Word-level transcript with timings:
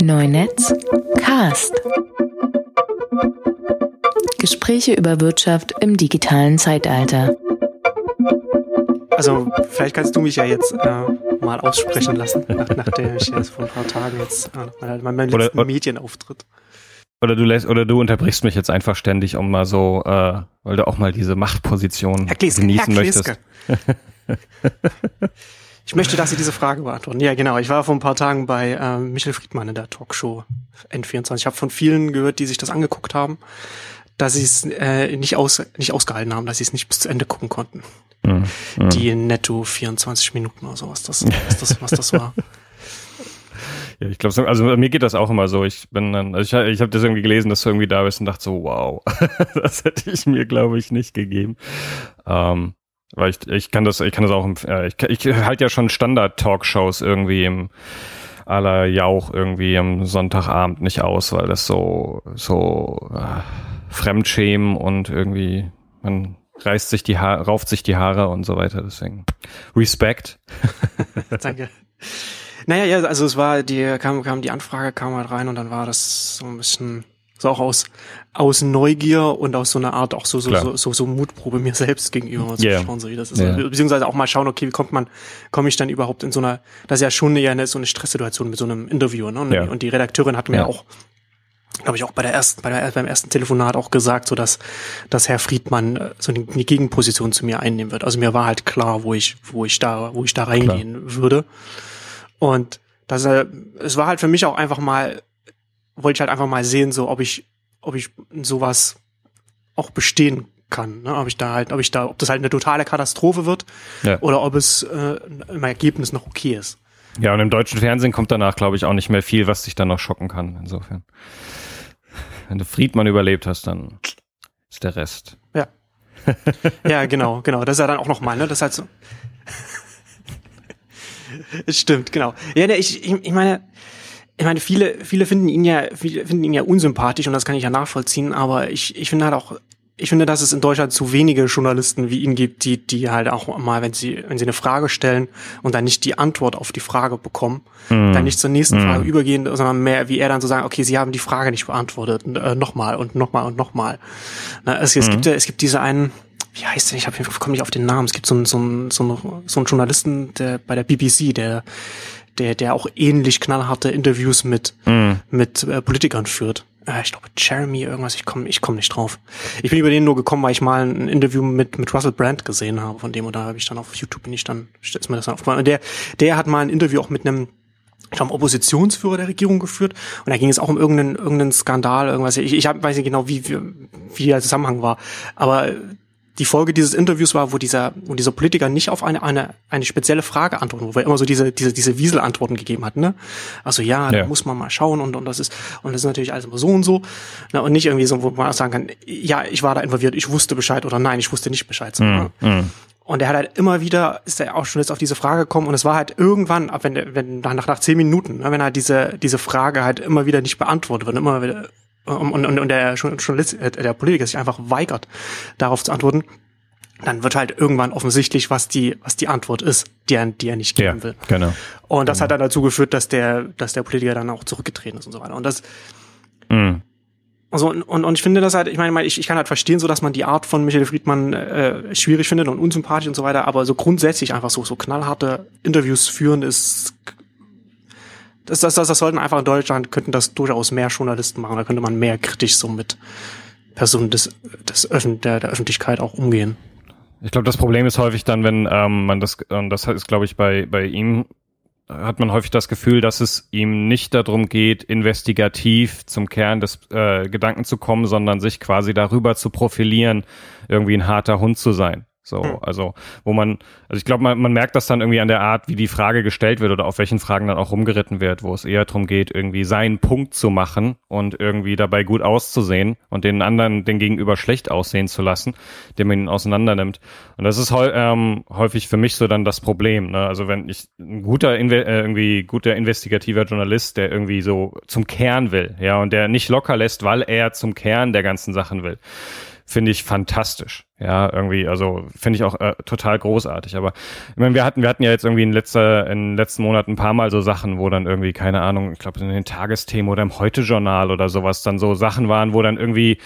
Neunetz 0.00 0.72
Cast. 1.18 1.74
Gespräche 4.38 4.94
über 4.94 5.20
Wirtschaft 5.20 5.74
im 5.80 5.96
digitalen 5.96 6.58
Zeitalter. 6.58 7.36
Also 9.10 9.50
vielleicht 9.70 9.96
kannst 9.96 10.14
du 10.14 10.20
mich 10.20 10.36
ja 10.36 10.44
jetzt 10.44 10.72
äh, 10.72 11.44
mal 11.44 11.58
aussprechen 11.60 12.14
lassen, 12.16 12.44
nach, 12.48 12.68
nachdem 12.68 13.16
ich 13.16 13.28
jetzt 13.28 13.50
vor 13.50 13.64
ein 13.64 13.70
paar 13.70 13.86
Tagen 13.86 14.18
jetzt 14.20 14.50
äh, 14.54 14.98
mein, 15.02 15.16
mein 15.16 15.28
letzten 15.30 15.58
oder, 15.58 15.66
Medienauftritt. 15.66 16.46
Oder 17.20 17.34
du 17.34 17.44
lässt, 17.44 17.66
oder 17.66 17.84
du 17.84 17.98
unterbrichst 17.98 18.44
mich 18.44 18.54
jetzt 18.54 18.70
einfach 18.70 18.94
ständig, 18.94 19.36
um 19.36 19.50
mal 19.50 19.66
so, 19.66 20.02
äh, 20.04 20.42
weil 20.62 20.76
du 20.76 20.86
auch 20.86 20.98
mal 20.98 21.10
diese 21.10 21.34
Machtposition 21.34 22.28
Herr 22.28 22.36
Kleske, 22.36 22.60
genießen 22.60 22.94
Herr 22.94 23.02
möchtest. 23.02 23.40
Ich 25.88 25.94
möchte, 25.94 26.18
dass 26.18 26.28
Sie 26.28 26.36
diese 26.36 26.52
Frage 26.52 26.82
beantworten. 26.82 27.18
Ja, 27.18 27.34
genau. 27.34 27.56
Ich 27.56 27.70
war 27.70 27.82
vor 27.82 27.94
ein 27.94 27.98
paar 27.98 28.14
Tagen 28.14 28.44
bei 28.44 28.72
äh, 28.72 28.98
Michel 28.98 29.32
Friedmann 29.32 29.68
in 29.68 29.74
der 29.74 29.88
Talkshow 29.88 30.44
N24. 30.90 31.36
Ich 31.36 31.46
habe 31.46 31.56
von 31.56 31.70
vielen 31.70 32.12
gehört, 32.12 32.40
die 32.40 32.44
sich 32.44 32.58
das 32.58 32.68
angeguckt 32.68 33.14
haben, 33.14 33.38
dass 34.18 34.34
sie 34.34 34.42
es 34.42 34.64
äh, 34.64 35.16
nicht, 35.16 35.36
aus, 35.36 35.62
nicht 35.78 35.94
ausgehalten 35.94 36.34
haben, 36.34 36.44
dass 36.44 36.58
sie 36.58 36.64
es 36.64 36.74
nicht 36.74 36.88
bis 36.88 36.98
zu 36.98 37.08
Ende 37.08 37.24
gucken 37.24 37.48
konnten. 37.48 37.82
Mhm. 38.22 38.44
Die 38.90 39.14
netto 39.14 39.64
24 39.64 40.34
Minuten 40.34 40.66
oder 40.66 40.76
so, 40.76 40.90
was 40.90 41.04
das, 41.04 41.24
was 41.24 41.58
das, 41.58 41.80
was 41.80 41.90
das 41.92 42.12
war. 42.12 42.34
Ja, 44.00 44.08
ich 44.08 44.18
glaube, 44.18 44.46
also 44.46 44.62
mir 44.62 44.90
geht 44.90 45.02
das 45.02 45.16
auch 45.16 45.28
immer 45.28 45.48
so. 45.48 45.64
Ich 45.64 45.90
bin 45.90 46.12
dann, 46.12 46.36
also 46.36 46.56
ich, 46.60 46.74
ich 46.74 46.80
habe 46.80 46.90
das 46.90 47.02
irgendwie 47.02 47.20
gelesen, 47.20 47.48
dass 47.48 47.62
du 47.62 47.70
irgendwie 47.70 47.88
da 47.88 48.04
bist 48.04 48.20
und 48.20 48.26
dachte 48.26 48.44
so, 48.44 48.62
wow, 48.62 49.02
das 49.54 49.82
hätte 49.82 50.12
ich 50.12 50.24
mir, 50.24 50.46
glaube 50.46 50.78
ich, 50.78 50.92
nicht 50.92 51.14
gegeben. 51.14 51.56
Ähm, 52.24 52.74
weil 53.14 53.30
ich, 53.30 53.46
ich 53.48 53.70
kann 53.70 53.84
das, 53.84 54.00
ich 54.00 54.12
kann 54.12 54.24
das 54.24 54.32
auch, 54.32 54.46
äh, 54.66 54.88
ich, 54.88 55.26
ich 55.26 55.34
halte 55.34 55.64
ja 55.64 55.68
schon 55.68 55.88
Standard-Talkshows 55.88 57.00
irgendwie 57.00 57.44
im 57.44 57.70
aller 58.44 58.86
Jauch 58.86 59.32
irgendwie 59.32 59.76
am 59.76 60.06
Sonntagabend 60.06 60.80
nicht 60.80 61.02
aus, 61.02 61.32
weil 61.32 61.46
das 61.46 61.66
so, 61.66 62.22
so 62.34 63.10
äh, 63.14 63.42
Fremdschämen 63.90 64.76
und 64.76 65.10
irgendwie, 65.10 65.70
man 66.02 66.36
reißt 66.60 66.88
sich 66.88 67.02
die 67.02 67.18
Haare, 67.18 67.44
rauft 67.44 67.68
sich 67.68 67.82
die 67.82 67.96
Haare 67.96 68.28
und 68.28 68.44
so 68.44 68.56
weiter. 68.56 68.82
Deswegen 68.82 69.24
Respekt. 69.76 70.38
Danke. 71.42 71.68
Naja, 72.66 72.84
ja, 72.84 73.00
also 73.04 73.24
es 73.24 73.36
war, 73.36 73.62
die 73.62 73.96
kam, 73.98 74.22
kam 74.22 74.42
die 74.42 74.50
Anfrage, 74.50 74.92
kam 74.92 75.14
halt 75.14 75.30
rein 75.30 75.48
und 75.48 75.54
dann 75.54 75.70
war 75.70 75.86
das 75.86 76.38
so 76.38 76.46
ein 76.46 76.56
bisschen 76.56 77.04
so 77.38 77.48
auch 77.48 77.60
aus, 77.60 77.84
aus 78.34 78.62
Neugier 78.62 79.38
und 79.38 79.56
aus 79.56 79.70
so 79.70 79.78
einer 79.78 79.94
Art 79.94 80.12
auch 80.12 80.26
so, 80.26 80.40
so, 80.40 80.54
so, 80.54 80.76
so, 80.76 80.92
so 80.92 81.06
Mutprobe 81.06 81.58
mir 81.58 81.74
selbst 81.76 82.12
gegenüber 82.12 82.44
mal 82.44 82.60
yeah. 82.60 82.80
zu 82.80 82.86
schauen, 82.86 83.00
so 83.00 83.08
wie 83.08 83.16
das 83.16 83.32
ist. 83.32 83.40
Yeah. 83.40 83.56
Beziehungsweise 83.68 84.06
auch 84.06 84.14
mal 84.14 84.26
schauen, 84.26 84.48
okay, 84.48 84.66
wie 84.66 84.70
kommt 84.70 84.92
man, 84.92 85.08
komme 85.50 85.68
ich 85.68 85.76
dann 85.76 85.88
überhaupt 85.88 86.22
in 86.22 86.32
so 86.32 86.40
einer, 86.40 86.60
das 86.86 86.98
ist 86.98 87.02
ja 87.02 87.10
schon 87.10 87.36
eher 87.36 87.52
eine, 87.52 87.66
so 87.66 87.78
eine 87.78 87.86
Stresssituation 87.86 88.50
mit 88.50 88.58
so 88.58 88.64
einem 88.64 88.88
Interview, 88.88 89.30
ne? 89.30 89.40
Und, 89.40 89.52
yeah. 89.52 89.70
und 89.70 89.82
die 89.82 89.88
Redakteurin 89.88 90.36
hat 90.36 90.48
mir 90.48 90.66
auch 90.66 90.84
glaube 91.82 91.96
ich 91.96 92.04
auch 92.04 92.10
bei 92.10 92.22
der 92.22 92.32
ersten, 92.32 92.62
bei 92.62 92.70
der, 92.70 92.90
beim 92.90 93.06
ersten 93.06 93.30
Telefonat 93.30 93.76
auch 93.76 93.90
gesagt, 93.90 94.26
so 94.26 94.34
dass, 94.34 94.58
dass 95.10 95.28
Herr 95.28 95.38
Friedmann 95.38 95.96
äh, 95.96 96.10
so 96.18 96.32
eine, 96.32 96.46
eine 96.52 96.64
Gegenposition 96.64 97.32
zu 97.32 97.46
mir 97.46 97.60
einnehmen 97.60 97.92
wird. 97.92 98.04
Also 98.04 98.18
mir 98.18 98.34
war 98.34 98.46
halt 98.46 98.66
klar, 98.66 99.04
wo 99.04 99.14
ich, 99.14 99.36
wo 99.44 99.64
ich 99.64 99.78
da, 99.78 100.14
wo 100.14 100.24
ich 100.24 100.34
da 100.34 100.44
reingehen 100.44 101.06
klar. 101.06 101.14
würde. 101.14 101.44
Und 102.38 102.80
das, 103.06 103.24
äh, 103.24 103.46
es 103.80 103.96
war 103.96 104.06
halt 104.06 104.20
für 104.20 104.28
mich 104.28 104.44
auch 104.44 104.56
einfach 104.56 104.78
mal 104.78 105.22
wollte 106.02 106.16
ich 106.16 106.20
halt 106.20 106.30
einfach 106.30 106.46
mal 106.46 106.64
sehen, 106.64 106.92
so 106.92 107.08
ob 107.08 107.20
ich, 107.20 107.48
ob 107.80 107.94
ich 107.94 108.10
sowas 108.42 108.96
auch 109.74 109.90
bestehen 109.90 110.46
kann. 110.70 111.02
Ne? 111.02 111.14
Ob 111.14 111.26
ich 111.26 111.36
da 111.36 111.54
halt, 111.54 111.72
ob 111.72 111.80
ich 111.80 111.90
da, 111.90 112.06
ob 112.06 112.18
das 112.18 112.28
halt 112.28 112.40
eine 112.40 112.50
totale 112.50 112.84
Katastrophe 112.84 113.46
wird 113.46 113.64
ja. 114.02 114.20
oder 114.20 114.42
ob 114.42 114.54
es 114.54 114.82
äh, 114.82 115.20
im 115.48 115.64
Ergebnis 115.64 116.12
noch 116.12 116.26
okay 116.26 116.54
ist. 116.54 116.78
Ja, 117.20 117.34
und 117.34 117.40
im 117.40 117.50
deutschen 117.50 117.80
Fernsehen 117.80 118.12
kommt 118.12 118.30
danach, 118.30 118.54
glaube 118.54 118.76
ich, 118.76 118.84
auch 118.84 118.92
nicht 118.92 119.08
mehr 119.08 119.22
viel, 119.22 119.46
was 119.46 119.62
dich 119.62 119.74
dann 119.74 119.88
noch 119.88 119.98
schocken 119.98 120.28
kann. 120.28 120.56
Insofern. 120.60 121.04
Wenn 122.48 122.58
du 122.58 122.64
Friedmann 122.64 123.06
überlebt 123.06 123.46
hast, 123.46 123.66
dann 123.66 123.98
ist 124.70 124.84
der 124.84 124.94
Rest. 124.94 125.36
Ja. 125.54 125.66
ja, 126.88 127.06
genau, 127.06 127.42
genau. 127.42 127.64
Das 127.64 127.76
ist 127.76 127.80
ja 127.80 127.86
dann 127.86 127.98
auch 127.98 128.06
nochmal, 128.06 128.36
ne? 128.36 128.46
Das 128.46 128.58
ist 128.58 128.62
halt 128.62 128.72
so. 128.72 128.86
Stimmt, 131.68 132.12
genau. 132.12 132.34
Ja, 132.54 132.66
ne, 132.66 132.76
ich, 132.76 133.04
ich, 133.04 133.12
ich 133.12 133.32
meine, 133.32 133.62
ich 134.38 134.44
meine, 134.44 134.60
viele, 134.60 135.04
viele 135.04 135.26
finden 135.26 135.48
ihn 135.48 135.64
ja, 135.64 135.82
viele 135.94 136.24
finden 136.24 136.44
ihn 136.44 136.52
ja 136.52 136.62
unsympathisch 136.62 137.26
und 137.26 137.32
das 137.32 137.44
kann 137.44 137.56
ich 137.56 137.64
ja 137.64 137.70
nachvollziehen, 137.70 138.32
aber 138.32 138.70
ich, 138.70 138.96
ich 138.96 139.10
finde 139.10 139.24
halt 139.24 139.34
auch, 139.34 139.58
ich 140.00 140.10
finde, 140.10 140.26
dass 140.26 140.42
es 140.42 140.52
in 140.52 140.60
Deutschland 140.60 140.92
zu 140.92 141.12
wenige 141.12 141.44
Journalisten 141.46 142.08
wie 142.08 142.20
ihn 142.20 142.36
gibt, 142.36 142.64
die, 142.64 142.78
die 142.78 143.10
halt 143.10 143.28
auch 143.28 143.58
mal, 143.58 143.82
wenn 143.82 143.92
sie, 143.92 144.22
wenn 144.28 144.38
sie 144.38 144.44
eine 144.44 144.52
Frage 144.52 144.88
stellen 144.88 145.26
und 145.62 145.74
dann 145.74 145.82
nicht 145.82 146.04
die 146.04 146.16
Antwort 146.16 146.54
auf 146.54 146.70
die 146.70 146.78
Frage 146.78 147.18
bekommen, 147.18 147.62
mm. 147.88 148.12
dann 148.12 148.22
nicht 148.22 148.38
zur 148.38 148.48
nächsten 148.48 148.78
mm. 148.78 148.82
Frage 148.82 149.04
übergehen, 149.04 149.44
sondern 149.44 149.82
mehr 149.82 150.08
wie 150.08 150.20
er 150.20 150.28
dann 150.28 150.40
so 150.40 150.46
sagen, 150.46 150.64
okay, 150.64 150.84
sie 150.84 150.98
haben 150.98 151.10
die 151.10 151.18
Frage 151.18 151.50
nicht 151.50 151.66
beantwortet, 151.66 152.22
äh, 152.24 152.54
nochmal 152.54 152.94
und 152.94 153.16
nochmal 153.16 153.44
und 153.44 153.56
nochmal. 153.56 153.98
Na, 154.64 154.78
es, 154.78 154.94
es 154.94 155.08
mm. 155.08 155.10
gibt 155.10 155.26
ja, 155.26 155.32
es 155.32 155.46
gibt 155.46 155.62
diese 155.62 155.80
einen, 155.80 156.12
wie 156.54 156.64
heißt 156.64 156.92
der? 156.92 156.98
Ich 156.98 157.08
habe 157.08 157.16
komme 157.40 157.52
nicht 157.52 157.62
auf 157.62 157.72
den 157.72 157.84
Namen. 157.84 158.06
Es 158.06 158.12
gibt 158.12 158.26
so 158.26 158.36
einen, 158.36 158.44
so 158.44 158.58
einen, 158.58 158.92
so 158.92 159.02
einen, 159.02 159.42
so 159.46 159.58
einen 159.58 159.66
Journalisten, 159.66 160.32
der 160.34 160.58
bei 160.58 160.76
der 160.76 160.84
BBC, 160.84 161.34
der 161.34 161.64
der, 162.38 162.54
der 162.54 162.74
auch 162.74 162.86
ähnlich 162.96 163.40
knallharte 163.40 163.90
Interviews 163.90 164.44
mit, 164.44 164.74
mm. 164.84 165.12
mit 165.30 165.62
äh, 165.64 165.82
Politikern 165.82 166.26
führt. 166.26 166.64
Äh, 166.86 167.02
ich 167.02 167.12
glaube, 167.12 167.26
Jeremy 167.36 167.82
irgendwas, 167.82 168.14
ich 168.14 168.24
komme 168.24 168.48
ich 168.48 168.60
komm 168.60 168.76
nicht 168.76 168.88
drauf. 168.88 169.18
Ich 169.62 169.70
bin 169.70 169.78
über 169.78 169.90
den 169.90 170.04
nur 170.04 170.16
gekommen, 170.16 170.42
weil 170.42 170.52
ich 170.52 170.60
mal 170.60 170.82
ein 170.88 171.08
Interview 171.08 171.42
mit, 171.42 171.78
mit 171.78 171.92
Russell 171.92 172.12
Brand 172.12 172.44
gesehen 172.44 172.80
habe 172.80 172.98
von 172.98 173.12
dem 173.12 173.26
und 173.26 173.36
da 173.36 173.44
habe 173.44 173.58
ich 173.58 173.66
dann 173.66 173.78
auf 173.78 173.94
YouTube 173.94 174.22
bin 174.22 174.32
ich 174.32 174.44
dann, 174.44 174.68
ist 174.82 175.10
mir 175.10 175.16
das 175.16 175.26
dann 175.26 175.34
aufgefallen. 175.34 175.58
Und 175.58 175.68
der, 175.68 175.80
der 176.20 176.36
hat 176.36 176.46
mal 176.46 176.60
ein 176.60 176.70
Interview 176.70 177.00
auch 177.00 177.10
mit 177.10 177.26
einem 177.26 177.48
ich 178.10 178.16
glaube, 178.16 178.32
Oppositionsführer 178.32 179.18
der 179.18 179.28
Regierung 179.28 179.58
geführt 179.58 179.92
und 180.24 180.30
da 180.30 180.38
ging 180.38 180.48
es 180.48 180.58
auch 180.58 180.68
um 180.68 180.78
irgendeinen, 180.78 181.16
irgendeinen 181.16 181.52
Skandal, 181.52 182.08
irgendwas. 182.08 182.38
Ich, 182.38 182.54
ich 182.54 182.66
hab, 182.66 182.82
weiß 182.82 182.96
nicht 182.96 183.04
genau, 183.04 183.28
wie, 183.28 183.46
wie, 183.46 183.58
wie 184.14 184.26
der 184.26 184.40
Zusammenhang 184.40 184.80
war, 184.80 184.96
aber 185.36 185.72
die 186.38 186.44
Folge 186.44 186.72
dieses 186.72 186.94
Interviews 186.94 187.34
war, 187.34 187.52
wo 187.52 187.58
dieser, 187.58 187.92
wo 188.04 188.14
dieser 188.14 188.32
Politiker 188.32 188.68
nicht 188.68 188.90
auf 188.90 189.02
eine, 189.02 189.22
eine, 189.22 189.54
eine 189.70 189.84
spezielle 189.84 190.22
Frage 190.22 190.62
antworten, 190.62 190.94
wo 190.94 190.98
er 190.98 191.04
immer 191.04 191.18
so 191.18 191.24
diese, 191.24 191.52
diese, 191.52 191.72
diese 191.72 191.98
Wieselantworten 191.98 192.56
gegeben 192.56 192.84
hat, 192.84 192.96
ne? 192.96 193.14
Also 193.64 193.82
ja, 193.82 194.10
ja. 194.10 194.20
da 194.20 194.26
muss 194.26 194.44
man 194.44 194.56
mal 194.56 194.70
schauen 194.70 195.00
und, 195.00 195.16
und 195.16 195.24
das 195.24 195.40
ist, 195.40 195.52
und 195.82 195.92
das 195.92 196.02
ist 196.02 196.06
natürlich 196.06 196.32
alles 196.32 196.44
immer 196.44 196.58
so 196.58 196.68
und 196.68 196.84
so, 196.84 197.02
ne? 197.52 197.62
Und 197.62 197.72
nicht 197.72 197.86
irgendwie 197.86 198.06
so, 198.06 198.22
wo 198.22 198.30
man 198.30 198.48
auch 198.48 198.52
sagen 198.52 198.72
kann, 198.72 198.86
ja, 199.06 199.44
ich 199.50 199.62
war 199.62 199.74
da 199.74 199.80
involviert, 199.80 200.14
ich 200.14 200.30
wusste 200.30 200.54
Bescheid 200.54 200.86
oder 200.86 200.98
nein, 200.98 201.18
ich 201.18 201.32
wusste 201.32 201.50
nicht 201.50 201.66
Bescheid. 201.66 201.96
So, 201.96 202.04
mm, 202.04 202.30
mm. 202.40 202.70
Und 203.08 203.22
er 203.22 203.28
hat 203.28 203.36
halt 203.36 203.56
immer 203.56 203.80
wieder, 203.80 204.20
ist 204.26 204.38
er 204.38 204.54
auch 204.54 204.66
schon 204.66 204.80
jetzt 204.80 204.92
auf 204.92 204.98
diese 204.98 205.14
Frage 205.14 205.42
gekommen 205.42 205.66
und 205.66 205.72
es 205.72 205.84
war 205.84 205.94
halt 205.94 206.14
irgendwann, 206.18 206.68
ab 206.68 206.84
wenn, 206.84 207.14
wenn 207.14 207.40
nach, 207.40 207.66
nach 207.66 207.78
zehn 207.78 207.96
Minuten, 207.96 208.38
ne, 208.38 208.50
wenn 208.50 208.60
er 208.60 208.70
diese, 208.70 209.18
diese 209.18 209.38
Frage 209.38 209.82
halt 209.82 209.98
immer 209.98 210.26
wieder 210.26 210.42
nicht 210.42 210.58
beantwortet 210.58 211.06
wird, 211.06 211.16
immer 211.16 211.42
wieder 211.42 211.68
und, 212.08 212.46
und, 212.46 212.58
und 212.58 212.68
der 212.68 212.94
Journalist, 212.94 213.54
äh, 213.54 213.70
der 213.70 213.92
Politiker 213.92 214.26
sich 214.26 214.38
einfach 214.38 214.58
weigert, 214.60 215.08
darauf 215.58 215.84
zu 215.84 215.92
antworten, 215.92 216.24
dann 217.04 217.22
wird 217.22 217.36
halt 217.36 217.54
irgendwann 217.56 217.92
offensichtlich, 217.92 218.50
was 218.50 218.68
die, 218.68 218.96
was 219.02 219.16
die 219.16 219.28
Antwort 219.28 219.62
ist, 219.62 219.86
die 220.08 220.14
er, 220.14 220.26
die 220.26 220.48
er 220.48 220.56
nicht 220.56 220.76
geben 220.76 220.98
ja, 220.98 221.02
will. 221.04 221.14
Genau. 221.28 221.54
Und 221.86 222.08
das 222.08 222.18
genau. 222.18 222.24
hat 222.24 222.30
dann 222.32 222.40
dazu 222.40 222.62
geführt, 222.62 222.92
dass 222.92 223.08
der, 223.08 223.44
dass 223.56 223.72
der 223.72 223.82
Politiker 223.82 224.14
dann 224.14 224.30
auch 224.30 224.44
zurückgetreten 224.44 224.98
ist 224.98 225.06
und 225.06 225.12
so 225.12 225.20
weiter. 225.20 225.36
Und 225.36 225.44
das, 225.44 225.62
mhm. 226.48 226.82
also, 227.50 227.70
und, 227.70 228.04
und 228.04 228.14
ich 228.14 228.22
finde 228.22 228.40
das 228.40 228.54
halt, 228.54 228.66
ich 228.66 228.78
meine, 228.78 229.04
ich, 229.04 229.18
ich 229.18 229.26
kann 229.28 229.36
halt 229.36 229.46
verstehen, 229.46 229.78
so 229.78 229.86
dass 229.86 230.02
man 230.02 230.12
die 230.12 230.24
Art 230.24 230.44
von 230.44 230.64
Michael 230.64 230.86
Friedmann 230.86 231.32
äh, 231.34 231.94
schwierig 231.94 232.28
findet 232.28 232.48
und 232.48 232.58
unsympathisch 232.58 233.06
und 233.06 233.14
so 233.14 233.22
weiter, 233.22 233.46
aber 233.46 233.64
so 233.64 233.74
grundsätzlich 233.74 234.34
einfach 234.34 234.50
so, 234.50 234.64
so 234.64 234.74
knallharte 234.74 235.46
Interviews 235.62 236.08
führen 236.08 236.42
ist 236.42 236.94
das, 238.48 238.60
das, 238.60 238.74
das, 238.74 238.88
das 238.88 238.98
sollten 238.98 239.18
einfach 239.18 239.38
in 239.38 239.44
Deutschland, 239.44 239.90
könnten 239.92 240.12
das 240.12 240.34
durchaus 240.34 240.70
mehr 240.70 240.88
Journalisten 240.88 241.40
machen. 241.40 241.56
Da 241.56 241.64
könnte 241.64 241.82
man 241.82 241.98
mehr 241.98 242.18
kritisch 242.18 242.56
so 242.56 242.68
mit 242.68 242.96
Personen 243.74 244.10
des, 244.10 244.30
des 244.68 244.90
Öffn 244.90 245.20
der, 245.20 245.40
der 245.40 245.50
Öffentlichkeit 245.50 246.00
auch 246.00 246.14
umgehen. 246.14 246.56
Ich 247.20 247.30
glaube, 247.30 247.44
das 247.44 247.56
Problem 247.56 247.86
ist 247.86 247.98
häufig 247.98 248.24
dann, 248.24 248.44
wenn 248.44 248.68
ähm, 248.70 249.06
man 249.06 249.20
das, 249.20 249.36
und 249.48 249.70
das 249.70 249.86
ist, 249.86 250.08
glaube 250.08 250.24
ich, 250.24 250.36
bei, 250.36 250.66
bei 250.66 250.84
ihm 250.84 251.26
hat 251.88 252.20
man 252.20 252.32
häufig 252.32 252.50
das 252.50 252.68
Gefühl, 252.68 253.00
dass 253.00 253.20
es 253.20 253.48
ihm 253.50 253.88
nicht 253.88 254.12
darum 254.14 254.48
geht, 254.48 254.82
investigativ 254.84 256.04
zum 256.06 256.28
Kern 256.28 256.60
des 256.60 256.80
äh, 256.90 257.28
Gedanken 257.28 257.64
zu 257.64 257.78
kommen, 257.78 258.06
sondern 258.06 258.40
sich 258.40 258.60
quasi 258.60 258.92
darüber 258.92 259.34
zu 259.36 259.50
profilieren, 259.50 260.24
irgendwie 260.68 260.94
ein 260.94 261.06
harter 261.06 261.40
Hund 261.40 261.56
zu 261.56 261.72
sein. 261.72 262.04
So, 262.28 262.42
hm. 262.42 262.58
also 262.60 262.94
wo 263.24 263.32
man, 263.32 263.58
also 263.88 263.98
ich 263.98 264.04
glaube, 264.04 264.22
man, 264.22 264.38
man 264.38 264.52
merkt 264.52 264.76
das 264.76 264.86
dann 264.86 265.00
irgendwie 265.00 265.20
an 265.20 265.28
der 265.28 265.40
Art, 265.40 265.68
wie 265.68 265.76
die 265.76 265.88
Frage 265.88 266.22
gestellt 266.22 266.60
wird 266.60 266.70
oder 266.70 266.84
auf 266.84 266.98
welchen 266.98 267.18
Fragen 267.18 267.48
dann 267.48 267.56
auch 267.56 267.72
rumgeritten 267.72 268.20
wird, 268.20 268.42
wo 268.42 268.52
es 268.52 268.64
eher 268.64 268.84
darum 268.84 269.06
geht, 269.06 269.34
irgendwie 269.34 269.64
seinen 269.64 269.98
Punkt 269.98 270.34
zu 270.34 270.50
machen 270.50 270.96
und 271.08 271.40
irgendwie 271.40 271.76
dabei 271.76 272.04
gut 272.04 272.22
auszusehen 272.22 272.96
und 273.08 273.24
den 273.24 273.40
anderen, 273.42 273.84
den 273.84 273.98
Gegenüber 273.98 274.36
schlecht 274.36 274.70
aussehen 274.70 275.08
zu 275.08 275.22
lassen, 275.22 275.54
den 275.98 276.08
man 276.08 276.18
ihn 276.20 276.28
auseinander 276.28 276.74
nimmt. 276.74 277.00
Und 277.36 277.44
das 277.44 277.56
ist 277.56 277.72
ähm, 277.74 278.44
häufig 278.50 278.88
für 278.88 278.96
mich 278.96 279.16
so 279.16 279.26
dann 279.26 279.44
das 279.44 279.60
Problem. 279.60 280.10
Ne? 280.10 280.26
Also 280.26 280.48
wenn 280.48 280.68
ich 280.68 280.88
ein 280.98 281.22
guter, 281.22 281.56
Inve 281.58 281.86
äh, 281.86 282.00
irgendwie 282.00 282.44
guter 282.44 282.76
investigativer 282.76 283.44
Journalist, 283.44 283.96
der 283.96 284.12
irgendwie 284.12 284.42
so 284.42 284.74
zum 284.86 285.06
Kern 285.06 285.50
will, 285.50 285.76
ja, 285.80 286.00
und 286.00 286.12
der 286.12 286.28
nicht 286.28 286.48
locker 286.48 286.76
lässt, 286.76 287.02
weil 287.02 287.22
er 287.22 287.52
zum 287.52 287.74
Kern 287.74 288.12
der 288.12 288.22
ganzen 288.22 288.52
Sachen 288.52 288.82
will 288.82 288.98
finde 289.68 289.90
ich 289.90 290.02
fantastisch. 290.02 290.86
Ja, 290.98 291.30
irgendwie, 291.30 291.68
also 291.68 292.06
finde 292.16 292.38
ich 292.38 292.42
auch 292.42 292.58
äh, 292.58 292.74
total 292.86 293.18
großartig. 293.18 293.76
Aber 293.76 293.92
ich 294.30 294.36
meine, 294.36 294.54
wir 294.54 294.64
hatten, 294.64 294.80
wir 294.80 294.88
hatten 294.88 295.02
ja 295.02 295.10
jetzt 295.10 295.24
irgendwie 295.24 295.42
in 295.42 295.52
letzter, 295.52 296.06
in 296.08 296.30
den 296.30 296.36
letzten 296.38 296.62
Monaten 296.62 296.92
ein 296.92 296.96
paar 296.96 297.12
Mal 297.12 297.30
so 297.30 297.42
Sachen, 297.42 297.78
wo 297.78 297.90
dann 297.90 298.06
irgendwie, 298.06 298.32
keine 298.32 298.62
Ahnung, 298.62 298.92
ich 298.92 298.98
glaube 298.98 299.20
in 299.20 299.28
den 299.28 299.44
Tagesthemen 299.44 300.10
oder 300.10 300.22
im 300.22 300.38
Heute-Journal 300.38 301.10
oder 301.10 301.28
sowas 301.28 301.62
dann 301.62 301.78
so 301.78 301.94
Sachen 301.94 302.30
waren, 302.30 302.54
wo 302.54 302.62
dann 302.62 302.78
irgendwie 302.78 303.18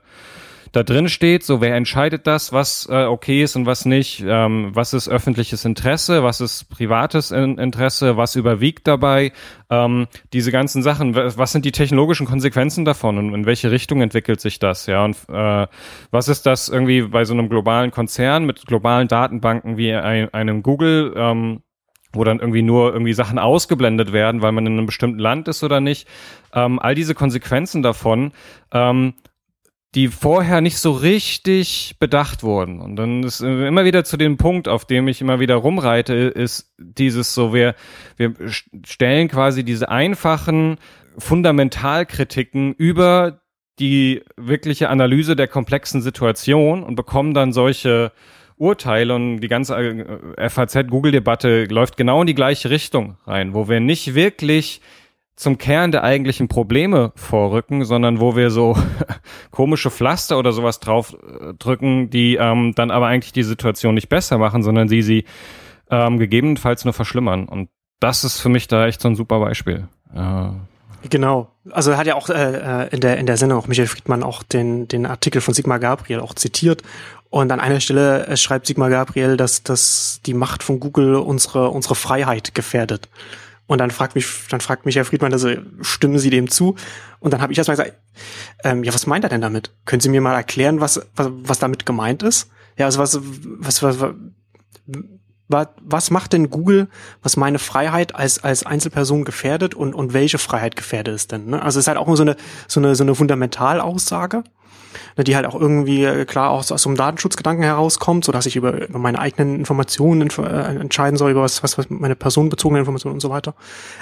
da 0.72 0.82
drin 0.82 1.08
steht, 1.08 1.44
so 1.44 1.60
wer 1.60 1.76
entscheidet 1.76 2.26
das, 2.26 2.52
was 2.52 2.88
äh, 2.90 3.04
okay 3.04 3.42
ist 3.42 3.56
und 3.56 3.66
was 3.66 3.84
nicht, 3.84 4.24
ähm, 4.26 4.70
was 4.72 4.94
ist 4.94 5.08
öffentliches 5.08 5.64
Interesse, 5.64 6.22
was 6.22 6.40
ist 6.40 6.70
privates 6.70 7.30
Interesse, 7.30 8.16
was 8.16 8.36
überwiegt 8.36 8.88
dabei, 8.88 9.32
ähm, 9.70 10.06
diese 10.32 10.50
ganzen 10.50 10.82
Sachen, 10.82 11.14
was 11.14 11.52
sind 11.52 11.64
die 11.66 11.72
technologischen 11.72 12.26
Konsequenzen 12.26 12.84
davon 12.86 13.18
und 13.18 13.34
in 13.34 13.46
welche 13.46 13.70
Richtung 13.70 14.00
entwickelt 14.00 14.40
sich 14.40 14.58
das, 14.58 14.86
ja, 14.86 15.04
und 15.04 15.16
äh, 15.28 15.66
was 16.10 16.28
ist 16.28 16.46
das 16.46 16.70
irgendwie 16.70 17.02
bei 17.02 17.24
so 17.24 17.34
einem 17.34 17.50
globalen 17.50 17.90
Konzern 17.90 18.46
mit 18.46 18.66
globalen 18.66 19.08
Datenbanken 19.08 19.76
wie 19.76 19.92
ein, 19.92 20.32
einem 20.32 20.62
Google, 20.62 21.12
ähm, 21.16 21.62
wo 22.14 22.24
dann 22.24 22.40
irgendwie 22.40 22.62
nur 22.62 22.92
irgendwie 22.92 23.14
Sachen 23.14 23.38
ausgeblendet 23.38 24.12
werden, 24.12 24.42
weil 24.42 24.52
man 24.52 24.66
in 24.66 24.74
einem 24.74 24.86
bestimmten 24.86 25.18
Land 25.18 25.48
ist 25.48 25.64
oder 25.64 25.80
nicht. 25.80 26.06
Ähm, 26.52 26.78
all 26.78 26.94
diese 26.94 27.14
Konsequenzen 27.14 27.82
davon, 27.82 28.32
ähm, 28.72 29.14
die 29.94 30.08
vorher 30.08 30.62
nicht 30.62 30.78
so 30.78 30.92
richtig 30.92 31.96
bedacht 31.98 32.42
wurden. 32.42 32.80
Und 32.80 32.96
dann 32.96 33.22
ist 33.22 33.40
immer 33.40 33.84
wieder 33.84 34.04
zu 34.04 34.16
dem 34.16 34.38
Punkt, 34.38 34.66
auf 34.66 34.86
dem 34.86 35.06
ich 35.06 35.20
immer 35.20 35.38
wieder 35.38 35.56
rumreite, 35.56 36.14
ist 36.14 36.74
dieses 36.78 37.34
so, 37.34 37.52
wir, 37.52 37.74
wir 38.16 38.34
stellen 38.84 39.28
quasi 39.28 39.64
diese 39.64 39.90
einfachen 39.90 40.78
Fundamentalkritiken 41.18 42.72
über 42.72 43.42
die 43.78 44.22
wirkliche 44.36 44.88
Analyse 44.88 45.36
der 45.36 45.48
komplexen 45.48 46.00
Situation 46.00 46.82
und 46.82 46.94
bekommen 46.94 47.34
dann 47.34 47.52
solche 47.52 48.12
Urteile 48.56 49.14
und 49.14 49.40
die 49.40 49.48
ganze 49.48 49.76
äh, 49.76 50.48
FAZ-Google-Debatte 50.48 51.64
läuft 51.64 51.96
genau 51.96 52.20
in 52.20 52.26
die 52.26 52.34
gleiche 52.34 52.70
Richtung 52.70 53.16
rein, 53.26 53.54
wo 53.54 53.68
wir 53.68 53.80
nicht 53.80 54.14
wirklich 54.14 54.80
zum 55.42 55.58
Kern 55.58 55.92
der 55.92 56.04
eigentlichen 56.04 56.48
Probleme 56.48 57.12
vorrücken, 57.16 57.84
sondern 57.84 58.20
wo 58.20 58.36
wir 58.36 58.50
so 58.50 58.76
komische 59.50 59.90
Pflaster 59.90 60.38
oder 60.38 60.52
sowas 60.52 60.80
draufdrücken, 60.80 62.10
die 62.10 62.36
ähm, 62.36 62.72
dann 62.74 62.90
aber 62.90 63.08
eigentlich 63.08 63.32
die 63.32 63.42
Situation 63.42 63.94
nicht 63.94 64.08
besser 64.08 64.38
machen, 64.38 64.62
sondern 64.62 64.88
sie 64.88 65.02
sie 65.02 65.24
ähm, 65.90 66.18
gegebenenfalls 66.18 66.84
nur 66.84 66.94
verschlimmern. 66.94 67.46
Und 67.46 67.68
das 68.00 68.24
ist 68.24 68.40
für 68.40 68.48
mich 68.48 68.68
da 68.68 68.86
echt 68.86 69.00
so 69.00 69.08
ein 69.08 69.16
super 69.16 69.38
Beispiel. 69.40 69.88
Äh, 70.14 70.50
Genau. 71.10 71.50
Also 71.70 71.96
hat 71.96 72.06
ja 72.06 72.14
auch 72.14 72.28
äh, 72.28 72.88
in 72.90 73.00
der 73.00 73.16
in 73.18 73.26
der 73.26 73.36
Sendung 73.36 73.58
auch 73.58 73.66
Michael 73.66 73.88
Friedmann 73.88 74.22
auch 74.22 74.42
den 74.42 74.86
den 74.86 75.06
Artikel 75.06 75.40
von 75.40 75.52
Sigmar 75.52 75.80
Gabriel 75.80 76.20
auch 76.20 76.34
zitiert 76.34 76.82
und 77.28 77.50
an 77.50 77.60
einer 77.60 77.80
Stelle 77.80 78.26
äh, 78.26 78.36
schreibt 78.36 78.66
Sigmar 78.66 78.90
Gabriel, 78.90 79.36
dass 79.36 79.62
dass 79.64 80.20
die 80.24 80.34
Macht 80.34 80.62
von 80.62 80.78
Google 80.78 81.16
unsere 81.16 81.70
unsere 81.70 81.96
Freiheit 81.96 82.54
gefährdet. 82.54 83.08
Und 83.66 83.78
dann 83.78 83.90
fragt 83.90 84.14
mich 84.14 84.26
dann 84.50 84.60
fragt 84.60 84.84
Michael 84.84 85.04
Friedmann, 85.04 85.32
also 85.32 85.50
stimmen 85.80 86.18
Sie 86.18 86.30
dem 86.30 86.50
zu? 86.50 86.76
Und 87.20 87.32
dann 87.32 87.40
habe 87.40 87.52
ich 87.52 87.58
erstmal 87.58 87.76
gesagt, 87.76 87.96
ähm, 88.64 88.84
ja, 88.84 88.92
was 88.92 89.06
meint 89.06 89.24
er 89.24 89.30
denn 89.30 89.40
damit? 89.40 89.72
Können 89.84 90.00
Sie 90.00 90.08
mir 90.08 90.20
mal 90.20 90.34
erklären, 90.34 90.80
was 90.80 91.00
was, 91.14 91.28
was 91.30 91.58
damit 91.58 91.86
gemeint 91.86 92.22
ist? 92.22 92.50
Ja, 92.76 92.86
also 92.86 92.98
was 92.98 93.18
was 93.22 93.82
was, 93.82 94.00
was 94.00 94.14
was 95.48 96.10
macht 96.10 96.32
denn 96.32 96.50
Google, 96.50 96.88
was 97.22 97.36
meine 97.36 97.58
Freiheit 97.58 98.14
als, 98.14 98.42
als 98.42 98.64
Einzelperson 98.64 99.24
gefährdet 99.24 99.74
und, 99.74 99.94
und 99.94 100.12
welche 100.14 100.38
Freiheit 100.38 100.76
gefährdet 100.76 101.14
es 101.14 101.26
denn? 101.28 101.46
Ne? 101.46 101.62
Also 101.62 101.78
es 101.78 101.84
ist 101.84 101.88
halt 101.88 101.98
auch 101.98 102.14
so 102.16 102.22
eine, 102.22 102.36
so 102.68 102.80
eine, 102.80 102.94
so 102.94 103.04
eine 103.04 103.14
Fundamentalaussage, 103.14 104.44
die 105.18 105.36
halt 105.36 105.46
auch 105.46 105.54
irgendwie 105.54 106.04
äh, 106.04 106.24
klar 106.24 106.50
aus, 106.50 106.72
aus 106.72 106.82
so 106.82 106.88
einem 106.88 106.96
Datenschutzgedanken 106.96 107.64
herauskommt, 107.64 108.24
so 108.24 108.32
dass 108.32 108.46
ich 108.46 108.56
über, 108.56 108.88
über 108.88 108.98
meine 108.98 109.18
eigenen 109.18 109.56
Informationen 109.56 110.30
äh, 110.30 110.76
entscheiden 110.76 111.16
soll, 111.16 111.30
über 111.32 111.42
was, 111.42 111.62
was, 111.62 111.78
was 111.78 111.90
meine 111.90 112.16
personenbezogene 112.16 112.80
Informationen 112.80 113.14
und 113.14 113.20
so 113.20 113.30
weiter. 113.30 113.54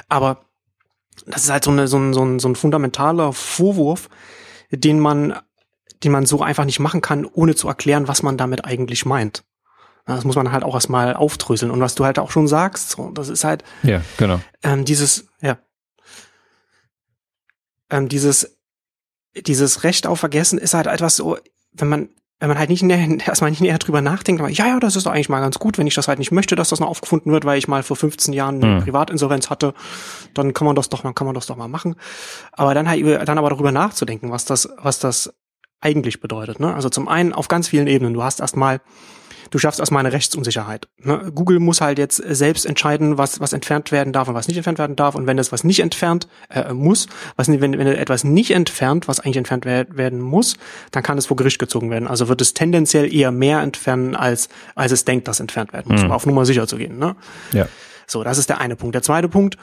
Aber 0.08 0.44
das 1.26 1.44
ist 1.44 1.50
halt 1.50 1.64
so, 1.64 1.70
eine, 1.70 1.88
so, 1.88 1.98
ein, 1.98 2.12
so, 2.12 2.24
ein, 2.24 2.38
so 2.38 2.48
ein 2.48 2.56
fundamentaler 2.56 3.32
Vorwurf, 3.32 4.08
den 4.70 5.00
man, 5.00 5.34
den 6.02 6.12
man 6.12 6.26
so 6.26 6.42
einfach 6.42 6.64
nicht 6.64 6.80
machen 6.80 7.00
kann, 7.00 7.26
ohne 7.26 7.54
zu 7.54 7.68
erklären, 7.68 8.08
was 8.08 8.22
man 8.22 8.36
damit 8.36 8.64
eigentlich 8.64 9.04
meint. 9.04 9.44
Das 10.06 10.24
muss 10.24 10.36
man 10.36 10.50
halt 10.50 10.64
auch 10.64 10.74
erstmal 10.74 11.14
aufdröseln. 11.14 11.70
Und 11.70 11.80
was 11.80 11.94
du 11.94 12.04
halt 12.04 12.18
auch 12.18 12.30
schon 12.30 12.48
sagst, 12.48 12.90
so, 12.90 13.10
das 13.10 13.28
ist 13.28 13.44
halt 13.44 13.62
ja, 13.82 14.02
genau. 14.16 14.40
ähm, 14.62 14.84
dieses, 14.84 15.28
ja, 15.40 15.58
ähm, 17.90 18.08
dieses, 18.08 18.58
dieses 19.36 19.84
Recht 19.84 20.06
auf 20.06 20.20
Vergessen 20.20 20.58
ist 20.58 20.74
halt 20.74 20.86
etwas 20.86 21.16
so, 21.16 21.36
wenn 21.72 21.88
man, 21.88 22.08
wenn 22.40 22.48
man 22.48 22.58
halt 22.58 22.70
nicht 22.70 22.82
näher, 22.82 23.18
erstmal 23.26 23.50
nicht 23.50 23.60
näher 23.60 23.78
drüber 23.78 24.00
nachdenkt, 24.00 24.40
aber 24.40 24.50
ja, 24.50 24.66
ja, 24.66 24.80
das 24.80 24.96
ist 24.96 25.06
doch 25.06 25.12
eigentlich 25.12 25.28
mal 25.28 25.40
ganz 25.40 25.58
gut, 25.58 25.78
wenn 25.78 25.86
ich 25.86 25.94
das 25.94 26.08
halt 26.08 26.18
nicht 26.18 26.32
möchte, 26.32 26.56
dass 26.56 26.70
das 26.70 26.80
noch 26.80 26.88
aufgefunden 26.88 27.32
wird, 27.32 27.44
weil 27.44 27.58
ich 27.58 27.68
mal 27.68 27.82
vor 27.82 27.96
15 27.96 28.32
Jahren 28.32 28.62
eine 28.62 28.76
hm. 28.76 28.84
Privatinsolvenz 28.84 29.50
hatte, 29.50 29.74
dann 30.34 30.54
kann 30.54 30.66
man 30.66 30.76
das 30.76 30.88
doch, 30.88 31.02
dann 31.02 31.14
kann 31.14 31.26
man 31.26 31.34
das 31.34 31.46
doch 31.46 31.56
mal 31.56 31.68
machen. 31.68 31.96
Aber 32.52 32.74
dann 32.74 32.88
halt, 32.88 33.28
dann 33.28 33.38
aber 33.38 33.50
darüber 33.50 33.72
nachzudenken, 33.72 34.30
was 34.30 34.44
das, 34.44 34.68
was 34.78 34.98
das 34.98 35.32
eigentlich 35.80 36.20
bedeutet. 36.20 36.60
Ne? 36.60 36.74
Also 36.74 36.88
zum 36.88 37.08
einen 37.08 37.32
auf 37.32 37.48
ganz 37.48 37.68
vielen 37.68 37.86
Ebenen. 37.86 38.14
Du 38.14 38.22
hast 38.22 38.40
erstmal 38.40 38.80
du 39.50 39.58
schaffst 39.58 39.80
erstmal 39.80 40.00
eine 40.00 40.12
Rechtsunsicherheit. 40.12 40.88
Ne? 40.98 41.30
Google 41.34 41.58
muss 41.58 41.80
halt 41.80 41.98
jetzt 41.98 42.16
selbst 42.16 42.64
entscheiden, 42.64 43.18
was, 43.18 43.40
was 43.40 43.52
entfernt 43.52 43.92
werden 43.92 44.12
darf 44.12 44.28
und 44.28 44.34
was 44.34 44.48
nicht 44.48 44.56
entfernt 44.56 44.78
werden 44.78 44.96
darf. 44.96 45.14
Und 45.14 45.26
wenn 45.26 45.36
das 45.36 45.52
was 45.52 45.64
nicht 45.64 45.80
entfernt 45.80 46.28
äh, 46.48 46.72
muss, 46.72 47.06
was, 47.36 47.48
wenn, 47.48 47.60
wenn 47.60 47.86
etwas 47.86 48.24
nicht 48.24 48.52
entfernt, 48.52 49.08
was 49.08 49.20
eigentlich 49.20 49.36
entfernt 49.36 49.64
werden 49.64 50.20
muss, 50.20 50.56
dann 50.92 51.02
kann 51.02 51.18
es 51.18 51.26
vor 51.26 51.36
Gericht 51.36 51.58
gezogen 51.58 51.90
werden. 51.90 52.08
Also 52.08 52.28
wird 52.28 52.40
es 52.40 52.54
tendenziell 52.54 53.12
eher 53.12 53.32
mehr 53.32 53.60
entfernen, 53.60 54.16
als, 54.16 54.48
als 54.74 54.92
es 54.92 55.04
denkt, 55.04 55.28
dass 55.28 55.40
entfernt 55.40 55.72
werden 55.72 55.92
muss, 55.92 56.00
mhm. 56.00 56.06
um 56.06 56.12
auf 56.12 56.26
Nummer 56.26 56.46
sicher 56.46 56.66
zu 56.66 56.76
gehen. 56.76 56.98
Ne? 56.98 57.16
Ja. 57.52 57.68
So, 58.06 58.24
das 58.24 58.38
ist 58.38 58.48
der 58.48 58.60
eine 58.60 58.76
Punkt. 58.76 58.94
Der 58.94 59.02
zweite 59.02 59.28
Punkt, 59.28 59.56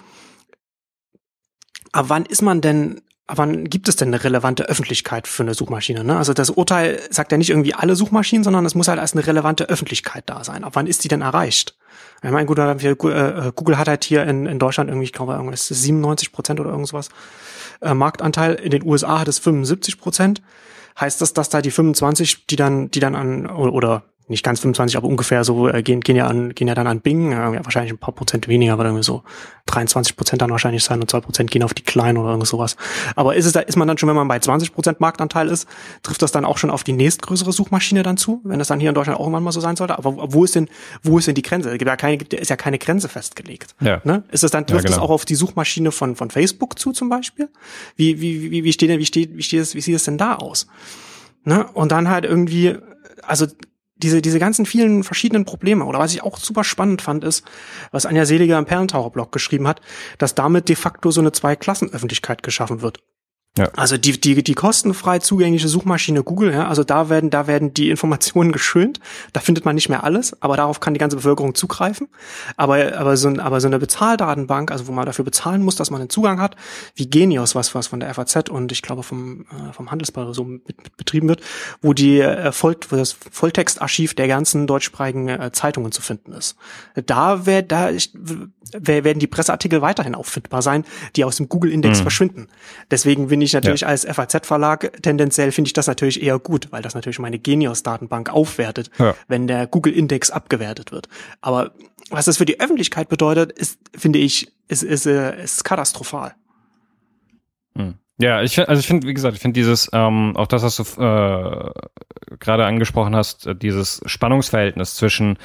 ab 1.91 2.05
wann 2.07 2.25
ist 2.25 2.41
man 2.41 2.61
denn 2.61 3.01
aber 3.27 3.39
wann 3.39 3.65
gibt 3.65 3.89
es 3.89 3.97
denn 3.97 4.07
eine 4.07 4.23
relevante 4.23 4.69
Öffentlichkeit 4.69 5.27
für 5.27 5.43
eine 5.43 5.53
Suchmaschine? 5.53 6.05
Ne? 6.05 6.17
Also 6.17 6.33
das 6.33 6.49
Urteil 6.49 7.01
sagt 7.09 7.33
ja 7.33 7.37
nicht 7.37 7.49
irgendwie 7.49 7.73
alle 7.73 7.97
Suchmaschinen, 7.97 8.45
sondern 8.45 8.65
es 8.65 8.73
muss 8.73 8.87
halt 8.87 8.99
als 8.99 9.13
eine 9.13 9.27
relevante 9.27 9.67
Öffentlichkeit 9.69 10.23
da 10.27 10.45
sein. 10.45 10.63
Ab 10.63 10.73
wann 10.75 10.87
ist 10.87 11.03
die 11.03 11.09
denn 11.09 11.21
erreicht? 11.21 11.75
Ich 12.23 12.31
meine, 12.31 12.45
gut, 12.45 12.57
äh, 12.57 13.51
Google 13.53 13.77
hat 13.77 13.89
halt 13.89 14.05
hier 14.05 14.23
in, 14.23 14.45
in 14.45 14.59
Deutschland 14.59 14.89
irgendwie, 14.89 15.05
ich 15.05 15.13
glaube, 15.13 15.33
irgendwas 15.33 15.67
97 15.67 16.31
Prozent 16.31 16.59
oder 16.61 16.69
irgendwas 16.69 17.09
äh, 17.81 17.93
Marktanteil. 17.93 18.55
In 18.55 18.71
den 18.71 18.83
USA 18.83 19.19
hat 19.19 19.27
es 19.27 19.39
75 19.39 19.99
Prozent. 19.99 20.41
Heißt 20.99 21.21
das, 21.21 21.33
dass 21.33 21.49
da 21.49 21.61
die 21.61 21.69
25, 21.69 22.47
die 22.47 22.55
dann, 22.55 22.89
die 22.89 23.01
dann 23.01 23.13
an, 23.13 23.45
oder 23.45 24.03
nicht 24.27 24.43
ganz 24.43 24.59
25, 24.59 24.97
aber 24.97 25.07
ungefähr 25.07 25.43
so 25.43 25.69
äh, 25.69 25.81
gehen, 25.81 26.01
gehen 26.01 26.15
ja 26.15 26.27
an, 26.27 26.53
gehen 26.53 26.67
ja 26.67 26.75
dann 26.75 26.87
an 26.87 26.99
Bing, 26.99 27.31
äh, 27.31 27.35
ja, 27.35 27.63
wahrscheinlich 27.63 27.93
ein 27.93 27.97
paar 27.97 28.13
Prozent 28.13 28.47
weniger, 28.47 28.73
aber 28.73 28.83
irgendwie 28.83 29.03
so 29.03 29.23
23 29.67 30.17
Prozent 30.17 30.41
dann 30.41 30.49
wahrscheinlich 30.49 30.83
sein 30.83 30.99
und 30.99 31.09
zwei 31.09 31.21
Prozent 31.21 31.49
gehen 31.49 31.63
auf 31.63 31.73
die 31.73 31.83
kleinen 31.83 32.17
oder 32.17 32.31
irgend 32.31 32.47
sowas. 32.47 32.75
Aber 33.15 33.35
ist 33.35 33.45
es 33.45 33.53
da, 33.53 33.61
ist 33.61 33.77
man 33.77 33.87
dann 33.87 33.97
schon, 33.97 34.09
wenn 34.09 34.15
man 34.15 34.27
bei 34.27 34.39
20 34.39 34.73
Prozent 34.73 34.99
Marktanteil 34.99 35.47
ist, 35.47 35.67
trifft 36.03 36.21
das 36.21 36.31
dann 36.31 36.43
auch 36.43 36.57
schon 36.57 36.69
auf 36.69 36.83
die 36.83 36.93
nächstgrößere 36.93 37.53
Suchmaschine 37.53 38.03
dann 38.03 38.17
zu, 38.17 38.41
wenn 38.43 38.59
das 38.59 38.67
dann 38.67 38.79
hier 38.79 38.89
in 38.89 38.95
Deutschland 38.95 39.17
auch 39.17 39.23
irgendwann 39.23 39.43
mal 39.43 39.51
so 39.51 39.61
sein 39.61 39.77
sollte? 39.77 39.97
Aber 39.97 40.33
wo 40.33 40.43
ist 40.43 40.55
denn, 40.55 40.67
wo 41.03 41.17
ist 41.17 41.27
denn 41.27 41.35
die 41.35 41.41
Grenze? 41.41 41.69
Es 41.69 41.77
gibt 41.77 41.87
ja 41.87 41.95
keine, 41.95 42.17
ist 42.17 42.49
ja 42.49 42.57
keine 42.57 42.79
Grenze 42.79 43.07
festgelegt. 43.07 43.75
Ja. 43.79 44.01
Ne? 44.03 44.23
Ist 44.31 44.43
es 44.43 44.51
dann, 44.51 44.67
trifft 44.67 44.83
ja, 44.83 44.89
genau. 44.89 44.95
das 44.95 45.03
auch 45.03 45.09
auf 45.09 45.25
die 45.25 45.35
Suchmaschine 45.35 45.91
von, 45.91 46.15
von 46.15 46.31
Facebook 46.31 46.77
zu 46.77 46.91
zum 46.91 47.07
Beispiel? 47.07 47.49
Wie, 47.95 48.19
wie, 48.19 48.51
wie, 48.51 48.63
wie 48.65 48.73
steht 48.73 48.89
denn, 48.89 48.99
wie 48.99 49.05
steht, 49.05 49.37
wie 49.37 49.43
steht 49.43 49.61
es, 49.61 49.73
wie 49.75 49.81
sieht 49.81 49.95
es 49.95 50.03
denn 50.03 50.17
da 50.17 50.35
aus? 50.35 50.67
Ne? 51.45 51.65
Und 51.73 51.93
dann 51.93 52.09
halt 52.09 52.25
irgendwie, 52.25 52.75
also 53.21 53.47
diese, 53.97 54.21
diese 54.21 54.39
ganzen 54.39 54.65
vielen 54.65 55.03
verschiedenen 55.03 55.45
Probleme, 55.45 55.85
oder 55.85 55.99
was 55.99 56.13
ich 56.13 56.23
auch 56.23 56.37
super 56.37 56.63
spannend 56.63 57.01
fand, 57.01 57.23
ist, 57.23 57.45
was 57.91 58.05
Anja 58.05 58.25
Seliger 58.25 58.57
im 58.57 58.65
Perlentaucher-Blog 58.65 59.31
geschrieben 59.31 59.67
hat, 59.67 59.81
dass 60.17 60.35
damit 60.35 60.69
de 60.69 60.75
facto 60.75 61.11
so 61.11 61.21
eine 61.21 61.31
Zweiklassenöffentlichkeit 61.31 62.43
geschaffen 62.43 62.81
wird. 62.81 62.99
Ja. 63.57 63.69
Also 63.75 63.97
die, 63.97 64.19
die, 64.19 64.43
die 64.43 64.53
kostenfrei 64.53 65.19
zugängliche 65.19 65.67
Suchmaschine 65.67 66.23
Google, 66.23 66.53
ja, 66.53 66.67
also 66.67 66.83
da 66.83 67.09
werden, 67.09 67.29
da 67.29 67.47
werden 67.47 67.73
die 67.73 67.89
Informationen 67.89 68.51
geschönt. 68.57 68.99
Da 69.33 69.39
findet 69.39 69.65
man 69.65 69.75
nicht 69.75 69.89
mehr 69.89 70.03
alles, 70.03 70.41
aber 70.41 70.57
darauf 70.57 70.79
kann 70.79 70.93
die 70.93 70.99
ganze 70.99 71.17
Bevölkerung 71.17 71.55
zugreifen. 71.55 72.07
Aber, 72.55 72.97
aber 72.97 73.17
so, 73.17 73.29
aber 73.29 73.61
so 73.61 73.67
eine 73.67 73.79
Bezahldatenbank, 73.79 74.71
also 74.71 74.87
wo 74.87 74.91
man 74.91 75.05
dafür 75.05 75.25
bezahlen 75.25 75.63
muss, 75.63 75.75
dass 75.75 75.91
man 75.91 75.99
den 75.99 76.09
Zugang 76.09 76.39
hat, 76.39 76.55
wie 76.95 77.09
Genius, 77.09 77.55
was, 77.55 77.75
was 77.75 77.87
von 77.87 77.99
der 77.99 78.13
FAZ 78.13 78.49
und 78.49 78.71
ich 78.71 78.81
glaube 78.81 79.03
vom, 79.03 79.41
äh, 79.41 79.73
vom 79.73 79.91
Handelsball 79.91 80.33
so 80.33 80.43
mit, 80.43 80.67
mit 80.67 80.97
betrieben 80.97 81.27
wird, 81.27 81.41
wo 81.81 81.93
die, 81.93 82.19
äh, 82.19 82.51
Voll, 82.51 82.77
wo 82.89 82.95
das 82.95 83.11
Volltextarchiv 83.11 84.13
der 84.13 84.27
ganzen 84.27 84.67
deutschsprachigen 84.67 85.29
äh, 85.29 85.51
Zeitungen 85.51 85.91
zu 85.91 86.01
finden 86.01 86.33
ist. 86.33 86.55
Da 87.05 87.45
wär, 87.45 87.61
da 87.61 87.89
ich, 87.89 88.11
werden 88.73 89.19
die 89.19 89.27
Presseartikel 89.27 89.81
weiterhin 89.81 90.15
auffindbar 90.15 90.61
sein, 90.61 90.85
die 91.15 91.23
aus 91.23 91.37
dem 91.37 91.49
Google-Index 91.49 91.99
mhm. 91.99 92.01
verschwinden. 92.03 92.47
Deswegen 92.91 93.27
bin 93.27 93.41
ich 93.41 93.46
natürlich 93.53 93.81
ja. 93.81 93.87
als 93.87 94.05
FAZ-Verlag 94.05 95.01
tendenziell 95.01 95.51
finde 95.51 95.67
ich 95.69 95.73
das 95.73 95.87
natürlich 95.87 96.21
eher 96.21 96.39
gut, 96.39 96.71
weil 96.71 96.81
das 96.81 96.95
natürlich 96.95 97.19
meine 97.19 97.39
Genius-Datenbank 97.39 98.29
aufwertet, 98.29 98.89
ja. 98.97 99.15
wenn 99.27 99.47
der 99.47 99.67
Google-Index 99.67 100.31
abgewertet 100.31 100.91
wird. 100.91 101.07
Aber 101.41 101.71
was 102.09 102.25
das 102.25 102.37
für 102.37 102.45
die 102.45 102.59
Öffentlichkeit 102.59 103.09
bedeutet, 103.09 103.51
ist, 103.51 103.79
finde 103.95 104.19
ich, 104.19 104.51
ist, 104.67 104.83
ist, 104.83 105.05
äh, 105.05 105.43
ist 105.43 105.63
katastrophal. 105.63 106.35
Mhm. 107.73 107.95
Ja, 108.19 108.41
ich 108.41 108.57
also 108.67 108.79
ich 108.79 108.87
finde, 108.87 109.07
wie 109.07 109.13
gesagt, 109.13 109.35
ich 109.35 109.41
finde 109.41 109.59
dieses, 109.59 109.89
ähm, 109.93 110.35
auch 110.35 110.47
das, 110.47 110.63
was 110.63 110.77
du 110.77 110.83
äh, 110.83 111.71
gerade 112.39 112.65
angesprochen 112.65 113.15
hast, 113.15 113.45
äh, 113.45 113.55
dieses 113.55 114.01
Spannungsverhältnis 114.05 114.95
zwischen 114.95 115.37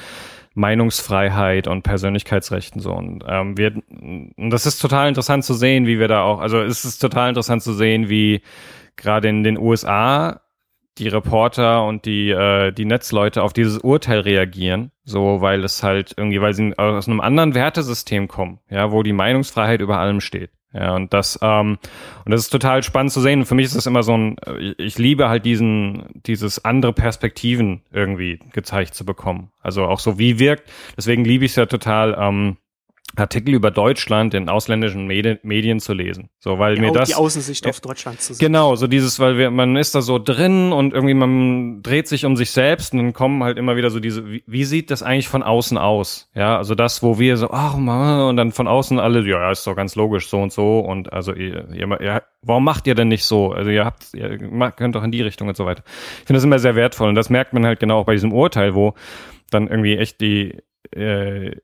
Meinungsfreiheit 0.53 1.67
und 1.67 1.83
Persönlichkeitsrechten 1.83 2.79
so. 2.79 2.93
Und 2.93 3.23
ähm, 3.27 3.57
wir, 3.57 3.73
und 3.89 4.49
das 4.49 4.65
ist 4.65 4.79
total 4.79 5.07
interessant 5.07 5.43
zu 5.45 5.53
sehen, 5.53 5.87
wie 5.87 5.99
wir 5.99 6.07
da 6.07 6.23
auch, 6.23 6.39
also 6.39 6.61
es 6.61 6.85
ist 6.85 6.99
total 6.99 7.29
interessant 7.29 7.63
zu 7.63 7.73
sehen, 7.73 8.09
wie 8.09 8.41
gerade 8.95 9.29
in 9.29 9.43
den 9.43 9.57
USA 9.57 10.41
die 10.99 11.07
Reporter 11.07 11.85
und 11.85 12.05
die, 12.05 12.29
äh, 12.29 12.71
die 12.71 12.85
Netzleute 12.85 13.41
auf 13.41 13.53
dieses 13.53 13.79
Urteil 13.79 14.19
reagieren, 14.19 14.91
so 15.03 15.41
weil 15.41 15.63
es 15.63 15.81
halt 15.81 16.13
irgendwie, 16.17 16.39
weil 16.39 16.53
sie 16.53 16.77
aus 16.77 17.07
einem 17.07 17.19
anderen 17.19 17.55
Wertesystem 17.55 18.27
kommen, 18.27 18.59
ja, 18.69 18.91
wo 18.91 19.01
die 19.01 19.13
Meinungsfreiheit 19.13 19.81
über 19.81 19.97
allem 19.97 20.21
steht. 20.21 20.51
Ja, 20.73 20.95
und 20.95 21.13
das, 21.13 21.37
ähm, 21.41 21.77
und 22.25 22.31
das 22.31 22.41
ist 22.41 22.49
total 22.49 22.81
spannend 22.81 23.11
zu 23.11 23.21
sehen. 23.21 23.39
Und 23.41 23.45
für 23.45 23.55
mich 23.55 23.67
ist 23.67 23.75
das 23.75 23.85
immer 23.85 24.01
so 24.01 24.17
ein, 24.17 24.37
ich, 24.59 24.79
ich 24.79 24.97
liebe 24.97 25.29
halt 25.29 25.45
diesen, 25.45 26.05
dieses 26.25 26.65
andere 26.65 26.93
Perspektiven 26.93 27.81
irgendwie 27.91 28.39
gezeigt 28.53 28.95
zu 28.95 29.05
bekommen. 29.05 29.51
Also 29.61 29.85
auch 29.85 29.99
so, 29.99 30.17
wie 30.17 30.39
wirkt. 30.39 30.69
Deswegen 30.97 31.25
liebe 31.25 31.45
ich 31.45 31.51
es 31.51 31.57
ja 31.57 31.67
total, 31.67 32.17
ähm, 32.19 32.57
Artikel 33.15 33.53
über 33.53 33.69
Deutschland 33.69 34.33
in 34.33 34.49
ausländischen 34.49 35.05
Medien, 35.05 35.37
Medien 35.43 35.79
zu 35.79 35.93
lesen. 35.93 36.29
So, 36.39 36.57
weil 36.57 36.75
ja, 36.75 36.81
mir 36.81 36.91
das 36.91 37.09
die 37.09 37.15
Außensicht 37.15 37.67
auf 37.67 37.79
Deutschland 37.79 38.19
zu 38.21 38.33
sehen. 38.33 38.45
Genau, 38.45 38.75
so 38.75 38.87
dieses, 38.87 39.19
weil 39.19 39.37
wir, 39.37 39.51
man 39.51 39.75
ist 39.75 39.93
da 39.93 40.01
so 40.01 40.17
drin 40.17 40.71
und 40.71 40.93
irgendwie 40.93 41.13
man 41.13 41.83
dreht 41.83 42.07
sich 42.07 42.25
um 42.25 42.35
sich 42.35 42.51
selbst 42.51 42.93
und 42.93 42.99
dann 42.99 43.13
kommen 43.13 43.43
halt 43.43 43.59
immer 43.59 43.75
wieder 43.75 43.91
so 43.91 43.99
diese, 43.99 44.29
wie, 44.29 44.43
wie 44.47 44.63
sieht 44.63 44.89
das 44.89 45.03
eigentlich 45.03 45.27
von 45.27 45.43
außen 45.43 45.77
aus? 45.77 46.31
Ja, 46.33 46.57
also 46.57 46.73
das, 46.73 47.03
wo 47.03 47.19
wir 47.19 47.37
so, 47.37 47.51
ach 47.51 47.77
man, 47.77 48.29
und 48.29 48.37
dann 48.37 48.51
von 48.51 48.67
außen 48.67 48.99
alle, 48.99 49.27
ja, 49.27 49.51
ist 49.51 49.67
doch 49.67 49.75
ganz 49.75 49.95
logisch 49.95 50.27
so 50.27 50.41
und 50.41 50.51
so 50.51 50.79
und 50.79 51.13
also 51.13 51.33
ihr, 51.33 51.69
ihr, 51.71 52.01
ihr 52.01 52.23
warum 52.41 52.63
macht 52.63 52.87
ihr 52.87 52.95
denn 52.95 53.09
nicht 53.09 53.25
so? 53.25 53.51
Also 53.51 53.69
ihr 53.69 53.85
habt, 53.85 54.13
ihr 54.13 54.37
könnt 54.71 54.95
doch 54.95 55.03
in 55.03 55.11
die 55.11 55.21
Richtung 55.21 55.47
und 55.47 55.57
so 55.57 55.65
weiter. 55.65 55.83
Ich 55.85 56.25
finde 56.25 56.37
das 56.37 56.43
immer 56.43 56.59
sehr 56.59 56.75
wertvoll 56.75 57.09
und 57.09 57.15
das 57.15 57.29
merkt 57.29 57.53
man 57.53 57.65
halt 57.65 57.79
genau 57.79 57.99
auch 57.99 58.05
bei 58.05 58.13
diesem 58.13 58.33
Urteil, 58.33 58.73
wo 58.73 58.95
dann 59.51 59.67
irgendwie 59.67 59.97
echt 59.97 60.19
die 60.19 60.57
äh, 60.91 61.55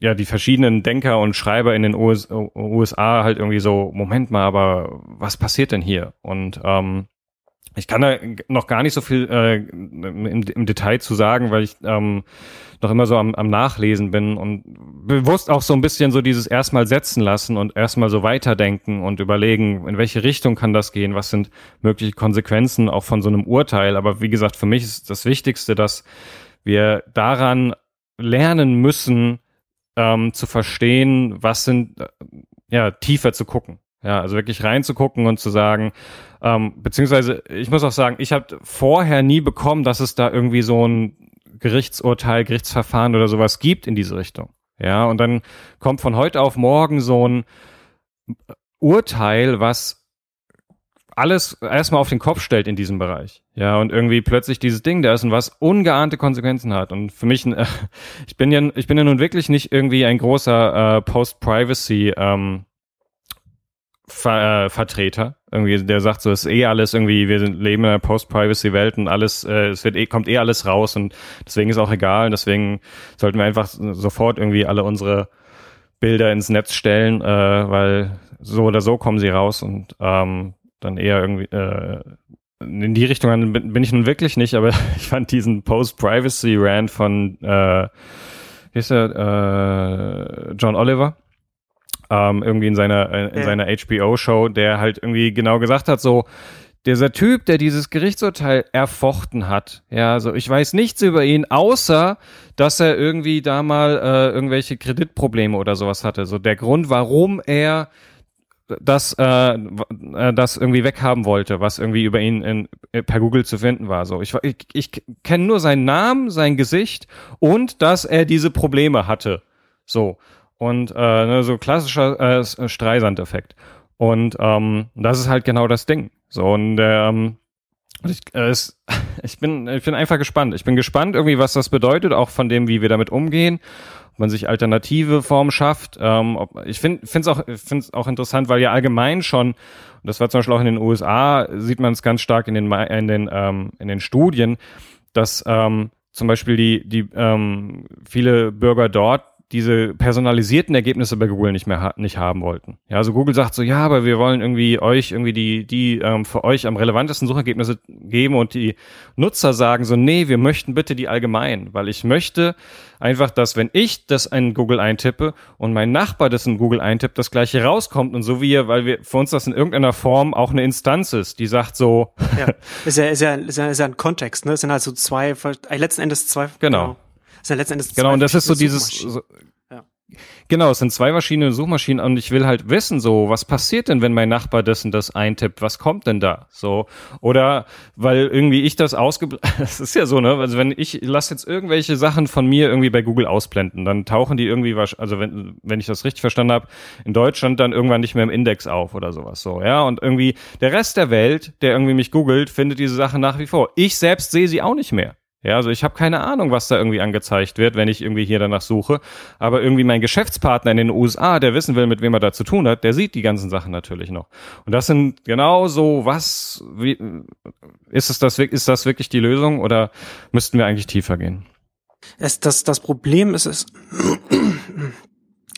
ja 0.00 0.14
die 0.14 0.24
verschiedenen 0.24 0.82
Denker 0.82 1.18
und 1.18 1.34
Schreiber 1.34 1.74
in 1.74 1.82
den 1.82 1.94
US 1.94 2.28
USA 2.30 3.24
halt 3.24 3.38
irgendwie 3.38 3.60
so 3.60 3.90
Moment 3.94 4.30
mal, 4.30 4.44
aber 4.44 5.00
was 5.04 5.36
passiert 5.36 5.72
denn 5.72 5.82
hier? 5.82 6.14
Und 6.22 6.60
ähm, 6.64 7.08
ich 7.76 7.86
kann 7.86 8.00
da 8.00 8.16
noch 8.48 8.66
gar 8.66 8.82
nicht 8.82 8.94
so 8.94 9.02
viel 9.02 9.28
äh, 9.30 9.56
im, 9.56 10.42
im 10.42 10.66
Detail 10.66 10.98
zu 10.98 11.14
sagen, 11.14 11.50
weil 11.50 11.62
ich 11.62 11.76
ähm, 11.84 12.24
noch 12.82 12.90
immer 12.90 13.06
so 13.06 13.18
am, 13.18 13.34
am 13.34 13.50
Nachlesen 13.50 14.10
bin 14.10 14.38
und 14.38 14.64
bewusst 15.06 15.50
auch 15.50 15.60
so 15.60 15.74
ein 15.74 15.82
bisschen 15.82 16.10
so 16.10 16.22
dieses 16.22 16.46
erstmal 16.46 16.86
setzen 16.86 17.20
lassen 17.22 17.58
und 17.58 17.76
erstmal 17.76 18.08
so 18.08 18.22
weiterdenken 18.22 19.02
und 19.02 19.20
überlegen, 19.20 19.86
in 19.88 19.98
welche 19.98 20.24
Richtung 20.24 20.54
kann 20.54 20.72
das 20.72 20.92
gehen, 20.92 21.14
was 21.14 21.28
sind 21.28 21.50
mögliche 21.82 22.12
Konsequenzen 22.12 22.88
auch 22.88 23.04
von 23.04 23.20
so 23.20 23.28
einem 23.28 23.44
Urteil. 23.44 23.96
Aber 23.96 24.22
wie 24.22 24.30
gesagt, 24.30 24.56
für 24.56 24.66
mich 24.66 24.82
ist 24.82 25.10
das 25.10 25.26
Wichtigste, 25.26 25.74
dass 25.74 26.02
wir 26.64 27.04
daran 27.12 27.74
lernen 28.18 28.74
müssen, 28.74 29.40
ähm, 29.96 30.32
zu 30.32 30.46
verstehen, 30.46 31.42
was 31.42 31.64
sind, 31.64 32.00
äh, 32.00 32.08
ja, 32.68 32.90
tiefer 32.90 33.32
zu 33.32 33.44
gucken. 33.44 33.78
Ja, 34.02 34.20
also 34.20 34.36
wirklich 34.36 34.62
reinzugucken 34.62 35.26
und 35.26 35.40
zu 35.40 35.50
sagen, 35.50 35.92
ähm, 36.42 36.74
beziehungsweise 36.82 37.42
ich 37.48 37.70
muss 37.70 37.82
auch 37.82 37.92
sagen, 37.92 38.16
ich 38.18 38.32
habe 38.32 38.58
vorher 38.62 39.22
nie 39.22 39.40
bekommen, 39.40 39.82
dass 39.82 40.00
es 40.00 40.14
da 40.14 40.30
irgendwie 40.30 40.62
so 40.62 40.86
ein 40.86 41.30
Gerichtsurteil, 41.58 42.44
Gerichtsverfahren 42.44 43.16
oder 43.16 43.28
sowas 43.28 43.58
gibt 43.58 43.86
in 43.86 43.94
diese 43.94 44.16
Richtung. 44.16 44.50
Ja, 44.78 45.06
und 45.06 45.18
dann 45.18 45.40
kommt 45.78 46.00
von 46.00 46.14
heute 46.14 46.40
auf 46.40 46.56
morgen 46.56 47.00
so 47.00 47.26
ein 47.26 47.44
Urteil, 48.78 49.58
was 49.58 49.95
alles 51.16 51.54
erstmal 51.62 52.02
auf 52.02 52.10
den 52.10 52.18
Kopf 52.18 52.40
stellt 52.40 52.68
in 52.68 52.76
diesem 52.76 52.98
Bereich. 52.98 53.42
Ja, 53.54 53.78
und 53.78 53.90
irgendwie 53.90 54.20
plötzlich 54.20 54.58
dieses 54.58 54.82
Ding 54.82 55.00
da 55.00 55.14
ist 55.14 55.24
und 55.24 55.30
was 55.30 55.48
ungeahnte 55.48 56.18
Konsequenzen 56.18 56.74
hat. 56.74 56.92
Und 56.92 57.10
für 57.10 57.24
mich, 57.24 57.46
äh, 57.46 57.64
ich 58.26 58.36
bin 58.36 58.52
ja, 58.52 58.60
ich 58.74 58.86
bin 58.86 58.98
ja 58.98 59.04
nun 59.04 59.18
wirklich 59.18 59.48
nicht 59.48 59.72
irgendwie 59.72 60.04
ein 60.04 60.18
großer 60.18 60.98
äh, 60.98 61.02
Post-Privacy 61.02 62.12
ähm, 62.16 62.66
Ver, 64.08 64.66
äh, 64.66 64.68
Vertreter. 64.68 65.36
Irgendwie, 65.50 65.82
der 65.82 66.00
sagt 66.00 66.20
so, 66.20 66.30
ist 66.30 66.46
eh 66.46 66.66
alles 66.66 66.94
irgendwie, 66.94 67.28
wir 67.28 67.40
sind, 67.40 67.60
leben 67.60 67.82
in 67.84 67.88
einer 67.88 67.98
Post-Privacy-Welt 67.98 68.98
und 68.98 69.08
alles, 69.08 69.42
äh, 69.42 69.68
es 69.70 69.84
wird 69.84 69.96
eh, 69.96 70.06
kommt 70.06 70.28
eh 70.28 70.38
alles 70.38 70.66
raus 70.66 70.96
und 70.96 71.14
deswegen 71.44 71.70
ist 71.70 71.78
auch 71.78 71.90
egal. 71.90 72.30
Deswegen 72.30 72.80
sollten 73.16 73.38
wir 73.38 73.46
einfach 73.46 73.66
sofort 73.66 74.38
irgendwie 74.38 74.66
alle 74.66 74.84
unsere 74.84 75.28
Bilder 75.98 76.30
ins 76.30 76.50
Netz 76.50 76.74
stellen, 76.74 77.22
äh, 77.22 77.24
weil 77.26 78.20
so 78.38 78.64
oder 78.64 78.82
so 78.82 78.98
kommen 78.98 79.18
sie 79.18 79.30
raus 79.30 79.62
und 79.62 79.96
ähm, 79.98 80.52
dann 80.80 80.96
eher 80.96 81.20
irgendwie 81.20 81.44
äh, 81.44 82.00
in 82.60 82.94
die 82.94 83.04
Richtung 83.04 83.52
bin, 83.52 83.72
bin 83.72 83.82
ich 83.82 83.92
nun 83.92 84.06
wirklich 84.06 84.36
nicht, 84.36 84.54
aber 84.54 84.68
ich 84.96 85.08
fand 85.08 85.30
diesen 85.30 85.62
Post-Privacy-Rant 85.62 86.90
von 86.90 87.38
äh, 87.42 87.88
wie 88.72 88.78
ist 88.78 88.90
der, 88.90 90.50
äh, 90.50 90.52
John 90.58 90.74
Oliver 90.74 91.16
ähm, 92.10 92.42
irgendwie 92.42 92.66
in 92.66 92.74
seiner 92.74 93.32
in 93.32 93.38
ja. 93.38 93.44
seiner 93.44 93.66
HBO-Show, 93.66 94.48
der 94.48 94.78
halt 94.78 94.98
irgendwie 94.98 95.32
genau 95.32 95.58
gesagt 95.58 95.88
hat, 95.88 96.00
so 96.00 96.24
dieser 96.84 97.10
Typ, 97.10 97.46
der 97.46 97.58
dieses 97.58 97.90
Gerichtsurteil 97.90 98.64
erfochten 98.72 99.48
hat, 99.48 99.82
ja, 99.90 100.12
also 100.12 100.34
ich 100.34 100.48
weiß 100.48 100.72
nichts 100.74 101.02
über 101.02 101.24
ihn, 101.24 101.44
außer 101.46 102.16
dass 102.54 102.78
er 102.78 102.96
irgendwie 102.96 103.42
da 103.42 103.64
mal 103.64 103.98
äh, 103.98 104.30
irgendwelche 104.32 104.76
Kreditprobleme 104.76 105.56
oder 105.56 105.74
sowas 105.74 106.04
hatte. 106.04 106.26
So 106.26 106.38
der 106.38 106.54
Grund, 106.54 106.88
warum 106.88 107.42
er 107.44 107.88
das, 108.80 109.14
äh, 109.18 109.54
äh, 109.54 110.32
das 110.32 110.56
irgendwie 110.56 110.84
weghaben 110.84 111.24
wollte, 111.24 111.60
was 111.60 111.78
irgendwie 111.78 112.04
über 112.04 112.20
ihn 112.20 112.42
in, 112.42 112.68
äh, 112.92 113.02
per 113.02 113.20
Google 113.20 113.44
zu 113.44 113.58
finden 113.58 113.88
war. 113.88 114.06
So, 114.06 114.22
ich, 114.22 114.34
ich, 114.42 114.56
ich 114.72 115.02
kenne 115.22 115.44
nur 115.44 115.60
seinen 115.60 115.84
Namen, 115.84 116.30
sein 116.30 116.56
Gesicht 116.56 117.06
und 117.38 117.82
dass 117.82 118.04
er 118.04 118.24
diese 118.24 118.50
Probleme 118.50 119.06
hatte. 119.06 119.42
So 119.84 120.18
und 120.58 120.90
äh, 120.90 121.26
ne, 121.26 121.42
so 121.42 121.58
klassischer 121.58 122.40
äh, 122.40 122.68
Streisand-Effekt. 122.68 123.54
Und 123.98 124.36
ähm, 124.38 124.86
das 124.94 125.20
ist 125.20 125.28
halt 125.28 125.44
genau 125.44 125.68
das 125.68 125.86
Ding. 125.86 126.10
So 126.28 126.52
und 126.52 126.78
ähm, 126.80 127.36
ich, 128.04 128.20
äh, 128.34 128.48
es, 128.48 128.80
ich 129.22 129.38
bin 129.38 129.68
ich 129.68 129.84
bin 129.84 129.94
einfach 129.94 130.18
gespannt. 130.18 130.54
Ich 130.54 130.64
bin 130.64 130.76
gespannt 130.76 131.14
irgendwie, 131.14 131.38
was 131.38 131.52
das 131.52 131.68
bedeutet, 131.68 132.12
auch 132.12 132.30
von 132.30 132.48
dem, 132.48 132.68
wie 132.68 132.82
wir 132.82 132.88
damit 132.88 133.10
umgehen 133.10 133.60
man 134.18 134.30
sich 134.30 134.48
alternative 134.48 135.22
Formen 135.22 135.50
schafft. 135.50 135.98
Ähm, 136.00 136.36
ob, 136.36 136.66
ich 136.66 136.80
finde 136.80 137.00
es 137.04 137.28
auch, 137.28 137.42
auch 137.92 138.06
interessant, 138.06 138.48
weil 138.48 138.60
ja 138.60 138.72
allgemein 138.72 139.22
schon, 139.22 139.48
und 139.48 139.56
das 140.04 140.20
war 140.20 140.28
zum 140.28 140.38
Beispiel 140.38 140.54
auch 140.54 140.60
in 140.60 140.66
den 140.66 140.78
USA, 140.78 141.48
sieht 141.56 141.80
man 141.80 141.92
es 141.92 142.02
ganz 142.02 142.20
stark 142.20 142.48
in 142.48 142.54
den, 142.54 142.72
in 142.72 143.08
den, 143.08 143.28
ähm, 143.32 143.70
in 143.78 143.88
den 143.88 144.00
Studien, 144.00 144.56
dass 145.12 145.44
ähm, 145.46 145.90
zum 146.12 146.28
Beispiel 146.28 146.56
die, 146.56 146.88
die 146.88 147.08
ähm, 147.14 147.84
viele 148.08 148.52
Bürger 148.52 148.88
dort 148.88 149.24
diese 149.52 149.94
personalisierten 149.94 150.74
Ergebnisse 150.74 151.16
bei 151.16 151.28
Google 151.28 151.52
nicht 151.52 151.68
mehr 151.68 151.80
ha 151.80 151.94
nicht 151.96 152.18
haben 152.18 152.42
wollten. 152.42 152.78
Ja, 152.88 152.96
also 152.96 153.12
Google 153.12 153.34
sagt 153.34 153.54
so, 153.54 153.62
ja, 153.62 153.78
aber 153.78 154.04
wir 154.04 154.18
wollen 154.18 154.40
irgendwie 154.40 154.80
euch 154.80 155.12
irgendwie 155.12 155.32
die 155.32 155.66
die 155.66 155.98
ähm, 155.98 156.24
für 156.24 156.42
euch 156.42 156.66
am 156.66 156.76
relevantesten 156.76 157.28
Suchergebnisse 157.28 157.78
geben 157.86 158.34
und 158.34 158.54
die 158.54 158.74
Nutzer 159.14 159.52
sagen 159.52 159.84
so, 159.84 159.94
nee, 159.94 160.26
wir 160.26 160.38
möchten 160.38 160.74
bitte 160.74 160.96
die 160.96 161.06
allgemein, 161.06 161.72
weil 161.72 161.88
ich 161.88 162.02
möchte 162.02 162.56
einfach, 162.98 163.30
dass 163.30 163.56
wenn 163.56 163.70
ich 163.72 164.06
das 164.06 164.26
in 164.26 164.52
Google 164.52 164.80
eintippe 164.80 165.32
und 165.58 165.72
mein 165.72 165.92
Nachbar 165.92 166.28
das 166.28 166.46
in 166.46 166.58
Google 166.58 166.80
eintippt, 166.80 167.16
das 167.16 167.30
gleiche 167.30 167.62
rauskommt 167.62 168.16
und 168.16 168.24
so 168.24 168.40
wie 168.40 168.56
weil 168.66 168.84
wir 168.84 168.98
für 169.04 169.18
uns 169.18 169.30
das 169.30 169.46
in 169.46 169.52
irgendeiner 169.52 169.92
Form 169.92 170.34
auch 170.34 170.50
eine 170.50 170.64
Instanz 170.64 171.12
ist, 171.12 171.38
die 171.38 171.46
sagt 171.46 171.76
so, 171.76 172.14
ja, 172.36 172.52
ist 172.84 172.98
ja 172.98 173.04
ist 173.06 173.20
ja 173.20 173.34
ist 173.34 173.58
ja, 173.58 173.68
ist 173.68 173.78
ja 173.78 173.84
ein 173.84 173.96
Kontext, 173.96 174.44
ne? 174.44 174.54
Es 174.54 174.62
sind 174.62 174.72
halt 174.72 174.82
so 174.82 174.90
zwei 174.90 175.34
letzten 175.70 176.02
Endes 176.02 176.26
zwei 176.26 176.48
genau. 176.58 176.82
genau 176.82 176.96
ist 177.46 177.50
ja 177.50 177.56
letztendlich 177.56 177.94
Genau, 177.94 178.12
und 178.12 178.20
das 178.20 178.34
ist 178.34 178.46
so 178.46 178.56
dieses, 178.56 178.88
so, 178.88 179.22
ja. 179.70 179.84
Genau, 180.48 180.70
es 180.70 180.80
sind 180.80 180.92
zwei 180.92 181.12
verschiedene 181.12 181.52
Suchmaschinen 181.52 182.04
und 182.04 182.16
ich 182.16 182.32
will 182.32 182.44
halt 182.44 182.68
wissen, 182.68 182.98
so, 182.98 183.28
was 183.28 183.44
passiert 183.44 183.86
denn, 183.88 184.02
wenn 184.02 184.12
mein 184.12 184.28
Nachbar 184.28 184.64
das 184.64 184.84
und 184.84 184.90
das 184.90 185.14
eintippt? 185.14 185.62
Was 185.62 185.78
kommt 185.78 186.08
denn 186.08 186.18
da? 186.18 186.48
So, 186.50 186.86
oder 187.20 187.66
weil 187.94 188.26
irgendwie 188.26 188.62
ich 188.62 188.74
das 188.74 188.94
ausge, 188.94 189.28
das 189.58 189.78
ist 189.78 189.94
ja 189.94 190.06
so, 190.06 190.20
ne? 190.20 190.34
Also 190.38 190.58
wenn 190.58 190.74
ich 190.76 190.98
lasse 191.02 191.34
jetzt 191.34 191.46
irgendwelche 191.46 191.96
Sachen 191.96 192.26
von 192.26 192.46
mir 192.46 192.68
irgendwie 192.68 192.90
bei 192.90 193.02
Google 193.02 193.26
ausblenden, 193.26 193.84
dann 193.84 194.04
tauchen 194.04 194.36
die 194.36 194.46
irgendwie, 194.46 194.74
also 194.74 195.20
wenn, 195.20 195.58
wenn 195.62 195.78
ich 195.78 195.86
das 195.86 196.04
richtig 196.04 196.22
verstanden 196.22 196.52
habe, 196.52 196.66
in 197.04 197.12
Deutschland 197.12 197.60
dann 197.60 197.72
irgendwann 197.72 198.00
nicht 198.00 198.16
mehr 198.16 198.24
im 198.24 198.30
Index 198.30 198.66
auf 198.66 198.96
oder 198.96 199.12
sowas 199.12 199.40
so, 199.40 199.62
ja? 199.62 199.82
Und 199.82 200.02
irgendwie 200.02 200.34
der 200.60 200.72
Rest 200.72 200.96
der 200.96 201.10
Welt, 201.10 201.52
der 201.62 201.70
irgendwie 201.70 201.94
mich 201.94 202.10
googelt, 202.10 202.50
findet 202.50 202.80
diese 202.80 202.96
Sachen 202.96 203.20
nach 203.20 203.38
wie 203.38 203.46
vor. 203.46 203.70
Ich 203.76 203.96
selbst 203.98 204.32
sehe 204.32 204.48
sie 204.48 204.62
auch 204.62 204.74
nicht 204.74 204.90
mehr. 204.90 205.16
Ja, 205.46 205.54
also 205.54 205.70
ich 205.70 205.84
habe 205.84 205.94
keine 205.94 206.24
Ahnung, 206.24 206.50
was 206.50 206.66
da 206.66 206.76
irgendwie 206.76 207.00
angezeigt 207.00 207.56
wird, 207.56 207.76
wenn 207.76 207.86
ich 207.86 208.02
irgendwie 208.02 208.24
hier 208.24 208.40
danach 208.40 208.62
suche. 208.62 209.00
Aber 209.38 209.62
irgendwie 209.62 209.84
mein 209.84 210.00
Geschäftspartner 210.00 210.72
in 210.72 210.76
den 210.76 210.90
USA, 210.90 211.38
der 211.38 211.54
wissen 211.54 211.76
will, 211.76 211.86
mit 211.86 212.00
wem 212.00 212.14
er 212.14 212.18
da 212.18 212.32
zu 212.32 212.42
tun 212.42 212.66
hat, 212.66 212.82
der 212.82 212.92
sieht 212.92 213.14
die 213.14 213.22
ganzen 213.22 213.48
Sachen 213.48 213.70
natürlich 213.70 214.10
noch. 214.10 214.26
Und 214.64 214.72
das 214.72 214.86
sind 214.86 215.24
genau 215.24 215.68
so, 215.68 216.04
was, 216.04 216.64
wie, 216.74 216.98
ist 217.90 218.10
es 218.10 218.18
das, 218.18 218.40
ist 218.40 218.66
das 218.66 218.86
wirklich 218.86 219.08
die 219.08 219.20
Lösung 219.20 219.60
oder 219.60 219.92
müssten 220.32 220.58
wir 220.58 220.66
eigentlich 220.66 220.88
tiefer 220.88 221.16
gehen? 221.16 221.46
Es, 222.18 222.40
das, 222.40 222.64
das 222.64 222.80
Problem 222.80 223.32
ist 223.32 223.46
es, 223.46 223.66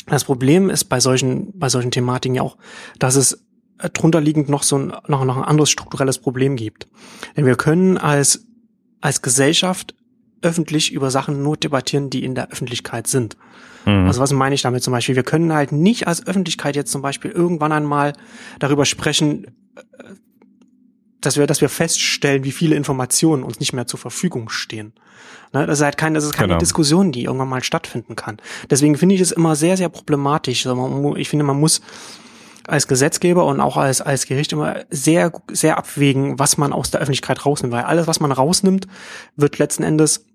das 0.07 0.25
Problem 0.25 0.69
ist 0.69 0.85
bei 0.85 1.01
solchen, 1.01 1.59
bei 1.59 1.71
solchen 1.71 1.93
Thematiken 1.93 2.35
ja 2.35 2.43
auch, 2.43 2.59
dass 2.99 3.17
es 3.17 3.43
drunterliegend 3.79 4.51
noch 4.51 4.65
so 4.65 4.77
ein, 4.77 4.93
noch, 5.07 5.25
noch 5.25 5.39
ein 5.39 5.45
anderes 5.45 5.71
strukturelles 5.71 6.19
Problem 6.19 6.57
gibt. 6.57 6.89
Denn 7.39 7.47
wir 7.47 7.57
können 7.57 7.97
als 7.97 8.48
als 9.01 9.23
Gesellschaft 9.23 9.95
öffentlich 10.43 10.93
über 10.93 11.11
Sachen 11.11 11.43
nur 11.43 11.57
debattieren, 11.57 12.11
die 12.11 12.25
in 12.25 12.35
der 12.35 12.51
Öffentlichkeit 12.51 13.07
sind. 13.07 13.37
Mhm. 13.85 14.07
Also 14.07 14.21
was 14.21 14.33
meine 14.33 14.55
ich 14.55 14.63
damit 14.63 14.83
zum 14.83 14.93
Beispiel? 14.93 15.17
Wir 15.17 15.25
können 15.25 15.53
halt 15.53 15.73
nicht 15.73 16.07
als 16.07 16.27
Öffentlichkeit 16.27 16.77
jetzt 16.77 16.93
zum 16.93 17.03
Beispiel 17.03 17.31
irgendwann 17.31 17.73
einmal 17.73 18.13
darüber 18.59 18.85
sprechen, 18.85 19.47
äh, 19.77 19.83
dass 21.21 21.37
wir, 21.37 21.47
dass 21.47 21.61
wir 21.61 21.69
feststellen, 21.69 22.45
wie 22.45 22.53
viele 22.53 22.77
Informationen 22.77 23.43
uns 23.43 23.59
nicht 23.59 23.73
mehr 23.73 23.87
zur 23.87 23.99
Verfügung 23.99 24.49
stehen. 24.49 24.93
Ne, 25.53 25.67
das 25.67 25.79
ist 25.79 25.85
halt 25.85 25.97
kein, 25.97 26.15
das 26.15 26.25
ist 26.25 26.35
keine 26.35 26.49
genau. 26.49 26.59
Diskussion, 26.59 27.11
die 27.11 27.25
irgendwann 27.25 27.49
mal 27.49 27.65
stattfinden 27.65 28.15
kann. 28.17 28.37
Deswegen 28.71 28.97
finde 28.97 29.15
ich 29.15 29.21
es 29.21 29.33
immer 29.33 29.57
sehr, 29.57 29.77
sehr 29.77 29.89
problematisch. 29.89 30.67
Ich 31.17 31.29
finde, 31.29 31.45
man 31.45 31.59
muss 31.59 31.81
als 32.69 32.87
Gesetzgeber 32.87 33.47
und 33.47 33.61
auch 33.61 33.77
als, 33.77 34.01
als 34.01 34.27
Gericht 34.27 34.53
immer 34.53 34.85
sehr, 34.91 35.33
sehr 35.51 35.79
abwägen, 35.79 36.39
was 36.39 36.59
man 36.59 36.73
aus 36.73 36.91
der 36.91 37.01
Öffentlichkeit 37.01 37.45
rausnimmt, 37.45 37.73
weil 37.73 37.85
alles, 37.85 38.07
was 38.07 38.21
man 38.21 38.31
rausnimmt, 38.31 38.87
wird 39.37 39.59
letzten 39.59 39.83
Endes, 39.83 40.27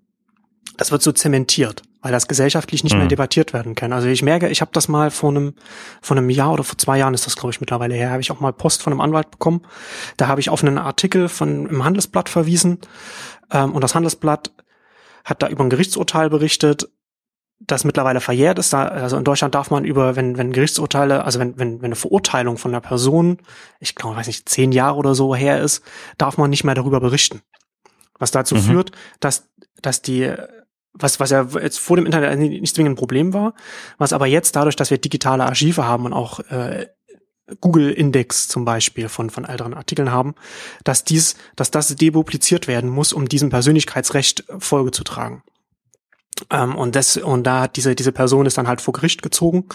das 0.76 0.90
wird 0.90 1.02
so 1.02 1.12
zementiert, 1.12 1.82
weil 2.02 2.10
das 2.10 2.26
gesellschaftlich 2.26 2.82
nicht 2.82 2.94
mhm. 2.94 3.00
mehr 3.00 3.08
debattiert 3.08 3.52
werden 3.52 3.76
kann. 3.76 3.92
Also 3.92 4.08
ich 4.08 4.22
merke, 4.22 4.48
ich 4.48 4.60
habe 4.60 4.72
das 4.74 4.88
mal 4.88 5.12
vor 5.12 5.30
einem, 5.30 5.54
vor 6.02 6.16
einem 6.16 6.28
Jahr 6.28 6.52
oder 6.52 6.64
vor 6.64 6.76
zwei 6.76 6.98
Jahren 6.98 7.14
ist 7.14 7.26
das, 7.26 7.36
glaube 7.36 7.52
ich, 7.52 7.60
mittlerweile 7.60 7.94
her, 7.94 8.10
habe 8.10 8.20
ich 8.20 8.32
auch 8.32 8.40
mal 8.40 8.52
Post 8.52 8.82
von 8.82 8.92
einem 8.92 9.00
Anwalt 9.00 9.30
bekommen. 9.30 9.62
Da 10.16 10.26
habe 10.26 10.40
ich 10.40 10.50
auf 10.50 10.64
einen 10.64 10.78
Artikel 10.78 11.28
von 11.28 11.66
im 11.66 11.84
Handelsblatt 11.84 12.28
verwiesen 12.28 12.78
ähm, 13.52 13.72
und 13.72 13.82
das 13.82 13.94
Handelsblatt 13.94 14.50
hat 15.24 15.42
da 15.42 15.48
über 15.48 15.64
ein 15.64 15.70
Gerichtsurteil 15.70 16.28
berichtet, 16.28 16.88
das 17.60 17.84
mittlerweile 17.84 18.20
verjährt 18.20 18.58
ist. 18.58 18.72
Da, 18.72 18.86
also 18.86 19.16
in 19.16 19.24
Deutschland 19.24 19.54
darf 19.54 19.70
man 19.70 19.84
über, 19.84 20.16
wenn, 20.16 20.36
wenn 20.36 20.52
Gerichtsurteile, 20.52 21.24
also 21.24 21.38
wenn, 21.38 21.58
wenn, 21.58 21.80
wenn 21.80 21.86
eine 21.86 21.96
Verurteilung 21.96 22.58
von 22.58 22.72
einer 22.72 22.80
Person, 22.80 23.38
ich 23.80 23.94
glaube, 23.94 24.16
weiß 24.16 24.26
nicht, 24.26 24.48
zehn 24.48 24.72
Jahre 24.72 24.96
oder 24.96 25.14
so 25.14 25.34
her 25.34 25.60
ist, 25.60 25.82
darf 26.18 26.36
man 26.36 26.50
nicht 26.50 26.64
mehr 26.64 26.74
darüber 26.74 27.00
berichten. 27.00 27.42
Was 28.18 28.30
dazu 28.30 28.54
mhm. 28.56 28.60
führt, 28.60 28.92
dass, 29.20 29.48
dass 29.80 30.02
die, 30.02 30.32
was, 30.92 31.20
was 31.20 31.30
ja 31.30 31.46
jetzt 31.60 31.78
vor 31.78 31.96
dem 31.96 32.06
Internet 32.06 32.38
nicht 32.38 32.74
zwingend 32.74 32.94
ein 32.94 32.98
Problem 32.98 33.32
war, 33.32 33.54
was 33.98 34.12
aber 34.12 34.26
jetzt 34.26 34.56
dadurch, 34.56 34.76
dass 34.76 34.90
wir 34.90 34.98
digitale 34.98 35.44
Archive 35.44 35.84
haben 35.84 36.06
und 36.06 36.12
auch 36.12 36.40
äh, 36.50 36.86
Google 37.60 37.90
Index 37.90 38.48
zum 38.48 38.64
Beispiel 38.64 39.08
von, 39.08 39.28
von 39.28 39.44
älteren 39.44 39.74
Artikeln 39.74 40.10
haben, 40.10 40.34
dass 40.82 41.04
dies, 41.04 41.36
dass 41.56 41.70
das 41.70 41.94
depubliziert 41.94 42.68
werden 42.68 42.88
muss, 42.88 43.12
um 43.12 43.28
diesem 43.28 43.50
Persönlichkeitsrecht 43.50 44.44
Folge 44.58 44.92
zu 44.92 45.04
tragen. 45.04 45.42
Ähm, 46.50 46.74
und 46.74 46.96
das, 46.96 47.16
und 47.16 47.44
da 47.44 47.60
hat 47.60 47.76
diese, 47.76 47.94
diese 47.94 48.10
Person 48.10 48.46
ist 48.46 48.58
dann 48.58 48.66
halt 48.66 48.80
vor 48.80 48.92
Gericht 48.92 49.22
gezogen. 49.22 49.66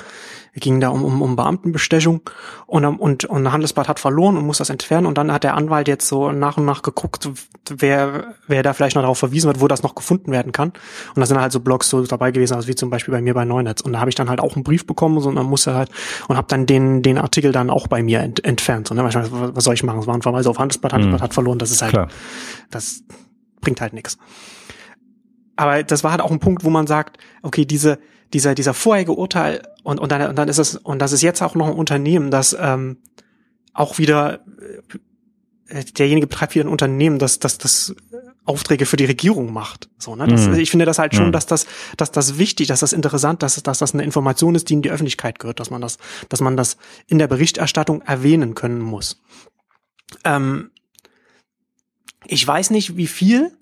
Es 0.54 0.62
ging 0.62 0.82
da 0.82 0.90
um, 0.90 1.06
um, 1.06 1.22
um 1.22 1.36
Beamtenbestechung 1.36 2.22
und, 2.66 2.86
und, 2.86 3.26
und 3.26 3.52
Handelsblatt 3.52 3.88
hat 3.88 4.00
verloren 4.00 4.36
und 4.36 4.46
muss 4.46 4.58
das 4.58 4.70
entfernen. 4.70 5.08
Und 5.08 5.18
dann 5.18 5.32
hat 5.32 5.44
der 5.44 5.56
Anwalt 5.56 5.88
jetzt 5.88 6.08
so 6.08 6.32
nach 6.32 6.58
und 6.58 6.66
nach 6.66 6.82
geguckt, 6.82 7.30
wer, 7.70 8.36
wer 8.48 8.62
da 8.62 8.74
vielleicht 8.74 8.96
noch 8.96 9.04
darauf 9.04 9.20
verwiesen 9.20 9.48
wird, 9.48 9.62
wo 9.62 9.68
das 9.68 9.84
noch 9.84 9.96
gefunden 9.96 10.32
werden 10.32 10.52
kann. 10.52 10.70
Und 11.16 11.20
da 11.22 11.26
sind 11.26 11.40
halt 11.40 11.54
so 11.54 11.62
Blogs 11.62 11.90
so 11.90 12.06
dabei 12.06 12.32
gewesen, 12.32 12.56
also 12.56 12.68
wie 12.68 12.76
zum 12.76 12.90
Beispiel 12.90 13.14
bei 13.14 13.22
mir 13.22 13.34
bei 13.34 13.46
Neunetz. 13.46 13.80
Und 13.82 13.94
da 13.94 14.00
habe 14.02 14.10
ich 14.10 14.16
dann 14.16 14.30
halt 14.30 14.42
auch 14.42 14.56
einen 14.56 14.64
Brief 14.64 14.86
bekommen, 14.86 15.22
so, 15.22 15.30
und 15.30 15.36
dann 15.36 15.46
musste 15.46 15.76
halt, 15.76 15.90
und 16.28 16.36
habe 16.36 16.48
dann 16.50 16.66
den, 16.66 17.04
den 17.04 17.18
Artikel 17.18 17.54
dann 17.54 17.70
auch 17.70 17.88
bei 17.88 18.04
mir 18.04 18.20
ent, 18.20 18.44
entfernt. 18.44 18.90
So, 18.90 18.96
ne? 18.96 19.04
was, 19.04 19.16
was 19.16 19.64
soll 19.64 19.76
ich 19.76 19.84
machen? 19.84 20.00
Es 20.00 20.08
war 20.08 20.16
ein 20.16 20.22
Verweis 20.22 20.46
auf 20.46 20.60
Handelsblatt, 20.60 20.92
Handelsblatt 20.92 21.22
mhm. 21.22 21.24
hat 21.24 21.34
verloren, 21.34 21.60
das 21.60 21.72
ist 21.72 21.82
halt, 21.82 21.94
Klar. 21.94 22.10
das 22.70 23.04
bringt 23.62 23.80
halt 23.80 23.94
nichts 23.94 24.18
aber 25.60 25.84
das 25.84 26.06
war 26.06 26.12
halt 26.12 26.22
auch 26.22 26.32
ein 26.32 26.40
Punkt, 26.40 26.64
wo 26.64 26.70
man 26.70 26.88
sagt, 26.88 27.18
okay, 27.42 27.66
diese, 27.66 28.00
dieser, 28.34 28.56
dieser 28.56 28.74
vorherige 28.74 29.12
Urteil 29.12 29.62
und, 29.84 30.00
und, 30.00 30.10
dann, 30.10 30.30
und 30.30 30.38
dann 30.38 30.48
ist 30.48 30.58
es, 30.58 30.78
und 30.78 31.00
das 31.00 31.12
ist 31.12 31.22
jetzt 31.22 31.42
auch 31.42 31.54
noch 31.54 31.68
ein 31.68 31.74
Unternehmen, 31.74 32.32
das 32.32 32.56
ähm, 32.58 32.96
auch 33.74 33.98
wieder, 33.98 34.40
äh, 35.68 35.84
derjenige 35.84 36.28
betreibt 36.28 36.56
wieder 36.56 36.64
ein 36.64 36.72
Unternehmen, 36.72 37.20
das, 37.20 37.40
das, 37.40 37.58
das 37.58 37.94
Aufträge 38.46 38.86
für 38.86 38.96
die 38.96 39.04
Regierung 39.04 39.52
macht. 39.52 39.90
So, 39.98 40.16
ne? 40.16 40.28
Das, 40.28 40.48
mhm. 40.48 40.56
Ich 40.56 40.72
finde 40.72 40.86
das 40.86 40.98
halt 40.98 41.14
schon, 41.14 41.28
mhm. 41.28 41.32
dass 41.34 41.46
das, 41.46 41.68
dass 41.98 42.12
das 42.12 42.38
wichtig, 42.38 42.70
dass 42.70 42.80
das 42.80 42.94
interessant, 42.94 43.44
dass, 43.44 43.62
dass 43.62 43.80
das 43.80 43.94
eine 43.94 44.04
Information 44.04 44.56
ist, 44.56 44.70
die 44.70 44.76
in 44.76 44.82
die 44.82 44.92
Öffentlichkeit 44.92 45.40
gehört, 45.40 45.60
dass 45.60 45.72
man 45.72 45.82
das, 45.82 45.98
dass 46.30 46.40
man 46.40 46.56
das 46.56 46.78
in 47.08 47.20
der 47.20 47.28
Berichterstattung 47.28 48.02
erwähnen 48.04 48.56
können 48.56 48.80
muss. 48.80 49.22
Ähm, 50.24 50.72
ich 52.26 52.48
weiß 52.48 52.70
nicht, 52.70 52.96
wie 52.96 53.08
viel 53.08 53.59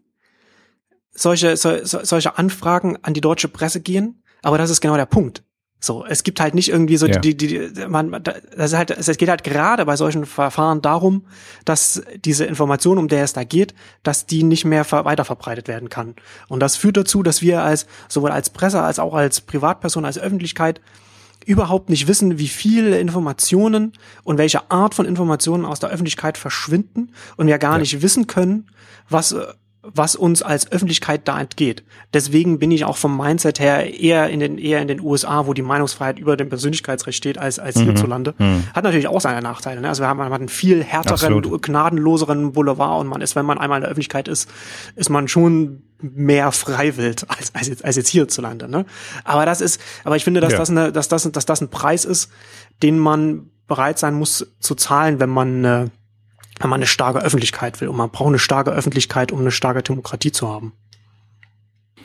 solche, 1.18 1.58
so, 1.58 1.72
solche 1.84 2.38
Anfragen 2.38 2.98
an 3.02 3.14
die 3.14 3.22
deutsche 3.22 3.48
Presse 3.48 3.82
gehen, 3.82 4.24
aber 4.44 4.58
das 4.58 4.70
ist 4.70 4.82
genau 4.82 4.96
der 4.96 5.06
Punkt. 5.06 5.44
So, 5.80 6.04
es 6.06 6.24
gibt 6.24 6.40
halt 6.40 6.56
nicht 6.56 6.70
irgendwie 6.70 6.98
so 6.98 7.06
ja. 7.06 7.20
die, 7.20 7.38
die, 7.38 7.72
die 7.72 7.88
man, 7.88 8.12
das 8.24 8.72
ist 8.72 8.74
halt, 8.78 8.90
es 8.90 9.18
geht 9.18 9.30
halt 9.30 9.44
gerade 9.44 9.86
bei 9.86 9.96
solchen 9.96 10.26
Verfahren 10.26 10.82
darum, 10.82 11.28
dass 11.66 12.02
diese 12.26 12.46
Information, 12.46 12.98
um 12.98 13.08
der 13.08 13.24
es 13.24 13.34
da 13.34 13.44
geht, 13.44 13.76
dass 14.02 14.26
die 14.26 14.42
nicht 14.42 14.66
mehr 14.66 14.90
weiterverbreitet 14.90 15.68
werden 15.68 15.90
kann. 15.90 16.16
Und 16.48 16.62
das 16.62 16.78
führt 16.78 16.98
dazu, 16.98 17.22
dass 17.22 17.44
wir 17.44 17.62
als 17.62 17.86
sowohl 18.08 18.32
als 18.32 18.50
Presse 18.50 18.82
als 18.82 18.98
auch 18.98 19.14
als 19.14 19.42
Privatperson, 19.42 20.04
als 20.04 20.18
Öffentlichkeit 20.18 20.82
überhaupt 21.46 21.90
nicht 21.90 22.08
wissen, 22.08 22.40
wie 22.40 22.48
viele 22.48 23.00
Informationen 23.00 23.94
und 24.24 24.40
welche 24.40 24.72
Art 24.72 24.96
von 24.96 25.06
Informationen 25.06 25.64
aus 25.64 25.80
der 25.80 25.90
Öffentlichkeit 25.90 26.40
verschwinden 26.40 27.12
und 27.38 27.46
wir 27.46 27.60
gar 27.60 27.74
ja. 27.74 27.80
nicht 27.80 28.02
wissen 28.02 28.26
können, 28.26 28.72
was 29.10 29.36
was 29.94 30.16
uns 30.16 30.42
als 30.42 30.72
Öffentlichkeit 30.72 31.28
da 31.28 31.40
entgeht. 31.40 31.84
Deswegen 32.14 32.60
bin 32.60 32.72
ich 32.72 32.86
auch 32.86 32.98
vom 32.98 33.18
Mindset 33.18 33.60
her 33.60 34.00
eher 34.00 34.30
in 34.30 34.40
den, 34.40 34.58
eher 34.58 34.82
in 34.82 34.88
den 34.88 35.02
USA, 35.02 35.48
wo 35.48 35.54
die 35.54 35.62
Meinungsfreiheit 35.62 36.20
über 36.20 36.36
dem 36.36 36.50
Persönlichkeitsrecht 36.50 37.18
steht, 37.18 37.38
als, 37.38 37.60
als 37.60 37.76
mhm. 37.76 37.84
hierzulande. 37.84 38.34
Mhm. 38.38 38.64
Hat 38.74 38.84
natürlich 38.84 39.08
auch 39.08 39.22
seine 39.22 39.42
Nachteile. 39.42 39.82
Ne? 39.82 39.90
Also 39.90 40.04
wir 40.04 40.08
haben, 40.08 40.18
man 40.18 40.32
hat 40.32 40.40
einen 40.40 40.50
viel 40.50 40.84
härteren, 40.84 41.14
Absolut. 41.14 41.62
gnadenloseren 41.62 42.52
Boulevard 42.52 43.02
und 43.02 43.08
man 43.08 43.22
ist, 43.22 43.36
wenn 43.36 43.46
man 43.46 43.58
einmal 43.58 43.78
in 43.78 43.82
der 43.84 43.92
Öffentlichkeit 43.92 44.28
ist, 44.28 44.50
ist 44.96 45.10
man 45.10 45.28
schon 45.28 45.84
mehr 46.02 46.52
freiwillig 46.52 47.18
als, 47.28 47.56
als, 47.56 47.68
jetzt, 47.68 47.86
als 47.86 47.96
jetzt 47.96 48.10
hierzulande. 48.10 48.70
Ne? 48.70 48.86
Aber 49.24 49.46
das 49.46 49.62
ist, 49.62 49.82
aber 50.04 50.16
ich 50.16 50.24
finde, 50.24 50.42
dass 50.42 50.54
ja. 50.54 50.60
das 50.60 50.70
eine, 50.70 50.92
dass 50.92 51.08
das, 51.08 51.32
dass 51.32 51.46
das 51.46 51.62
ein 51.62 51.70
Preis 51.70 52.06
ist, 52.06 52.30
den 52.84 53.00
man 53.00 53.50
bereit 53.68 54.00
sein 54.00 54.14
muss 54.14 54.48
zu 54.60 54.76
zahlen, 54.76 55.20
wenn 55.20 55.30
man 55.30 55.66
äh, 55.66 55.88
wenn 56.60 56.70
man 56.70 56.80
eine 56.80 56.88
starke 56.88 57.20
Öffentlichkeit 57.20 57.80
will. 57.82 57.88
Und 57.88 57.98
man 57.98 58.12
braucht 58.12 58.30
eine 58.30 58.40
starke 58.40 58.72
Öffentlichkeit, 58.72 59.32
um 59.32 59.40
eine 59.40 59.52
starke 59.52 59.84
Demokratie 59.84 60.32
zu 60.32 60.50
haben. 60.50 60.74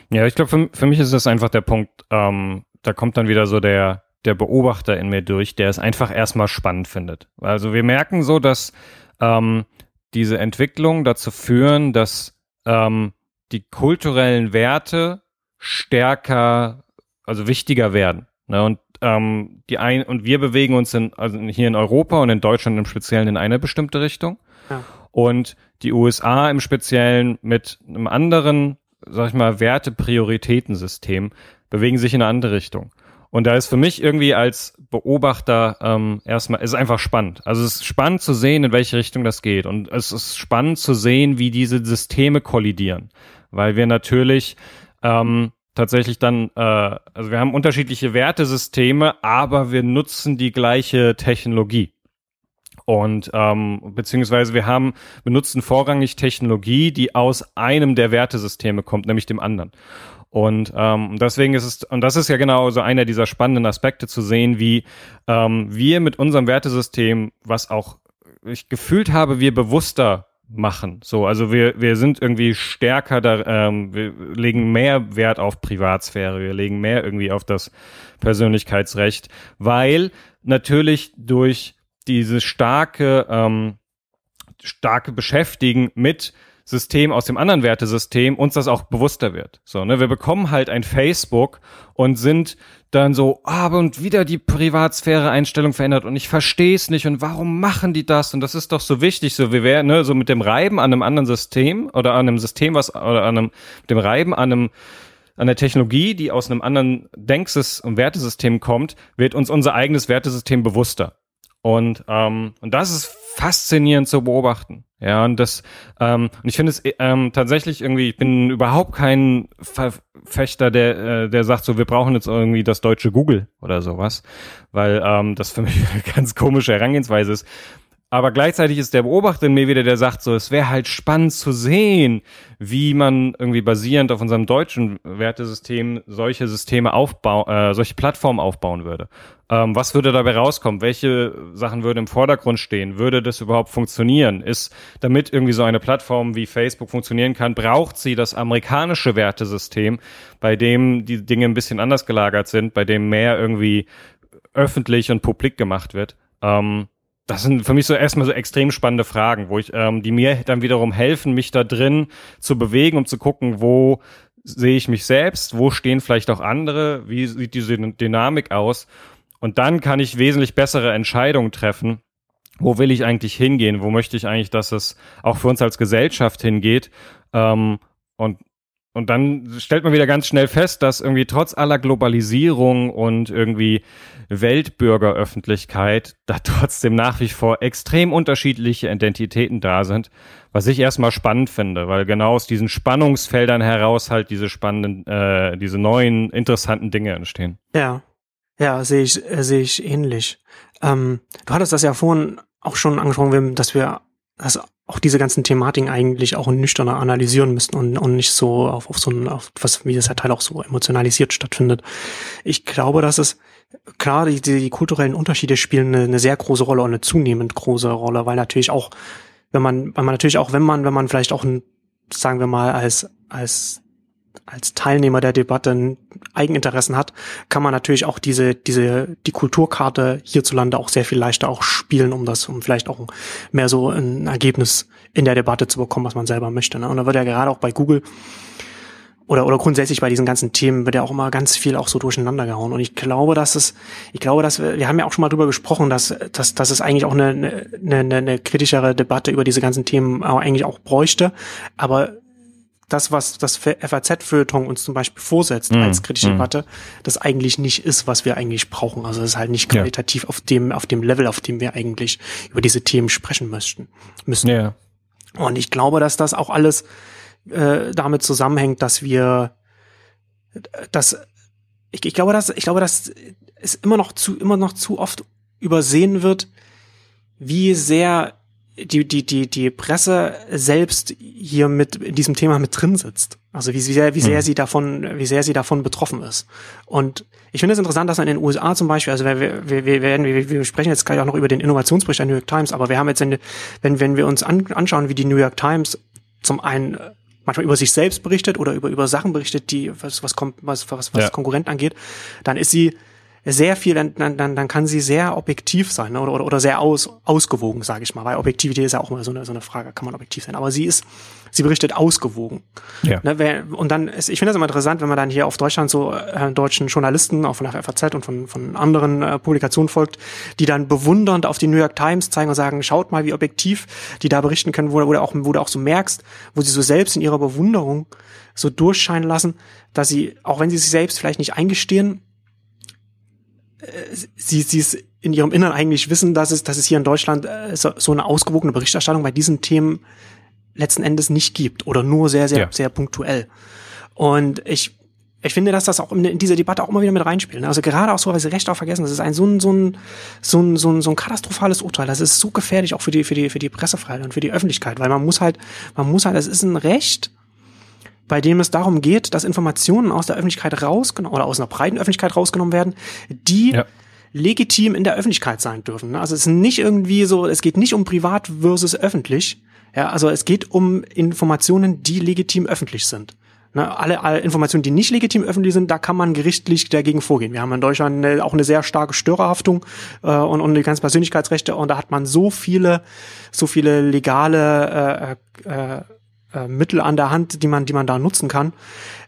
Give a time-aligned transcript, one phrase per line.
[0.09, 3.27] Ja, ich glaube, für, für mich ist das einfach der Punkt, ähm, da kommt dann
[3.27, 7.27] wieder so der, der Beobachter in mir durch, der es einfach erstmal spannend findet.
[7.41, 8.73] Also wir merken so, dass
[9.19, 9.65] ähm,
[10.13, 13.13] diese Entwicklung dazu führen, dass ähm,
[13.51, 15.23] die kulturellen Werte
[15.57, 16.83] stärker,
[17.23, 18.27] also wichtiger werden.
[18.47, 18.63] Ne?
[18.63, 22.41] Und ähm, die ein und wir bewegen uns in, also hier in Europa und in
[22.41, 24.39] Deutschland im Speziellen in eine bestimmte Richtung.
[25.11, 31.31] Und die USA im Speziellen mit einem anderen, sag ich mal, Werte-Prioritätensystem
[31.69, 32.91] bewegen sich in eine andere Richtung.
[33.33, 37.41] Und da ist für mich irgendwie als Beobachter ähm, erstmal, ist einfach spannend.
[37.47, 39.65] Also es ist spannend zu sehen, in welche Richtung das geht.
[39.65, 43.09] Und es ist spannend zu sehen, wie diese Systeme kollidieren.
[43.49, 44.55] Weil wir natürlich
[45.01, 51.91] ähm, tatsächlich dann, äh, also wir haben unterschiedliche Wertesysteme, aber wir nutzen die gleiche Technologie.
[52.85, 54.93] Und ähm, beziehungsweise wir haben
[55.23, 59.71] benutzen vorrangig Technologie, die aus einem der Wertesysteme kommt, nämlich dem anderen.
[60.29, 64.07] Und ähm, deswegen ist es, und das ist ja genau so einer dieser spannenden Aspekte
[64.07, 64.83] zu sehen, wie
[65.27, 67.99] ähm, wir mit unserem Wertesystem, was auch
[68.43, 71.01] ich gefühlt habe, wir bewusster machen.
[71.03, 76.39] So, also wir, wir sind irgendwie stärker da, ähm, wir legen mehr Wert auf Privatsphäre,
[76.39, 77.71] wir legen mehr irgendwie auf das
[78.19, 81.75] Persönlichkeitsrecht, weil natürlich durch
[82.07, 83.75] dieses starke, ähm,
[84.61, 86.33] starke Beschäftigen mit
[86.65, 89.59] System aus dem anderen Wertesystem uns das auch bewusster wird.
[89.65, 91.59] So, ne, wir bekommen halt ein Facebook
[91.93, 92.55] und sind
[92.91, 97.21] dann so, ah, aber und wieder die Privatsphäre-Einstellung verändert und ich verstehe es nicht und
[97.21, 100.13] warum machen die das und das ist doch so wichtig, so wie wäre, ne, so
[100.13, 103.51] mit dem Reiben an einem anderen System oder an einem System, was, oder an einem,
[103.89, 104.69] dem Reiben an einem,
[105.35, 110.07] an der Technologie, die aus einem anderen Denksys- und Wertesystem kommt, wird uns unser eigenes
[110.07, 111.17] Wertesystem bewusster.
[111.63, 114.83] Und, ähm, und das ist faszinierend zu beobachten.
[114.99, 115.63] Ja, und das,
[115.99, 121.29] ähm, und ich finde es ähm, tatsächlich irgendwie, ich bin überhaupt kein Verfechter, der, äh,
[121.29, 124.23] der sagt so, wir brauchen jetzt irgendwie das deutsche Google oder sowas,
[124.73, 127.47] weil ähm, das für mich eine ganz komische Herangehensweise ist.
[128.13, 131.33] Aber gleichzeitig ist der Beobachter in mir wieder, der sagt so, es wäre halt spannend
[131.33, 132.21] zu sehen,
[132.59, 138.85] wie man irgendwie basierend auf unserem deutschen Wertesystem solche Systeme aufbauen, äh, solche Plattformen aufbauen
[138.85, 139.09] würde.
[139.49, 140.81] Ähm, was würde dabei rauskommen?
[140.81, 142.99] Welche Sachen würden im Vordergrund stehen?
[142.99, 144.41] Würde das überhaupt funktionieren?
[144.41, 149.99] Ist, damit irgendwie so eine Plattform wie Facebook funktionieren kann, braucht sie das amerikanische Wertesystem,
[150.39, 153.87] bei dem die Dinge ein bisschen anders gelagert sind, bei dem mehr irgendwie
[154.53, 156.15] öffentlich und publik gemacht wird.
[156.43, 156.89] Ähm,
[157.27, 160.35] das sind für mich so erstmal so extrem spannende Fragen, wo ich, ähm, die mir
[160.45, 162.07] dann wiederum helfen, mich da drin
[162.39, 164.01] zu bewegen, um zu gucken, wo
[164.43, 168.87] sehe ich mich selbst, wo stehen vielleicht auch andere, wie sieht diese Dynamik aus.
[169.39, 172.01] Und dann kann ich wesentlich bessere Entscheidungen treffen.
[172.59, 173.81] Wo will ich eigentlich hingehen?
[173.81, 176.91] Wo möchte ich eigentlich, dass es auch für uns als Gesellschaft hingeht?
[177.33, 177.79] Ähm,
[178.17, 178.39] und
[178.93, 183.83] und dann stellt man wieder ganz schnell fest, dass irgendwie trotz aller Globalisierung und irgendwie
[184.29, 190.11] Weltbürgeröffentlichkeit da trotzdem nach wie vor extrem unterschiedliche Identitäten da sind,
[190.51, 195.57] was ich erstmal spannend finde, weil genau aus diesen Spannungsfeldern heraus halt diese spannenden, äh,
[195.57, 197.57] diese neuen interessanten Dinge entstehen.
[197.75, 198.03] Ja,
[198.59, 200.39] ja, sehe ich, äh, sehe ich ähnlich.
[200.83, 204.01] Ähm, du hattest das ja vorhin auch schon angesprochen, dass wir
[204.37, 208.89] dass auch diese ganzen Thematiken eigentlich auch nüchterner analysieren müssen und, und nicht so auf,
[208.89, 211.81] auf so ein, auf was, wie das ja Teil auch so emotionalisiert stattfindet.
[212.43, 213.37] Ich glaube, dass es,
[213.97, 217.89] klar, die, die kulturellen Unterschiede spielen eine, eine sehr große Rolle und eine zunehmend große
[217.89, 218.89] Rolle, weil natürlich auch,
[219.51, 221.63] wenn man, weil man natürlich auch, wenn man, wenn man vielleicht auch ein,
[222.11, 223.82] sagen wir mal, als, als
[224.45, 225.97] als Teilnehmer der Debatte
[226.33, 227.13] Eigeninteressen hat,
[227.49, 232.13] kann man natürlich auch diese, diese, die Kulturkarte hierzulande auch sehr viel leichter auch spielen,
[232.13, 233.07] um das, um vielleicht auch
[233.51, 236.79] mehr so ein Ergebnis in der Debatte zu bekommen, was man selber möchte.
[236.79, 236.89] Ne?
[236.89, 238.01] Und da wird ja gerade auch bei Google
[239.25, 241.97] oder, oder grundsätzlich bei diesen ganzen Themen wird ja auch immer ganz viel auch so
[241.97, 242.73] durcheinander gehauen.
[242.73, 243.73] Und ich glaube, dass es,
[244.11, 246.69] ich glaube, dass wir, wir haben ja auch schon mal drüber gesprochen, dass, dass, dass
[246.69, 250.65] es eigentlich auch eine, eine, eine, eine kritischere Debatte über diese ganzen Themen auch eigentlich
[250.65, 251.31] auch bräuchte.
[251.77, 252.17] Aber
[252.93, 256.33] das, was das FAZ-Feuilleton uns zum Beispiel vorsetzt mm, als kritische mm.
[256.33, 256.65] Debatte,
[257.03, 259.05] das eigentlich nicht ist, was wir eigentlich brauchen.
[259.05, 260.29] Also es ist halt nicht qualitativ ja.
[260.29, 262.19] auf dem, auf dem Level, auf dem wir eigentlich
[262.51, 263.87] über diese Themen sprechen möchten,
[264.25, 264.49] müssen.
[264.49, 264.75] Ja.
[265.37, 266.83] Und ich glaube, dass das auch alles
[267.49, 269.55] äh, damit zusammenhängt, dass wir,
[270.91, 271.17] dass
[271.91, 273.11] ich, ich glaube, dass ich glaube, dass
[273.55, 275.23] es immer noch zu immer noch zu oft
[275.59, 276.47] übersehen wird,
[277.39, 278.35] wie sehr
[278.75, 283.37] die, die, die, die Presse selbst hier mit in diesem Thema mit drin sitzt.
[283.51, 284.41] Also wie sehr, wie sehr mhm.
[284.41, 286.47] sie davon, wie sehr sie davon betroffen ist.
[286.85, 289.85] Und ich finde es interessant, dass man in den USA zum Beispiel, also wir, wir,
[289.85, 292.47] wir werden, wir, wir sprechen jetzt gleich auch noch über den Innovationsbericht der New York
[292.47, 293.37] Times, aber wir haben jetzt, in,
[293.83, 295.99] wenn, wenn wir uns an, anschauen, wie die New York Times
[296.41, 296.97] zum einen
[297.45, 301.13] manchmal über sich selbst berichtet oder über, über Sachen berichtet, die, was, was, was, was,
[301.13, 301.29] was ja.
[301.29, 301.93] Konkurrenten angeht,
[302.43, 302.97] dann ist sie
[303.45, 306.21] sehr viel, dann, dann, dann kann sie sehr objektiv sein ne?
[306.21, 309.23] oder, oder, oder sehr aus, ausgewogen, sage ich mal, weil Objektivität ist ja auch immer
[309.23, 311.03] so eine, so eine Frage, kann man objektiv sein, aber sie ist,
[311.51, 312.63] sie berichtet ausgewogen.
[313.01, 313.19] Ja.
[313.23, 313.65] Ne?
[313.75, 316.13] Und dann, ist, ich finde das immer interessant, wenn man dann hier auf Deutschland so
[316.13, 320.17] äh, deutschen Journalisten, auch von der FAZ und von, von anderen äh, Publikationen folgt,
[320.59, 323.87] die dann bewundernd auf die New York Times zeigen und sagen, schaut mal, wie objektiv
[324.21, 326.23] die da berichten können, wo, wo, du auch, wo du auch so merkst,
[326.55, 328.05] wo sie so selbst in ihrer Bewunderung
[328.55, 329.55] so durchscheinen lassen,
[329.93, 332.21] dass sie, auch wenn sie sich selbst vielleicht nicht eingestehen,
[334.35, 337.45] sie, sie es in ihrem Innern eigentlich wissen, dass es, dass es hier in Deutschland
[337.45, 340.01] äh, so, so eine ausgewogene Berichterstattung bei diesen Themen
[340.75, 342.67] letzten Endes nicht gibt oder nur sehr, sehr, ja.
[342.71, 343.47] sehr punktuell.
[344.15, 344.97] Und ich,
[345.41, 347.61] ich finde, dass das auch in, dieser Debatte auch immer wieder mit reinspielt.
[347.61, 347.67] Ne?
[347.67, 349.71] Also gerade auch so, weil sie Recht auch vergessen, das ist ein so ein, so
[349.71, 349.97] ein,
[350.41, 352.07] so ein, so ein, so ein katastrophales Urteil.
[352.07, 354.51] Das ist so gefährlich auch für die, für die, für die Pressefreiheit und für die
[354.51, 355.57] Öffentlichkeit, weil man muss halt,
[355.95, 357.31] man muss halt, es ist ein Recht,
[358.27, 361.97] bei dem es darum geht, dass Informationen aus der Öffentlichkeit rausgenommen oder aus einer breiten
[361.97, 362.95] Öffentlichkeit rausgenommen werden,
[363.29, 363.85] die ja.
[364.31, 366.11] legitim in der Öffentlichkeit sein dürfen.
[366.11, 366.19] Ne?
[366.19, 369.61] Also es ist nicht irgendwie so, es geht nicht um privat versus öffentlich.
[369.95, 373.35] Ja, also es geht um Informationen, die legitim öffentlich sind.
[373.75, 377.53] Ne, alle, alle Informationen, die nicht legitim öffentlich sind, da kann man gerichtlich dagegen vorgehen.
[377.53, 379.83] Wir haben in Deutschland eine, auch eine sehr starke Störerhaftung
[380.21, 383.01] äh, und, und die ganzen Persönlichkeitsrechte und da hat man so viele,
[383.51, 386.01] so viele legale äh, äh,
[386.53, 388.73] äh, Mittel an der Hand, die man, die man da nutzen kann.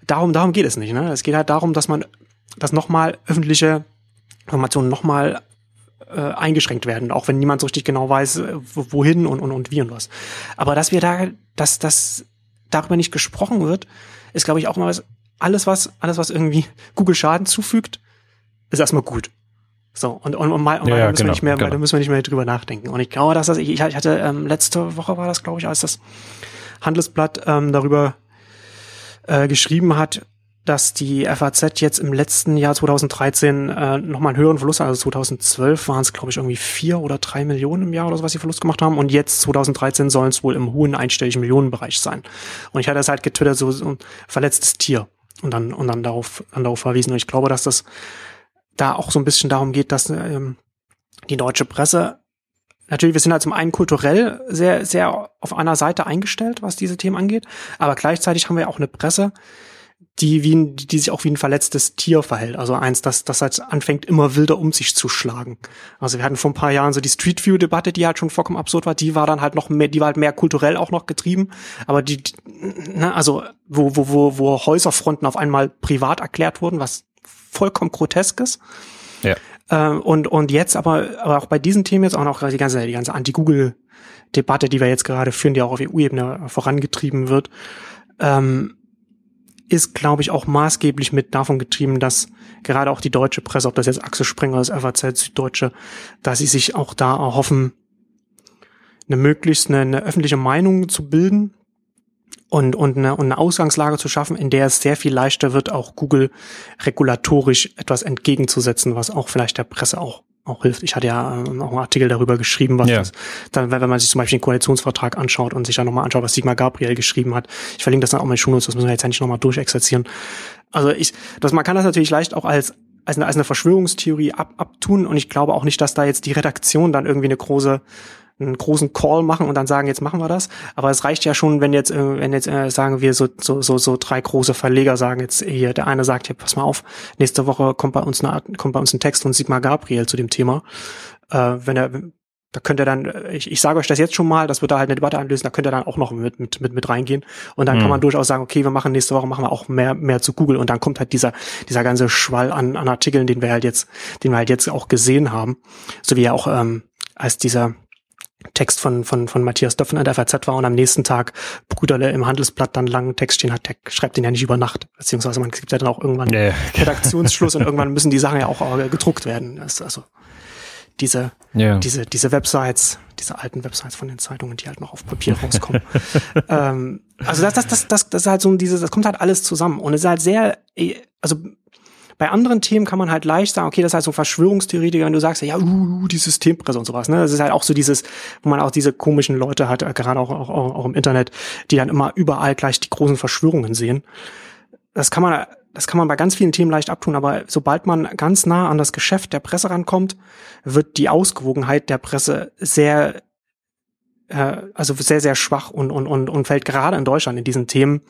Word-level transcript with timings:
Darum, 0.06 0.34
darum 0.34 0.52
geht 0.54 0.66
es 0.66 0.78
nicht. 0.78 0.94
Ne? 0.94 1.12
Es 1.12 1.24
geht 1.24 1.36
halt 1.36 1.50
darum, 1.50 1.74
dass 1.74 1.88
man, 1.88 2.06
dass 2.58 2.74
nochmal 2.74 3.18
öffentliche 3.28 3.84
Informationen 4.46 4.90
nochmal 4.90 5.42
äh, 6.08 6.20
eingeschränkt 6.20 6.86
werden, 6.86 7.12
auch 7.12 7.28
wenn 7.28 7.40
niemand 7.40 7.62
so 7.62 7.66
richtig 7.66 7.86
genau 7.86 8.08
weiß, 8.10 8.38
äh, 8.38 8.56
wohin 8.74 9.26
und, 9.26 9.40
und, 9.40 9.52
und 9.52 9.72
wie 9.72 9.82
und 9.82 9.92
was. 9.92 10.10
Aber 10.56 10.76
dass 10.76 10.92
wir 10.92 11.02
da, 11.02 11.28
dass, 11.56 11.80
dass 11.80 12.26
darüber 12.70 12.96
nicht 12.96 13.12
gesprochen 13.12 13.62
wird, 13.62 13.88
ist, 14.34 14.46
glaube 14.46 14.60
ich, 14.60 14.68
auch 14.68 14.76
mal 14.76 14.88
was, 14.88 15.04
alles 15.40 15.68
was, 15.68 15.92
alles 16.00 16.18
was 16.18 16.30
irgendwie 16.30 16.66
Google 16.96 17.16
Schaden 17.16 17.46
zufügt, 17.46 18.00
ist 18.70 18.80
erstmal 18.80 19.04
gut. 19.04 19.32
So, 19.94 20.12
und, 20.12 20.36
und, 20.36 20.52
und 20.52 20.62
mal, 20.62 20.82
und 20.82 20.90
Ja, 20.90 20.98
ja, 20.98 21.10
müssen 21.10 21.20
genau, 21.20 21.28
wir 21.28 21.32
nicht 21.32 21.44
mehr, 21.44 21.56
genau. 21.56 21.70
da 21.72 21.78
müssen 21.78 21.94
wir 21.94 22.00
nicht 22.00 22.10
mehr 22.10 22.22
drüber 22.22 22.44
nachdenken. 22.44 22.90
Und 22.90 23.00
ich 23.00 23.10
glaube, 23.10 23.34
dass 23.34 23.48
das, 23.48 23.58
ich, 23.58 23.70
ich 23.70 23.82
hatte, 23.82 24.20
ähm, 24.20 24.46
letzte 24.46 24.98
Woche 24.98 25.16
war 25.16 25.26
das, 25.26 25.42
glaube 25.42 25.60
ich, 25.60 25.68
als 25.68 25.80
das 25.80 26.00
Handelsblatt 26.86 27.41
ähm, 27.45 27.71
darüber 27.71 28.15
äh, 29.28 29.48
geschrieben 29.48 29.98
hat, 29.98 30.26
dass 30.65 30.93
die 30.93 31.26
FAZ 31.26 31.80
jetzt 31.80 32.00
im 32.00 32.12
letzten 32.12 32.58
Jahr 32.58 32.74
2013 32.74 33.69
äh, 33.69 33.98
nochmal 34.00 34.34
einen 34.34 34.41
höheren 34.41 34.58
Verlust, 34.58 34.82
also 34.82 35.00
2012 35.00 35.88
waren 35.88 36.02
es, 36.02 36.12
glaube 36.12 36.32
ich, 36.32 36.38
irgendwie 36.38 36.56
vier 36.56 37.00
oder 37.00 37.19
drei 37.19 37.45
Millionen 37.45 37.84
im 37.84 37.93
Jahr 37.93 38.08
oder 38.08 38.17
so, 38.17 38.24
was 38.24 38.32
sie 38.32 38.39
Verlust 38.39 38.62
gemacht 38.62 38.82
haben. 38.82 38.98
Und 38.98 39.12
jetzt 39.12 39.41
2013 39.41 40.10
sollen 40.10 40.30
es 40.30 40.43
wohl 40.43 40.56
im 40.56 40.74
hohen 40.74 40.95
einstelligen 40.95 41.41
Millionenbereich 41.41 42.00
sein. 42.00 42.24
Und 42.71 42.82
ich 42.82 42.88
hatte 42.88 42.98
das 42.98 43.10
halt 43.10 43.21
getwittert, 43.21 43.58
so, 43.58 43.71
so 43.71 43.89
ein 43.89 44.00
verletztes 44.28 44.74
Tier. 44.74 45.08
Und 45.43 45.54
dann, 45.54 45.71
und 45.71 45.88
dann 45.88 46.02
darauf, 46.02 46.43
dann 46.52 46.63
darauf 46.63 46.80
verwiesen. 46.80 47.12
Und 47.12 47.17
ich 47.17 47.28
glaube, 47.28 47.48
dass 47.48 47.63
das 47.63 47.84
da 48.76 48.93
auch 48.93 49.12
so 49.12 49.19
ein 49.19 49.26
bisschen 49.26 49.50
darum 49.50 49.71
geht, 49.71 49.91
dass 49.91 50.10
ähm, 50.10 50.56
die 51.30 51.38
deutsche 51.38 51.65
Presse 51.65 52.19
Natürlich, 52.88 53.15
wir 53.15 53.21
sind 53.21 53.32
halt 53.32 53.41
zum 53.41 53.54
einen 53.54 53.71
kulturell 53.71 54.41
sehr, 54.48 54.86
sehr 54.86 55.32
auf 55.39 55.58
einer 55.58 55.76
Seite 55.76 56.06
eingestellt, 56.06 56.62
was 56.62 56.76
diese 56.76 56.98
Themen 56.98 57.15
angeht, 57.15 57.45
aber 57.80 57.95
gleichzeitig 57.95 58.48
haben 58.48 58.58
wir 58.58 58.69
auch 58.69 58.78
eine 58.78 58.88
Presse, 58.88 59.32
die 60.19 60.43
wie 60.43 60.56
ein, 60.56 60.76
die 60.78 60.98
sich 60.98 61.12
auch 61.12 61.24
wie 61.26 61.30
ein 61.30 61.38
verletztes 61.38 61.95
Tier 61.95 62.24
verhält. 62.24 62.56
Also 62.56 62.74
eins, 62.74 63.02
das, 63.02 63.26
das 63.26 63.41
halt 63.41 63.62
anfängt, 63.62 64.06
immer 64.06 64.36
wilder 64.36 64.58
um 64.58 64.71
sich 64.71 64.95
zu 64.95 65.10
schlagen. 65.10 65.58
Also 66.00 66.17
wir 66.17 66.24
hatten 66.24 66.38
vor 66.38 66.52
ein 66.52 66.56
paar 66.56 66.71
Jahren 66.71 66.93
so 66.93 67.02
die 67.02 67.10
Street 67.10 67.45
View-Debatte, 67.45 67.91
die 67.91 68.06
halt 68.06 68.17
schon 68.17 68.30
vollkommen 68.30 68.58
absurd 68.58 68.86
war. 68.86 68.95
Die 68.95 69.13
war 69.13 69.28
dann 69.28 69.41
halt 69.41 69.56
noch 69.56 69.67
mehr, 69.67 69.89
die 69.89 70.00
war 70.00 70.08
halt 70.08 70.17
mehr 70.17 70.32
kulturell 70.32 70.78
auch 70.78 70.89
noch 70.89 71.06
getrieben. 71.06 71.50
Aber 71.86 72.02
die, 72.02 72.24
ne, 72.45 73.13
also 73.13 73.43
wo, 73.67 73.98
wo, 73.98 74.08
wo, 74.08 74.38
wo 74.38 74.65
Häuserfronten 74.65 75.28
auf 75.28 75.36
einmal 75.36 75.67
privat 75.67 76.21
erklärt 76.21 76.62
wurden, 76.62 76.80
was 76.80 77.04
vollkommen 77.52 77.91
grotesk 77.91 78.39
ist. 78.39 78.60
Ja. 79.21 79.36
Ähm, 79.69 80.01
und, 80.01 80.28
und 80.28 80.51
jetzt 80.51 80.75
aber, 80.75 81.10
aber 81.21 81.38
auch 81.38 81.47
bei 81.47 81.60
diesen 81.60 81.84
Themen 81.84 82.04
jetzt 82.04 82.15
auch 82.15 82.23
noch 82.23 82.47
die 82.47 82.58
ganze, 82.58 82.86
die 82.86 82.91
ganze 82.91 83.13
Anti-Google-Debatte, 83.13 84.69
die 84.69 84.80
wir 84.80 84.88
jetzt 84.88 85.06
gerade 85.06 85.32
führen, 85.32 85.54
die 85.54 85.62
auch 85.62 85.71
auf 85.71 85.82
EU-Ebene 85.82 86.43
vorangetrieben 86.47 87.30
wird, 87.30 87.49
ähm, 88.19 88.78
ist, 89.67 89.95
glaube 89.95 90.21
ich, 90.21 90.30
auch 90.30 90.45
maßgeblich 90.45 91.12
mit 91.12 91.34
davon 91.34 91.58
getrieben, 91.58 91.99
dass 91.99 92.28
gerade 92.63 92.91
auch 92.91 93.01
die 93.01 93.10
deutsche 93.10 93.41
Presse, 93.41 93.67
ob 93.67 93.75
das 93.75 93.88
jetzt 93.88 94.04
Axel 94.04 94.25
Springer 94.25 94.62
ist, 94.62 94.69
FAZ, 94.71 95.19
Süddeutsche, 95.19 95.71
dass 96.21 96.38
sie 96.38 96.45
sich 96.45 96.75
auch 96.75 96.93
da 96.93 97.15
erhoffen, 97.15 97.73
eine 99.08 99.17
möglichst 99.17 99.69
eine, 99.69 99.82
eine 99.82 100.04
öffentliche 100.04 100.38
Meinung 100.38 100.89
zu 100.89 101.10
bilden 101.10 101.54
und, 102.50 102.76
und, 102.76 102.98
eine, 102.98 103.16
und 103.16 103.26
eine 103.26 103.38
Ausgangslage 103.38 103.98
zu 103.98 104.08
schaffen, 104.08 104.36
in 104.36 104.50
der 104.50 104.68
es 104.68 104.82
sehr 104.82 104.96
viel 104.96 105.14
leichter 105.14 105.54
wird, 105.54 105.72
auch 105.72 105.96
Google 105.96 106.32
regulatorisch 106.84 107.72
etwas 107.78 108.02
entgegenzusetzen, 108.04 108.96
was 108.96 109.10
auch 109.10 109.30
vielleicht 109.30 109.58
der 109.58 109.64
Presse 109.64 110.00
auch 110.00 110.24
auch 110.46 110.62
hilft. 110.62 110.84
Ich 110.84 110.96
hatte 110.96 111.08
ja 111.08 111.44
ähm, 111.48 111.60
auch 111.62 111.70
einen 111.70 111.80
Artikel 111.80 112.08
darüber 112.08 112.38
geschrieben, 112.38 112.78
was 112.78 112.88
Ja. 112.88 113.00
das, 113.00 113.12
dann, 113.52 113.72
wenn 113.72 113.90
man 113.90 114.00
sich 114.00 114.10
zum 114.10 114.20
Beispiel 114.20 114.38
den 114.38 114.44
Koalitionsvertrag 114.44 115.18
anschaut 115.18 115.56
und 115.56 115.66
sich 115.66 115.76
dann 115.76 115.88
nochmal 115.88 116.06
anschaut, 116.06 116.22
was 116.22 116.36
Sigmar 116.36 116.56
Gabriel 116.56 116.94
geschrieben 116.94 117.34
hat. 117.34 117.48
Ich 117.78 117.84
verlinke 117.84 118.04
das 118.04 118.12
dann 118.12 118.20
auch 118.20 118.26
mal 118.26 118.34
in 118.34 118.36
den 118.36 118.38
Shownotes, 118.38 118.68
das 118.68 118.76
müssen 118.76 118.88
wir 118.88 118.92
jetzt 118.92 119.02
ja 119.02 119.08
nicht 119.08 119.22
nochmal 119.22 119.40
durchexerzieren. 119.40 120.08
Also 120.72 120.92
ich, 120.92 121.14
das, 121.40 121.52
man 121.52 121.64
kann 121.64 121.76
das 121.76 121.84
natürlich 121.84 122.12
leicht 122.12 122.36
auch 122.36 122.46
als, 122.46 122.76
als 123.06 123.18
eine, 123.18 123.26
als 123.26 123.36
eine 123.36 123.44
Verschwörungstheorie 123.44 124.34
ab, 124.34 124.54
abtun 124.58 125.08
und 125.08 125.18
ich 125.18 125.30
glaube 125.30 125.52
auch 125.52 125.64
nicht, 125.64 125.82
dass 125.82 125.96
da 125.96 126.06
jetzt 126.06 126.28
die 126.28 126.34
Redaktion 126.34 126.94
dann 126.94 127.08
irgendwie 127.08 127.26
eine 127.28 127.38
große 127.38 127.82
einen 128.39 128.58
großen 128.58 128.91
Call 128.91 129.24
machen 129.24 129.48
und 129.48 129.56
dann 129.56 129.67
sagen, 129.67 129.88
jetzt 129.88 130.02
machen 130.02 130.19
wir 130.19 130.28
das. 130.28 130.50
Aber 130.76 130.89
es 130.89 131.04
reicht 131.06 131.24
ja 131.24 131.34
schon, 131.34 131.62
wenn 131.62 131.71
jetzt, 131.74 131.91
äh, 131.91 132.19
wenn 132.19 132.34
jetzt 132.34 132.48
äh, 132.48 132.69
sagen 132.69 133.00
wir 133.02 133.13
so, 133.13 133.28
so, 133.39 133.62
so, 133.62 133.78
so 133.78 133.98
drei 133.98 134.19
große 134.19 134.54
Verleger 134.54 134.98
sagen 134.98 135.21
jetzt 135.21 135.43
hier, 135.43 135.74
der 135.74 135.88
eine 135.88 136.04
sagt, 136.04 136.28
hier, 136.28 136.36
pass 136.36 136.56
mal 136.56 136.63
auf, 136.63 136.84
nächste 137.17 137.48
Woche 137.48 137.74
kommt 137.74 137.93
bei 137.93 138.02
uns 138.02 138.24
eine, 138.24 138.41
kommt 138.58 138.74
bei 138.74 138.80
uns 138.80 138.93
ein 138.93 139.00
Text 139.00 139.21
von 139.24 139.32
Sigmar 139.34 139.62
Gabriel 139.62 140.06
zu 140.06 140.17
dem 140.17 140.30
Thema. 140.30 140.63
Äh, 141.30 141.38
wenn 141.38 141.78
er, 141.78 141.89
da 142.52 142.60
könnt 142.62 142.80
ihr 142.82 142.86
dann, 142.86 143.06
äh, 143.06 143.32
ich, 143.36 143.50
ich 143.50 143.62
sage 143.62 143.80
euch 143.80 143.88
das 143.88 144.00
jetzt 144.00 144.15
schon 144.15 144.28
mal, 144.28 144.48
das 144.48 144.62
wird 144.62 144.71
da 144.71 144.80
halt 144.80 144.89
eine 144.89 144.95
Debatte 144.95 145.17
einlösen, 145.17 145.43
da 145.43 145.50
könnt 145.50 145.67
ihr 145.67 145.71
dann 145.71 145.84
auch 145.84 145.95
noch 145.95 146.12
mit, 146.12 146.38
mit, 146.38 146.60
mit, 146.60 146.74
mit 146.74 146.89
reingehen. 146.89 147.24
Und 147.56 147.67
dann 147.67 147.78
kann 147.78 147.86
Mhm. 147.86 147.91
man 147.91 148.02
durchaus 148.02 148.28
sagen, 148.28 148.43
okay, 148.43 148.63
wir 148.63 148.71
machen 148.71 148.91
nächste 148.91 149.15
Woche, 149.15 149.28
machen 149.28 149.45
wir 149.45 149.52
auch 149.54 149.69
mehr, 149.69 149.93
mehr 149.93 150.21
zu 150.21 150.34
Google 150.34 150.58
und 150.58 150.69
dann 150.69 150.82
kommt 150.82 151.00
halt 151.00 151.13
dieser, 151.13 151.32
dieser 151.69 151.84
ganze 151.86 152.10
Schwall 152.10 152.52
an, 152.52 152.76
an 152.76 152.89
Artikeln, 152.89 153.28
den 153.28 153.41
wir 153.41 153.52
halt 153.52 153.63
jetzt, 153.63 153.88
den 154.24 154.32
wir 154.32 154.38
halt 154.38 154.50
jetzt 154.50 154.69
auch 154.69 154.89
gesehen 154.89 155.32
haben. 155.32 155.58
So 156.02 156.17
wie 156.17 156.24
ja 156.24 156.34
auch, 156.34 156.48
ähm, 156.48 156.84
als 157.15 157.38
dieser 157.38 157.76
Text 158.53 158.79
von, 158.79 159.03
von, 159.03 159.27
von 159.27 159.43
Matthias 159.43 159.75
Döpfen 159.75 159.97
an 159.97 160.05
der 160.05 160.13
FAZ 160.13 160.47
war 160.47 160.55
und 160.55 160.65
am 160.65 160.73
nächsten 160.73 161.03
Tag 161.03 161.34
Brüderle 161.69 162.12
im 162.12 162.25
Handelsblatt 162.25 162.75
dann 162.75 162.88
langen 162.88 163.15
Text 163.15 163.39
stehen 163.39 163.51
hat, 163.51 163.67
der 163.67 163.75
schreibt 163.88 164.17
den 164.17 164.23
ja 164.23 164.31
nicht 164.31 164.43
über 164.43 164.58
Nacht, 164.58 164.88
beziehungsweise 164.97 165.39
man 165.39 165.51
gibt 165.51 165.71
ja 165.71 165.77
dann 165.77 165.88
auch 165.88 166.01
irgendwann 166.01 166.29
ja. 166.29 166.53
Redaktionsschluss 166.75 167.55
und 167.55 167.63
irgendwann 167.63 167.91
müssen 167.93 168.10
die 168.10 168.19
Sachen 168.19 168.39
ja 168.39 168.47
auch 168.47 168.77
äh, 168.77 168.89
gedruckt 168.89 169.25
werden. 169.25 169.60
Also 169.60 170.03
diese, 170.99 171.31
Ja. 171.53 171.77
diese, 171.79 172.05
diese 172.05 172.31
Websites, 172.31 172.99
diese 173.19 173.39
alten 173.39 173.63
Websites 173.63 173.95
von 173.95 174.08
den 174.08 174.19
Zeitungen, 174.19 174.58
die 174.58 174.67
halt 174.67 174.79
noch 174.81 174.93
auf 174.93 175.05
Papier 175.05 175.38
rauskommen. 175.38 175.81
ähm, 176.49 177.01
also 177.25 177.41
das, 177.41 177.53
das, 177.53 177.67
das, 177.67 177.88
das, 177.88 178.10
das 178.10 178.21
ist 178.23 178.27
halt 178.27 178.41
so 178.41 178.55
dieses, 178.55 178.81
das 178.81 178.91
kommt 178.91 179.05
halt 179.05 179.19
alles 179.19 179.43
zusammen 179.43 179.79
und 179.79 179.93
es 179.93 180.01
ist 180.01 180.08
halt 180.08 180.21
sehr, 180.21 180.58
eh, 180.75 180.95
also 181.21 181.38
bei 182.17 182.30
anderen 182.30 182.62
Themen 182.62 182.86
kann 182.86 182.99
man 182.99 183.12
halt 183.12 183.25
leicht 183.25 183.54
sagen, 183.54 183.67
okay, 183.67 183.82
das 183.82 183.89
ist 183.89 183.93
halt 183.95 184.04
so 184.04 184.12
Verschwörungstheoretiker, 184.12 185.06
wenn 185.06 185.13
du 185.13 185.19
sagst, 185.19 185.41
ja, 185.41 185.58
uh, 185.58 186.08
die 186.08 186.17
Systempresse 186.17 186.80
und 186.80 186.86
sowas, 186.86 187.10
ne? 187.10 187.17
Das 187.17 187.32
ist 187.32 187.39
halt 187.39 187.51
auch 187.51 187.63
so 187.63 187.73
dieses, 187.73 188.04
wo 188.41 188.49
man 188.49 188.62
auch 188.62 188.71
diese 188.71 188.93
komischen 188.93 189.36
Leute 189.36 189.67
hat, 189.67 189.82
äh, 189.82 189.91
gerade 189.93 190.19
auch, 190.19 190.30
auch, 190.30 190.49
auch 190.49 190.75
auch 190.75 190.86
im 190.86 190.93
Internet, 190.93 191.32
die 191.71 191.75
dann 191.75 191.89
immer 191.89 192.13
überall 192.15 192.56
gleich 192.56 192.80
die 192.80 192.89
großen 192.89 193.17
Verschwörungen 193.17 193.73
sehen. 193.73 194.04
Das 194.93 195.12
kann 195.12 195.23
man, 195.23 195.45
das 195.73 195.88
kann 195.88 195.97
man 195.97 196.08
bei 196.08 196.15
ganz 196.15 196.36
vielen 196.36 196.54
Themen 196.54 196.71
leicht 196.71 196.89
abtun, 196.89 197.15
aber 197.15 197.43
sobald 197.47 197.86
man 197.86 198.08
ganz 198.15 198.45
nah 198.45 198.69
an 198.69 198.78
das 198.78 198.93
Geschäft 198.93 199.34
der 199.34 199.41
Presse 199.41 199.69
rankommt, 199.69 200.15
wird 200.63 200.97
die 200.97 201.10
Ausgewogenheit 201.10 201.89
der 201.89 201.97
Presse 201.97 202.54
sehr, 202.58 203.21
äh, 204.30 204.58
also 204.73 204.93
sehr, 204.93 205.19
sehr 205.19 205.36
schwach 205.36 205.69
und, 205.69 205.91
und, 205.91 206.08
und, 206.08 206.30
und 206.30 206.47
fällt 206.47 206.63
gerade 206.63 206.95
in 206.95 207.04
Deutschland 207.04 207.38
in 207.38 207.43
diesen 207.43 207.67
Themen 207.67 208.01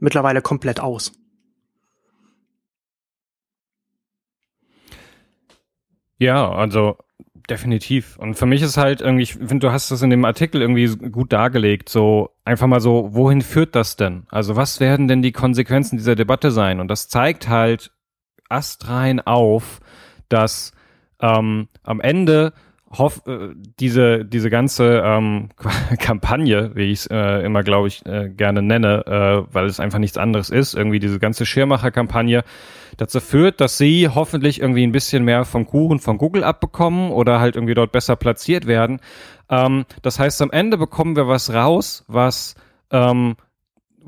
mittlerweile 0.00 0.42
komplett 0.42 0.80
aus. 0.80 1.12
Ja, 6.18 6.50
also 6.50 6.96
definitiv. 7.48 8.18
Und 8.18 8.34
für 8.34 8.46
mich 8.46 8.62
ist 8.62 8.76
halt 8.76 9.00
irgendwie, 9.00 9.22
ich 9.22 9.34
finde, 9.34 9.60
du 9.60 9.72
hast 9.72 9.90
das 9.90 10.02
in 10.02 10.10
dem 10.10 10.24
Artikel 10.24 10.60
irgendwie 10.60 10.86
gut 11.10 11.32
dargelegt, 11.32 11.88
so 11.88 12.30
einfach 12.44 12.66
mal 12.66 12.80
so, 12.80 13.14
wohin 13.14 13.40
führt 13.40 13.74
das 13.74 13.96
denn? 13.96 14.26
Also 14.28 14.56
was 14.56 14.80
werden 14.80 15.08
denn 15.08 15.22
die 15.22 15.32
Konsequenzen 15.32 15.96
dieser 15.96 16.14
Debatte 16.14 16.50
sein? 16.50 16.80
Und 16.80 16.88
das 16.88 17.08
zeigt 17.08 17.48
halt 17.48 17.90
astrein 18.48 19.20
auf, 19.20 19.80
dass 20.28 20.72
ähm, 21.20 21.68
am 21.82 22.00
Ende 22.00 22.52
hoff, 22.90 23.22
äh, 23.26 23.50
diese, 23.78 24.24
diese 24.24 24.50
ganze 24.50 25.02
ähm, 25.04 25.50
Kampagne, 25.98 26.70
wie 26.74 26.90
ich 26.90 27.00
es 27.00 27.06
äh, 27.06 27.44
immer, 27.44 27.62
glaube 27.62 27.88
ich, 27.88 28.04
äh, 28.06 28.28
gerne 28.30 28.62
nenne, 28.62 29.06
äh, 29.06 29.54
weil 29.54 29.66
es 29.66 29.80
einfach 29.80 29.98
nichts 29.98 30.16
anderes 30.16 30.50
ist, 30.50 30.74
irgendwie 30.74 30.98
diese 30.98 31.18
ganze 31.18 31.44
Schirmacher-Kampagne 31.44 32.44
dazu 32.96 33.20
führt, 33.20 33.60
dass 33.60 33.78
sie 33.78 34.08
hoffentlich 34.08 34.60
irgendwie 34.60 34.86
ein 34.86 34.92
bisschen 34.92 35.24
mehr 35.24 35.44
vom 35.44 35.66
Kuchen 35.66 35.98
von 35.98 36.18
Google 36.18 36.44
abbekommen 36.44 37.10
oder 37.10 37.40
halt 37.40 37.56
irgendwie 37.56 37.74
dort 37.74 37.92
besser 37.92 38.16
platziert 38.16 38.66
werden. 38.66 39.00
Ähm, 39.50 39.84
das 40.02 40.18
heißt, 40.18 40.40
am 40.42 40.50
Ende 40.50 40.78
bekommen 40.78 41.16
wir 41.16 41.28
was 41.28 41.52
raus, 41.52 42.04
was 42.08 42.54
ähm, 42.90 43.36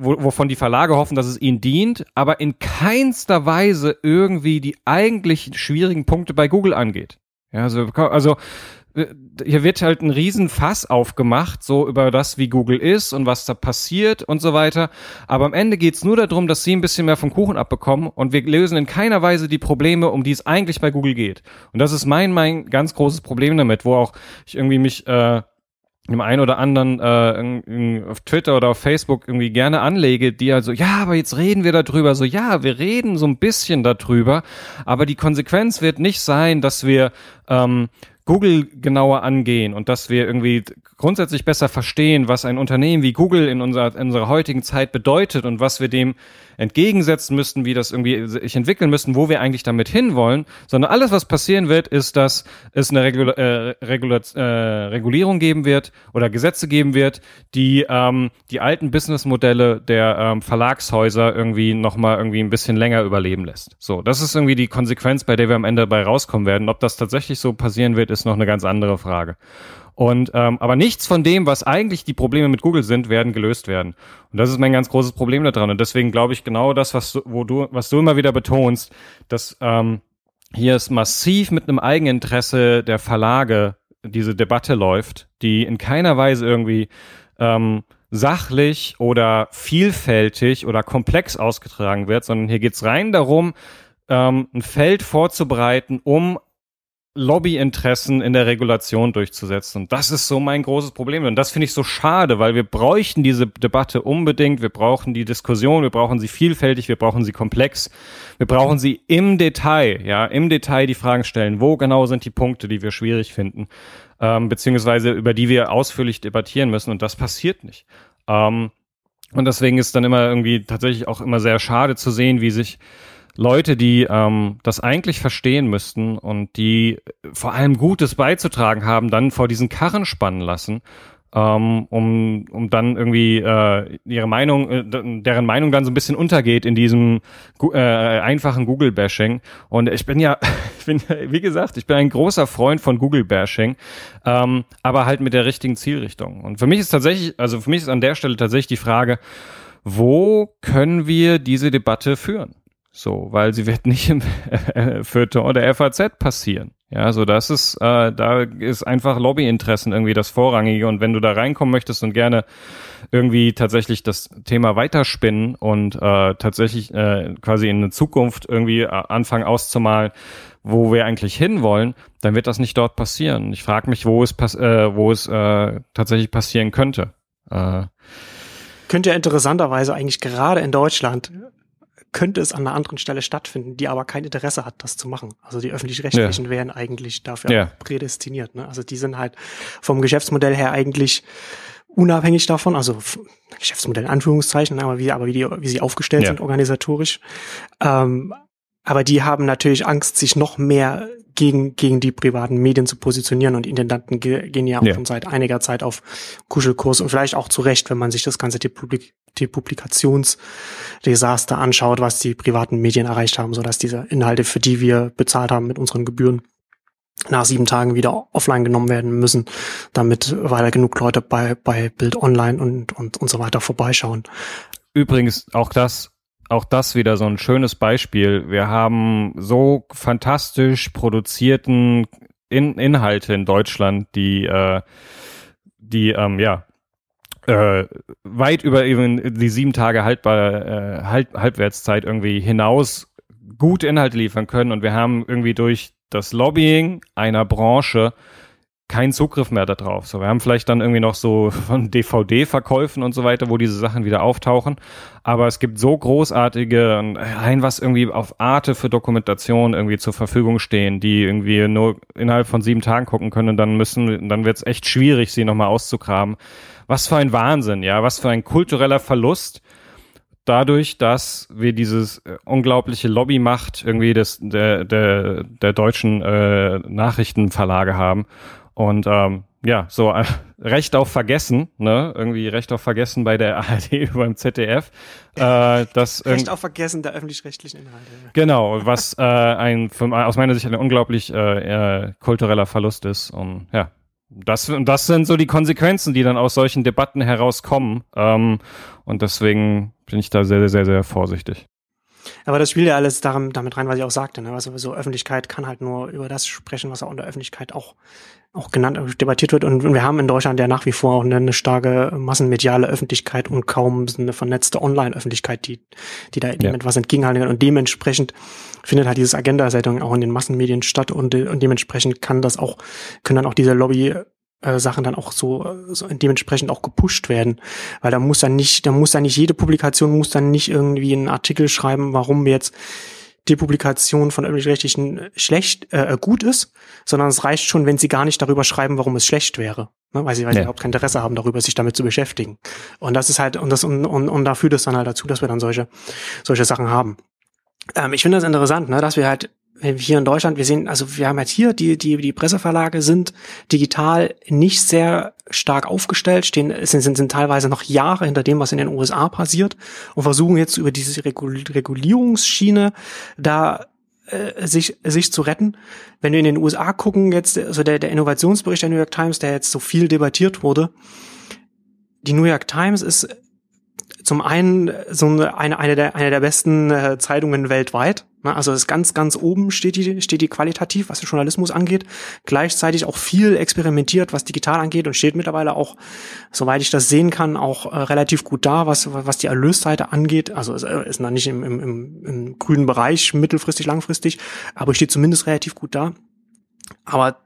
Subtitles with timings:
[0.01, 4.77] wo, wovon die Verlage hoffen, dass es ihnen dient, aber in keinster Weise irgendwie die
[4.85, 7.19] eigentlich schwierigen Punkte bei Google angeht.
[7.53, 8.37] Ja, also, also
[8.95, 9.07] äh,
[9.45, 13.55] hier wird halt ein Riesenfass aufgemacht, so über das, wie Google ist und was da
[13.55, 14.91] passiert und so weiter.
[15.27, 18.33] Aber am Ende geht's nur darum, dass sie ein bisschen mehr vom Kuchen abbekommen und
[18.33, 21.43] wir lösen in keiner Weise die Probleme, um die es eigentlich bei Google geht.
[21.73, 24.13] Und das ist mein, mein ganz großes Problem damit, wo auch
[24.47, 25.43] ich irgendwie mich äh,
[26.09, 30.33] dem einen oder anderen äh, in- in- auf Twitter oder auf Facebook irgendwie gerne anlege,
[30.33, 32.15] die also, ja, aber jetzt reden wir darüber.
[32.15, 34.43] So, ja, wir reden so ein bisschen darüber,
[34.87, 37.13] aber die Konsequenz wird nicht sein, dass wir
[37.49, 37.89] ähm,
[38.25, 40.63] Google genauer angehen und dass wir irgendwie
[40.97, 45.45] grundsätzlich besser verstehen, was ein Unternehmen wie Google in unserer, in unserer heutigen Zeit bedeutet
[45.45, 46.15] und was wir dem
[46.61, 51.11] entgegensetzen müssten, wie das irgendwie sich entwickeln müssten, wo wir eigentlich damit hinwollen, sondern alles,
[51.11, 56.29] was passieren wird, ist, dass es eine Regula äh, Regula äh, Regulierung geben wird oder
[56.29, 57.23] Gesetze geben wird,
[57.55, 63.47] die ähm, die alten Businessmodelle der ähm, Verlagshäuser irgendwie nochmal irgendwie ein bisschen länger überleben
[63.47, 63.77] lässt.
[63.79, 66.69] So, das ist irgendwie die Konsequenz, bei der wir am Ende dabei rauskommen werden.
[66.69, 69.37] Ob das tatsächlich so passieren wird, ist noch eine ganz andere Frage.
[70.01, 73.69] Und ähm, aber nichts von dem, was eigentlich die Probleme mit Google sind, werden gelöst
[73.69, 73.95] werden.
[74.33, 75.69] Und das ist mein ganz großes Problem daran.
[75.69, 78.95] Und deswegen glaube ich genau das, was du, wo du, was du immer wieder betonst,
[79.29, 80.01] dass ähm,
[80.55, 86.47] hier ist massiv mit einem Eigeninteresse der Verlage diese Debatte läuft, die in keiner Weise
[86.47, 86.89] irgendwie
[87.39, 93.53] ähm, sachlich oder vielfältig oder komplex ausgetragen wird, sondern hier geht's rein darum,
[94.09, 96.39] ähm, ein Feld vorzubereiten, um
[97.21, 99.83] Lobbyinteressen in der Regulation durchzusetzen.
[99.83, 101.25] Und das ist so mein großes Problem.
[101.25, 104.63] Und das finde ich so schade, weil wir bräuchten diese Debatte unbedingt.
[104.63, 107.91] Wir brauchen die Diskussion, wir brauchen sie vielfältig, wir brauchen sie komplex.
[108.39, 111.61] Wir brauchen sie im Detail, ja, im Detail die Fragen stellen.
[111.61, 113.69] Wo genau sind die Punkte, die wir schwierig finden,
[114.19, 116.91] ähm, beziehungsweise über die wir ausführlich debattieren müssen.
[116.91, 117.85] Und das passiert nicht.
[118.29, 118.71] Ähm,
[119.33, 122.79] und deswegen ist dann immer irgendwie tatsächlich auch immer sehr schade zu sehen, wie sich
[123.41, 126.99] Leute, die ähm, das eigentlich verstehen müssten und die
[127.33, 130.83] vor allem Gutes beizutragen haben, dann vor diesen Karren spannen lassen,
[131.35, 134.85] ähm, um, um dann irgendwie äh, ihre Meinung, äh,
[135.23, 137.23] deren Meinung dann so ein bisschen untergeht in diesem
[137.63, 139.41] äh, einfachen Google-Bashing.
[139.71, 140.37] Und ich bin ja,
[140.79, 143.77] ich bin, wie gesagt, ich bin ein großer Freund von Google-Bashing,
[144.27, 146.45] ähm, aber halt mit der richtigen Zielrichtung.
[146.45, 149.19] Und für mich ist tatsächlich, also für mich ist an der Stelle tatsächlich die Frage,
[149.83, 152.55] wo können wir diese Debatte führen?
[152.93, 154.23] So, weil sie wird nicht im
[155.05, 156.73] Feuilleton der FAZ passieren.
[156.93, 160.89] Ja, so das ist, äh, da ist einfach Lobbyinteressen irgendwie das Vorrangige.
[160.89, 162.45] Und wenn du da reinkommen möchtest und gerne
[163.13, 168.89] irgendwie tatsächlich das Thema weiterspinnen und äh, tatsächlich äh, quasi in eine Zukunft irgendwie äh,
[168.89, 170.11] anfangen auszumalen,
[170.65, 173.53] wo wir eigentlich hinwollen, dann wird das nicht dort passieren.
[173.53, 177.15] Ich frage mich, wo es, pass äh, wo es äh, tatsächlich passieren könnte.
[177.53, 177.85] Äh,
[178.89, 181.31] könnte ja interessanterweise eigentlich gerade in Deutschland
[182.13, 185.35] könnte es an einer anderen Stelle stattfinden, die aber kein Interesse hat, das zu machen.
[185.43, 186.51] Also die öffentlich-rechtlichen ja.
[186.51, 187.73] wären eigentlich dafür ja.
[187.79, 188.55] prädestiniert.
[188.55, 188.67] Ne?
[188.67, 189.35] Also die sind halt
[189.81, 191.23] vom Geschäftsmodell her eigentlich
[191.87, 192.99] unabhängig davon, also
[193.59, 196.29] Geschäftsmodell in Anführungszeichen, aber wie, aber wie, die, wie sie aufgestellt ja.
[196.29, 197.21] sind organisatorisch.
[197.81, 198.33] Ähm,
[198.85, 203.55] aber die haben natürlich Angst, sich noch mehr gegen, gegen die privaten Medien zu positionieren
[203.55, 204.95] und Intendanten gehen ja auch ja.
[204.95, 206.03] schon seit einiger Zeit auf
[206.49, 208.59] Kuschelkurs und vielleicht auch zu Recht, wenn man sich das ganze
[209.41, 214.81] Depublik Depublikationsdesaster anschaut, was die privaten Medien erreicht haben, so dass diese Inhalte, für die
[214.81, 216.43] wir bezahlt haben mit unseren Gebühren,
[217.29, 219.45] nach sieben Tagen wieder offline genommen werden müssen,
[219.93, 224.23] damit weiter genug Leute bei, bei Bild Online und, und, und so weiter vorbeischauen.
[224.95, 226.11] Übrigens, auch das
[226.49, 228.51] auch das wieder so ein schönes Beispiel.
[228.51, 232.07] Wir haben so fantastisch produzierten
[232.49, 234.83] in Inhalte in Deutschland, die, äh,
[235.79, 236.67] die ähm, ja
[237.47, 237.85] äh,
[238.25, 243.13] weit über eben die sieben Tage haltbar äh, halt, Halbwertszeit irgendwie hinaus
[243.59, 244.73] gute Inhalte liefern können.
[244.73, 248.13] Und wir haben irgendwie durch das Lobbying einer Branche
[248.91, 250.09] keinen Zugriff mehr darauf.
[250.09, 253.79] So, wir haben vielleicht dann irgendwie noch so von DVD-Verkäufen und so weiter, wo diese
[253.79, 254.77] Sachen wieder auftauchen.
[255.23, 260.59] Aber es gibt so großartige, ein was irgendwie auf Arte für Dokumentation irgendwie zur Verfügung
[260.59, 263.51] stehen, die irgendwie nur innerhalb von sieben Tagen gucken können.
[263.51, 266.37] Und dann müssen, dann wird es echt schwierig, sie nochmal auszugraben.
[266.91, 269.63] Was für ein Wahnsinn, ja, was für ein kultureller Verlust
[270.45, 277.97] dadurch, dass wir dieses äh, unglaubliche Lobbymacht irgendwie des, der, der, der deutschen äh, Nachrichtenverlage
[277.97, 278.27] haben
[278.75, 280.25] und ähm, ja, so äh,
[280.59, 282.13] Recht auf Vergessen, ne?
[282.17, 284.91] Irgendwie Recht auf Vergessen bei der ARD beim ZDF.
[285.37, 288.11] Äh, das Recht auf Vergessen der öffentlich-rechtlichen Inhalte.
[288.33, 293.31] Genau, was äh, ein für, aus meiner Sicht ein unglaublich äh, äh, kultureller Verlust ist.
[293.31, 293.93] Und ja,
[294.31, 298.05] das, das sind so die Konsequenzen, die dann aus solchen Debatten herauskommen.
[298.15, 298.59] Ähm,
[299.05, 301.67] und deswegen bin ich da sehr, sehr, sehr vorsichtig.
[302.45, 304.43] Aber das spielt ja alles darum, damit rein, was ich auch sagte.
[304.43, 304.53] Ne?
[304.53, 307.95] Also so Öffentlichkeit kann halt nur über das sprechen, was auch in der Öffentlichkeit auch,
[308.53, 309.65] auch genannt, äh, debattiert wird.
[309.65, 313.67] Und wir haben in Deutschland ja nach wie vor auch eine, starke massenmediale Öffentlichkeit und
[313.67, 315.81] kaum eine vernetzte Online-Öffentlichkeit, die,
[316.35, 316.73] die da ja.
[316.73, 317.51] mit was entgegenhalten kann.
[317.51, 318.35] Und dementsprechend
[318.85, 322.79] findet halt dieses Agenda-Sendung auch in den Massenmedien statt und, und dementsprechend kann das auch,
[323.25, 324.15] können dann auch diese Lobby
[324.63, 327.61] äh, Sachen dann auch so, so dementsprechend auch gepusht werden,
[328.01, 331.13] weil da muss dann nicht, da muss dann nicht jede Publikation muss dann nicht irgendwie
[331.13, 332.75] einen Artikel schreiben, warum jetzt
[333.49, 336.73] Depublikation von öffentlich-rechtlichen schlecht, äh, gut ist,
[337.05, 339.89] sondern es reicht schon, wenn sie gar nicht darüber schreiben, warum es schlecht wäre.
[340.13, 340.25] Ne?
[340.25, 342.59] Weil sie, weil sie überhaupt kein Interesse haben, darüber sich damit zu beschäftigen.
[342.99, 345.27] Und das ist halt, und das, und, und, und da führt es dann halt dazu,
[345.27, 345.89] dass wir dann solche,
[346.45, 347.17] solche Sachen haben.
[347.95, 349.51] Ähm, ich finde das interessant, ne, dass wir halt
[349.83, 353.33] hier in Deutschland, wir sehen, also wir haben halt hier, die, die, die Presseverlage sind
[353.73, 358.73] digital nicht sehr stark aufgestellt, stehen, sind, sind, sind teilweise noch Jahre hinter dem, was
[358.73, 359.77] in den USA passiert
[360.15, 362.93] und versuchen jetzt über diese Regulierungsschiene
[363.37, 363.87] da
[364.27, 365.77] äh, sich, sich zu retten.
[366.21, 369.39] Wenn wir in den USA gucken, jetzt, also der, der Innovationsbericht der New York Times,
[369.39, 370.91] der jetzt so viel debattiert wurde,
[372.23, 373.29] die New York Times ist
[374.31, 378.27] zum einen so eine, eine, der, eine der besten äh, Zeitungen weltweit.
[378.45, 378.55] Ne?
[378.55, 382.05] Also ist ganz, ganz oben steht die, steht die qualitativ, was den Journalismus angeht.
[382.47, 385.97] Gleichzeitig auch viel experimentiert, was digital angeht und steht mittlerweile auch,
[386.53, 390.53] soweit ich das sehen kann, auch äh, relativ gut da, was, was die Erlösseite angeht.
[390.53, 394.39] Also ist, äh, ist noch nicht im, im, im, im grünen Bereich, mittelfristig, langfristig,
[394.77, 396.13] aber steht zumindest relativ gut da.
[397.05, 397.41] Aber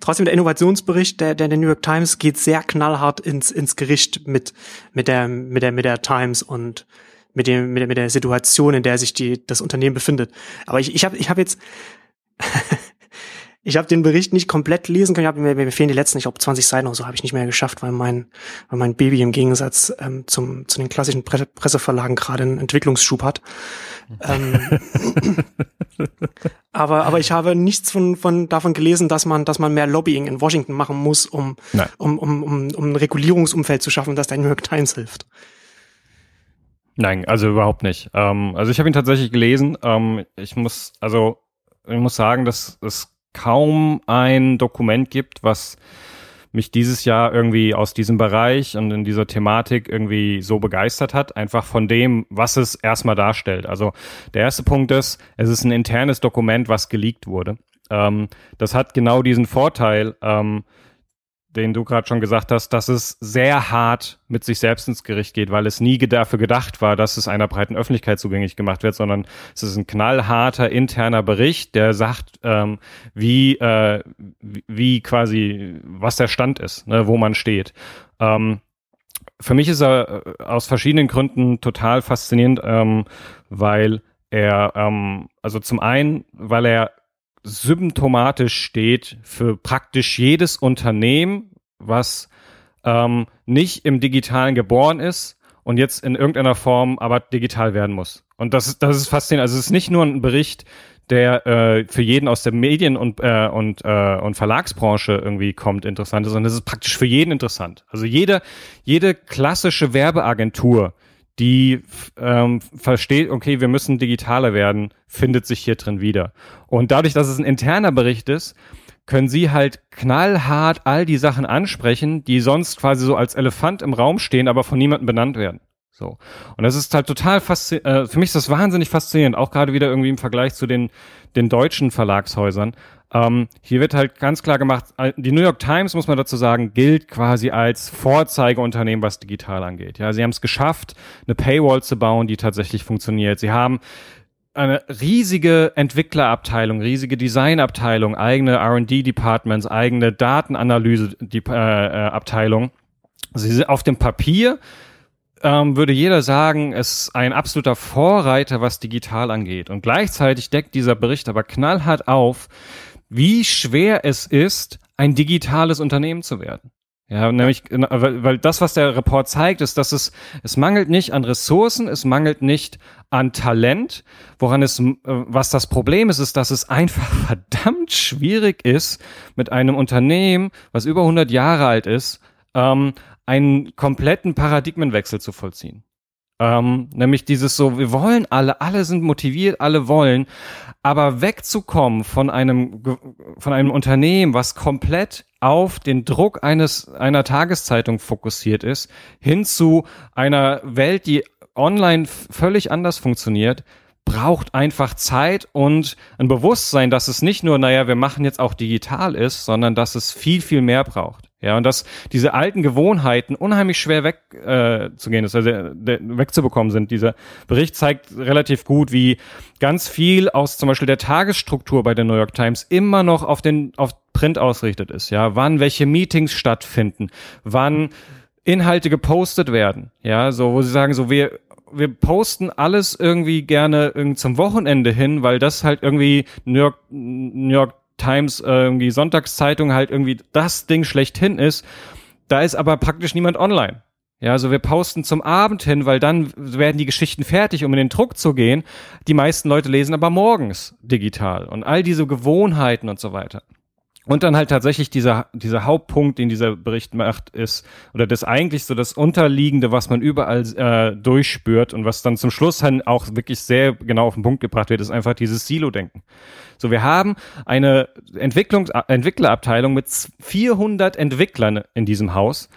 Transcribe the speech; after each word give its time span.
trotzdem 0.00 0.24
der 0.24 0.34
Innovationsbericht 0.34 1.20
der, 1.20 1.34
der, 1.34 1.48
der 1.48 1.58
New 1.58 1.66
York 1.66 1.82
Times 1.82 2.18
geht 2.18 2.38
sehr 2.38 2.62
knallhart 2.62 3.20
ins, 3.20 3.50
ins 3.50 3.76
Gericht 3.76 4.26
mit, 4.26 4.52
mit 4.92 5.08
der, 5.08 5.28
mit 5.28 5.62
der, 5.62 5.72
mit 5.72 5.84
der 5.84 6.02
Times 6.02 6.42
und 6.42 6.86
mit 7.34 7.46
dem, 7.46 7.72
mit 7.72 7.80
der, 7.80 7.86
mit 7.86 7.96
der 7.96 8.10
Situation, 8.10 8.74
in 8.74 8.82
der 8.82 8.98
sich 8.98 9.12
die, 9.12 9.44
das 9.46 9.60
Unternehmen 9.60 9.94
befindet. 9.94 10.32
Aber 10.66 10.80
ich, 10.80 10.94
ich 10.94 11.04
habe, 11.04 11.16
ich 11.16 11.30
habe 11.30 11.40
jetzt, 11.40 11.58
ich 13.62 13.76
habe 13.76 13.86
den 13.86 14.02
Bericht 14.02 14.32
nicht 14.32 14.48
komplett 14.48 14.88
lesen 14.88 15.14
können. 15.14 15.26
Ich 15.26 15.28
hab, 15.28 15.36
mir, 15.36 15.54
mir 15.54 15.70
fehlen 15.70 15.88
die 15.88 15.94
letzten, 15.94 16.18
ich 16.18 16.24
glaube 16.24 16.38
20 16.38 16.66
Seiten 16.66 16.86
oder 16.86 16.96
so, 16.96 17.06
habe 17.06 17.14
ich 17.14 17.22
nicht 17.22 17.32
mehr 17.32 17.46
geschafft, 17.46 17.82
weil 17.82 17.92
mein, 17.92 18.26
weil 18.68 18.78
mein 18.78 18.94
Baby 18.94 19.20
im 19.22 19.32
Gegensatz 19.32 19.92
ähm, 19.98 20.24
zum, 20.26 20.66
zu 20.66 20.78
den 20.78 20.88
klassischen 20.88 21.24
Pre 21.24 21.46
Presseverlagen 21.46 22.16
gerade 22.16 22.42
einen 22.42 22.58
Entwicklungsschub 22.58 23.22
hat. 23.22 23.40
Ähm, 24.22 24.78
aber, 26.72 27.04
aber 27.04 27.18
ich 27.18 27.32
habe 27.32 27.54
nichts 27.54 27.90
von, 27.90 28.16
von 28.16 28.48
davon 28.48 28.74
gelesen, 28.74 29.08
dass 29.08 29.26
man, 29.26 29.44
dass 29.44 29.58
man 29.58 29.74
mehr 29.74 29.86
Lobbying 29.86 30.26
in 30.26 30.40
Washington 30.40 30.72
machen 30.72 30.96
muss, 30.96 31.26
um, 31.26 31.56
um, 31.98 32.18
um, 32.18 32.42
um, 32.42 32.70
um 32.74 32.90
ein 32.90 32.96
Regulierungsumfeld 32.96 33.82
zu 33.82 33.90
schaffen, 33.90 34.16
das 34.16 34.26
der 34.26 34.38
New 34.38 34.48
York 34.48 34.62
Times 34.62 34.94
hilft. 34.94 35.26
Nein, 36.96 37.24
also 37.26 37.48
überhaupt 37.48 37.82
nicht. 37.82 38.10
Ähm, 38.14 38.54
also 38.56 38.70
ich 38.70 38.78
habe 38.78 38.88
ihn 38.88 38.92
tatsächlich 38.92 39.32
gelesen. 39.32 39.78
Ähm, 39.82 40.24
ich 40.36 40.56
muss, 40.56 40.92
also 41.00 41.38
ich 41.86 41.98
muss 41.98 42.16
sagen, 42.16 42.44
dass 42.44 42.78
es 42.82 43.14
kaum 43.32 44.00
ein 44.06 44.58
Dokument 44.58 45.10
gibt, 45.10 45.42
was 45.42 45.76
mich 46.52 46.70
dieses 46.70 47.04
Jahr 47.04 47.32
irgendwie 47.32 47.74
aus 47.74 47.94
diesem 47.94 48.16
Bereich 48.16 48.76
und 48.76 48.90
in 48.90 49.04
dieser 49.04 49.26
Thematik 49.26 49.88
irgendwie 49.88 50.42
so 50.42 50.58
begeistert 50.58 51.14
hat, 51.14 51.36
einfach 51.36 51.64
von 51.64 51.88
dem, 51.88 52.26
was 52.28 52.56
es 52.56 52.74
erstmal 52.74 53.14
darstellt. 53.14 53.66
Also 53.66 53.92
der 54.34 54.42
erste 54.42 54.62
Punkt 54.62 54.90
ist, 54.90 55.22
es 55.36 55.48
ist 55.48 55.64
ein 55.64 55.72
internes 55.72 56.20
Dokument, 56.20 56.68
was 56.68 56.88
geleakt 56.88 57.26
wurde. 57.26 57.56
Ähm, 57.90 58.28
das 58.58 58.74
hat 58.74 58.94
genau 58.94 59.22
diesen 59.22 59.46
Vorteil, 59.46 60.16
ähm, 60.22 60.64
den 61.56 61.72
du 61.74 61.84
gerade 61.84 62.06
schon 62.06 62.20
gesagt 62.20 62.52
hast, 62.52 62.68
dass 62.70 62.88
es 62.88 63.16
sehr 63.20 63.70
hart 63.70 64.20
mit 64.28 64.44
sich 64.44 64.58
selbst 64.60 64.86
ins 64.86 65.02
Gericht 65.02 65.34
geht, 65.34 65.50
weil 65.50 65.66
es 65.66 65.80
nie 65.80 65.98
dafür 65.98 66.38
gedacht 66.38 66.80
war, 66.80 66.94
dass 66.94 67.16
es 67.16 67.26
einer 67.26 67.48
breiten 67.48 67.76
Öffentlichkeit 67.76 68.20
zugänglich 68.20 68.54
gemacht 68.54 68.82
wird, 68.82 68.94
sondern 68.94 69.26
es 69.54 69.62
ist 69.62 69.76
ein 69.76 69.86
knallharter 69.86 70.70
interner 70.70 71.22
Bericht, 71.22 71.74
der 71.74 71.92
sagt, 71.92 72.38
ähm, 72.44 72.78
wie, 73.14 73.56
äh, 73.58 74.02
wie 74.40 75.00
quasi, 75.00 75.80
was 75.82 76.16
der 76.16 76.28
Stand 76.28 76.60
ist, 76.60 76.86
ne, 76.86 77.06
wo 77.06 77.16
man 77.16 77.34
steht. 77.34 77.72
Ähm, 78.20 78.60
für 79.40 79.54
mich 79.54 79.68
ist 79.68 79.80
er 79.80 80.22
äh, 80.26 80.42
aus 80.42 80.66
verschiedenen 80.66 81.08
Gründen 81.08 81.60
total 81.60 82.02
faszinierend, 82.02 82.60
ähm, 82.62 83.06
weil 83.48 84.02
er, 84.30 84.72
ähm, 84.76 85.28
also 85.42 85.58
zum 85.58 85.80
einen, 85.80 86.24
weil 86.32 86.64
er 86.66 86.92
symptomatisch 87.42 88.54
steht 88.54 89.18
für 89.22 89.56
praktisch 89.56 90.18
jedes 90.18 90.56
Unternehmen, 90.56 91.50
was 91.78 92.28
ähm, 92.84 93.26
nicht 93.46 93.84
im 93.84 94.00
Digitalen 94.00 94.54
geboren 94.54 95.00
ist 95.00 95.38
und 95.62 95.78
jetzt 95.78 96.04
in 96.04 96.14
irgendeiner 96.14 96.54
Form 96.54 96.98
aber 96.98 97.20
digital 97.20 97.74
werden 97.74 97.94
muss. 97.94 98.24
Und 98.36 98.54
das 98.54 98.66
ist, 98.66 98.82
das 98.82 98.96
ist 98.96 99.08
faszinierend. 99.08 99.42
Also 99.42 99.58
es 99.58 99.66
ist 99.66 99.70
nicht 99.70 99.90
nur 99.90 100.04
ein 100.04 100.22
Bericht, 100.22 100.64
der 101.10 101.46
äh, 101.46 101.84
für 101.88 102.02
jeden 102.02 102.28
aus 102.28 102.42
der 102.42 102.52
Medien- 102.52 102.96
und, 102.96 103.20
äh, 103.20 103.48
und, 103.48 103.84
äh, 103.84 104.16
und 104.16 104.34
Verlagsbranche 104.34 105.12
irgendwie 105.12 105.52
kommt 105.52 105.84
interessant 105.84 106.26
ist, 106.26 106.32
sondern 106.32 106.48
es 106.48 106.54
ist 106.54 106.64
praktisch 106.64 106.96
für 106.96 107.06
jeden 107.06 107.32
interessant. 107.32 107.84
Also 107.88 108.06
jede, 108.06 108.42
jede 108.84 109.14
klassische 109.14 109.92
Werbeagentur, 109.92 110.94
die 111.40 111.82
ähm, 112.18 112.60
versteht, 112.60 113.30
okay, 113.30 113.60
wir 113.60 113.68
müssen 113.68 113.98
digitaler 113.98 114.52
werden, 114.52 114.92
findet 115.08 115.46
sich 115.46 115.60
hier 115.60 115.74
drin 115.74 116.00
wieder. 116.00 116.32
Und 116.66 116.90
dadurch, 116.90 117.14
dass 117.14 117.28
es 117.28 117.38
ein 117.38 117.44
interner 117.44 117.90
Bericht 117.90 118.28
ist, 118.28 118.54
können 119.06 119.28
sie 119.28 119.50
halt 119.50 119.80
knallhart 119.90 120.82
all 120.84 121.06
die 121.06 121.16
Sachen 121.16 121.46
ansprechen, 121.46 122.22
die 122.22 122.40
sonst 122.40 122.76
quasi 122.76 123.04
so 123.04 123.16
als 123.16 123.34
Elefant 123.34 123.82
im 123.82 123.94
Raum 123.94 124.18
stehen, 124.18 124.46
aber 124.46 124.62
von 124.62 124.78
niemandem 124.78 125.06
benannt 125.06 125.36
werden. 125.36 125.60
So. 125.90 126.18
Und 126.56 126.64
das 126.64 126.76
ist 126.76 126.94
halt 126.94 127.06
total 127.06 127.40
faszinierend, 127.40 127.86
äh, 127.86 128.06
für 128.06 128.18
mich 128.18 128.28
ist 128.28 128.36
das 128.36 128.50
wahnsinnig 128.50 128.88
faszinierend, 128.88 129.36
auch 129.36 129.50
gerade 129.50 129.72
wieder 129.72 129.88
irgendwie 129.88 130.10
im 130.10 130.18
Vergleich 130.18 130.54
zu 130.54 130.66
den, 130.66 130.90
den 131.36 131.48
deutschen 131.48 131.90
Verlagshäusern. 131.90 132.74
Ähm, 133.12 133.48
hier 133.60 133.80
wird 133.80 133.92
halt 133.92 134.20
ganz 134.20 134.40
klar 134.42 134.58
gemacht, 134.58 134.86
äh, 134.96 135.12
die 135.16 135.32
New 135.32 135.42
York 135.42 135.58
Times, 135.58 135.94
muss 135.94 136.06
man 136.06 136.16
dazu 136.16 136.36
sagen, 136.36 136.74
gilt 136.74 137.08
quasi 137.08 137.50
als 137.50 137.88
Vorzeigeunternehmen, 137.88 139.02
was 139.02 139.18
digital 139.18 139.64
angeht. 139.64 139.98
Ja, 139.98 140.12
sie 140.12 140.22
haben 140.22 140.30
es 140.30 140.40
geschafft, 140.40 140.94
eine 141.26 141.34
Paywall 141.34 141.82
zu 141.82 141.98
bauen, 141.98 142.28
die 142.28 142.36
tatsächlich 142.36 142.84
funktioniert. 142.84 143.40
Sie 143.40 143.50
haben 143.50 143.80
eine 144.54 144.84
riesige 144.88 145.72
Entwicklerabteilung, 145.74 146.80
riesige 146.80 147.16
Designabteilung, 147.16 148.14
eigene 148.14 148.52
R&D-Departments, 148.56 149.66
eigene 149.66 150.12
Datenanalyse-Abteilung. 150.12 152.64
Äh, 152.64 152.66
äh, 152.66 152.70
sie 153.34 153.52
sind 153.52 153.68
auf 153.68 153.82
dem 153.82 153.96
Papier 153.96 154.60
ähm, 155.42 155.76
würde 155.76 155.92
jeder 155.92 156.22
sagen, 156.22 156.72
es 156.72 157.02
ist 157.02 157.16
ein 157.16 157.32
absoluter 157.32 157.76
Vorreiter, 157.76 158.60
was 158.60 158.78
digital 158.78 159.30
angeht. 159.30 159.70
Und 159.70 159.82
gleichzeitig 159.82 160.50
deckt 160.50 160.74
dieser 160.74 160.94
Bericht 160.94 161.28
aber 161.28 161.44
knallhart 161.44 162.08
auf, 162.08 162.48
wie 163.10 163.44
schwer 163.44 164.04
es 164.04 164.26
ist, 164.26 164.78
ein 164.96 165.14
digitales 165.14 165.80
Unternehmen 165.80 166.22
zu 166.22 166.40
werden. 166.40 166.70
Ja, 167.08 167.32
nämlich, 167.32 167.64
weil, 167.70 168.22
weil 168.22 168.38
das, 168.38 168.60
was 168.60 168.74
der 168.74 168.96
Report 168.96 169.28
zeigt, 169.28 169.60
ist, 169.62 169.76
dass 169.76 169.90
es, 169.90 170.12
es 170.44 170.56
mangelt 170.56 170.88
nicht 170.88 171.12
an 171.12 171.24
Ressourcen, 171.24 171.88
es 171.88 172.04
mangelt 172.04 172.40
nicht 172.40 172.78
an 173.10 173.32
Talent. 173.32 174.04
Woran 174.38 174.62
es, 174.62 174.78
äh, 174.78 174.94
was 175.04 175.50
das 175.50 175.66
Problem 175.66 176.08
ist, 176.08 176.20
ist, 176.20 176.36
dass 176.36 176.52
es 176.52 176.68
einfach 176.68 177.12
verdammt 177.26 177.90
schwierig 177.90 178.64
ist, 178.64 179.02
mit 179.34 179.50
einem 179.50 179.74
Unternehmen, 179.74 180.52
was 180.70 180.84
über 180.84 181.00
100 181.00 181.32
Jahre 181.32 181.66
alt 181.66 181.86
ist, 181.86 182.20
ähm, 182.54 182.94
einen 183.26 183.74
kompletten 183.74 184.34
Paradigmenwechsel 184.36 185.20
zu 185.20 185.32
vollziehen. 185.32 185.82
Ähm, 186.40 186.88
nämlich 186.94 187.26
dieses 187.26 187.54
so, 187.54 187.78
wir 187.78 187.92
wollen 187.92 188.26
alle, 188.30 188.62
alle 188.62 188.86
sind 188.86 189.02
motiviert, 189.02 189.60
alle 189.60 189.88
wollen, 189.88 190.26
aber 190.82 191.20
wegzukommen 191.20 192.02
von 192.02 192.30
einem, 192.30 192.82
von 193.36 193.52
einem 193.52 193.70
Unternehmen, 193.70 194.32
was 194.32 194.54
komplett 194.54 195.26
auf 195.40 195.80
den 195.80 196.06
Druck 196.06 196.42
eines, 196.42 196.88
einer 196.88 197.24
Tageszeitung 197.24 197.98
fokussiert 197.98 198.64
ist, 198.64 198.90
hin 199.20 199.44
zu 199.44 199.84
einer 200.14 200.62
Welt, 200.64 201.04
die 201.04 201.24
online 201.54 202.06
völlig 202.06 202.72
anders 202.72 202.96
funktioniert, 202.96 203.62
braucht 204.06 204.54
einfach 204.54 204.94
Zeit 204.94 205.46
und 205.52 205.94
ein 206.16 206.28
Bewusstsein, 206.28 206.88
dass 206.88 207.08
es 207.08 207.20
nicht 207.20 207.44
nur, 207.44 207.58
naja, 207.58 207.86
wir 207.86 207.96
machen 207.96 208.24
jetzt 208.24 208.40
auch 208.40 208.54
digital 208.54 209.14
ist, 209.14 209.44
sondern 209.44 209.74
dass 209.74 209.94
es 209.94 210.10
viel, 210.10 210.40
viel 210.40 210.62
mehr 210.62 210.84
braucht. 210.84 211.29
Ja, 211.42 211.56
und 211.56 211.64
dass 211.64 211.84
diese 212.12 212.34
alten 212.34 212.62
Gewohnheiten 212.62 213.34
unheimlich 213.34 213.78
schwer 213.80 214.04
wegzugehen 214.04 214.92
äh, 214.92 214.96
zu 214.96 215.08
gehen 215.08 215.24
also 215.24 215.40
de, 215.40 215.98
wegzubekommen 216.02 216.70
sind. 216.70 216.90
Dieser 216.90 217.14
Bericht 217.46 217.76
zeigt 217.76 218.14
relativ 218.16 218.64
gut, 218.64 218.92
wie 218.92 219.16
ganz 219.58 219.88
viel 219.88 220.28
aus 220.28 220.58
zum 220.58 220.68
Beispiel 220.68 220.86
der 220.86 220.98
Tagesstruktur 220.98 221.82
bei 221.82 221.94
der 221.94 222.04
New 222.04 222.16
York 222.16 222.34
Times 222.34 222.62
immer 222.64 223.02
noch 223.02 223.22
auf 223.22 223.40
den 223.40 223.72
auf 223.78 223.92
Print 224.12 224.38
ausgerichtet 224.38 224.90
ist. 224.90 225.08
Ja, 225.08 225.34
wann 225.34 225.60
welche 225.60 225.86
Meetings 225.86 226.32
stattfinden, 226.32 227.10
wann 227.42 227.88
Inhalte 228.44 228.90
gepostet 228.90 229.50
werden. 229.50 229.92
Ja, 230.02 230.32
so 230.32 230.52
wo 230.52 230.60
sie 230.60 230.70
sagen, 230.70 230.92
so 230.92 231.08
wir 231.08 231.38
wir 231.72 231.88
posten 231.88 232.50
alles 232.50 232.98
irgendwie 232.98 233.42
gerne 233.42 234.14
zum 234.16 234.36
Wochenende 234.38 234.90
hin, 234.90 235.22
weil 235.22 235.38
das 235.38 235.64
halt 235.64 235.82
irgendwie 235.82 236.24
New 236.44 236.58
York, 236.58 236.78
New 236.90 237.54
York 237.54 237.74
Times, 238.00 238.40
äh, 238.40 238.50
irgendwie 238.50 238.90
Sonntagszeitung 238.90 239.72
halt 239.72 239.90
irgendwie 239.90 240.18
das 240.32 240.66
Ding 240.66 240.84
schlechthin 240.84 241.38
ist. 241.38 241.64
Da 242.28 242.42
ist 242.42 242.54
aber 242.54 242.76
praktisch 242.76 243.14
niemand 243.14 243.36
online. 243.36 243.82
Ja, 244.20 244.32
also 244.32 244.50
wir 244.50 244.58
posten 244.58 245.02
zum 245.02 245.22
Abend 245.22 245.62
hin, 245.62 245.86
weil 245.86 245.98
dann 245.98 246.32
werden 246.36 246.76
die 246.76 246.84
Geschichten 246.84 247.24
fertig, 247.24 247.64
um 247.64 247.72
in 247.72 247.78
den 247.78 247.88
Druck 247.88 248.18
zu 248.18 248.34
gehen. 248.34 248.64
Die 249.08 249.14
meisten 249.14 249.48
Leute 249.48 249.70
lesen 249.70 249.94
aber 249.94 250.10
morgens 250.10 250.76
digital 250.82 251.46
und 251.46 251.64
all 251.64 251.82
diese 251.82 252.06
Gewohnheiten 252.06 252.90
und 252.90 253.00
so 253.00 253.14
weiter. 253.14 253.42
Und 254.06 254.22
dann 254.22 254.34
halt 254.34 254.48
tatsächlich 254.48 254.88
dieser, 254.88 255.28
dieser 255.34 255.64
Hauptpunkt, 255.64 256.18
den 256.18 256.30
dieser 256.30 256.56
Bericht 256.56 256.94
macht, 256.94 257.30
ist, 257.30 257.66
oder 257.92 258.06
das 258.06 258.24
eigentlich 258.24 258.64
so 258.64 258.74
das 258.74 258.94
Unterliegende, 258.94 259.72
was 259.72 259.90
man 259.90 260.00
überall 260.00 260.40
äh, 260.56 260.96
durchspürt 260.96 261.74
und 261.74 261.84
was 261.84 262.00
dann 262.00 262.16
zum 262.16 262.30
Schluss 262.30 262.58
dann 262.58 262.80
auch 262.82 263.08
wirklich 263.14 263.40
sehr 263.40 263.74
genau 263.74 264.06
auf 264.06 264.14
den 264.14 264.22
Punkt 264.22 264.40
gebracht 264.40 264.70
wird, 264.70 264.80
ist 264.80 264.90
einfach 264.90 265.14
dieses 265.14 265.46
Silo-Denken. 265.46 266.02
So, 266.56 266.70
wir 266.70 266.82
haben 266.82 267.14
eine 267.44 267.88
Entwicklungs 268.14 268.70
Entwicklerabteilung 268.70 269.74
mit 269.74 269.86
400 270.20 270.96
Entwicklern 270.96 271.62
in 271.74 271.84
diesem 271.84 272.14
Haus. 272.14 272.48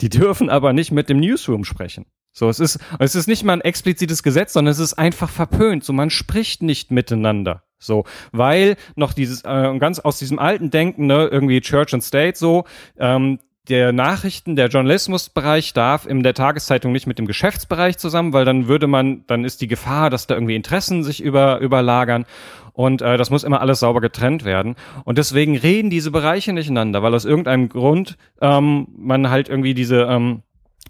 Die 0.00 0.08
dürfen 0.08 0.48
aber 0.48 0.72
nicht 0.72 0.90
mit 0.90 1.10
dem 1.10 1.20
Newsroom 1.20 1.64
sprechen. 1.64 2.06
So, 2.32 2.48
es 2.48 2.60
ist, 2.60 2.78
es 2.98 3.14
ist 3.14 3.26
nicht 3.26 3.44
mal 3.44 3.54
ein 3.54 3.60
explizites 3.60 4.22
Gesetz, 4.22 4.52
sondern 4.52 4.72
es 4.72 4.78
ist 4.78 4.94
einfach 4.94 5.28
verpönt. 5.28 5.84
So, 5.84 5.92
man 5.92 6.08
spricht 6.08 6.62
nicht 6.62 6.90
miteinander. 6.90 7.64
So, 7.78 8.04
weil 8.32 8.76
noch 8.96 9.12
dieses, 9.12 9.44
äh, 9.44 9.78
ganz 9.78 9.98
aus 10.00 10.18
diesem 10.18 10.38
alten 10.38 10.70
Denken, 10.70 11.06
ne, 11.06 11.28
irgendwie 11.30 11.60
Church 11.60 11.94
and 11.94 12.02
State 12.02 12.38
so, 12.38 12.64
ähm, 12.98 13.38
der 13.68 13.92
Nachrichten, 13.92 14.56
der 14.56 14.68
Journalismusbereich 14.68 15.72
darf 15.74 16.06
in 16.06 16.22
der 16.22 16.34
Tageszeitung 16.34 16.92
nicht 16.92 17.06
mit 17.06 17.18
dem 17.18 17.26
Geschäftsbereich 17.26 17.98
zusammen, 17.98 18.32
weil 18.32 18.44
dann 18.44 18.66
würde 18.66 18.86
man, 18.86 19.24
dann 19.26 19.44
ist 19.44 19.60
die 19.60 19.68
Gefahr, 19.68 20.10
dass 20.10 20.26
da 20.26 20.34
irgendwie 20.34 20.56
Interessen 20.56 21.04
sich 21.04 21.22
über, 21.22 21.60
überlagern. 21.60 22.24
Und 22.72 23.02
äh, 23.02 23.16
das 23.16 23.30
muss 23.30 23.44
immer 23.44 23.60
alles 23.60 23.80
sauber 23.80 24.00
getrennt 24.00 24.44
werden. 24.44 24.76
Und 25.04 25.18
deswegen 25.18 25.56
reden 25.56 25.90
diese 25.90 26.10
Bereiche 26.10 26.52
nicht 26.52 26.68
miteinander, 26.68 27.02
weil 27.02 27.14
aus 27.14 27.24
irgendeinem 27.24 27.68
Grund 27.68 28.16
ähm, 28.40 28.86
man 28.96 29.30
halt 29.30 29.48
irgendwie 29.48 29.74
diese 29.74 30.02
ähm, 30.02 30.42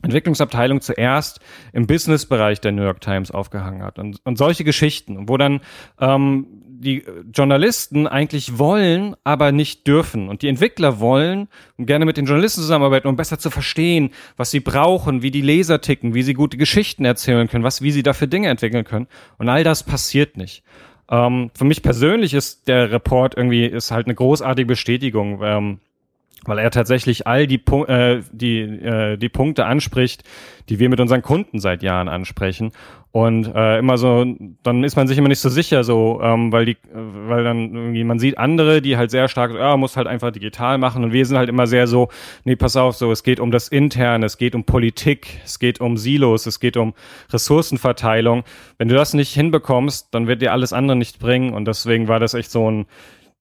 Entwicklungsabteilung 0.02 0.80
zuerst 0.80 1.40
im 1.72 1.86
Businessbereich 1.86 2.60
der 2.60 2.72
New 2.72 2.82
York 2.82 3.00
Times 3.00 3.30
aufgehangen 3.30 3.82
hat. 3.82 3.98
Und, 3.98 4.20
und 4.24 4.38
solche 4.38 4.64
Geschichten, 4.64 5.28
wo 5.28 5.36
dann 5.36 5.60
ähm, 5.98 6.57
die 6.80 7.04
Journalisten 7.34 8.06
eigentlich 8.06 8.58
wollen, 8.58 9.16
aber 9.24 9.52
nicht 9.52 9.86
dürfen. 9.86 10.28
Und 10.28 10.42
die 10.42 10.48
Entwickler 10.48 11.00
wollen 11.00 11.48
und 11.76 11.86
gerne 11.86 12.04
mit 12.04 12.16
den 12.16 12.26
Journalisten 12.26 12.60
zusammenarbeiten, 12.60 13.08
um 13.08 13.16
besser 13.16 13.38
zu 13.38 13.50
verstehen, 13.50 14.10
was 14.36 14.50
sie 14.50 14.60
brauchen, 14.60 15.22
wie 15.22 15.30
die 15.30 15.40
Leser 15.40 15.80
ticken, 15.80 16.14
wie 16.14 16.22
sie 16.22 16.34
gute 16.34 16.56
Geschichten 16.56 17.04
erzählen 17.04 17.48
können, 17.48 17.64
was, 17.64 17.82
wie 17.82 17.90
sie 17.90 18.02
dafür 18.02 18.28
Dinge 18.28 18.48
entwickeln 18.48 18.84
können. 18.84 19.08
Und 19.38 19.48
all 19.48 19.64
das 19.64 19.82
passiert 19.82 20.36
nicht. 20.36 20.62
Ähm, 21.10 21.50
für 21.54 21.64
mich 21.64 21.82
persönlich 21.82 22.34
ist 22.34 22.68
der 22.68 22.92
Report 22.92 23.36
irgendwie, 23.36 23.66
ist 23.66 23.90
halt 23.90 24.06
eine 24.06 24.14
großartige 24.14 24.66
Bestätigung. 24.66 25.40
Ähm, 25.42 25.80
weil 26.48 26.58
er 26.58 26.70
tatsächlich 26.70 27.26
all 27.26 27.46
die, 27.46 27.60
äh, 27.86 28.22
die, 28.32 28.60
äh, 28.60 29.16
die 29.16 29.28
Punkte 29.28 29.66
anspricht, 29.66 30.24
die 30.68 30.78
wir 30.78 30.88
mit 30.88 31.00
unseren 31.00 31.22
Kunden 31.22 31.60
seit 31.60 31.82
Jahren 31.82 32.08
ansprechen. 32.08 32.72
Und 33.10 33.54
äh, 33.54 33.78
immer 33.78 33.96
so, 33.96 34.24
dann 34.62 34.84
ist 34.84 34.96
man 34.96 35.08
sich 35.08 35.16
immer 35.16 35.28
nicht 35.28 35.40
so 35.40 35.48
sicher, 35.48 35.82
so, 35.82 36.20
ähm, 36.22 36.52
weil 36.52 36.66
die, 36.66 36.76
weil 36.92 37.42
dann 37.42 37.74
irgendwie 37.74 38.04
man 38.04 38.18
sieht 38.18 38.36
andere, 38.36 38.82
die 38.82 38.98
halt 38.98 39.10
sehr 39.10 39.28
stark, 39.28 39.54
ja, 39.54 39.76
muss 39.78 39.96
halt 39.96 40.06
einfach 40.06 40.30
digital 40.30 40.76
machen. 40.76 41.04
Und 41.04 41.12
wir 41.12 41.24
sind 41.24 41.38
halt 41.38 41.48
immer 41.48 41.66
sehr 41.66 41.86
so, 41.86 42.08
nee, 42.44 42.54
pass 42.54 42.76
auf, 42.76 42.96
so, 42.96 43.10
es 43.10 43.22
geht 43.22 43.40
um 43.40 43.50
das 43.50 43.68
Interne, 43.68 44.26
es 44.26 44.36
geht 44.36 44.54
um 44.54 44.64
Politik, 44.64 45.40
es 45.44 45.58
geht 45.58 45.80
um 45.80 45.96
Silos, 45.96 46.44
es 46.44 46.60
geht 46.60 46.76
um 46.76 46.92
Ressourcenverteilung. 47.32 48.44
Wenn 48.76 48.88
du 48.88 48.94
das 48.94 49.14
nicht 49.14 49.32
hinbekommst, 49.32 50.08
dann 50.10 50.26
wird 50.26 50.42
dir 50.42 50.52
alles 50.52 50.74
andere 50.74 50.96
nicht 50.96 51.18
bringen. 51.18 51.54
Und 51.54 51.66
deswegen 51.66 52.08
war 52.08 52.20
das 52.20 52.34
echt 52.34 52.50
so 52.50 52.70
ein 52.70 52.86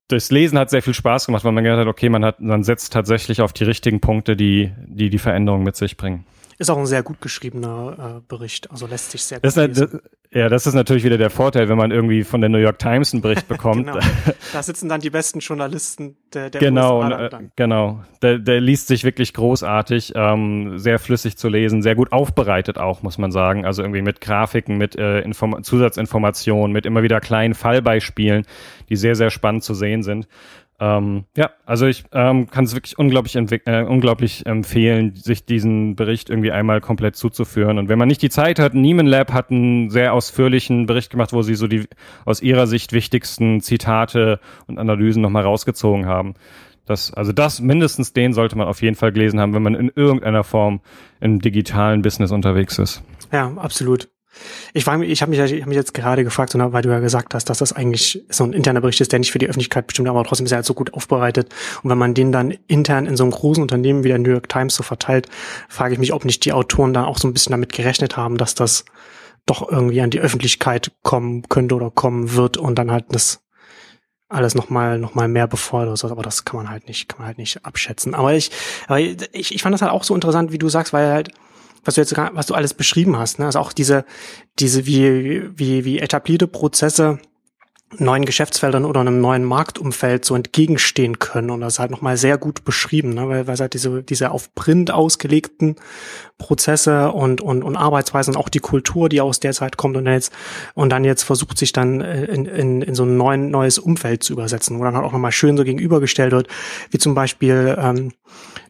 das 0.08 0.32
Lesen 0.32 0.58
hat 0.58 0.70
sehr 0.70 0.82
viel 0.82 0.94
Spaß 0.94 1.26
gemacht, 1.26 1.44
weil 1.44 1.52
man 1.52 1.64
gedacht 1.64 1.82
hat, 1.82 1.88
okay, 1.88 2.10
man 2.10 2.24
hat, 2.24 2.40
man 2.40 2.64
setzt 2.64 2.94
tatsächlich 2.94 3.42
auf 3.42 3.54
die 3.54 3.66
richtigen 3.66 4.00
Punkte, 4.00 4.36
die 4.36 4.72
die, 4.86 5.10
die 5.10 5.18
Veränderung 5.18 5.64
mit 5.64 5.76
sich 5.76 5.98
bringen. 5.98 6.26
Ist 6.60 6.72
auch 6.72 6.78
ein 6.78 6.88
sehr 6.88 7.04
gut 7.04 7.22
geschriebener 7.22 8.18
äh, 8.18 8.22
Bericht, 8.28 8.72
also 8.72 8.88
lässt 8.88 9.12
sich 9.12 9.24
sehr 9.24 9.38
gut 9.38 9.46
das, 9.46 9.56
lesen. 9.56 9.90
Das, 9.92 10.02
ja, 10.32 10.50
das 10.50 10.68
ist 10.68 10.74
natürlich 10.74 11.04
wieder 11.04 11.18
der 11.18 11.30
Vorteil, 11.30 11.70
wenn 11.70 11.78
man 11.78 11.92
irgendwie 11.92 12.24
von 12.24 12.42
der 12.42 12.50
New 12.50 12.58
York 12.58 12.80
Times 12.80 13.14
einen 13.14 13.22
Bericht 13.22 13.48
bekommt. 13.48 13.86
genau. 13.86 14.00
Da 14.52 14.64
sitzen 14.64 14.90
dann 14.90 15.00
die 15.00 15.10
besten 15.10 15.40
Journalisten 15.40 16.18
der, 16.34 16.50
der 16.50 16.60
genau, 16.60 17.04
USA. 17.04 17.30
Dann, 17.30 17.46
äh, 17.46 17.50
genau, 17.56 18.04
der, 18.22 18.40
der 18.40 18.60
liest 18.60 18.88
sich 18.88 19.04
wirklich 19.04 19.34
großartig, 19.34 20.14
ähm, 20.16 20.80
sehr 20.80 21.00
flüssig 21.00 21.38
zu 21.38 21.48
lesen, 21.48 21.82
sehr 21.82 21.96
gut 21.96 22.12
aufbereitet 22.12 22.78
auch, 22.78 23.04
muss 23.04 23.18
man 23.18 23.32
sagen. 23.32 23.66
Also 23.66 23.84
irgendwie 23.84 24.02
mit 24.02 24.20
Grafiken, 24.20 24.78
mit 24.78 24.96
äh, 24.96 25.22
Inform 25.22 25.64
Zusatzinformationen, 25.64 26.74
mit 26.74 26.86
immer 26.86 27.04
wieder 27.04 27.22
kleinen 27.22 27.54
Fallbeispielen, 27.54 28.46
die 28.90 28.96
sehr, 28.96 29.16
sehr 29.16 29.30
spannend 29.30 29.64
zu 29.64 29.74
sehen 29.74 30.04
sind. 30.04 30.28
Ähm, 30.80 31.26
ja, 31.36 31.50
also 31.66 31.88
ich 31.88 32.04
ähm, 32.12 32.50
kann 32.50 32.66
es 32.66 32.76
wirklich 32.76 33.00
unglaublich, 33.00 33.36
äh, 33.36 33.84
unglaublich 33.84 34.46
empfehlen, 34.46 35.16
sich 35.16 35.46
diesen 35.46 35.96
Bericht 35.96 36.30
irgendwie 36.30 36.52
einmal 36.52 36.82
komplett 36.82 37.16
zuzuführen. 37.16 37.80
Und 37.80 37.90
wenn 37.90 37.98
man 37.98 38.08
nicht 38.08 38.22
die 38.22 38.30
Zeit 38.30 38.60
hat, 38.60 38.76
Neiman 38.76 39.08
Lab 39.08 39.34
hat 39.34 39.50
einen 39.50 39.90
sehr 39.90 40.14
ausführlichen 40.14 40.86
Bericht 40.86 41.10
gemacht, 41.10 41.34
wo 41.34 41.42
sie 41.42 41.56
so 41.56 41.68
die 41.68 41.86
aus 42.26 42.42
ihrer 42.42 42.68
Sicht 42.68 42.94
wichtigsten 42.94 43.62
Zitate 43.62 44.40
und 44.68 44.78
Analysen 44.78 45.22
nochmal 45.22 45.44
rausgezogen 45.44 46.06
haben. 46.06 46.36
Das, 46.86 47.14
also 47.14 47.34
das, 47.34 47.60
mindestens 47.60 48.14
den 48.14 48.34
sollte 48.34 48.58
man 48.58 48.68
auf 48.68 48.82
jeden 48.82 48.96
Fall 48.96 49.12
gelesen 49.12 49.40
haben, 49.40 49.54
wenn 49.54 49.64
man 49.64 49.76
in 49.76 49.92
irgendeiner 49.94 50.44
Form 50.44 50.80
im 51.20 51.42
digitalen 51.42 52.02
Business 52.02 52.32
unterwegs 52.32 52.80
ist. 52.80 53.04
Ja, 53.32 53.52
absolut. 53.58 54.10
Ich 54.74 54.84
frage 54.84 55.00
mich, 55.00 55.10
ich 55.10 55.22
habe 55.22 55.30
mich, 55.30 55.40
ich 55.40 55.62
hab 55.62 55.68
mich 55.68 55.76
jetzt 55.76 55.94
gerade 55.94 56.24
gefragt, 56.24 56.54
weil 56.56 56.82
du 56.82 56.90
ja 56.90 57.00
gesagt 57.00 57.34
hast, 57.34 57.46
dass 57.46 57.58
das 57.58 57.74
eigentlich 57.74 58.24
so 58.30 58.44
ein 58.44 58.54
interner 58.54 58.82
Bericht 58.82 59.02
ist, 59.02 59.12
der 59.12 59.20
nicht 59.20 59.32
für 59.32 59.40
die 59.40 59.48
Öffentlichkeit 59.48 59.88
bestimmt, 59.88 60.08
aber 60.08 60.24
trotzdem 60.24 60.46
ist 60.46 60.52
er 60.52 60.58
halt 60.58 60.66
so 60.66 60.74
gut 60.74 60.94
aufbereitet. 60.94 61.54
Und 61.84 61.90
wenn 61.90 61.98
man 61.98 62.14
den 62.14 62.32
dann 62.32 62.52
intern 62.68 63.06
in 63.06 63.18
so 63.18 63.24
einem 63.24 63.32
großen 63.32 63.62
Unternehmen 63.62 64.04
wie 64.04 64.10
der 64.10 64.20
New 64.20 64.30
York 64.30 64.50
Times 64.50 64.76
so 64.76 64.84
verteilt, 64.84 65.28
frage 65.70 65.94
ich 65.94 66.00
mich, 66.00 66.14
ob 66.14 66.26
nicht 66.26 66.46
die 66.46 66.54
Autoren 66.54 66.94
dann 66.94 67.06
auch 67.06 67.18
so 67.18 67.28
ein 67.28 67.34
bisschen 67.34 67.52
damit 67.52 67.74
gerechnet 67.74 68.18
haben, 68.18 68.38
dass 68.38 68.56
das 68.56 68.86
doch 69.46 69.70
irgendwie 69.72 70.02
an 70.02 70.10
die 70.10 70.20
Öffentlichkeit 70.20 70.92
kommen 71.04 71.44
könnte 71.50 71.76
oder 71.76 71.90
kommen 71.90 72.34
wird 72.34 72.58
und 72.58 72.76
dann 72.76 72.92
halt 72.92 73.06
das 73.10 73.42
alles 74.30 74.56
nochmal 74.56 75.00
noch 75.00 75.16
mal 75.16 75.28
mehr 75.28 75.50
so, 75.54 76.10
aber 76.10 76.22
das 76.22 76.44
kann 76.44 76.58
man 76.58 76.70
halt 76.70 76.88
nicht, 76.88 77.08
kann 77.08 77.20
man 77.20 77.28
halt 77.28 77.38
nicht 77.38 77.66
abschätzen. 77.66 78.14
Aber 78.14 78.34
ich, 78.34 78.52
aber 78.88 79.00
ich, 79.00 79.56
ich 79.56 79.62
fand 79.62 79.74
das 79.74 79.82
halt 79.82 79.92
auch 79.92 80.04
so 80.04 80.14
interessant, 80.14 80.52
wie 80.52 80.58
du 80.58 80.68
sagst, 80.68 80.92
weil 80.92 81.08
halt 81.12 81.32
was 81.88 81.96
du 81.96 82.02
jetzt 82.02 82.16
was 82.16 82.48
du 82.48 82.54
alles 82.54 82.74
beschrieben 82.74 83.18
hast, 83.18 83.40
ne? 83.40 83.46
Also 83.46 83.60
auch 83.60 83.74
diese, 83.74 84.06
diese 84.60 84.86
wie, 84.86 85.44
wie, 85.58 85.86
wie 85.86 86.00
etablierte 86.00 86.48
Prozesse 86.48 87.20
neuen 87.98 88.26
Geschäftsfeldern 88.26 88.84
oder 88.84 89.00
einem 89.00 89.22
neuen 89.22 89.46
Marktumfeld 89.46 90.26
so 90.26 90.36
entgegenstehen 90.36 91.20
können. 91.20 91.50
Und 91.50 91.62
das 91.62 91.74
ist 91.74 91.80
halt 91.80 91.92
nochmal 91.92 92.18
sehr 92.18 92.38
gut 92.38 92.66
beschrieben, 92.66 93.14
ne? 93.14 93.30
weil, 93.30 93.48
weil 93.48 93.54
es 93.54 93.62
halt 93.62 93.74
diese, 93.74 94.04
diese 94.04 94.32
auf 94.32 94.54
Print 94.56 94.92
ausgelegten 94.92 95.78
Prozesse 96.38 97.12
und, 97.14 97.42
und, 97.42 97.64
und 97.64 97.76
Arbeitsweisen 97.78 98.36
und 98.36 98.40
auch 98.40 98.50
die 98.50 98.60
Kultur, 98.60 99.10
die 99.10 99.22
aus 99.22 99.40
der 99.40 99.54
Zeit 99.54 99.78
kommt 99.78 99.96
und 99.96 100.06
dann 100.06 100.14
jetzt, 100.14 100.34
und 100.76 100.90
dann 100.90 101.06
jetzt 101.06 101.24
versucht 101.24 101.58
sich 101.58 101.72
dann 101.72 102.02
äh, 102.02 102.26
in, 102.26 102.46
in, 102.46 102.82
in 102.82 102.94
so 102.94 103.04
ein 103.04 103.16
neuen, 103.16 103.50
neues 103.50 103.80
Umfeld 103.80 104.22
zu 104.22 104.34
übersetzen, 104.34 104.78
wo 104.78 104.84
dann 104.84 104.96
halt 104.96 105.06
auch 105.06 105.14
nochmal 105.14 105.32
schön 105.32 105.56
so 105.56 105.64
gegenübergestellt 105.64 106.34
wird, 106.34 106.48
wie 106.92 106.98
zum 106.98 107.16
Beispiel 107.16 107.76
ähm, 107.80 108.12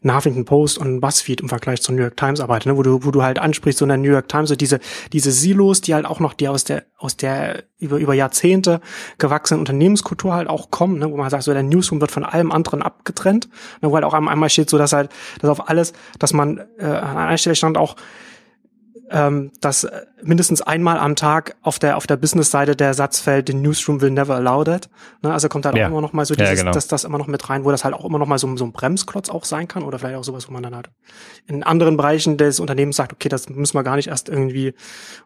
ein 0.04 0.14
Huffington 0.14 0.44
Post 0.44 0.78
und 0.78 1.00
BuzzFeed 1.00 1.40
im 1.40 1.48
Vergleich 1.48 1.82
zur 1.82 1.94
New 1.94 2.02
York 2.02 2.16
Times 2.16 2.40
Arbeit, 2.40 2.66
ne? 2.66 2.76
wo 2.76 2.82
du, 2.82 3.04
wo 3.04 3.10
du 3.10 3.22
halt 3.22 3.38
ansprichst, 3.38 3.80
so 3.80 3.84
in 3.84 3.90
der 3.90 3.98
New 3.98 4.10
York 4.10 4.28
Times, 4.28 4.48
so 4.48 4.56
diese, 4.56 4.78
diese 5.12 5.32
Silos, 5.32 5.80
die 5.80 5.94
halt 5.94 6.06
auch 6.06 6.20
noch 6.20 6.34
die 6.34 6.48
aus 6.48 6.64
der, 6.64 6.84
aus 6.96 7.16
der 7.16 7.64
über, 7.78 7.98
über 7.98 8.14
Jahrzehnte 8.14 8.80
gewachsene 9.18 9.58
Unternehmenskultur 9.58 10.34
halt 10.34 10.48
auch 10.48 10.70
kommen, 10.70 10.98
ne? 10.98 11.10
wo 11.10 11.16
man 11.16 11.30
sagt, 11.30 11.44
so 11.44 11.52
der 11.52 11.62
Newsroom 11.62 12.00
wird 12.00 12.10
von 12.10 12.24
allem 12.24 12.52
anderen 12.52 12.82
abgetrennt, 12.82 13.48
ne? 13.80 13.90
wo 13.90 13.94
halt 13.94 14.04
auch 14.04 14.14
einmal 14.14 14.50
steht, 14.50 14.70
so 14.70 14.78
dass 14.78 14.92
halt, 14.92 15.10
dass 15.40 15.50
auf 15.50 15.68
alles, 15.68 15.92
dass 16.18 16.32
man 16.32 16.60
äh, 16.78 16.84
an 16.84 17.16
einer 17.16 17.38
Stelle 17.38 17.56
stand 17.56 17.78
auch, 17.78 17.96
ähm, 19.10 19.50
dass 19.60 19.86
mindestens 20.22 20.62
einmal 20.62 20.98
am 20.98 21.16
Tag 21.16 21.56
auf 21.62 21.78
der 21.78 21.96
auf 21.96 22.06
der 22.06 22.16
Business-Seite 22.16 22.76
der 22.76 22.94
Satz 22.94 23.20
fällt, 23.20 23.48
the 23.48 23.54
newsroom 23.54 24.00
will 24.00 24.10
never 24.10 24.34
allow 24.34 24.64
that. 24.64 24.88
Ne? 25.22 25.32
Also 25.32 25.48
kommt 25.48 25.66
halt 25.66 25.76
ja. 25.76 25.86
auch 25.86 25.90
immer 25.90 26.00
noch 26.00 26.12
mal 26.12 26.26
so 26.26 26.34
dieses, 26.34 26.50
ja, 26.50 26.56
genau. 26.56 26.72
dass 26.72 26.88
das 26.88 27.04
immer 27.04 27.18
noch 27.18 27.26
mit 27.26 27.48
rein, 27.48 27.64
wo 27.64 27.70
das 27.70 27.84
halt 27.84 27.94
auch 27.94 28.04
immer 28.04 28.18
noch 28.18 28.26
mal 28.26 28.38
so, 28.38 28.54
so 28.56 28.64
ein 28.64 28.72
Bremsklotz 28.72 29.30
auch 29.30 29.44
sein 29.44 29.68
kann 29.68 29.82
oder 29.82 29.98
vielleicht 29.98 30.16
auch 30.16 30.24
sowas, 30.24 30.48
wo 30.48 30.52
man 30.52 30.62
dann 30.62 30.74
halt 30.74 30.90
in 31.46 31.62
anderen 31.62 31.96
Bereichen 31.96 32.36
des 32.36 32.60
Unternehmens 32.60 32.96
sagt, 32.96 33.12
okay, 33.12 33.28
das 33.28 33.48
müssen 33.48 33.74
wir 33.74 33.82
gar 33.82 33.96
nicht 33.96 34.08
erst 34.08 34.28
irgendwie 34.28 34.74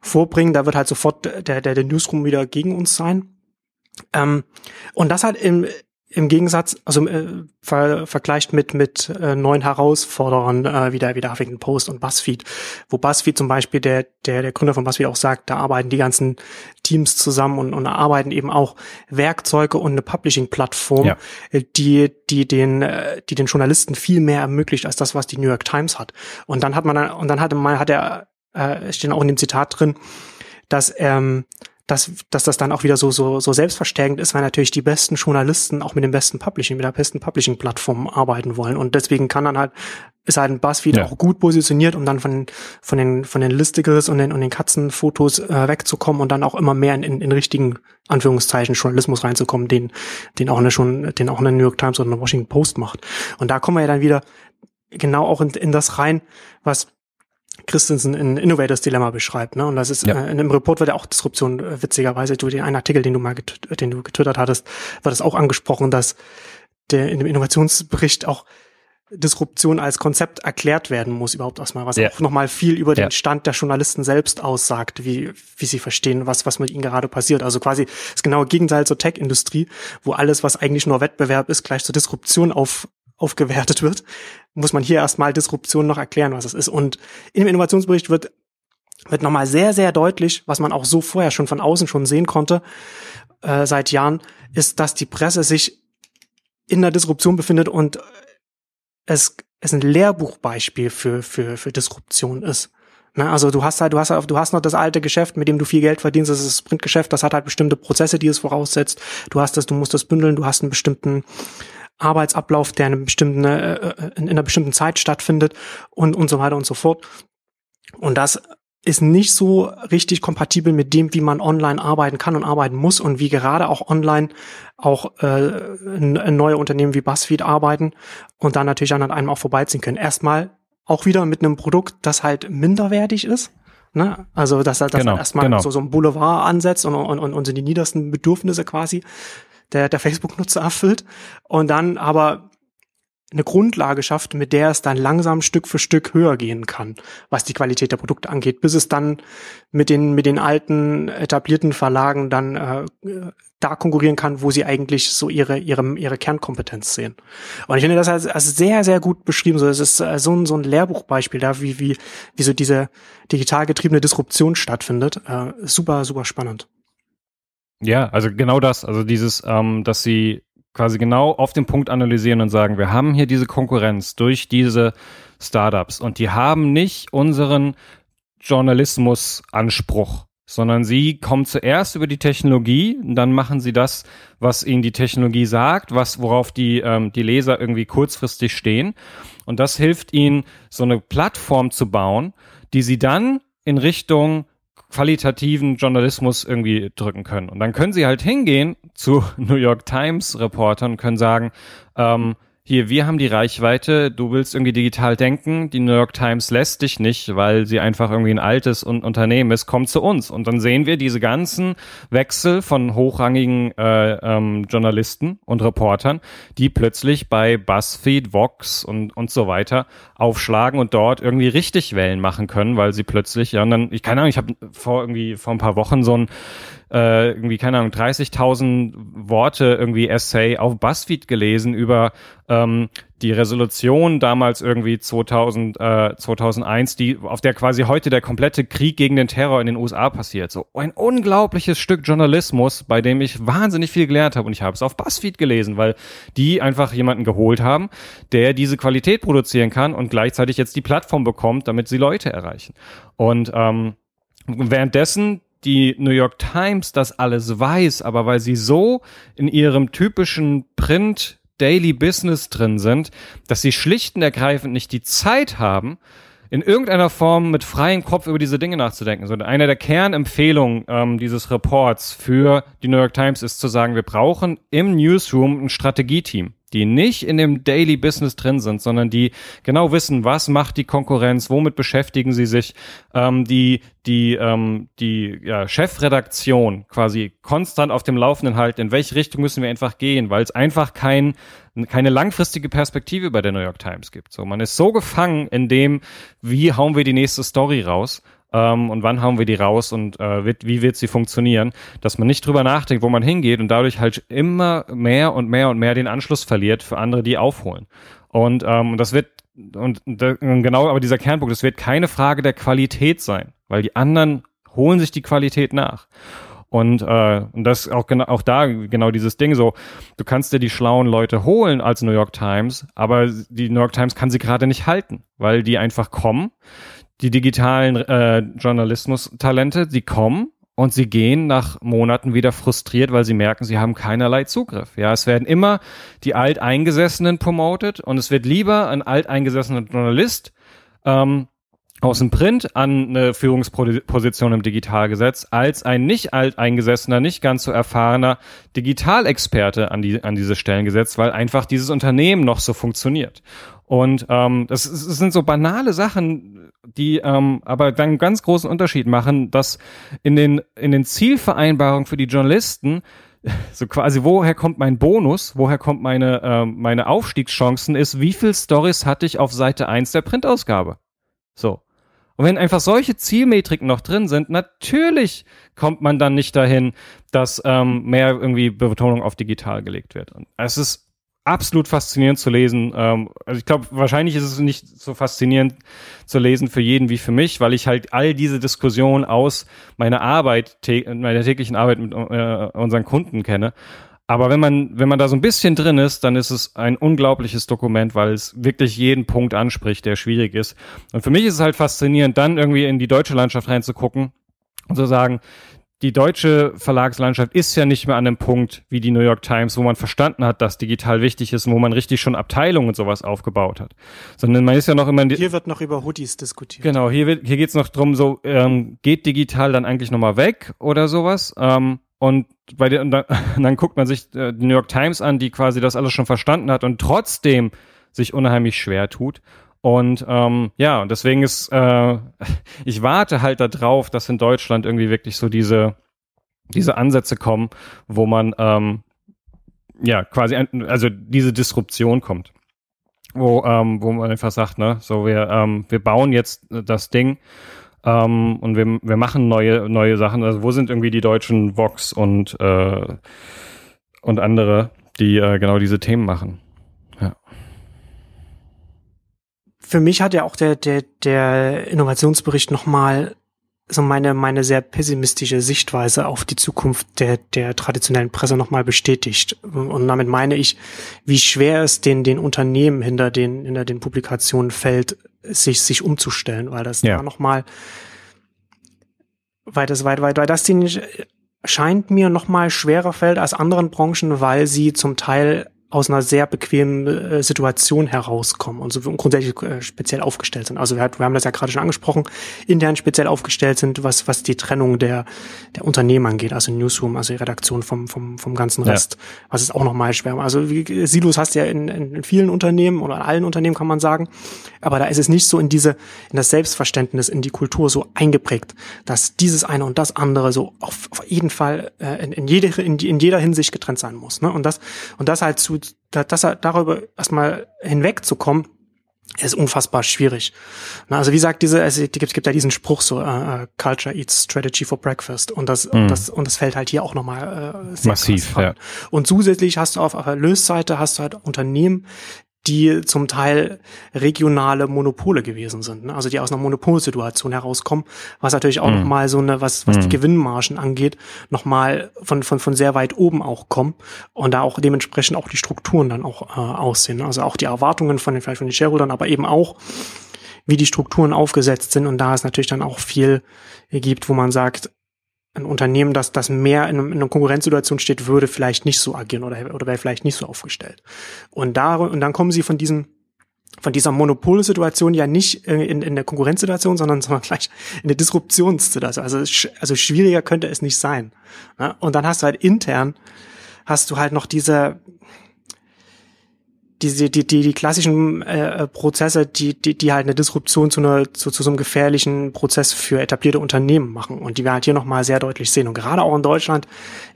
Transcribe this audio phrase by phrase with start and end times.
[0.00, 3.28] vorbringen, da wird halt sofort der der, der Newsroom wieder gegen uns sein.
[4.12, 4.44] Ähm,
[4.94, 5.66] und das halt im
[6.14, 11.20] im Gegensatz, also äh, ver, vergleicht mit mit äh, neuen Herausforderern äh, wie der wie
[11.20, 12.44] der Huffington Post und BuzzFeed,
[12.88, 15.96] wo BuzzFeed zum Beispiel der der der Gründer von BuzzFeed auch sagt, da arbeiten die
[15.96, 16.36] ganzen
[16.82, 18.76] Teams zusammen und, und arbeiten eben auch
[19.08, 21.16] Werkzeuge und eine Publishing-Plattform, ja.
[21.76, 25.48] Die die den äh, die den Journalisten viel mehr ermöglicht als das, was die New
[25.48, 26.12] York Times hat.
[26.46, 29.36] Und dann hat man und dann hatte man hat er äh, stehen auch in dem
[29.38, 29.96] Zitat drin,
[30.68, 31.46] dass ähm,
[31.86, 35.16] dass, dass das dann auch wieder so, so, so selbstverstärkend ist, weil natürlich die besten
[35.16, 38.76] Journalisten auch mit dem besten Publishing, mit der besten Publishing-Plattform arbeiten wollen.
[38.76, 39.72] Und deswegen kann dann halt,
[40.24, 41.04] ist halt ein Buzzfeed ja.
[41.04, 42.46] auch gut positioniert, um dann von,
[42.80, 46.54] von den, von den Listicles und den, und den Katzenfotos äh, wegzukommen und dann auch
[46.54, 47.78] immer mehr in, in, in richtigen,
[48.08, 49.92] Anführungszeichen, Journalismus reinzukommen, den,
[50.38, 53.00] den auch eine schon, den auch eine New York Times oder eine Washington Post macht.
[53.38, 54.22] Und da kommen wir ja dann wieder
[54.90, 56.22] genau auch in, in das rein,
[56.62, 56.88] was
[57.66, 59.56] Christensen in Innovators Dilemma beschreibt.
[59.56, 59.66] Ne?
[59.66, 60.24] Und das ist, ja.
[60.24, 63.12] äh, in dem Report wird ja auch Disruption, äh, witzigerweise, du den einen Artikel, den
[63.12, 64.66] du mal, den du getwittert hattest,
[65.02, 66.16] wird das auch angesprochen, dass
[66.90, 68.44] der in dem Innovationsbericht auch
[69.14, 72.10] Disruption als Konzept erklärt werden muss, überhaupt erstmal, was ja.
[72.10, 76.46] auch nochmal viel über den Stand der Journalisten selbst aussagt, wie, wie sie verstehen, was,
[76.46, 77.42] was mit ihnen gerade passiert.
[77.42, 79.68] Also quasi das genaue Gegenteil zur Tech-Industrie,
[80.02, 82.88] wo alles, was eigentlich nur Wettbewerb ist, gleich zur Disruption auf,
[83.18, 84.02] aufgewertet wird,
[84.54, 86.68] muss man hier erstmal Disruption noch erklären, was es ist.
[86.68, 86.98] Und
[87.34, 88.32] dem Innovationsbericht wird,
[89.08, 92.26] wird nochmal sehr, sehr deutlich, was man auch so vorher schon von außen schon sehen
[92.26, 92.62] konnte,
[93.42, 94.20] äh, seit Jahren,
[94.52, 95.82] ist, dass die Presse sich
[96.68, 97.98] in der Disruption befindet und
[99.06, 102.70] es, es ein Lehrbuchbeispiel für, für, für Disruption ist.
[103.14, 105.46] Ne, also du hast halt, du hast halt, du hast noch das alte Geschäft, mit
[105.46, 108.28] dem du viel Geld verdienst, das ist das Sprintgeschäft, das hat halt bestimmte Prozesse, die
[108.28, 109.02] es voraussetzt.
[109.28, 111.22] Du hast das, du musst das bündeln, du hast einen bestimmten
[112.02, 115.54] Arbeitsablauf, der in, einer bestimmten, äh, äh, in einer bestimmten Zeit stattfindet
[115.90, 117.06] und, und so weiter und so fort.
[117.98, 118.42] Und das
[118.84, 123.00] ist nicht so richtig kompatibel mit dem, wie man online arbeiten kann und arbeiten muss
[123.00, 124.30] und wie gerade auch online
[124.76, 127.92] auch äh, neue Unternehmen wie BuzzFeed arbeiten
[128.38, 129.96] und dann natürlich an einem auch vorbeiziehen können.
[129.96, 130.50] Erstmal
[130.84, 133.52] auch wieder mit einem Produkt, das halt minderwertig ist.
[133.94, 134.26] Ne?
[134.34, 135.60] Also dass, dass genau, erstmal genau.
[135.60, 139.04] so, so ein Boulevard ansetzt und, und, und, und die niedersten Bedürfnisse quasi
[139.72, 141.04] der, der Facebook-Nutzer erfüllt
[141.48, 142.50] und dann aber
[143.32, 146.94] eine Grundlage schafft, mit der es dann langsam Stück für Stück höher gehen kann,
[147.30, 149.18] was die Qualität der Produkte angeht, bis es dann
[149.70, 152.84] mit den mit den alten etablierten Verlagen dann äh,
[153.60, 157.16] da konkurrieren kann, wo sie eigentlich so ihre ihre ihre Kernkompetenz sehen.
[157.68, 159.58] Und ich finde das als, als sehr sehr gut beschrieben.
[159.58, 161.96] So es ist äh, so ein so ein Lehrbuchbeispiel da, wie wie
[162.36, 162.90] wie so diese
[163.30, 165.20] digital getriebene Disruption stattfindet.
[165.26, 166.68] Äh, super super spannend.
[167.82, 172.40] Ja, also genau das, also dieses, ähm, dass sie quasi genau auf den Punkt analysieren
[172.40, 174.92] und sagen, wir haben hier diese Konkurrenz durch diese
[175.40, 177.74] Startups und die haben nicht unseren
[178.40, 184.04] Journalismusanspruch, sondern sie kommen zuerst über die Technologie und dann machen sie das,
[184.38, 188.94] was ihnen die Technologie sagt, was worauf die ähm, die Leser irgendwie kurzfristig stehen.
[189.44, 192.32] Und das hilft ihnen so eine Plattform zu bauen,
[192.72, 194.46] die sie dann in Richtung
[194.92, 197.48] qualitativen Journalismus irgendwie drücken können.
[197.48, 201.50] Und dann können sie halt hingehen zu New York Times Reportern und können sagen,
[201.96, 206.52] ähm, hier, wir haben die Reichweite, du willst irgendwie digital denken, die New York Times
[206.52, 210.30] lässt dich nicht, weil sie einfach irgendwie ein altes Unternehmen ist, komm zu uns.
[210.30, 211.74] Und dann sehen wir diese ganzen
[212.10, 216.20] Wechsel von hochrangigen äh, ähm, Journalisten und Reportern,
[216.56, 222.20] die plötzlich bei BuzzFeed, Vox und, und so weiter aufschlagen und dort irgendwie richtig Wellen
[222.20, 225.36] machen können, weil sie plötzlich, ja, und dann, ich keine Ahnung, ich habe vor irgendwie
[225.36, 226.28] vor ein paar Wochen so ein
[226.92, 232.12] äh, irgendwie, keine Ahnung, 30.000 Worte irgendwie Essay auf BuzzFeed gelesen über
[232.48, 232.90] ähm,
[233.22, 238.96] die Resolution damals irgendwie 2000, äh, 2001, die, auf der quasi heute der komplette Krieg
[238.96, 240.50] gegen den Terror in den USA passiert.
[240.50, 244.74] So ein unglaubliches Stück Journalismus, bei dem ich wahnsinnig viel gelernt habe und ich habe
[244.74, 245.94] es auf BuzzFeed gelesen, weil
[246.36, 247.88] die einfach jemanden geholt haben,
[248.32, 252.74] der diese Qualität produzieren kann und gleichzeitig jetzt die Plattform bekommt, damit sie Leute erreichen.
[253.16, 253.94] Und ähm,
[254.46, 259.02] währenddessen die New York Times das alles weiß, aber weil sie so
[259.34, 263.10] in ihrem typischen Print Daily Business drin sind,
[263.46, 265.98] dass sie schlicht und ergreifend nicht die Zeit haben,
[266.50, 269.26] in irgendeiner Form mit freiem Kopf über diese Dinge nachzudenken.
[269.26, 273.94] So, eine der Kernempfehlungen ähm, dieses Reports für die New York Times ist zu sagen,
[273.94, 279.10] wir brauchen im Newsroom ein Strategieteam die nicht in dem Daily Business drin sind, sondern
[279.10, 282.74] die genau wissen, was macht die Konkurrenz, womit beschäftigen sie sich,
[283.14, 289.14] ähm, die die ähm, die ja, Chefredaktion quasi konstant auf dem Laufenden halten, in welche
[289.14, 291.34] Richtung müssen wir einfach gehen, weil es einfach kein
[291.88, 294.32] keine langfristige Perspektive bei der New York Times gibt.
[294.32, 296.00] So, man ist so gefangen in dem,
[296.42, 300.18] wie hauen wir die nächste Story raus ähm, und wann hauen wir die raus und
[300.20, 303.68] äh, wird, wie wird sie funktionieren, dass man nicht drüber nachdenkt, wo man hingeht und
[303.68, 307.86] dadurch halt immer mehr und mehr und mehr den Anschluss verliert für andere, die aufholen.
[308.28, 313.20] Und ähm, das wird und genau, aber dieser Kernpunkt, es wird keine Frage der Qualität
[313.20, 314.44] sein, weil die anderen
[314.74, 316.06] holen sich die Qualität nach.
[316.70, 319.74] Und, äh, und das auch genau auch da genau dieses Ding so,
[320.16, 323.92] du kannst dir die schlauen Leute holen als New York Times, aber die New York
[323.92, 326.50] Times kann sie gerade nicht halten, weil die einfach kommen
[327.22, 333.34] die digitalen äh, Journalismus-Talente, die kommen und sie gehen nach Monaten wieder frustriert, weil sie
[333.34, 334.96] merken, sie haben keinerlei Zugriff.
[334.96, 335.80] Ja, es werden immer
[336.24, 340.52] die Alteingesessenen promoted und es wird lieber ein alteingesessener Journalist
[341.04, 341.48] ähm,
[342.00, 347.70] aus dem Print an eine Führungsposition im Digitalgesetz als ein nicht alteingesessener, nicht ganz so
[347.70, 348.38] erfahrener
[348.76, 353.42] Digitalexperte an, die, an diese Stellen gesetzt, weil einfach dieses Unternehmen noch so funktioniert.
[353.92, 358.70] Und ähm, das, das sind so banale Sachen, die ähm, aber dann einen ganz großen
[358.70, 359.76] Unterschied machen, dass
[360.22, 363.02] in den, in den Zielvereinbarungen für die Journalisten
[363.72, 368.54] so quasi, woher kommt mein Bonus, woher kommt meine, äh, meine Aufstiegschancen, ist, wie viel
[368.54, 370.96] Stories hatte ich auf Seite 1 der Printausgabe.
[371.54, 371.82] So.
[372.36, 375.44] Und wenn einfach solche Zielmetriken noch drin sind, natürlich
[375.76, 376.94] kommt man dann nicht dahin,
[377.30, 380.32] dass ähm, mehr irgendwie Betonung auf digital gelegt wird.
[380.32, 381.11] Und es ist
[381.44, 382.92] absolut faszinierend zu lesen.
[382.94, 385.74] Ähm, also ich glaube, wahrscheinlich ist es nicht so faszinierend
[386.26, 389.66] zu lesen für jeden wie für mich, weil ich halt all diese Diskussionen aus
[389.96, 393.74] meiner Arbeit, meiner täglichen Arbeit mit äh, unseren Kunden kenne.
[394.28, 396.96] Aber wenn man, wenn man da so ein bisschen drin ist, dann ist es ein
[396.96, 400.76] unglaubliches Dokument, weil es wirklich jeden Punkt anspricht, der schwierig ist.
[401.12, 404.32] Und für mich ist es halt faszinierend, dann irgendwie in die deutsche Landschaft reinzugucken
[404.88, 405.40] und zu sagen,
[406.02, 409.76] die deutsche Verlagslandschaft ist ja nicht mehr an dem Punkt wie die New York Times,
[409.76, 412.96] wo man verstanden hat, dass digital wichtig ist und wo man richtig schon Abteilungen und
[412.96, 413.94] sowas aufgebaut hat.
[414.36, 416.82] Sondern man ist ja noch immer in die Hier wird noch über Hoodies diskutiert.
[416.82, 420.74] Genau, hier, wird, hier geht's noch drum, so ähm, geht digital dann eigentlich nochmal weg
[420.80, 421.54] oder sowas.
[421.56, 422.46] Ähm, und
[422.76, 423.24] bei der, und dann,
[423.56, 426.26] dann guckt man sich äh, die New York Times an, die quasi das alles schon
[426.26, 427.70] verstanden hat und trotzdem
[428.10, 429.40] sich unheimlich schwer tut.
[429.82, 432.18] Und ähm, ja, deswegen ist, äh,
[432.84, 435.96] ich warte halt darauf, dass in Deutschland irgendwie wirklich so diese,
[436.72, 437.68] diese Ansätze kommen,
[438.06, 439.02] wo man ähm,
[440.00, 442.52] ja quasi, also diese Disruption kommt.
[443.34, 447.38] Wo, ähm, wo man einfach sagt, ne, so wir, ähm, wir bauen jetzt das Ding
[448.04, 450.44] ähm, und wir, wir machen neue, neue Sachen.
[450.44, 453.16] Also wo sind irgendwie die deutschen Vox und, äh,
[454.20, 456.60] und andere, die äh, genau diese Themen machen?
[457.20, 457.34] Ja.
[459.92, 463.36] Für mich hat ja auch der, der, der Innovationsbericht nochmal
[463.88, 469.58] so meine, meine sehr pessimistische Sichtweise auf die Zukunft der, der traditionellen Presse nochmal bestätigt.
[469.62, 470.78] Und damit meine ich,
[471.26, 476.70] wie schwer es den, den Unternehmen hinter den, hinter den Publikationen fällt, sich, sich umzustellen,
[476.70, 477.18] weil das ja.
[477.18, 477.66] da nochmal,
[479.66, 480.88] weil das, weil, weil, weil das denen
[481.64, 486.46] scheint mir nochmal schwerer fällt als anderen Branchen, weil sie zum Teil aus einer sehr
[486.46, 490.78] bequemen äh, Situation herauskommen und so grundsätzlich äh, speziell aufgestellt sind.
[490.78, 492.24] Also wir, wir haben das ja gerade schon angesprochen,
[492.66, 495.26] intern speziell aufgestellt sind, was, was die Trennung der,
[495.76, 499.46] der Unternehmen angeht, also Newsroom, also die Redaktion vom, vom, vom ganzen Rest, ja.
[499.50, 500.34] was ist auch nochmal schwer.
[500.38, 503.86] Also wie, Silos hast du ja in, in vielen Unternehmen oder in allen Unternehmen kann
[503.86, 504.28] man sagen,
[504.80, 505.90] aber da ist es nicht so in diese,
[506.30, 508.74] in das Selbstverständnis, in die Kultur so eingeprägt,
[509.04, 512.80] dass dieses eine und das andere so auf, auf jeden Fall äh, in, in, jede,
[512.80, 514.40] in, in jeder Hinsicht getrennt sein muss.
[514.40, 514.50] Ne?
[514.50, 514.80] Und das,
[515.18, 518.66] und das halt zu dass er darüber erstmal hinwegzukommen,
[519.38, 520.52] ist unfassbar schwierig.
[521.08, 524.44] Na, also wie sagt diese, es gibt, gibt ja diesen Spruch so, uh, Culture eats
[524.44, 526.02] Strategy for Breakfast und das, mhm.
[526.02, 528.56] und das und das fällt halt hier auch nochmal äh, massiv.
[528.56, 528.74] Ja.
[529.10, 532.06] Und zusätzlich hast du auf, auf der Lösseite hast du halt Unternehmen,
[532.66, 533.80] die zum Teil
[534.14, 536.14] regionale Monopole gewesen sind, ne?
[536.14, 538.04] also die aus einer Monopolsituation herauskommen,
[538.40, 539.00] was natürlich auch mm.
[539.00, 540.00] nochmal so eine, was, was mm.
[540.00, 541.16] die Gewinnmargen angeht,
[541.50, 543.94] nochmal von, von, von sehr weit oben auch kommen
[544.32, 547.18] und da auch dementsprechend auch die Strukturen dann auch äh, aussehen.
[547.18, 547.24] Ne?
[547.24, 549.76] Also auch die Erwartungen von den, vielleicht von den Shareholdern, aber eben auch,
[550.64, 553.42] wie die Strukturen aufgesetzt sind und da es natürlich dann auch viel
[553.90, 554.90] gibt, wo man sagt,
[555.54, 559.44] ein Unternehmen, das, das mehr in, in einer Konkurrenzsituation steht, würde vielleicht nicht so agieren
[559.44, 561.02] oder, oder wäre vielleicht nicht so aufgestellt.
[561.50, 563.06] Und da, und dann kommen sie von diesem,
[563.80, 567.68] von dieser Monopolsituation ja nicht in, in der Konkurrenzsituation, sondern, sondern gleich
[568.02, 569.22] in der Disruptionssituation.
[569.22, 571.32] Also, also schwieriger könnte es nicht sein.
[572.00, 573.14] Und dann hast du halt intern,
[573.84, 575.00] hast du halt noch diese,
[577.02, 581.32] die, die, die, die klassischen äh, Prozesse, die, die, die halt eine Disruption zu, einer,
[581.34, 584.38] zu, zu so einem gefährlichen Prozess für etablierte Unternehmen machen.
[584.38, 585.88] Und die wir halt hier nochmal sehr deutlich sehen.
[585.88, 586.86] Und gerade auch in Deutschland,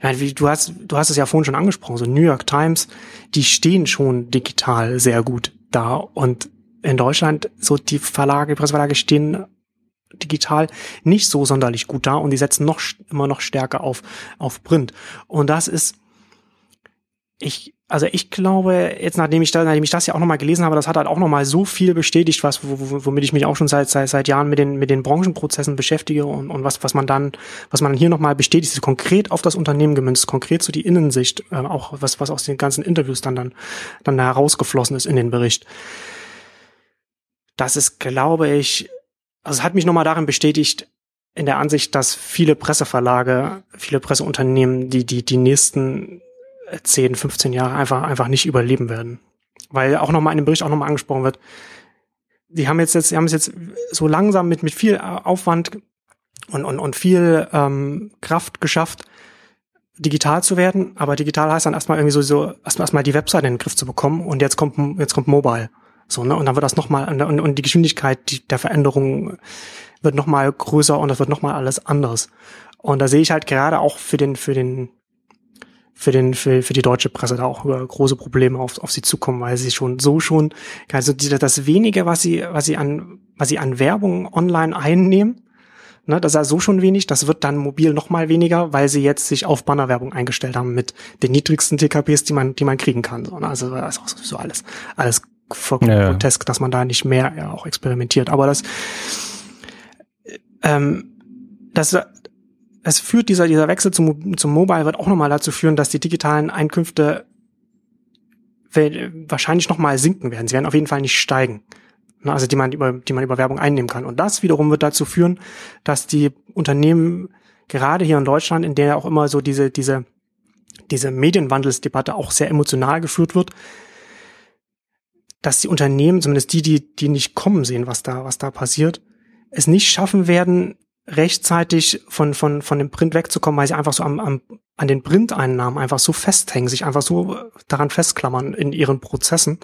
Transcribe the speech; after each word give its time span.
ja, 0.01 0.19
wie, 0.19 0.33
du 0.33 0.47
hast, 0.47 0.73
du 0.79 0.97
hast 0.97 1.09
es 1.09 1.17
ja 1.17 1.25
vorhin 1.25 1.45
schon 1.45 1.55
angesprochen, 1.55 1.97
so 1.97 2.05
New 2.05 2.21
York 2.21 2.47
Times, 2.47 2.87
die 3.35 3.43
stehen 3.43 3.85
schon 3.85 4.31
digital 4.31 4.99
sehr 4.99 5.21
gut 5.23 5.51
da. 5.71 5.95
Und 5.95 6.49
in 6.81 6.97
Deutschland 6.97 7.49
so 7.59 7.77
die 7.77 7.99
Verlage, 7.99 8.53
die 8.53 8.57
Presseverlage 8.57 8.95
stehen 8.95 9.45
digital 10.13 10.67
nicht 11.03 11.27
so 11.27 11.43
sonderlich 11.43 11.87
gut 11.87 12.07
da. 12.07 12.15
Und 12.15 12.29
die 12.29 12.37
setzen 12.37 12.65
noch 12.65 12.79
immer 13.11 13.27
noch 13.27 13.41
stärker 13.41 13.81
auf 13.81 14.01
auf 14.39 14.63
Print. 14.63 14.93
Und 15.27 15.49
das 15.49 15.67
ist 15.67 15.95
ich 17.39 17.76
also 17.89 18.05
ich 18.11 18.31
glaube, 18.31 18.97
jetzt 18.99 19.17
nachdem 19.17 19.41
ich, 19.41 19.51
da, 19.51 19.63
nachdem 19.63 19.83
ich 19.83 19.89
das 19.89 20.07
ja 20.07 20.13
auch 20.13 20.19
nochmal 20.19 20.37
gelesen 20.37 20.65
habe, 20.65 20.75
das 20.75 20.87
hat 20.87 20.97
halt 20.97 21.07
auch 21.07 21.19
nochmal 21.19 21.45
so 21.45 21.63
viel 21.63 21.93
bestätigt, 21.93 22.43
was, 22.43 22.59
womit 22.61 23.23
ich 23.23 23.31
mich 23.31 23.45
auch 23.45 23.55
schon 23.55 23.69
seit, 23.69 23.89
seit, 23.89 24.09
seit 24.09 24.27
Jahren 24.27 24.49
mit 24.49 24.59
den, 24.59 24.75
mit 24.75 24.89
den 24.89 25.03
Branchenprozessen 25.03 25.77
beschäftige 25.77 26.25
und, 26.25 26.49
und 26.49 26.65
was, 26.65 26.83
was 26.83 26.93
man 26.93 27.07
dann, 27.07 27.31
was 27.71 27.79
man 27.79 27.93
hier 27.93 28.09
nochmal 28.09 28.35
bestätigt, 28.35 28.73
ist 28.73 28.81
konkret 28.81 29.31
auf 29.31 29.41
das 29.41 29.55
Unternehmen 29.55 29.95
gemünzt, 29.95 30.27
konkret 30.27 30.63
so 30.63 30.73
die 30.73 30.81
Innensicht, 30.81 31.45
äh, 31.51 31.55
auch 31.55 31.93
was, 32.01 32.19
was 32.19 32.29
aus 32.29 32.43
den 32.43 32.57
ganzen 32.57 32.83
Interviews 32.83 33.21
dann, 33.21 33.37
dann, 33.37 33.53
dann 34.03 34.19
herausgeflossen 34.19 34.97
ist 34.97 35.05
in 35.05 35.15
den 35.15 35.31
Bericht. 35.31 35.65
Das 37.55 37.77
ist, 37.77 38.01
glaube 38.01 38.49
ich, 38.49 38.89
also 39.43 39.59
es 39.59 39.63
hat 39.63 39.75
mich 39.75 39.85
nochmal 39.85 40.03
darin 40.03 40.25
bestätigt, 40.25 40.89
in 41.35 41.45
der 41.45 41.57
Ansicht, 41.57 41.95
dass 41.95 42.15
viele 42.15 42.55
Presseverlage, 42.55 43.63
viele 43.77 44.01
Presseunternehmen, 44.01 44.89
die, 44.89 45.05
die, 45.05 45.23
die 45.23 45.37
nächsten 45.37 46.21
10, 46.83 47.15
15 47.15 47.53
Jahre 47.53 47.75
einfach, 47.75 48.03
einfach 48.03 48.27
nicht 48.27 48.45
überleben 48.45 48.89
werden. 48.89 49.19
Weil 49.69 49.97
auch 49.97 50.11
nochmal 50.11 50.33
in 50.33 50.37
dem 50.37 50.45
Bericht 50.45 50.63
auch 50.63 50.69
nochmal 50.69 50.87
angesprochen 50.87 51.23
wird, 51.23 51.39
die 52.49 52.67
haben 52.67 52.79
jetzt, 52.79 52.95
jetzt, 52.95 53.11
die 53.11 53.17
haben 53.17 53.25
es 53.25 53.33
jetzt 53.33 53.51
so 53.91 54.07
langsam 54.07 54.47
mit, 54.47 54.63
mit 54.63 54.73
viel 54.73 54.97
Aufwand 54.97 55.71
und, 56.49 56.63
und, 56.63 56.79
und 56.79 56.95
viel 56.95 57.47
ähm, 57.51 58.11
Kraft 58.21 58.61
geschafft, 58.61 59.03
digital 59.97 60.43
zu 60.43 60.55
werden. 60.55 60.93
Aber 60.95 61.15
digital 61.15 61.51
heißt 61.51 61.65
dann 61.65 61.73
erstmal 61.73 61.97
irgendwie 61.97 62.13
so, 62.13 62.21
so 62.21 62.53
erstmal, 62.63 62.83
erstmal 62.83 63.03
die 63.03 63.13
Webseite 63.13 63.47
in 63.47 63.53
den 63.53 63.59
Griff 63.59 63.75
zu 63.75 63.85
bekommen 63.85 64.25
und 64.25 64.41
jetzt 64.41 64.55
kommt, 64.55 64.99
jetzt 64.99 65.13
kommt 65.13 65.27
Mobile. 65.27 65.69
So, 66.07 66.23
ne? 66.23 66.35
Und 66.35 66.45
dann 66.45 66.55
wird 66.55 66.63
das 66.63 66.77
nochmal, 66.77 67.09
und, 67.09 67.39
und 67.39 67.55
die 67.55 67.61
Geschwindigkeit 67.61 68.19
die, 68.29 68.47
der 68.47 68.59
Veränderung 68.59 69.37
wird 70.01 70.15
nochmal 70.15 70.51
größer 70.51 70.97
und 70.97 71.09
das 71.09 71.19
wird 71.19 71.29
nochmal 71.29 71.55
alles 71.55 71.85
anders. 71.85 72.29
Und 72.77 72.99
da 72.99 73.07
sehe 73.07 73.21
ich 73.21 73.31
halt 73.31 73.47
gerade 73.47 73.79
auch 73.79 73.97
für 73.97 74.17
den, 74.17 74.35
für 74.35 74.53
den, 74.53 74.89
für 75.99 76.11
den, 76.11 76.35
für, 76.35 76.61
für 76.61 76.73
die 76.73 76.83
deutsche 76.83 77.09
Presse 77.09 77.37
da 77.37 77.45
auch 77.45 77.63
große 77.63 78.15
Probleme 78.15 78.59
auf, 78.59 78.77
auf 78.77 78.91
sie 78.91 79.01
zukommen, 79.01 79.41
weil 79.41 79.57
sie 79.57 79.71
schon 79.71 79.97
so 79.97 80.19
schon, 80.19 80.53
also 80.91 81.11
das 81.11 81.65
wenige, 81.65 82.05
was 82.05 82.21
sie, 82.21 82.43
was 82.51 82.65
sie 82.65 82.77
an, 82.77 83.17
was 83.35 83.49
sie 83.49 83.57
an 83.57 83.79
Werbung 83.79 84.31
online 84.31 84.77
einnehmen, 84.77 85.41
ne, 86.05 86.21
das 86.21 86.33
ist 86.33 86.35
ja 86.35 86.43
so 86.43 86.59
schon 86.59 86.83
wenig, 86.83 87.07
das 87.07 87.25
wird 87.25 87.43
dann 87.43 87.57
mobil 87.57 87.93
noch 87.93 88.11
mal 88.11 88.29
weniger, 88.29 88.73
weil 88.73 88.89
sie 88.89 89.01
jetzt 89.01 89.27
sich 89.27 89.47
auf 89.47 89.65
Bannerwerbung 89.65 90.13
eingestellt 90.13 90.55
haben 90.55 90.75
mit 90.75 90.93
den 91.23 91.31
niedrigsten 91.31 91.79
TKPs, 91.79 92.23
die 92.25 92.33
man, 92.33 92.55
die 92.55 92.63
man 92.63 92.77
kriegen 92.77 93.01
kann. 93.01 93.25
So, 93.25 93.39
ne? 93.39 93.47
Also 93.47 93.71
das 93.71 93.97
ist 93.97 94.01
auch 94.03 94.07
so 94.07 94.37
alles, 94.37 94.63
alles 94.95 95.23
vollkommen 95.51 95.91
ja, 95.91 96.11
grotesk, 96.11 96.45
dass 96.45 96.59
man 96.59 96.69
da 96.69 96.85
nicht 96.85 97.05
mehr 97.05 97.33
ja, 97.35 97.51
auch 97.51 97.65
experimentiert. 97.65 98.29
Aber 98.29 98.45
das, 98.45 98.61
ähm, 100.61 101.17
das, 101.73 101.97
es 102.87 102.99
führt 102.99 103.27
dieser, 103.27 103.47
dieser 103.47 103.67
Wechsel 103.67 103.91
zum, 103.91 104.37
zum 104.37 104.53
Mobile 104.53 104.85
wird 104.85 104.97
auch 104.97 105.07
nochmal 105.07 105.29
dazu 105.29 105.51
führen, 105.51 105.75
dass 105.75 105.89
die 105.89 105.99
digitalen 105.99 106.49
Einkünfte 106.49 107.25
wahrscheinlich 109.27 109.69
nochmal 109.69 109.97
sinken 109.97 110.31
werden. 110.31 110.47
Sie 110.47 110.53
werden 110.53 110.67
auf 110.67 110.73
jeden 110.73 110.87
Fall 110.87 111.01
nicht 111.01 111.19
steigen. 111.19 111.63
Also 112.23 112.47
die 112.47 112.55
man 112.55 112.71
über, 112.71 112.93
die 112.93 113.13
man 113.13 113.23
über 113.23 113.37
Werbung 113.37 113.59
einnehmen 113.59 113.89
kann. 113.89 114.05
Und 114.05 114.19
das 114.19 114.43
wiederum 114.43 114.69
wird 114.69 114.83
dazu 114.83 115.03
führen, 115.03 115.39
dass 115.83 116.07
die 116.07 116.31
Unternehmen 116.53 117.29
gerade 117.67 118.05
hier 118.05 118.17
in 118.17 118.25
Deutschland, 118.25 118.63
in 118.63 118.75
der 118.75 118.95
auch 118.95 119.05
immer 119.05 119.27
so 119.27 119.41
diese, 119.41 119.69
diese, 119.69 120.05
diese 120.91 121.11
Medienwandelsdebatte 121.11 122.15
auch 122.15 122.31
sehr 122.31 122.49
emotional 122.49 123.01
geführt 123.01 123.35
wird, 123.35 123.49
dass 125.41 125.59
die 125.61 125.67
Unternehmen, 125.67 126.21
zumindest 126.21 126.53
die, 126.53 126.61
die, 126.61 126.95
die 126.95 127.09
nicht 127.09 127.35
kommen 127.35 127.65
sehen, 127.65 127.87
was 127.87 128.03
da, 128.03 128.23
was 128.23 128.37
da 128.37 128.51
passiert, 128.51 129.01
es 129.49 129.67
nicht 129.67 129.89
schaffen 129.89 130.27
werden, 130.27 130.75
rechtzeitig 131.07 132.03
von, 132.09 132.33
von, 132.33 132.61
von 132.61 132.79
dem 132.79 132.89
Print 132.89 133.13
wegzukommen, 133.13 133.57
weil 133.57 133.67
sie 133.67 133.75
einfach 133.75 133.93
so 133.93 134.03
am, 134.03 134.19
am, 134.19 134.41
an 134.75 134.87
den 134.87 135.03
Printeinnahmen 135.03 135.79
einfach 135.79 135.99
so 135.99 136.13
festhängen, 136.13 136.67
sich 136.67 136.85
einfach 136.85 137.01
so 137.01 137.37
daran 137.67 137.89
festklammern 137.89 138.53
in 138.53 138.73
ihren 138.73 138.99
Prozessen, 138.99 139.59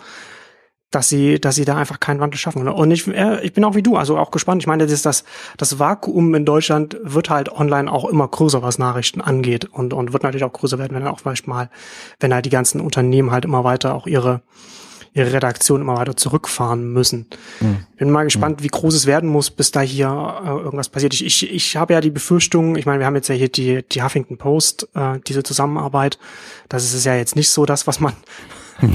dass 0.90 1.10
sie, 1.10 1.42
dass 1.42 1.56
sie 1.56 1.66
da 1.66 1.76
einfach 1.76 2.00
keinen 2.00 2.20
Wandel 2.20 2.38
schaffen. 2.38 2.68
Und 2.68 2.92
ich, 2.92 3.08
äh, 3.08 3.44
ich 3.44 3.54
bin 3.54 3.64
auch 3.66 3.76
wie 3.76 3.84
du, 3.84 3.98
also 3.98 4.18
auch 4.18 4.32
gespannt. 4.32 4.62
Ich 4.62 4.68
meine, 4.68 4.88
das, 4.88 5.02
das, 5.02 5.26
das 5.58 5.80
Vakuum 5.80 6.34
in 6.36 6.46
Deutschland 6.46 6.98
wird 7.02 7.30
halt 7.30 7.52
online 7.52 7.92
auch 7.92 8.06
immer 8.06 8.28
größer, 8.28 8.62
was 8.62 8.80
Nachrichten 8.80 9.20
angeht 9.20 9.66
und, 9.66 9.94
und 9.94 10.14
wird 10.14 10.24
natürlich 10.24 10.44
auch 10.46 10.54
größer 10.54 10.78
werden, 10.80 10.96
wenn 10.96 11.04
dann 11.04 11.14
auch 11.14 11.20
vielleicht 11.20 11.48
mal, 11.48 11.70
wenn 12.20 12.34
halt 12.34 12.46
die 12.46 12.52
ganzen 12.52 12.80
Unternehmen 12.80 13.32
halt 13.32 13.44
immer 13.44 13.64
weiter 13.64 13.96
auch 13.96 14.08
ihre, 14.08 14.42
ihre 15.14 15.34
Redaktion 15.34 15.82
immer 15.82 15.98
weiter 15.98 16.16
zurückfahren 16.16 16.92
müssen. 16.92 17.28
Mhm. 17.60 17.86
Bin 17.98 18.10
mal 18.10 18.24
gespannt, 18.24 18.60
mhm. 18.60 18.64
wie 18.64 18.70
groß 18.70 18.96
es 18.96 19.06
werden 19.06 19.30
muss, 19.30 19.52
bis 19.52 19.72
da 19.72 19.82
hier 19.82 20.08
äh, 20.44 20.50
irgendwas 20.50 20.90
passiert. 20.90 21.14
Ich, 21.14 21.24
ich, 21.24 21.52
ich 21.52 21.76
habe 21.76 21.94
ja 21.94 22.02
die 22.02 22.10
Befürchtung, 22.10 22.76
ich 22.76 22.86
meine, 22.86 23.00
wir 23.00 23.06
haben 23.06 23.16
jetzt 23.16 23.30
ja 23.30 23.36
hier 23.36 23.50
die, 23.50 23.84
die 23.84 24.02
Huffington 24.02 24.38
Post, 24.38 24.88
äh, 24.96 25.20
diese 25.28 25.44
Zusammenarbeit. 25.44 26.18
Das 26.68 26.94
ist 26.94 27.06
ja 27.06 27.16
jetzt 27.16 27.36
nicht 27.36 27.50
so 27.50 27.66
das, 27.66 27.86
was 27.86 28.00
man 28.00 28.14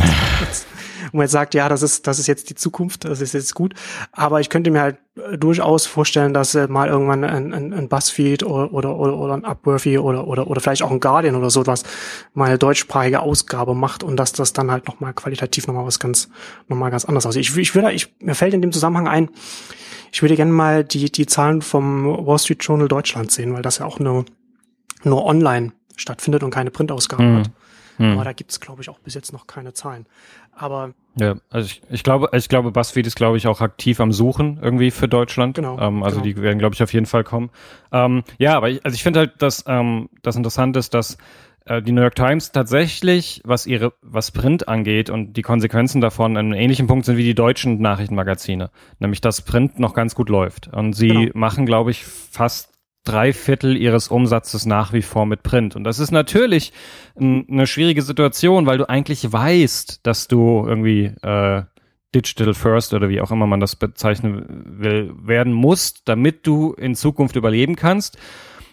wo 1.13 1.19
man 1.19 1.25
jetzt 1.25 1.33
sagt, 1.33 1.55
ja, 1.55 1.69
das 1.69 1.83
ist, 1.83 2.07
das 2.07 2.19
ist 2.19 2.27
jetzt 2.27 2.51
die 2.51 2.55
Zukunft, 2.55 3.05
das 3.05 3.21
ist 3.21 3.35
jetzt 3.35 3.55
gut. 3.55 3.75
Aber 4.13 4.41
ich 4.41 4.51
könnte 4.51 4.71
mir 4.71 4.81
halt 4.81 4.97
äh, 5.17 5.39
durchaus 5.39 5.87
vorstellen, 5.87 6.35
dass 6.35 6.55
äh, 6.55 6.69
mal 6.69 6.89
irgendwann 6.89 7.25
ein, 7.25 7.53
ein, 7.53 7.73
ein 7.73 7.89
Buzzfeed 7.89 8.43
oder, 8.43 8.73
oder, 8.73 8.97
oder, 8.97 9.17
oder 9.17 9.35
ein 9.35 9.45
Upworthy 9.45 9.99
oder, 9.99 10.27
oder, 10.27 10.47
oder 10.49 10.61
vielleicht 10.61 10.83
auch 10.83 10.91
ein 10.91 11.01
Guardian 11.01 11.35
oder 11.35 11.51
so 11.51 11.67
was 11.67 11.85
mal 12.35 12.47
eine 12.47 12.59
deutschsprachige 12.59 13.21
Ausgabe 13.21 13.75
macht 13.75 14.03
und 14.03 14.17
dass 14.17 14.33
das 14.33 14.53
dann 14.53 14.71
halt 14.71 14.87
nochmal 14.87 15.13
qualitativ 15.15 15.67
nochmal 15.67 15.87
was 15.87 15.99
ganz, 15.99 16.29
nochmal 16.69 16.91
ganz 16.91 17.05
anders 17.05 17.27
aussieht. 17.27 17.43
Ich, 17.43 17.57
ich 17.57 17.75
würde, 17.75 17.93
ich, 17.93 18.15
mir 18.21 18.35
fällt 18.35 18.55
in 18.55 18.63
dem 18.63 18.73
Zusammenhang 18.73 19.09
ein, 19.09 19.31
ich 20.13 20.23
würde 20.23 20.37
gerne 20.37 20.53
mal 20.53 20.85
die, 20.85 21.11
die 21.11 21.27
Zahlen 21.27 21.63
vom 21.63 22.05
Wall 22.27 22.39
Street 22.39 22.63
Journal 22.65 22.89
Deutschland 22.89 23.31
sehen, 23.31 23.53
weil 23.53 23.63
das 23.63 23.79
ja 23.79 23.87
auch 23.87 23.99
nur, 23.99 24.25
nur 25.05 25.25
online 25.25 25.73
stattfindet 25.97 26.43
und 26.43 26.51
keine 26.51 26.71
Printausgabe 26.71 27.23
mhm. 27.23 27.39
hat. 27.39 27.51
Hm. 27.99 28.13
Aber 28.13 28.25
da 28.25 28.33
gibt's 28.33 28.61
glaube 28.61 28.83
ich, 28.83 28.89
auch 28.89 28.99
bis 29.01 29.15
jetzt 29.15 29.33
noch 29.33 29.47
keine 29.47 29.75
Zahlen. 29.75 30.07
Aber 30.59 30.93
ja, 31.21 31.37
also 31.51 31.67
ich, 31.67 31.83
ich 31.91 32.03
glaube, 32.03 32.29
ich 32.33 32.49
glaube, 32.49 32.71
BuzzFeed 32.71 33.07
ist, 33.07 33.17
glaube 33.17 33.37
ich, 33.37 33.47
auch 33.47 33.61
aktiv 33.61 34.01
am 34.01 34.13
Suchen 34.13 34.59
irgendwie 34.63 34.91
für 34.91 35.09
Deutschland. 35.09 35.55
Genau. 35.55 35.79
Ähm, 35.79 36.03
also 36.03 36.21
genau. 36.21 36.35
die 36.35 36.43
werden, 36.43 36.59
glaube 36.59 36.75
ich, 36.75 36.83
auf 36.83 36.93
jeden 36.93 37.07
Fall 37.07 37.25
kommen. 37.25 37.51
Ähm, 37.93 38.23
ja, 38.39 38.57
aber 38.57 38.71
ich, 38.71 38.85
also 38.85 38.95
ich 38.95 39.03
finde 39.03 39.21
halt, 39.21 39.43
dass 39.43 39.65
ähm, 39.67 40.09
das 40.23 40.37
interessant 40.37 40.77
ist, 40.77 40.95
dass 40.95 41.19
äh, 41.65 41.83
die 41.83 41.93
New 41.93 42.03
York 42.03 42.15
Times 42.15 42.53
tatsächlich, 42.53 43.43
was 43.45 43.67
ihre, 43.67 43.93
was 44.03 44.31
Print 44.31 44.69
angeht 44.69 45.11
und 45.11 45.35
die 45.35 45.43
Konsequenzen 45.43 46.01
davon 46.01 46.37
an 46.37 46.47
einem 46.47 46.61
ähnlichen 46.61 46.87
Punkt 46.87 47.05
sind 47.05 47.17
wie 47.17 47.25
die 47.25 47.35
deutschen 47.35 47.81
Nachrichtenmagazine, 47.81 48.71
nämlich 48.99 49.21
dass 49.21 49.43
Print 49.43 49.79
noch 49.79 49.95
ganz 49.95 50.15
gut 50.15 50.29
läuft. 50.29 50.69
Und 50.69 50.95
sie 50.95 51.09
genau. 51.09 51.31
machen, 51.35 51.67
glaube 51.67 51.91
ich, 51.91 52.05
fast 52.05 52.78
drei 53.09 53.33
Viertel 53.33 53.77
ihres 53.77 54.09
Umsatzes 54.09 54.67
nach 54.67 54.93
wie 54.93 55.03
vor 55.03 55.27
mit 55.27 55.43
Print. 55.43 55.75
Und 55.75 55.85
das 55.85 55.99
ist 55.99 56.11
natürlich 56.11 56.73
eine 57.19 57.67
schwierige 57.67 58.03
Situation, 58.03 58.67
weil 58.67 58.79
du 58.79 58.89
eigentlich 58.89 59.33
weißt, 59.33 60.01
dass 60.07 60.29
du 60.29 60.65
irgendwie 60.67 61.13
äh, 61.23 61.63
Digital 62.15 62.55
First 62.55 62.95
oder 62.95 63.09
wie 63.09 63.21
auch 63.21 63.31
immer 63.31 63.47
man 63.47 63.61
das 63.61 63.77
bezeichnen 63.77 64.65
will, 64.79 65.13
werden 65.23 65.53
musst, 65.53 66.03
damit 66.07 66.47
du 66.47 66.73
in 66.75 66.95
Zukunft 66.95 67.37
überleben 67.37 67.77
kannst 67.77 68.19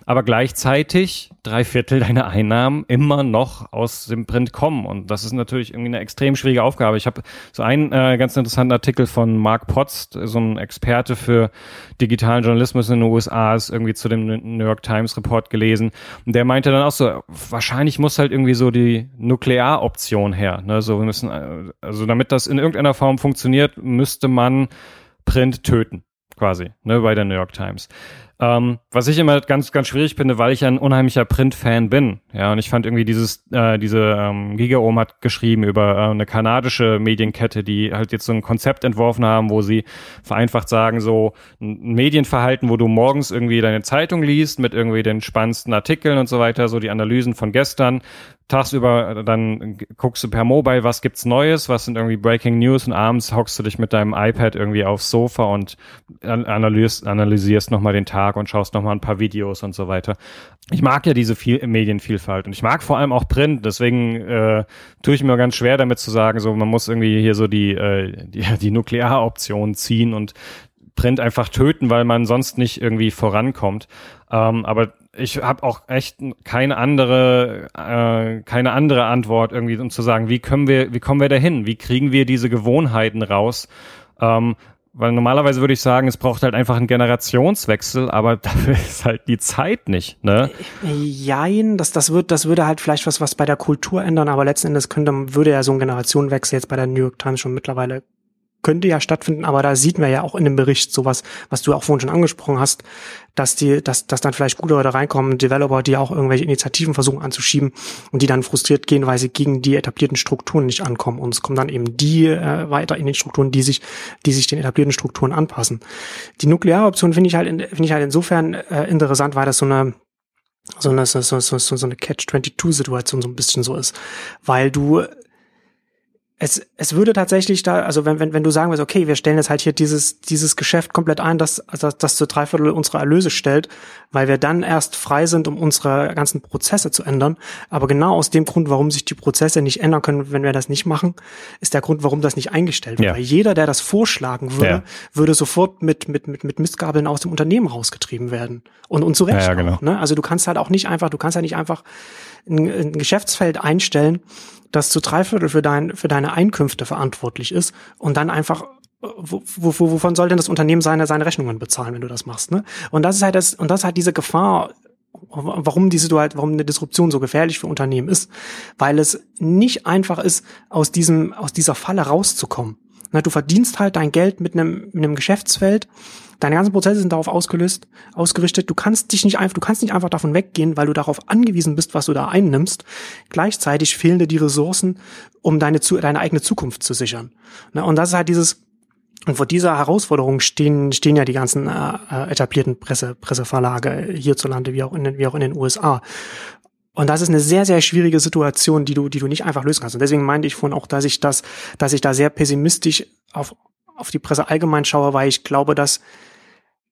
aber 0.05 0.23
gleichzeitig 0.23 1.31
drei 1.43 1.63
Viertel 1.63 1.99
deiner 1.99 2.27
Einnahmen 2.27 2.85
immer 2.87 3.23
noch 3.23 3.71
aus 3.73 4.05
dem 4.05 4.25
Print 4.25 4.53
kommen. 4.53 4.85
Und 4.85 5.09
das 5.09 5.23
ist 5.23 5.31
natürlich 5.31 5.71
irgendwie 5.71 5.87
eine 5.87 5.99
extrem 5.99 6.35
schwierige 6.35 6.63
Aufgabe. 6.63 6.97
Ich 6.97 7.05
habe 7.05 7.23
so 7.51 7.63
einen 7.63 7.91
äh, 7.91 8.17
ganz 8.17 8.37
interessanten 8.37 8.71
Artikel 8.71 9.07
von 9.07 9.37
Mark 9.37 9.67
Potts, 9.67 10.09
so 10.11 10.39
ein 10.39 10.57
Experte 10.57 11.15
für 11.15 11.51
digitalen 11.99 12.43
Journalismus 12.43 12.89
in 12.89 12.99
den 12.99 13.09
USA, 13.09 13.55
ist 13.55 13.69
irgendwie 13.69 13.93
zu 13.93 14.09
dem 14.09 14.25
New 14.25 14.65
York 14.65 14.83
Times 14.83 15.17
Report 15.17 15.49
gelesen. 15.49 15.91
Und 16.25 16.35
der 16.35 16.45
meinte 16.45 16.71
dann 16.71 16.83
auch 16.83 16.91
so, 16.91 17.23
wahrscheinlich 17.27 17.99
muss 17.99 18.19
halt 18.19 18.31
irgendwie 18.31 18.53
so 18.53 18.71
die 18.71 19.09
Nuklearoption 19.17 20.33
her. 20.33 20.61
Ne? 20.61 20.81
So, 20.81 20.99
wir 20.99 21.05
müssen, 21.05 21.29
äh, 21.29 21.71
also 21.81 22.05
damit 22.05 22.31
das 22.31 22.47
in 22.47 22.59
irgendeiner 22.59 22.93
Form 22.93 23.17
funktioniert, 23.17 23.77
müsste 23.77 24.27
man 24.27 24.67
Print 25.25 25.63
töten 25.63 26.03
quasi, 26.37 26.71
ne, 26.83 26.99
bei 26.99 27.15
der 27.15 27.25
New 27.25 27.35
York 27.35 27.53
Times. 27.53 27.87
Ähm, 28.37 28.79
was 28.91 29.07
ich 29.07 29.17
immer 29.17 29.39
ganz, 29.39 29.71
ganz 29.71 29.87
schwierig 29.87 30.15
finde, 30.15 30.37
weil 30.37 30.51
ich 30.51 30.65
ein 30.65 30.77
unheimlicher 30.77 31.23
Print-Fan 31.23 31.89
bin. 31.89 32.19
Ja, 32.33 32.51
und 32.51 32.57
ich 32.57 32.69
fand 32.69 32.85
irgendwie 32.85 33.05
dieses, 33.05 33.45
äh, 33.51 33.79
diese 33.79 34.17
ähm, 34.19 34.57
Gigaom 34.57 34.99
hat 34.99 35.21
geschrieben 35.21 35.63
über 35.63 35.95
äh, 35.95 36.11
eine 36.11 36.25
kanadische 36.25 36.99
Medienkette, 36.99 37.63
die 37.63 37.93
halt 37.93 38.11
jetzt 38.11 38.25
so 38.25 38.33
ein 38.33 38.41
Konzept 38.41 38.83
entworfen 38.83 39.23
haben, 39.23 39.49
wo 39.49 39.61
sie 39.61 39.85
vereinfacht 40.21 40.67
sagen, 40.67 40.99
so 40.99 41.31
ein 41.61 41.93
Medienverhalten, 41.93 42.67
wo 42.67 42.75
du 42.75 42.89
morgens 42.89 43.31
irgendwie 43.31 43.61
deine 43.61 43.83
Zeitung 43.83 44.21
liest 44.21 44.59
mit 44.59 44.73
irgendwie 44.73 45.03
den 45.03 45.21
spannendsten 45.21 45.73
Artikeln 45.73 46.17
und 46.17 46.27
so 46.27 46.37
weiter, 46.37 46.67
so 46.67 46.79
die 46.79 46.89
Analysen 46.89 47.35
von 47.35 47.53
gestern, 47.53 48.01
tagsüber 48.47 49.23
dann 49.23 49.77
guckst 49.97 50.23
du 50.23 50.29
per 50.29 50.43
Mobile, 50.43 50.83
was 50.83 51.01
gibt's 51.01 51.25
Neues, 51.25 51.67
was 51.67 51.85
sind 51.85 51.97
irgendwie 51.97 52.17
Breaking 52.17 52.59
News 52.59 52.85
und 52.85 52.93
abends 52.93 53.33
hockst 53.33 53.57
du 53.57 53.63
dich 53.63 53.79
mit 53.79 53.91
deinem 53.91 54.13
iPad 54.15 54.55
irgendwie 54.55 54.85
aufs 54.85 55.09
Sofa 55.09 55.45
und 55.45 55.77
analysierst, 56.21 57.07
analysierst 57.07 57.71
nochmal 57.71 57.93
den 57.93 58.05
Tag 58.05 58.24
und 58.33 58.49
schaust 58.49 58.73
nochmal 58.73 58.95
ein 58.95 59.01
paar 59.01 59.19
Videos 59.19 59.63
und 59.63 59.73
so 59.73 59.87
weiter. 59.87 60.17
Ich 60.71 60.81
mag 60.81 61.05
ja 61.05 61.13
diese 61.13 61.35
viel 61.35 61.65
Medienvielfalt 61.65 62.47
und 62.47 62.53
ich 62.53 62.63
mag 62.63 62.81
vor 62.81 62.97
allem 62.97 63.11
auch 63.11 63.27
Print, 63.27 63.65
deswegen 63.65 64.15
äh, 64.21 64.65
tue 65.03 65.15
ich 65.15 65.23
mir 65.23 65.37
ganz 65.37 65.55
schwer 65.55 65.77
damit 65.77 65.99
zu 65.99 66.11
sagen, 66.11 66.39
so 66.39 66.53
man 66.55 66.67
muss 66.67 66.87
irgendwie 66.87 67.21
hier 67.21 67.35
so 67.35 67.47
die, 67.47 67.71
äh, 67.71 68.25
die, 68.27 68.41
die 68.61 68.71
Nuklearoption 68.71 69.75
ziehen 69.75 70.13
und 70.13 70.33
Print 70.95 71.19
einfach 71.19 71.49
töten, 71.49 71.89
weil 71.89 72.05
man 72.05 72.25
sonst 72.25 72.57
nicht 72.57 72.81
irgendwie 72.81 73.11
vorankommt. 73.11 73.87
Ähm, 74.31 74.65
aber 74.65 74.93
ich 75.17 75.37
habe 75.37 75.63
auch 75.63 75.83
echt 75.87 76.17
keine 76.43 76.77
andere, 76.77 77.67
äh, 77.77 78.41
keine 78.43 78.71
andere 78.71 79.05
Antwort 79.05 79.51
irgendwie, 79.51 79.77
um 79.77 79.89
zu 79.89 80.01
sagen, 80.01 80.29
wie 80.29 80.39
können 80.39 80.67
wir, 80.67 80.93
wie 80.93 80.99
kommen 80.99 81.21
wir 81.21 81.29
dahin? 81.29 81.65
Wie 81.65 81.75
kriegen 81.75 82.11
wir 82.11 82.25
diese 82.25 82.49
Gewohnheiten 82.49 83.21
raus? 83.21 83.67
Ähm, 84.19 84.55
weil 84.97 85.11
normalerweise 85.11 85.59
würde 85.59 85.73
ich 85.73 85.81
sagen, 85.81 86.07
es 86.07 86.15
braucht 86.15 86.41
halt 86.41 86.55
einfach 86.55 86.77
einen 86.77 86.87
Generationswechsel, 86.87 88.09
aber 88.09 88.37
dafür 88.41 88.73
ist 88.73 89.05
halt 89.05 89.27
die 89.27 89.37
Zeit 89.37 89.89
nicht, 89.89 90.23
ne? 90.23 90.49
Jein, 90.81 91.77
das, 91.77 91.91
das 91.91 92.11
wird, 92.11 92.31
das 92.31 92.45
würde 92.45 92.65
halt 92.65 92.79
vielleicht 92.79 93.05
was, 93.05 93.19
was 93.19 93.35
bei 93.35 93.45
der 93.45 93.57
Kultur 93.57 94.03
ändern, 94.03 94.29
aber 94.29 94.45
letzten 94.45 94.67
Endes 94.67 94.89
könnte, 94.89 95.35
würde 95.35 95.51
ja 95.51 95.63
so 95.63 95.73
ein 95.73 95.79
Generationenwechsel 95.79 96.57
jetzt 96.57 96.67
bei 96.69 96.77
der 96.77 96.87
New 96.87 97.01
York 97.01 97.19
Times 97.19 97.41
schon 97.41 97.53
mittlerweile 97.53 98.03
könnte 98.65 98.87
ja 98.87 98.99
stattfinden, 98.99 99.45
aber 99.45 99.61
da 99.61 99.75
sieht 99.75 99.99
man 99.99 100.09
ja 100.09 100.23
auch 100.23 100.33
in 100.33 100.43
dem 100.43 100.55
Bericht 100.55 100.91
sowas, 100.91 101.21
was 101.51 101.61
du 101.61 101.71
auch 101.71 101.83
vorhin 101.83 101.99
schon 101.99 102.09
angesprochen 102.09 102.59
hast, 102.59 102.83
dass 103.35 103.55
die, 103.55 103.83
dass, 103.83 104.07
dass 104.07 104.21
dann 104.21 104.33
vielleicht 104.33 104.57
gute 104.57 104.73
Leute 104.73 104.91
reinkommen, 104.91 105.37
Developer, 105.37 105.83
die 105.83 105.95
auch 105.97 106.09
irgendwelche 106.09 106.45
Initiativen 106.45 106.95
versuchen 106.95 107.21
anzuschieben 107.21 107.73
und 108.11 108.23
die 108.23 108.25
dann 108.25 108.41
frustriert 108.41 108.87
gehen, 108.87 109.05
weil 109.05 109.19
sie 109.19 109.29
gegen 109.29 109.61
die 109.61 109.75
etablierten 109.75 110.17
Strukturen 110.17 110.65
nicht 110.65 110.81
ankommen. 110.81 111.19
Und 111.19 111.35
es 111.35 111.43
kommen 111.43 111.55
dann 111.55 111.69
eben 111.69 111.95
die 111.95 112.25
äh, 112.25 112.67
weiter 112.67 112.97
in 112.97 113.05
den 113.05 113.13
Strukturen, 113.13 113.51
die 113.51 113.61
sich, 113.61 113.81
die 114.25 114.33
sich 114.33 114.47
den 114.47 114.57
etablierten 114.57 114.93
Strukturen 114.93 115.31
anpassen. 115.31 115.81
Die 116.41 116.47
Nuklearoption 116.47 117.13
finde 117.13 117.27
ich 117.27 117.35
halt, 117.35 117.47
finde 117.47 117.83
ich 117.83 117.91
halt 117.91 118.03
insofern 118.03 118.55
äh, 118.55 118.85
interessant, 118.85 119.35
weil 119.35 119.45
das 119.45 119.59
so 119.59 119.65
eine 119.65 119.93
so 120.79 120.89
eine, 120.89 121.05
so, 121.05 121.21
so, 121.21 121.39
so, 121.39 121.57
so 121.59 121.85
eine 121.85 121.95
Catch-22-Situation 121.95 123.21
so 123.21 123.27
ein 123.27 123.35
bisschen 123.35 123.61
so 123.61 123.75
ist. 123.75 123.95
Weil 124.43 124.71
du 124.71 125.03
es, 126.37 126.61
es 126.75 126.93
würde 126.93 127.13
tatsächlich 127.13 127.63
da, 127.63 127.83
also 127.83 128.03
wenn, 128.03 128.19
wenn, 128.19 128.33
wenn 128.33 128.43
du 128.43 128.51
sagen 128.51 128.69
willst, 128.69 128.83
okay, 128.83 129.07
wir 129.07 129.15
stellen 129.15 129.37
jetzt 129.37 129.49
halt 129.49 129.61
hier 129.61 129.71
dieses, 129.71 130.19
dieses 130.19 130.57
Geschäft 130.57 130.91
komplett 130.91 131.21
ein, 131.21 131.37
das, 131.37 131.63
das, 131.79 131.97
das 131.97 132.17
zu 132.17 132.27
drei 132.27 132.45
Viertel 132.45 132.71
unserer 132.71 132.99
Erlöse 132.99 133.29
stellt, 133.29 133.69
weil 134.11 134.27
wir 134.27 134.37
dann 134.37 134.61
erst 134.61 134.97
frei 134.97 135.27
sind, 135.27 135.47
um 135.47 135.57
unsere 135.57 136.13
ganzen 136.13 136.41
Prozesse 136.41 136.91
zu 136.91 137.03
ändern. 137.03 137.37
Aber 137.69 137.87
genau 137.87 138.15
aus 138.15 138.31
dem 138.31 138.43
Grund, 138.43 138.69
warum 138.69 138.91
sich 138.91 139.05
die 139.05 139.13
Prozesse 139.13 139.61
nicht 139.61 139.81
ändern 139.81 140.01
können, 140.01 140.33
wenn 140.33 140.43
wir 140.43 140.51
das 140.51 140.67
nicht 140.67 140.85
machen, 140.85 141.15
ist 141.61 141.73
der 141.73 141.79
Grund, 141.79 142.03
warum 142.03 142.19
das 142.19 142.35
nicht 142.35 142.51
eingestellt 142.51 142.99
wird. 142.99 143.07
Ja. 143.07 143.15
Weil 143.15 143.21
jeder, 143.21 143.53
der 143.53 143.65
das 143.65 143.79
vorschlagen 143.79 144.51
würde, 144.57 144.65
ja. 144.65 144.83
würde 145.13 145.33
sofort 145.35 145.83
mit, 145.83 146.09
mit, 146.09 146.27
mit, 146.27 146.43
mit 146.43 146.59
Mistgabeln 146.59 147.07
aus 147.07 147.21
dem 147.21 147.31
Unternehmen 147.31 147.67
rausgetrieben 147.67 148.29
werden. 148.29 148.61
Und, 148.89 149.03
und 149.03 149.15
zu 149.15 149.23
Recht. 149.23 149.47
Ja, 149.47 149.53
genau. 149.53 149.75
auch, 149.75 149.81
ne? 149.81 149.97
Also 149.99 150.15
du 150.15 150.21
kannst 150.21 150.47
halt 150.47 150.57
auch 150.57 150.69
nicht 150.69 150.89
einfach, 150.89 151.09
du 151.09 151.17
kannst 151.17 151.35
ja 151.35 151.41
nicht 151.41 151.55
einfach 151.55 151.85
ein, 152.47 152.67
ein 152.69 152.91
Geschäftsfeld 152.91 153.57
einstellen, 153.63 154.19
das 154.75 154.89
zu 154.89 154.99
drei 154.99 155.23
Viertel 155.23 155.49
für, 155.49 155.61
dein, 155.61 155.95
für 155.95 156.07
deine 156.07 156.33
Einkünfte 156.33 156.85
verantwortlich 156.85 157.51
ist 157.51 157.73
und 157.97 158.17
dann 158.17 158.29
einfach 158.29 158.65
wo, 159.17 159.43
wo, 159.57 159.91
wovon 159.91 160.15
soll 160.15 160.29
denn 160.29 160.37
das 160.37 160.49
Unternehmen 160.49 160.81
seine, 160.81 161.05
seine 161.05 161.25
Rechnungen 161.25 161.59
bezahlen, 161.59 161.93
wenn 161.93 162.01
du 162.01 162.07
das 162.07 162.25
machst, 162.25 162.51
ne? 162.51 162.63
Und 162.91 163.03
das 163.03 163.17
ist 163.17 163.21
halt 163.21 163.35
das, 163.35 163.53
und 163.53 163.69
das 163.69 163.81
ist 163.81 163.83
halt 163.83 163.97
diese 163.97 164.13
Gefahr, 164.13 164.73
warum 165.29 165.89
die 165.89 165.97
Situation, 165.97 166.37
warum 166.37 166.53
eine 166.53 166.65
Disruption 166.65 167.11
so 167.11 167.19
gefährlich 167.19 167.59
für 167.59 167.67
Unternehmen 167.67 168.09
ist, 168.09 168.29
weil 168.77 168.99
es 168.99 169.21
nicht 169.37 169.85
einfach 169.85 170.19
ist, 170.19 170.45
aus 170.69 170.91
diesem, 170.91 171.33
aus 171.33 171.53
dieser 171.53 171.75
Falle 171.75 172.01
rauszukommen. 172.01 172.77
Na, 173.11 173.21
du 173.21 173.29
verdienst 173.29 173.79
halt 173.79 173.95
dein 173.95 174.11
Geld 174.11 174.39
mit 174.39 174.53
einem, 174.53 174.89
mit 174.91 175.03
einem 175.03 175.15
Geschäftsfeld, 175.15 175.87
Deine 176.39 176.55
ganzen 176.55 176.71
Prozesse 176.71 176.99
sind 176.99 177.11
darauf 177.11 177.27
ausgelöst, 177.27 177.87
ausgerichtet. 178.13 178.69
Du 178.69 178.75
kannst 178.75 179.11
dich 179.11 179.23
nicht 179.25 179.39
einfach, 179.39 179.53
du 179.53 179.61
kannst 179.61 179.81
nicht 179.81 179.93
einfach 179.93 180.09
davon 180.09 180.33
weggehen, 180.33 180.77
weil 180.77 180.87
du 180.87 180.93
darauf 180.93 181.29
angewiesen 181.29 181.75
bist, 181.75 181.93
was 181.93 182.05
du 182.05 182.13
da 182.13 182.27
einnimmst. 182.27 182.83
Gleichzeitig 183.29 183.97
fehlen 183.97 184.19
dir 184.19 184.27
die 184.27 184.37
Ressourcen, 184.37 184.99
um 185.41 185.59
deine, 185.59 185.79
deine 185.79 186.19
eigene 186.19 186.41
Zukunft 186.41 186.83
zu 186.83 186.93
sichern. 186.93 187.31
Und 187.73 187.95
das 187.95 188.09
ist 188.09 188.15
halt 188.15 188.29
dieses, 188.29 188.61
und 189.25 189.35
vor 189.35 189.45
dieser 189.45 189.77
Herausforderung 189.77 190.39
stehen, 190.39 190.91
stehen 190.91 191.15
ja 191.15 191.25
die 191.25 191.33
ganzen 191.33 191.67
äh, 191.67 191.93
äh, 192.11 192.31
etablierten 192.31 192.79
Presse, 192.79 193.15
Presseverlage 193.15 194.13
hierzulande 194.13 194.73
wie 194.73 194.83
auch, 194.83 194.93
in, 194.93 195.17
wie 195.17 195.27
auch 195.27 195.35
in 195.35 195.41
den 195.41 195.57
USA. 195.57 196.01
Und 196.93 197.09
das 197.09 197.21
ist 197.21 197.29
eine 197.29 197.39
sehr, 197.39 197.65
sehr 197.65 197.81
schwierige 197.81 198.19
Situation, 198.19 198.85
die 198.85 198.93
du, 198.93 199.09
die 199.09 199.19
du 199.19 199.27
nicht 199.27 199.43
einfach 199.43 199.63
lösen 199.63 199.81
kannst. 199.81 199.95
Und 199.95 199.99
deswegen 199.99 200.23
meinte 200.23 200.47
ich 200.47 200.55
vorhin 200.55 200.77
auch, 200.77 200.87
dass 200.87 201.05
ich 201.05 201.19
das, 201.19 201.43
dass 201.77 201.93
ich 201.93 202.01
da 202.01 202.13
sehr 202.13 202.29
pessimistisch 202.29 203.05
auf, 203.33 203.55
auf 203.95 204.11
die 204.11 204.19
Presse 204.19 204.49
allgemein 204.49 204.85
schaue, 204.85 205.13
weil 205.13 205.29
ich 205.29 205.43
glaube, 205.43 205.75
dass 205.75 206.01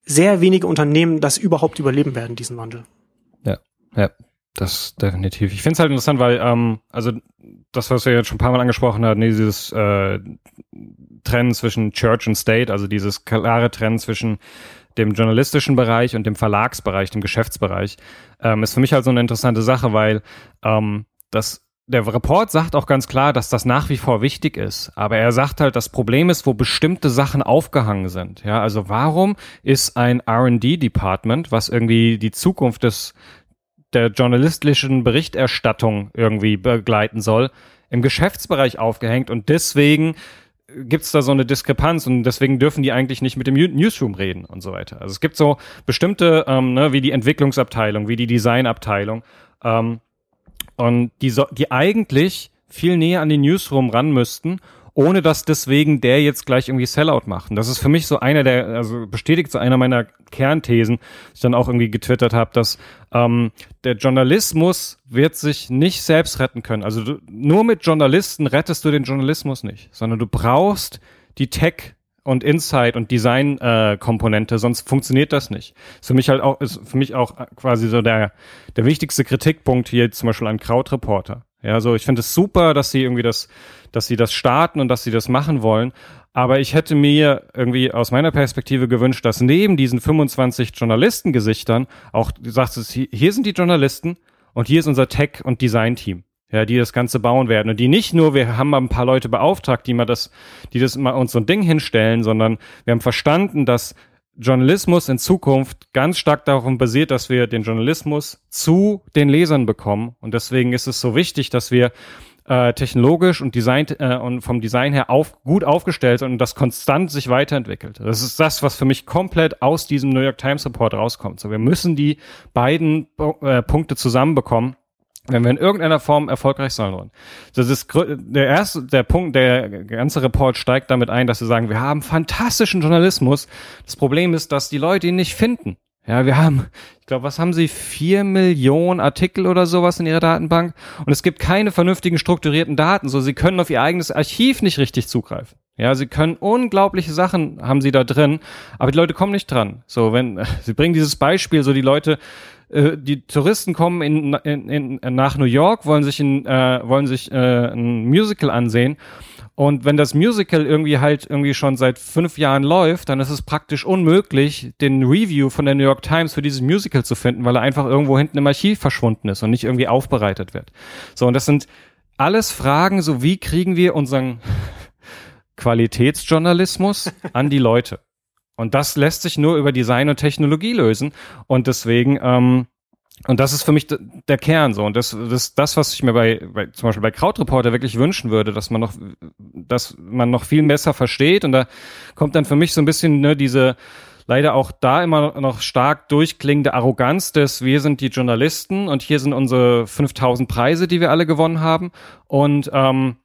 sehr 0.04 0.40
wenige 0.40 0.66
Unternehmen 0.66 1.20
das 1.20 1.38
überhaupt 1.38 1.78
überleben 1.78 2.14
werden, 2.14 2.36
diesen 2.36 2.56
Wandel. 2.56 2.84
Ja, 3.44 3.58
ja, 3.96 4.10
das 4.54 4.94
definitiv. 4.96 5.52
Ich 5.52 5.62
finde 5.62 5.74
es 5.74 5.78
halt 5.80 5.90
interessant, 5.90 6.18
weil, 6.18 6.38
ähm, 6.42 6.80
also 6.90 7.12
das, 7.72 7.90
was 7.90 8.06
wir 8.06 8.12
jetzt 8.12 8.28
schon 8.28 8.36
ein 8.36 8.38
paar 8.38 8.52
Mal 8.52 8.60
angesprochen 8.60 9.04
haben, 9.04 9.20
dieses 9.20 9.72
äh, 9.72 10.20
Trennen 11.24 11.54
zwischen 11.54 11.92
Church 11.92 12.26
und 12.26 12.34
State, 12.34 12.70
also 12.70 12.86
dieses 12.86 13.24
klare 13.24 13.70
Trennen 13.70 13.98
zwischen 13.98 14.38
dem 14.96 15.12
journalistischen 15.12 15.74
Bereich 15.74 16.14
und 16.14 16.24
dem 16.24 16.36
Verlagsbereich, 16.36 17.10
dem 17.10 17.20
Geschäftsbereich, 17.20 17.96
ähm, 18.40 18.62
ist 18.62 18.74
für 18.74 18.80
mich 18.80 18.92
halt 18.92 19.04
so 19.04 19.10
eine 19.10 19.20
interessante 19.20 19.62
Sache, 19.62 19.92
weil 19.92 20.22
ähm, 20.62 21.06
das 21.30 21.63
der 21.86 22.06
Report 22.06 22.50
sagt 22.50 22.74
auch 22.76 22.86
ganz 22.86 23.08
klar, 23.08 23.32
dass 23.32 23.50
das 23.50 23.64
nach 23.64 23.90
wie 23.90 23.98
vor 23.98 24.22
wichtig 24.22 24.56
ist. 24.56 24.90
Aber 24.96 25.18
er 25.18 25.32
sagt 25.32 25.60
halt, 25.60 25.76
das 25.76 25.90
Problem 25.90 26.30
ist, 26.30 26.46
wo 26.46 26.54
bestimmte 26.54 27.10
Sachen 27.10 27.42
aufgehangen 27.42 28.08
sind. 28.08 28.42
Ja, 28.42 28.62
also 28.62 28.88
warum 28.88 29.36
ist 29.62 29.96
ein 29.96 30.20
R&D-Department, 30.20 31.52
was 31.52 31.68
irgendwie 31.68 32.18
die 32.18 32.30
Zukunft 32.30 32.84
des, 32.84 33.12
der 33.92 34.06
journalistischen 34.08 35.04
Berichterstattung 35.04 36.10
irgendwie 36.14 36.56
begleiten 36.56 37.20
soll, 37.20 37.50
im 37.90 38.00
Geschäftsbereich 38.00 38.78
aufgehängt 38.78 39.30
und 39.30 39.50
deswegen 39.50 40.16
gibt's 40.74 41.12
da 41.12 41.22
so 41.22 41.32
eine 41.32 41.44
Diskrepanz 41.44 42.06
und 42.06 42.24
deswegen 42.24 42.58
dürfen 42.58 42.82
die 42.82 42.92
eigentlich 42.92 43.22
nicht 43.22 43.36
mit 43.36 43.46
dem 43.46 43.54
Newsroom 43.54 44.14
reden 44.14 44.44
und 44.46 44.62
so 44.62 44.72
weiter. 44.72 45.00
Also 45.00 45.12
es 45.12 45.20
gibt 45.20 45.36
so 45.36 45.58
bestimmte, 45.86 46.46
ähm, 46.48 46.74
ne, 46.74 46.92
wie 46.92 47.02
die 47.02 47.12
Entwicklungsabteilung, 47.12 48.08
wie 48.08 48.16
die 48.16 48.26
Designabteilung, 48.26 49.22
ähm, 49.62 50.00
und 50.76 51.10
die, 51.22 51.30
so, 51.30 51.46
die 51.50 51.70
eigentlich 51.70 52.50
viel 52.68 52.96
näher 52.96 53.20
an 53.20 53.28
den 53.28 53.42
Newsroom 53.42 53.90
ran 53.90 54.12
müssten, 54.12 54.60
ohne 54.94 55.22
dass 55.22 55.44
deswegen 55.44 56.00
der 56.00 56.22
jetzt 56.22 56.46
gleich 56.46 56.68
irgendwie 56.68 56.86
Sellout 56.86 57.22
macht. 57.26 57.50
Und 57.50 57.56
das 57.56 57.68
ist 57.68 57.78
für 57.78 57.88
mich 57.88 58.06
so 58.06 58.20
einer 58.20 58.44
der, 58.44 58.66
also 58.68 59.06
bestätigt 59.06 59.50
so 59.50 59.58
einer 59.58 59.76
meiner 59.76 60.04
Kernthesen, 60.30 60.96
die 60.96 61.34
ich 61.34 61.40
dann 61.40 61.54
auch 61.54 61.68
irgendwie 61.68 61.90
getwittert 61.90 62.32
habe, 62.32 62.50
dass 62.52 62.78
ähm, 63.12 63.50
der 63.82 63.94
Journalismus 63.94 65.00
wird 65.04 65.34
sich 65.34 65.68
nicht 65.68 66.02
selbst 66.02 66.38
retten 66.38 66.62
können. 66.62 66.84
Also 66.84 67.02
du, 67.02 67.18
nur 67.28 67.64
mit 67.64 67.84
Journalisten 67.84 68.46
rettest 68.46 68.84
du 68.84 68.92
den 68.92 69.02
Journalismus 69.02 69.64
nicht, 69.64 69.88
sondern 69.92 70.20
du 70.20 70.26
brauchst 70.26 71.00
die 71.38 71.50
Tech 71.50 71.93
und 72.24 72.42
Insight 72.42 72.96
und 72.96 73.10
Design 73.10 73.58
äh, 73.58 73.96
Komponente, 74.00 74.58
sonst 74.58 74.88
funktioniert 74.88 75.32
das 75.32 75.50
nicht. 75.50 75.74
Ist 76.00 76.08
für 76.08 76.14
mich 76.14 76.28
halt 76.28 76.40
auch 76.40 76.60
ist 76.60 76.80
für 76.84 76.96
mich 76.96 77.14
auch 77.14 77.36
quasi 77.56 77.88
so 77.88 78.02
der 78.02 78.32
der 78.76 78.84
wichtigste 78.84 79.24
Kritikpunkt 79.24 79.88
hier 79.88 80.10
zum 80.10 80.28
Beispiel 80.28 80.48
an 80.48 80.58
Krautreporter. 80.58 81.44
Ja, 81.62 81.80
so 81.80 81.94
ich 81.94 82.04
finde 82.04 82.20
es 82.20 82.34
super, 82.34 82.74
dass 82.74 82.90
sie 82.90 83.02
irgendwie 83.02 83.22
das, 83.22 83.48
dass 83.92 84.06
sie 84.06 84.16
das 84.16 84.32
starten 84.32 84.80
und 84.80 84.88
dass 84.88 85.04
sie 85.04 85.10
das 85.10 85.28
machen 85.28 85.62
wollen. 85.62 85.92
Aber 86.32 86.58
ich 86.58 86.74
hätte 86.74 86.94
mir 86.94 87.46
irgendwie 87.54 87.92
aus 87.92 88.10
meiner 88.10 88.32
Perspektive 88.32 88.88
gewünscht, 88.88 89.24
dass 89.24 89.40
neben 89.40 89.76
diesen 89.76 90.00
25 90.00 90.72
Journalistengesichtern 90.74 91.86
auch, 92.12 92.32
du 92.32 92.50
sagst 92.50 92.76
es, 92.76 92.90
hier 92.90 93.32
sind 93.32 93.46
die 93.46 93.52
Journalisten 93.52 94.16
und 94.52 94.66
hier 94.66 94.80
ist 94.80 94.88
unser 94.88 95.08
Tech- 95.08 95.44
und 95.44 95.60
Design-Team 95.60 96.24
ja, 96.54 96.64
die 96.64 96.78
das 96.78 96.92
Ganze 96.92 97.18
bauen 97.18 97.48
werden. 97.48 97.68
Und 97.68 97.80
die 97.80 97.88
nicht 97.88 98.14
nur, 98.14 98.32
wir 98.32 98.56
haben 98.56 98.70
mal 98.70 98.80
ein 98.80 98.88
paar 98.88 99.04
Leute 99.04 99.28
beauftragt, 99.28 99.88
die 99.88 99.92
mal 99.92 100.04
das, 100.04 100.30
die 100.72 100.78
das 100.78 100.96
mal 100.96 101.10
uns 101.10 101.32
so 101.32 101.40
ein 101.40 101.46
Ding 101.46 101.62
hinstellen, 101.62 102.22
sondern 102.22 102.58
wir 102.84 102.92
haben 102.92 103.00
verstanden, 103.00 103.66
dass 103.66 103.96
Journalismus 104.36 105.08
in 105.08 105.18
Zukunft 105.18 105.92
ganz 105.92 106.16
stark 106.16 106.44
darauf 106.44 106.78
basiert, 106.78 107.10
dass 107.10 107.28
wir 107.28 107.48
den 107.48 107.64
Journalismus 107.64 108.40
zu 108.50 109.02
den 109.16 109.28
Lesern 109.28 109.66
bekommen. 109.66 110.14
Und 110.20 110.32
deswegen 110.32 110.72
ist 110.72 110.86
es 110.86 111.00
so 111.00 111.16
wichtig, 111.16 111.50
dass 111.50 111.72
wir 111.72 111.90
äh, 112.46 112.72
technologisch 112.72 113.40
und 113.40 113.56
Design 113.56 113.86
äh, 113.98 114.16
und 114.16 114.42
vom 114.42 114.60
Design 114.60 114.92
her 114.92 115.10
auf, 115.10 115.42
gut 115.42 115.64
aufgestellt 115.64 116.20
sind 116.20 116.32
und 116.32 116.38
das 116.38 116.54
konstant 116.54 117.10
sich 117.10 117.28
weiterentwickelt. 117.28 117.98
Das 117.98 118.22
ist 118.22 118.38
das, 118.38 118.62
was 118.62 118.76
für 118.76 118.84
mich 118.84 119.06
komplett 119.06 119.60
aus 119.60 119.88
diesem 119.88 120.10
New 120.10 120.20
York 120.20 120.38
Times 120.38 120.64
Report 120.66 120.94
rauskommt. 120.94 121.40
So, 121.40 121.50
wir 121.50 121.58
müssen 121.58 121.96
die 121.96 122.18
beiden 122.52 123.08
äh, 123.40 123.60
Punkte 123.62 123.96
zusammenbekommen 123.96 124.76
wenn 125.26 125.42
wir 125.42 125.50
in 125.50 125.56
irgendeiner 125.56 126.00
Form 126.00 126.28
erfolgreich 126.28 126.74
sein 126.74 126.92
wollen. 126.92 127.10
Das 127.54 127.68
ist 127.68 127.88
der 127.94 128.46
erste, 128.46 128.82
der 128.82 129.02
Punkt, 129.02 129.34
der 129.34 129.68
ganze 129.84 130.22
Report 130.22 130.56
steigt 130.56 130.90
damit 130.90 131.08
ein, 131.08 131.26
dass 131.26 131.38
sie 131.38 131.46
sagen, 131.46 131.70
wir 131.70 131.80
haben 131.80 132.02
fantastischen 132.02 132.82
Journalismus. 132.82 133.48
Das 133.86 133.96
Problem 133.96 134.34
ist, 134.34 134.52
dass 134.52 134.68
die 134.68 134.78
Leute 134.78 135.06
ihn 135.06 135.16
nicht 135.16 135.34
finden. 135.34 135.76
Ja, 136.06 136.26
wir 136.26 136.36
haben, 136.36 136.66
ich 137.00 137.06
glaube, 137.06 137.22
was 137.22 137.38
haben 137.38 137.54
sie? 137.54 137.66
Vier 137.66 138.24
Millionen 138.24 139.00
Artikel 139.00 139.46
oder 139.46 139.64
sowas 139.64 139.98
in 139.98 140.06
ihrer 140.06 140.20
Datenbank. 140.20 140.74
Und 141.06 141.12
es 141.12 141.22
gibt 141.22 141.38
keine 141.38 141.70
vernünftigen 141.70 142.18
strukturierten 142.18 142.76
Daten. 142.76 143.08
So, 143.08 143.20
sie 143.20 143.32
können 143.32 143.58
auf 143.58 143.70
ihr 143.70 143.80
eigenes 143.80 144.10
Archiv 144.10 144.60
nicht 144.60 144.78
richtig 144.78 145.08
zugreifen. 145.08 145.56
Ja, 145.76 145.94
sie 145.96 146.06
können 146.06 146.36
unglaubliche 146.36 147.12
Sachen 147.12 147.58
haben 147.60 147.80
sie 147.80 147.90
da 147.90 148.04
drin, 148.04 148.38
aber 148.78 148.92
die 148.92 148.96
Leute 148.96 149.12
kommen 149.12 149.32
nicht 149.32 149.50
dran. 149.50 149.82
So, 149.86 150.12
wenn, 150.12 150.40
sie 150.62 150.74
bringen 150.74 150.94
dieses 150.94 151.16
Beispiel, 151.16 151.62
so 151.62 151.72
die 151.72 151.80
Leute, 151.80 152.18
äh, 152.68 152.96
die 152.96 153.22
Touristen 153.22 153.74
kommen 153.74 154.02
in, 154.02 154.34
in, 154.34 154.68
in, 155.00 155.14
nach 155.14 155.36
New 155.36 155.44
York, 155.44 155.84
wollen 155.84 156.04
sich, 156.04 156.20
in, 156.20 156.46
äh, 156.46 156.80
wollen 156.84 157.06
sich 157.06 157.30
äh, 157.32 157.72
ein 157.72 158.06
Musical 158.06 158.50
ansehen. 158.50 158.96
Und 159.56 159.84
wenn 159.84 159.96
das 159.96 160.14
Musical 160.14 160.66
irgendwie 160.66 160.98
halt 160.98 161.26
irgendwie 161.30 161.54
schon 161.54 161.76
seit 161.76 161.98
fünf 161.98 162.38
Jahren 162.38 162.64
läuft, 162.64 163.08
dann 163.08 163.20
ist 163.20 163.30
es 163.30 163.42
praktisch 163.42 163.84
unmöglich, 163.84 164.72
den 164.80 165.04
Review 165.04 165.48
von 165.48 165.64
der 165.64 165.76
New 165.76 165.84
York 165.84 166.02
Times 166.02 166.34
für 166.34 166.42
dieses 166.42 166.60
Musical 166.60 167.04
zu 167.04 167.14
finden, 167.14 167.44
weil 167.44 167.56
er 167.56 167.62
einfach 167.62 167.84
irgendwo 167.86 168.18
hinten 168.18 168.38
im 168.38 168.46
Archiv 168.48 168.80
verschwunden 168.80 169.28
ist 169.28 169.44
und 169.44 169.50
nicht 169.50 169.62
irgendwie 169.62 169.86
aufbereitet 169.86 170.54
wird. 170.54 170.72
So, 171.14 171.28
und 171.28 171.34
das 171.34 171.46
sind 171.46 171.68
alles 172.16 172.50
Fragen, 172.50 173.00
so 173.00 173.22
wie 173.22 173.38
kriegen 173.38 173.76
wir 173.76 173.94
unseren 173.94 174.40
Qualitätsjournalismus 175.56 177.12
an 177.32 177.50
die 177.50 177.58
Leute? 177.58 178.00
Und 178.56 178.74
das 178.74 178.96
lässt 178.96 179.22
sich 179.22 179.36
nur 179.36 179.56
über 179.56 179.72
Design 179.72 180.08
und 180.08 180.16
Technologie 180.16 180.72
lösen. 180.72 181.12
Und 181.46 181.66
deswegen 181.66 182.18
ähm, 182.22 182.66
und 183.26 183.40
das 183.40 183.52
ist 183.52 183.62
für 183.62 183.72
mich 183.72 183.86
der 183.86 184.38
Kern 184.38 184.74
so. 184.74 184.84
Und 184.84 184.96
das, 184.96 185.16
das, 185.30 185.54
das, 185.54 185.76
was 185.76 185.94
ich 185.94 186.02
mir 186.02 186.12
bei, 186.12 186.40
bei 186.52 186.66
zum 186.66 186.88
Beispiel 186.88 187.02
bei 187.02 187.10
Krautreporter 187.12 187.72
wirklich 187.72 187.96
wünschen 187.96 188.30
würde, 188.30 188.52
dass 188.52 188.70
man 188.70 188.80
noch, 188.80 188.92
dass 189.38 189.96
man 189.98 190.30
noch 190.30 190.44
viel 190.44 190.62
besser 190.64 190.92
versteht. 190.94 191.44
Und 191.44 191.52
da 191.52 191.66
kommt 192.16 192.34
dann 192.34 192.44
für 192.44 192.56
mich 192.56 192.74
so 192.74 192.82
ein 192.82 192.84
bisschen 192.84 193.20
ne, 193.20 193.36
diese 193.36 193.76
leider 194.26 194.54
auch 194.54 194.72
da 194.72 195.02
immer 195.02 195.38
noch 195.40 195.60
stark 195.60 196.08
durchklingende 196.08 196.74
Arroganz 196.74 197.32
des, 197.32 197.62
wir 197.62 197.80
sind 197.80 198.00
die 198.00 198.06
Journalisten 198.08 198.88
und 198.88 199.02
hier 199.02 199.20
sind 199.20 199.34
unsere 199.34 199.86
5000 199.86 200.48
Preise, 200.48 200.88
die 200.88 201.00
wir 201.00 201.10
alle 201.10 201.26
gewonnen 201.26 201.60
haben. 201.60 201.92
Und 202.26 202.70
ähm, 202.72 203.16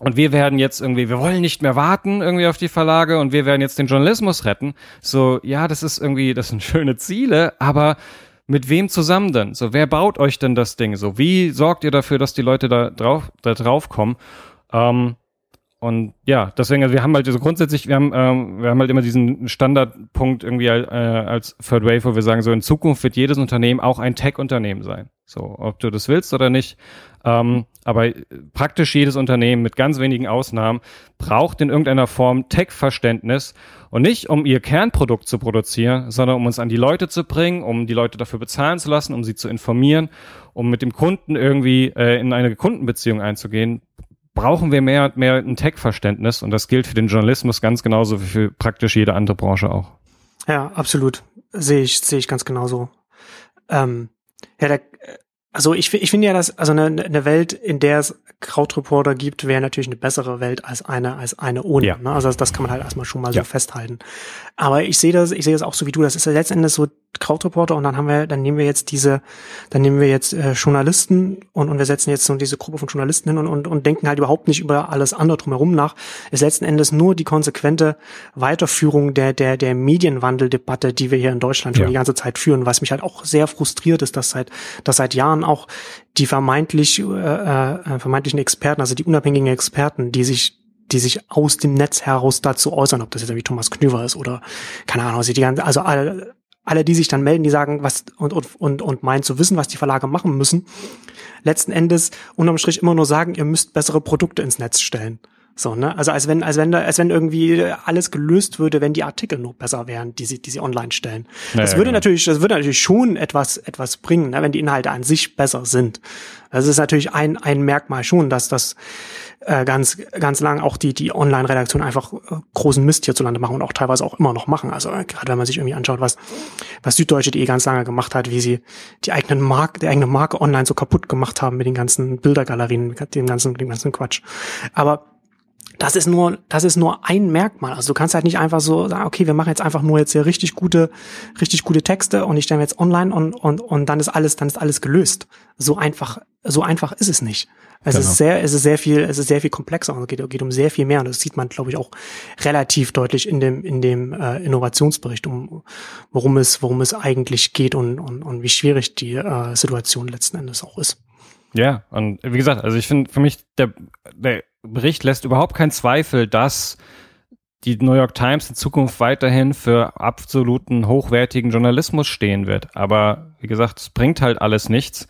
und 0.00 0.16
wir 0.16 0.32
werden 0.32 0.58
jetzt 0.58 0.80
irgendwie, 0.80 1.10
wir 1.10 1.18
wollen 1.18 1.42
nicht 1.42 1.60
mehr 1.60 1.76
warten 1.76 2.22
irgendwie 2.22 2.46
auf 2.46 2.56
die 2.56 2.68
Verlage 2.68 3.20
und 3.20 3.32
wir 3.32 3.44
werden 3.44 3.60
jetzt 3.60 3.78
den 3.78 3.86
Journalismus 3.86 4.46
retten. 4.46 4.74
So, 5.02 5.40
ja, 5.42 5.68
das 5.68 5.82
ist 5.82 5.98
irgendwie, 5.98 6.32
das 6.32 6.48
sind 6.48 6.62
schöne 6.64 6.96
Ziele, 6.96 7.52
aber 7.60 7.96
mit 8.46 8.68
wem 8.68 8.88
zusammen 8.88 9.32
denn? 9.32 9.54
So, 9.54 9.72
wer 9.74 9.86
baut 9.86 10.18
euch 10.18 10.38
denn 10.38 10.54
das 10.54 10.76
Ding? 10.76 10.96
So, 10.96 11.18
wie 11.18 11.50
sorgt 11.50 11.84
ihr 11.84 11.90
dafür, 11.90 12.18
dass 12.18 12.32
die 12.32 12.42
Leute 12.42 12.68
da 12.68 12.90
drauf, 12.90 13.30
da 13.42 13.52
drauf 13.52 13.90
kommen? 13.90 14.16
Ähm, 14.72 15.16
und 15.80 16.14
ja, 16.24 16.52
deswegen, 16.56 16.82
also 16.82 16.94
wir 16.94 17.02
haben 17.02 17.14
halt 17.14 17.26
so 17.26 17.38
grundsätzlich, 17.38 17.86
wir 17.86 17.94
haben, 17.94 18.12
ähm, 18.14 18.62
wir 18.62 18.70
haben 18.70 18.80
halt 18.80 18.90
immer 18.90 19.02
diesen 19.02 19.48
Standardpunkt 19.48 20.44
irgendwie 20.44 20.66
äh, 20.66 20.86
als 20.88 21.56
Third 21.58 21.84
Wave, 21.84 22.04
wo 22.04 22.14
wir 22.14 22.22
sagen, 22.22 22.42
so 22.42 22.52
in 22.52 22.62
Zukunft 22.62 23.02
wird 23.02 23.16
jedes 23.16 23.38
Unternehmen 23.38 23.80
auch 23.80 23.98
ein 23.98 24.14
Tech-Unternehmen 24.14 24.82
sein. 24.82 25.10
So, 25.26 25.54
ob 25.58 25.78
du 25.78 25.90
das 25.90 26.08
willst 26.08 26.34
oder 26.34 26.50
nicht. 26.50 26.76
Ähm, 27.24 27.66
aber 27.84 28.12
praktisch 28.52 28.94
jedes 28.94 29.16
Unternehmen 29.16 29.62
mit 29.62 29.76
ganz 29.76 29.98
wenigen 29.98 30.26
Ausnahmen 30.26 30.80
braucht 31.18 31.60
in 31.60 31.70
irgendeiner 31.70 32.06
Form 32.06 32.48
Tech-Verständnis 32.48 33.54
und 33.90 34.02
nicht 34.02 34.28
um 34.28 34.46
ihr 34.46 34.60
Kernprodukt 34.60 35.26
zu 35.26 35.38
produzieren, 35.38 36.10
sondern 36.10 36.36
um 36.36 36.46
uns 36.46 36.58
an 36.58 36.68
die 36.68 36.76
Leute 36.76 37.08
zu 37.08 37.24
bringen, 37.24 37.62
um 37.62 37.86
die 37.86 37.94
Leute 37.94 38.18
dafür 38.18 38.38
bezahlen 38.38 38.78
zu 38.78 38.90
lassen, 38.90 39.14
um 39.14 39.24
sie 39.24 39.34
zu 39.34 39.48
informieren, 39.48 40.08
um 40.52 40.70
mit 40.70 40.82
dem 40.82 40.92
Kunden 40.92 41.36
irgendwie 41.36 41.92
äh, 41.96 42.20
in 42.20 42.32
eine 42.32 42.54
Kundenbeziehung 42.56 43.20
einzugehen 43.20 43.82
brauchen 44.34 44.72
wir 44.72 44.80
mehr 44.80 45.04
und 45.04 45.16
mehr 45.16 45.34
ein 45.34 45.56
Tech-Verständnis 45.56 46.42
und 46.42 46.50
das 46.50 46.68
gilt 46.68 46.86
für 46.86 46.94
den 46.94 47.08
Journalismus 47.08 47.60
ganz 47.60 47.82
genauso 47.82 48.20
wie 48.20 48.26
für 48.26 48.50
praktisch 48.50 48.96
jede 48.96 49.14
andere 49.14 49.36
Branche 49.36 49.70
auch. 49.70 49.90
Ja, 50.46 50.68
absolut. 50.68 51.22
Sehe 51.52 51.82
ich, 51.82 52.00
sehe 52.00 52.18
ich 52.18 52.28
ganz 52.28 52.44
genauso. 52.44 52.88
Ähm, 53.68 54.08
ja, 54.60 54.68
der, 54.68 54.80
also 55.52 55.74
ich, 55.74 55.92
ich 55.92 56.10
finde 56.10 56.28
ja, 56.28 56.32
dass 56.32 56.56
also 56.58 56.72
eine, 56.72 57.04
eine 57.04 57.24
Welt, 57.24 57.52
in 57.52 57.80
der 57.80 57.98
es 57.98 58.14
Krautreporter 58.38 59.14
gibt, 59.14 59.46
wäre 59.46 59.60
natürlich 59.60 59.88
eine 59.88 59.96
bessere 59.96 60.40
Welt 60.40 60.64
als 60.64 60.82
eine 60.82 61.16
als 61.16 61.38
eine 61.38 61.62
ohne. 61.62 61.86
Ja. 61.86 61.96
Ne? 61.98 62.10
Also 62.10 62.28
das, 62.28 62.36
das 62.36 62.52
kann 62.52 62.62
man 62.62 62.70
halt 62.70 62.82
erstmal 62.82 63.04
schon 63.04 63.20
mal 63.20 63.34
ja. 63.34 63.42
so 63.42 63.48
festhalten. 63.48 63.98
Aber 64.56 64.82
ich 64.82 64.98
sehe 64.98 65.12
das, 65.12 65.32
ich 65.32 65.44
sehe 65.44 65.52
das 65.52 65.62
auch 65.62 65.74
so 65.74 65.86
wie 65.86 65.92
du. 65.92 66.02
Das 66.02 66.16
ist 66.16 66.24
ja 66.24 66.32
letztendlich 66.32 66.72
so 66.72 66.86
Krautreporter 67.18 67.74
und 67.74 67.82
dann 67.82 67.96
haben 67.96 68.06
wir, 68.06 68.26
dann 68.28 68.40
nehmen 68.40 68.56
wir 68.56 68.64
jetzt 68.64 68.92
diese, 68.92 69.20
dann 69.70 69.82
nehmen 69.82 70.00
wir 70.00 70.08
jetzt 70.08 70.32
äh, 70.32 70.52
Journalisten 70.52 71.38
und, 71.52 71.68
und 71.68 71.78
wir 71.78 71.84
setzen 71.84 72.10
jetzt 72.10 72.24
so 72.24 72.34
diese 72.36 72.56
Gruppe 72.56 72.78
von 72.78 72.88
Journalisten 72.88 73.30
hin 73.30 73.38
und, 73.38 73.48
und, 73.48 73.66
und 73.66 73.84
denken 73.84 74.06
halt 74.06 74.18
überhaupt 74.18 74.46
nicht 74.46 74.60
über 74.60 74.90
alles 74.90 75.12
andere 75.12 75.36
drumherum 75.36 75.72
nach. 75.72 75.96
Ist 76.30 76.40
letzten 76.40 76.64
Endes 76.64 76.92
nur 76.92 77.16
die 77.16 77.24
konsequente 77.24 77.96
Weiterführung 78.36 79.12
der, 79.12 79.32
der, 79.32 79.56
der 79.56 79.74
Medienwandeldebatte, 79.74 80.92
die 80.92 81.10
wir 81.10 81.18
hier 81.18 81.32
in 81.32 81.40
Deutschland 81.40 81.76
schon 81.76 81.84
ja. 81.84 81.88
die 81.88 81.94
ganze 81.94 82.14
Zeit 82.14 82.38
führen, 82.38 82.64
was 82.64 82.80
mich 82.80 82.92
halt 82.92 83.02
auch 83.02 83.24
sehr 83.24 83.48
frustriert 83.48 84.02
ist, 84.02 84.16
dass 84.16 84.30
seit, 84.30 84.50
dass 84.84 84.96
seit 84.96 85.14
Jahren 85.14 85.42
auch 85.42 85.66
die 86.16 86.26
vermeintlich, 86.26 87.00
äh, 87.00 87.02
äh, 87.02 87.98
vermeintlichen 87.98 88.38
Experten, 88.38 88.80
also 88.80 88.94
die 88.94 89.04
unabhängigen 89.04 89.48
Experten, 89.48 90.12
die 90.12 90.24
sich 90.24 90.60
die 90.92 90.98
sich 90.98 91.30
aus 91.30 91.56
dem 91.56 91.74
Netz 91.74 92.02
heraus 92.02 92.42
dazu 92.42 92.72
äußern, 92.72 93.00
ob 93.00 93.12
das 93.12 93.22
jetzt 93.22 93.30
irgendwie 93.30 93.44
Thomas 93.44 93.70
Knüver 93.70 94.04
ist 94.04 94.16
oder 94.16 94.40
keine 94.88 95.04
Ahnung, 95.04 95.18
also 95.18 95.32
die 95.32 95.40
ganze, 95.40 95.64
also 95.64 95.82
alle, 95.82 96.34
alle, 96.70 96.84
die 96.84 96.94
sich 96.94 97.08
dann 97.08 97.22
melden, 97.22 97.42
die 97.42 97.50
sagen, 97.50 97.82
was 97.82 98.04
und, 98.16 98.32
und, 98.32 98.46
und, 98.58 98.80
und 98.80 99.02
meinen 99.02 99.22
zu 99.22 99.38
wissen, 99.38 99.56
was 99.56 99.68
die 99.68 99.76
Verlage 99.76 100.06
machen 100.06 100.36
müssen, 100.36 100.66
letzten 101.42 101.72
Endes 101.72 102.10
unterm 102.36 102.58
Strich 102.58 102.80
immer 102.80 102.94
nur 102.94 103.06
sagen, 103.06 103.34
ihr 103.34 103.44
müsst 103.44 103.72
bessere 103.72 104.00
Produkte 104.00 104.42
ins 104.42 104.58
Netz 104.58 104.80
stellen. 104.80 105.18
So, 105.56 105.74
ne? 105.74 105.98
Also 105.98 106.12
als 106.12 106.28
wenn, 106.28 106.42
als 106.42 106.56
wenn, 106.56 106.74
als 106.74 106.98
wenn 106.98 107.10
irgendwie 107.10 107.62
alles 107.84 108.10
gelöst 108.10 108.60
würde, 108.60 108.80
wenn 108.80 108.92
die 108.92 109.02
Artikel 109.02 109.38
nur 109.38 109.52
besser 109.52 109.88
wären, 109.88 110.14
die 110.14 110.24
sie, 110.24 110.40
die 110.40 110.50
sie 110.50 110.60
online 110.60 110.92
stellen. 110.92 111.26
Naja, 111.52 111.66
das 111.66 111.72
würde 111.72 111.86
genau. 111.86 111.96
natürlich, 111.96 112.24
das 112.24 112.40
würde 112.40 112.54
natürlich 112.54 112.80
schon 112.80 113.16
etwas, 113.16 113.58
etwas 113.58 113.96
bringen, 113.96 114.30
ne? 114.30 114.40
wenn 114.40 114.52
die 114.52 114.60
Inhalte 114.60 114.90
an 114.90 115.02
sich 115.02 115.36
besser 115.36 115.66
sind. 115.66 116.00
Das 116.50 116.66
ist 116.66 116.78
natürlich 116.78 117.12
ein, 117.12 117.36
ein 117.36 117.62
Merkmal 117.62 118.04
schon, 118.04 118.30
dass 118.30 118.48
das 118.48 118.74
äh, 119.40 119.64
ganz, 119.64 119.96
ganz 120.18 120.40
lang 120.40 120.60
auch 120.60 120.76
die, 120.76 120.92
die 120.92 121.14
Online-Redaktion 121.14 121.82
einfach 121.82 122.12
äh, 122.12 122.36
großen 122.54 122.84
Mist 122.84 123.06
hierzulande 123.06 123.40
machen 123.40 123.54
und 123.54 123.62
auch 123.62 123.72
teilweise 123.72 124.04
auch 124.04 124.18
immer 124.18 124.32
noch 124.32 124.46
machen. 124.46 124.70
Also 124.70 124.90
äh, 124.90 125.04
gerade 125.04 125.28
wenn 125.28 125.38
man 125.38 125.46
sich 125.46 125.56
irgendwie 125.56 125.74
anschaut, 125.74 126.00
was, 126.00 126.16
was 126.82 126.96
Süddeutsche.de 126.96 127.44
ganz 127.46 127.64
lange 127.64 127.84
gemacht 127.84 128.14
hat, 128.14 128.30
wie 128.30 128.40
sie 128.40 128.60
die 129.04 129.12
eigenen 129.12 129.40
Marke, 129.40 129.80
die 129.80 129.88
eigene 129.88 130.06
Marke 130.06 130.40
online 130.40 130.66
so 130.66 130.74
kaputt 130.74 131.08
gemacht 131.08 131.40
haben 131.40 131.56
mit 131.56 131.66
den 131.66 131.74
ganzen 131.74 132.18
Bildergalerien, 132.18 132.88
mit 132.88 133.14
dem 133.14 133.26
ganzen, 133.26 133.54
dem 133.54 133.68
ganzen 133.68 133.92
Quatsch. 133.92 134.22
Aber 134.74 135.09
das 135.80 135.96
ist 135.96 136.06
nur, 136.06 136.38
das 136.50 136.64
ist 136.64 136.76
nur 136.76 137.08
ein 137.08 137.32
Merkmal. 137.32 137.72
Also 137.72 137.88
du 137.88 137.94
kannst 137.94 138.14
halt 138.14 138.24
nicht 138.24 138.38
einfach 138.38 138.60
so 138.60 138.86
sagen, 138.86 139.06
okay, 139.06 139.26
wir 139.26 139.32
machen 139.32 139.48
jetzt 139.48 139.62
einfach 139.62 139.80
nur 139.80 139.98
jetzt 139.98 140.12
hier 140.12 140.26
richtig 140.26 140.54
gute, 140.54 140.90
richtig 141.40 141.64
gute 141.64 141.80
Texte 141.80 142.26
und 142.26 142.36
ich 142.36 142.44
stelle 142.44 142.60
jetzt 142.60 142.78
online 142.78 143.14
und, 143.14 143.32
und, 143.32 143.62
und 143.62 143.86
dann 143.86 143.98
ist 143.98 144.10
alles, 144.10 144.36
dann 144.36 144.46
ist 144.46 144.60
alles 144.60 144.82
gelöst. 144.82 145.26
So 145.56 145.78
einfach, 145.78 146.18
so 146.44 146.62
einfach 146.62 146.92
ist 146.92 147.08
es 147.08 147.22
nicht. 147.22 147.48
Es 147.82 147.94
genau. 147.94 148.06
ist 148.06 148.18
sehr, 148.18 148.42
es 148.42 148.52
ist 148.52 148.62
sehr 148.62 148.76
viel, 148.76 148.98
es 148.98 149.16
ist 149.16 149.28
sehr 149.28 149.40
viel 149.40 149.48
komplexer 149.48 149.96
und 149.96 150.02
es 150.02 150.08
geht, 150.08 150.28
geht 150.28 150.42
um 150.42 150.52
sehr 150.52 150.70
viel 150.70 150.84
mehr 150.84 150.98
und 150.98 151.08
das 151.08 151.18
sieht 151.18 151.38
man, 151.38 151.48
glaube 151.48 151.70
ich, 151.70 151.78
auch 151.78 151.90
relativ 152.42 152.92
deutlich 152.92 153.26
in 153.26 153.40
dem, 153.40 153.64
in 153.64 153.80
dem 153.80 154.12
äh, 154.12 154.36
Innovationsbericht, 154.36 155.26
um 155.26 155.62
worum 156.12 156.36
es, 156.36 156.62
worum 156.62 156.82
es 156.82 156.92
eigentlich 156.92 157.54
geht 157.54 157.74
und, 157.74 157.98
und, 157.98 158.22
und 158.22 158.42
wie 158.42 158.50
schwierig 158.50 158.96
die 158.96 159.14
äh, 159.14 159.56
Situation 159.56 160.08
letzten 160.08 160.36
Endes 160.36 160.62
auch 160.62 160.76
ist. 160.76 161.02
Ja, 161.54 161.84
und 161.88 162.20
wie 162.22 162.36
gesagt, 162.36 162.62
also 162.62 162.76
ich 162.76 162.86
finde 162.86 163.10
für 163.10 163.20
mich, 163.20 163.38
der, 163.56 163.72
der 164.14 164.44
Bericht 164.62 165.04
lässt 165.04 165.24
überhaupt 165.24 165.54
keinen 165.54 165.70
Zweifel, 165.70 166.26
dass 166.26 166.76
die 167.64 167.76
New 167.76 167.94
York 167.94 168.14
Times 168.14 168.48
in 168.48 168.54
Zukunft 168.54 169.00
weiterhin 169.00 169.52
für 169.52 170.00
absoluten 170.00 170.86
hochwertigen 170.86 171.50
Journalismus 171.50 172.06
stehen 172.06 172.46
wird. 172.46 172.74
Aber 172.74 173.34
wie 173.38 173.46
gesagt, 173.46 173.80
es 173.80 173.90
bringt 173.90 174.22
halt 174.22 174.40
alles 174.40 174.68
nichts, 174.68 175.08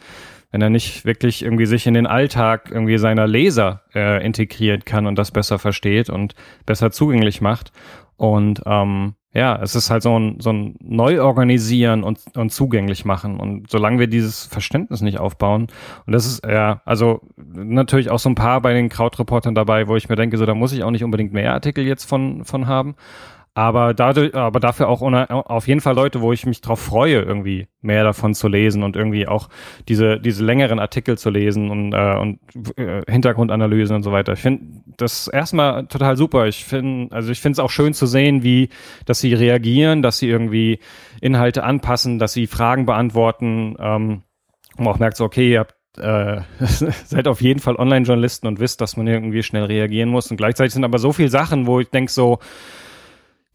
wenn 0.50 0.62
er 0.62 0.70
nicht 0.70 1.04
wirklich 1.04 1.42
irgendwie 1.44 1.66
sich 1.66 1.86
in 1.86 1.94
den 1.94 2.06
Alltag 2.06 2.70
irgendwie 2.70 2.98
seiner 2.98 3.26
Leser 3.26 3.82
äh, 3.94 4.24
integrieren 4.24 4.84
kann 4.84 5.06
und 5.06 5.18
das 5.18 5.30
besser 5.30 5.58
versteht 5.58 6.10
und 6.10 6.34
besser 6.66 6.90
zugänglich 6.90 7.40
macht. 7.40 7.72
Und 8.16 8.62
ähm, 8.66 9.14
ja, 9.32 9.60
es 9.62 9.76
ist 9.76 9.90
halt 9.90 10.02
so 10.02 10.18
ein, 10.18 10.40
so 10.40 10.52
ein 10.52 10.74
Neuorganisieren 10.80 12.02
und, 12.02 12.18
und 12.36 12.50
zugänglich 12.50 13.04
machen. 13.04 13.38
Und 13.38 13.70
solange 13.70 14.00
wir 14.00 14.08
dieses 14.08 14.44
Verständnis 14.44 15.02
nicht 15.02 15.20
aufbauen, 15.20 15.68
und 16.04 16.12
das 16.12 16.26
ist 16.26 16.44
ja, 16.44 16.82
also 16.84 17.20
natürlich 17.36 18.10
auch 18.10 18.18
so 18.18 18.28
ein 18.28 18.34
paar 18.34 18.60
bei 18.60 18.72
den 18.72 18.88
Krautreportern 18.88 19.54
dabei, 19.54 19.86
wo 19.86 19.94
ich 19.94 20.08
mir 20.08 20.16
denke, 20.16 20.36
so 20.36 20.46
da 20.46 20.54
muss 20.54 20.72
ich 20.72 20.82
auch 20.82 20.90
nicht 20.90 21.04
unbedingt 21.04 21.32
mehr 21.32 21.52
Artikel 21.52 21.86
jetzt 21.86 22.04
von, 22.04 22.44
von 22.44 22.66
haben. 22.66 22.96
Aber 23.52 23.94
dadurch, 23.94 24.34
aber 24.34 24.60
dafür 24.60 24.88
auch 24.88 25.02
auf 25.02 25.66
jeden 25.66 25.80
Fall 25.80 25.96
Leute, 25.96 26.20
wo 26.20 26.32
ich 26.32 26.46
mich 26.46 26.60
drauf 26.60 26.80
freue, 26.80 27.22
irgendwie 27.22 27.66
mehr 27.80 28.04
davon 28.04 28.32
zu 28.32 28.46
lesen 28.46 28.84
und 28.84 28.94
irgendwie 28.94 29.26
auch 29.26 29.48
diese, 29.88 30.20
diese 30.20 30.44
längeren 30.44 30.78
Artikel 30.78 31.18
zu 31.18 31.30
lesen 31.30 31.68
und, 31.68 31.92
äh, 31.92 32.16
und 32.16 32.38
äh, 32.76 33.02
Hintergrundanalysen 33.10 33.96
und 33.96 34.04
so 34.04 34.12
weiter. 34.12 34.34
Ich 34.34 34.40
finde 34.40 34.82
das 34.96 35.26
erstmal 35.26 35.86
total 35.88 36.16
super. 36.16 36.46
Ich 36.46 36.64
finde, 36.64 37.14
also 37.14 37.32
ich 37.32 37.40
finde 37.40 37.54
es 37.54 37.58
auch 37.58 37.70
schön 37.70 37.92
zu 37.92 38.06
sehen, 38.06 38.44
wie, 38.44 38.68
dass 39.04 39.18
sie 39.18 39.34
reagieren, 39.34 40.02
dass 40.02 40.18
sie 40.18 40.28
irgendwie 40.28 40.78
Inhalte 41.20 41.64
anpassen, 41.64 42.20
dass 42.20 42.32
sie 42.32 42.46
Fragen 42.46 42.86
beantworten, 42.86 43.76
ähm, 43.80 44.22
und 44.76 44.86
auch 44.86 44.98
merkt 44.98 45.16
so, 45.16 45.24
okay, 45.24 45.50
ihr 45.50 45.58
habt 45.60 45.74
äh, 45.98 46.40
seid 47.04 47.26
auf 47.26 47.40
jeden 47.40 47.60
Fall 47.60 47.76
Online-Journalisten 47.76 48.46
und 48.46 48.60
wisst, 48.60 48.80
dass 48.80 48.96
man 48.96 49.06
irgendwie 49.06 49.42
schnell 49.42 49.64
reagieren 49.64 50.08
muss. 50.08 50.30
Und 50.30 50.36
gleichzeitig 50.36 50.72
sind 50.72 50.84
aber 50.84 50.98
so 50.98 51.12
viele 51.12 51.28
Sachen, 51.28 51.66
wo 51.66 51.80
ich 51.80 51.90
denke 51.90 52.12
so, 52.12 52.38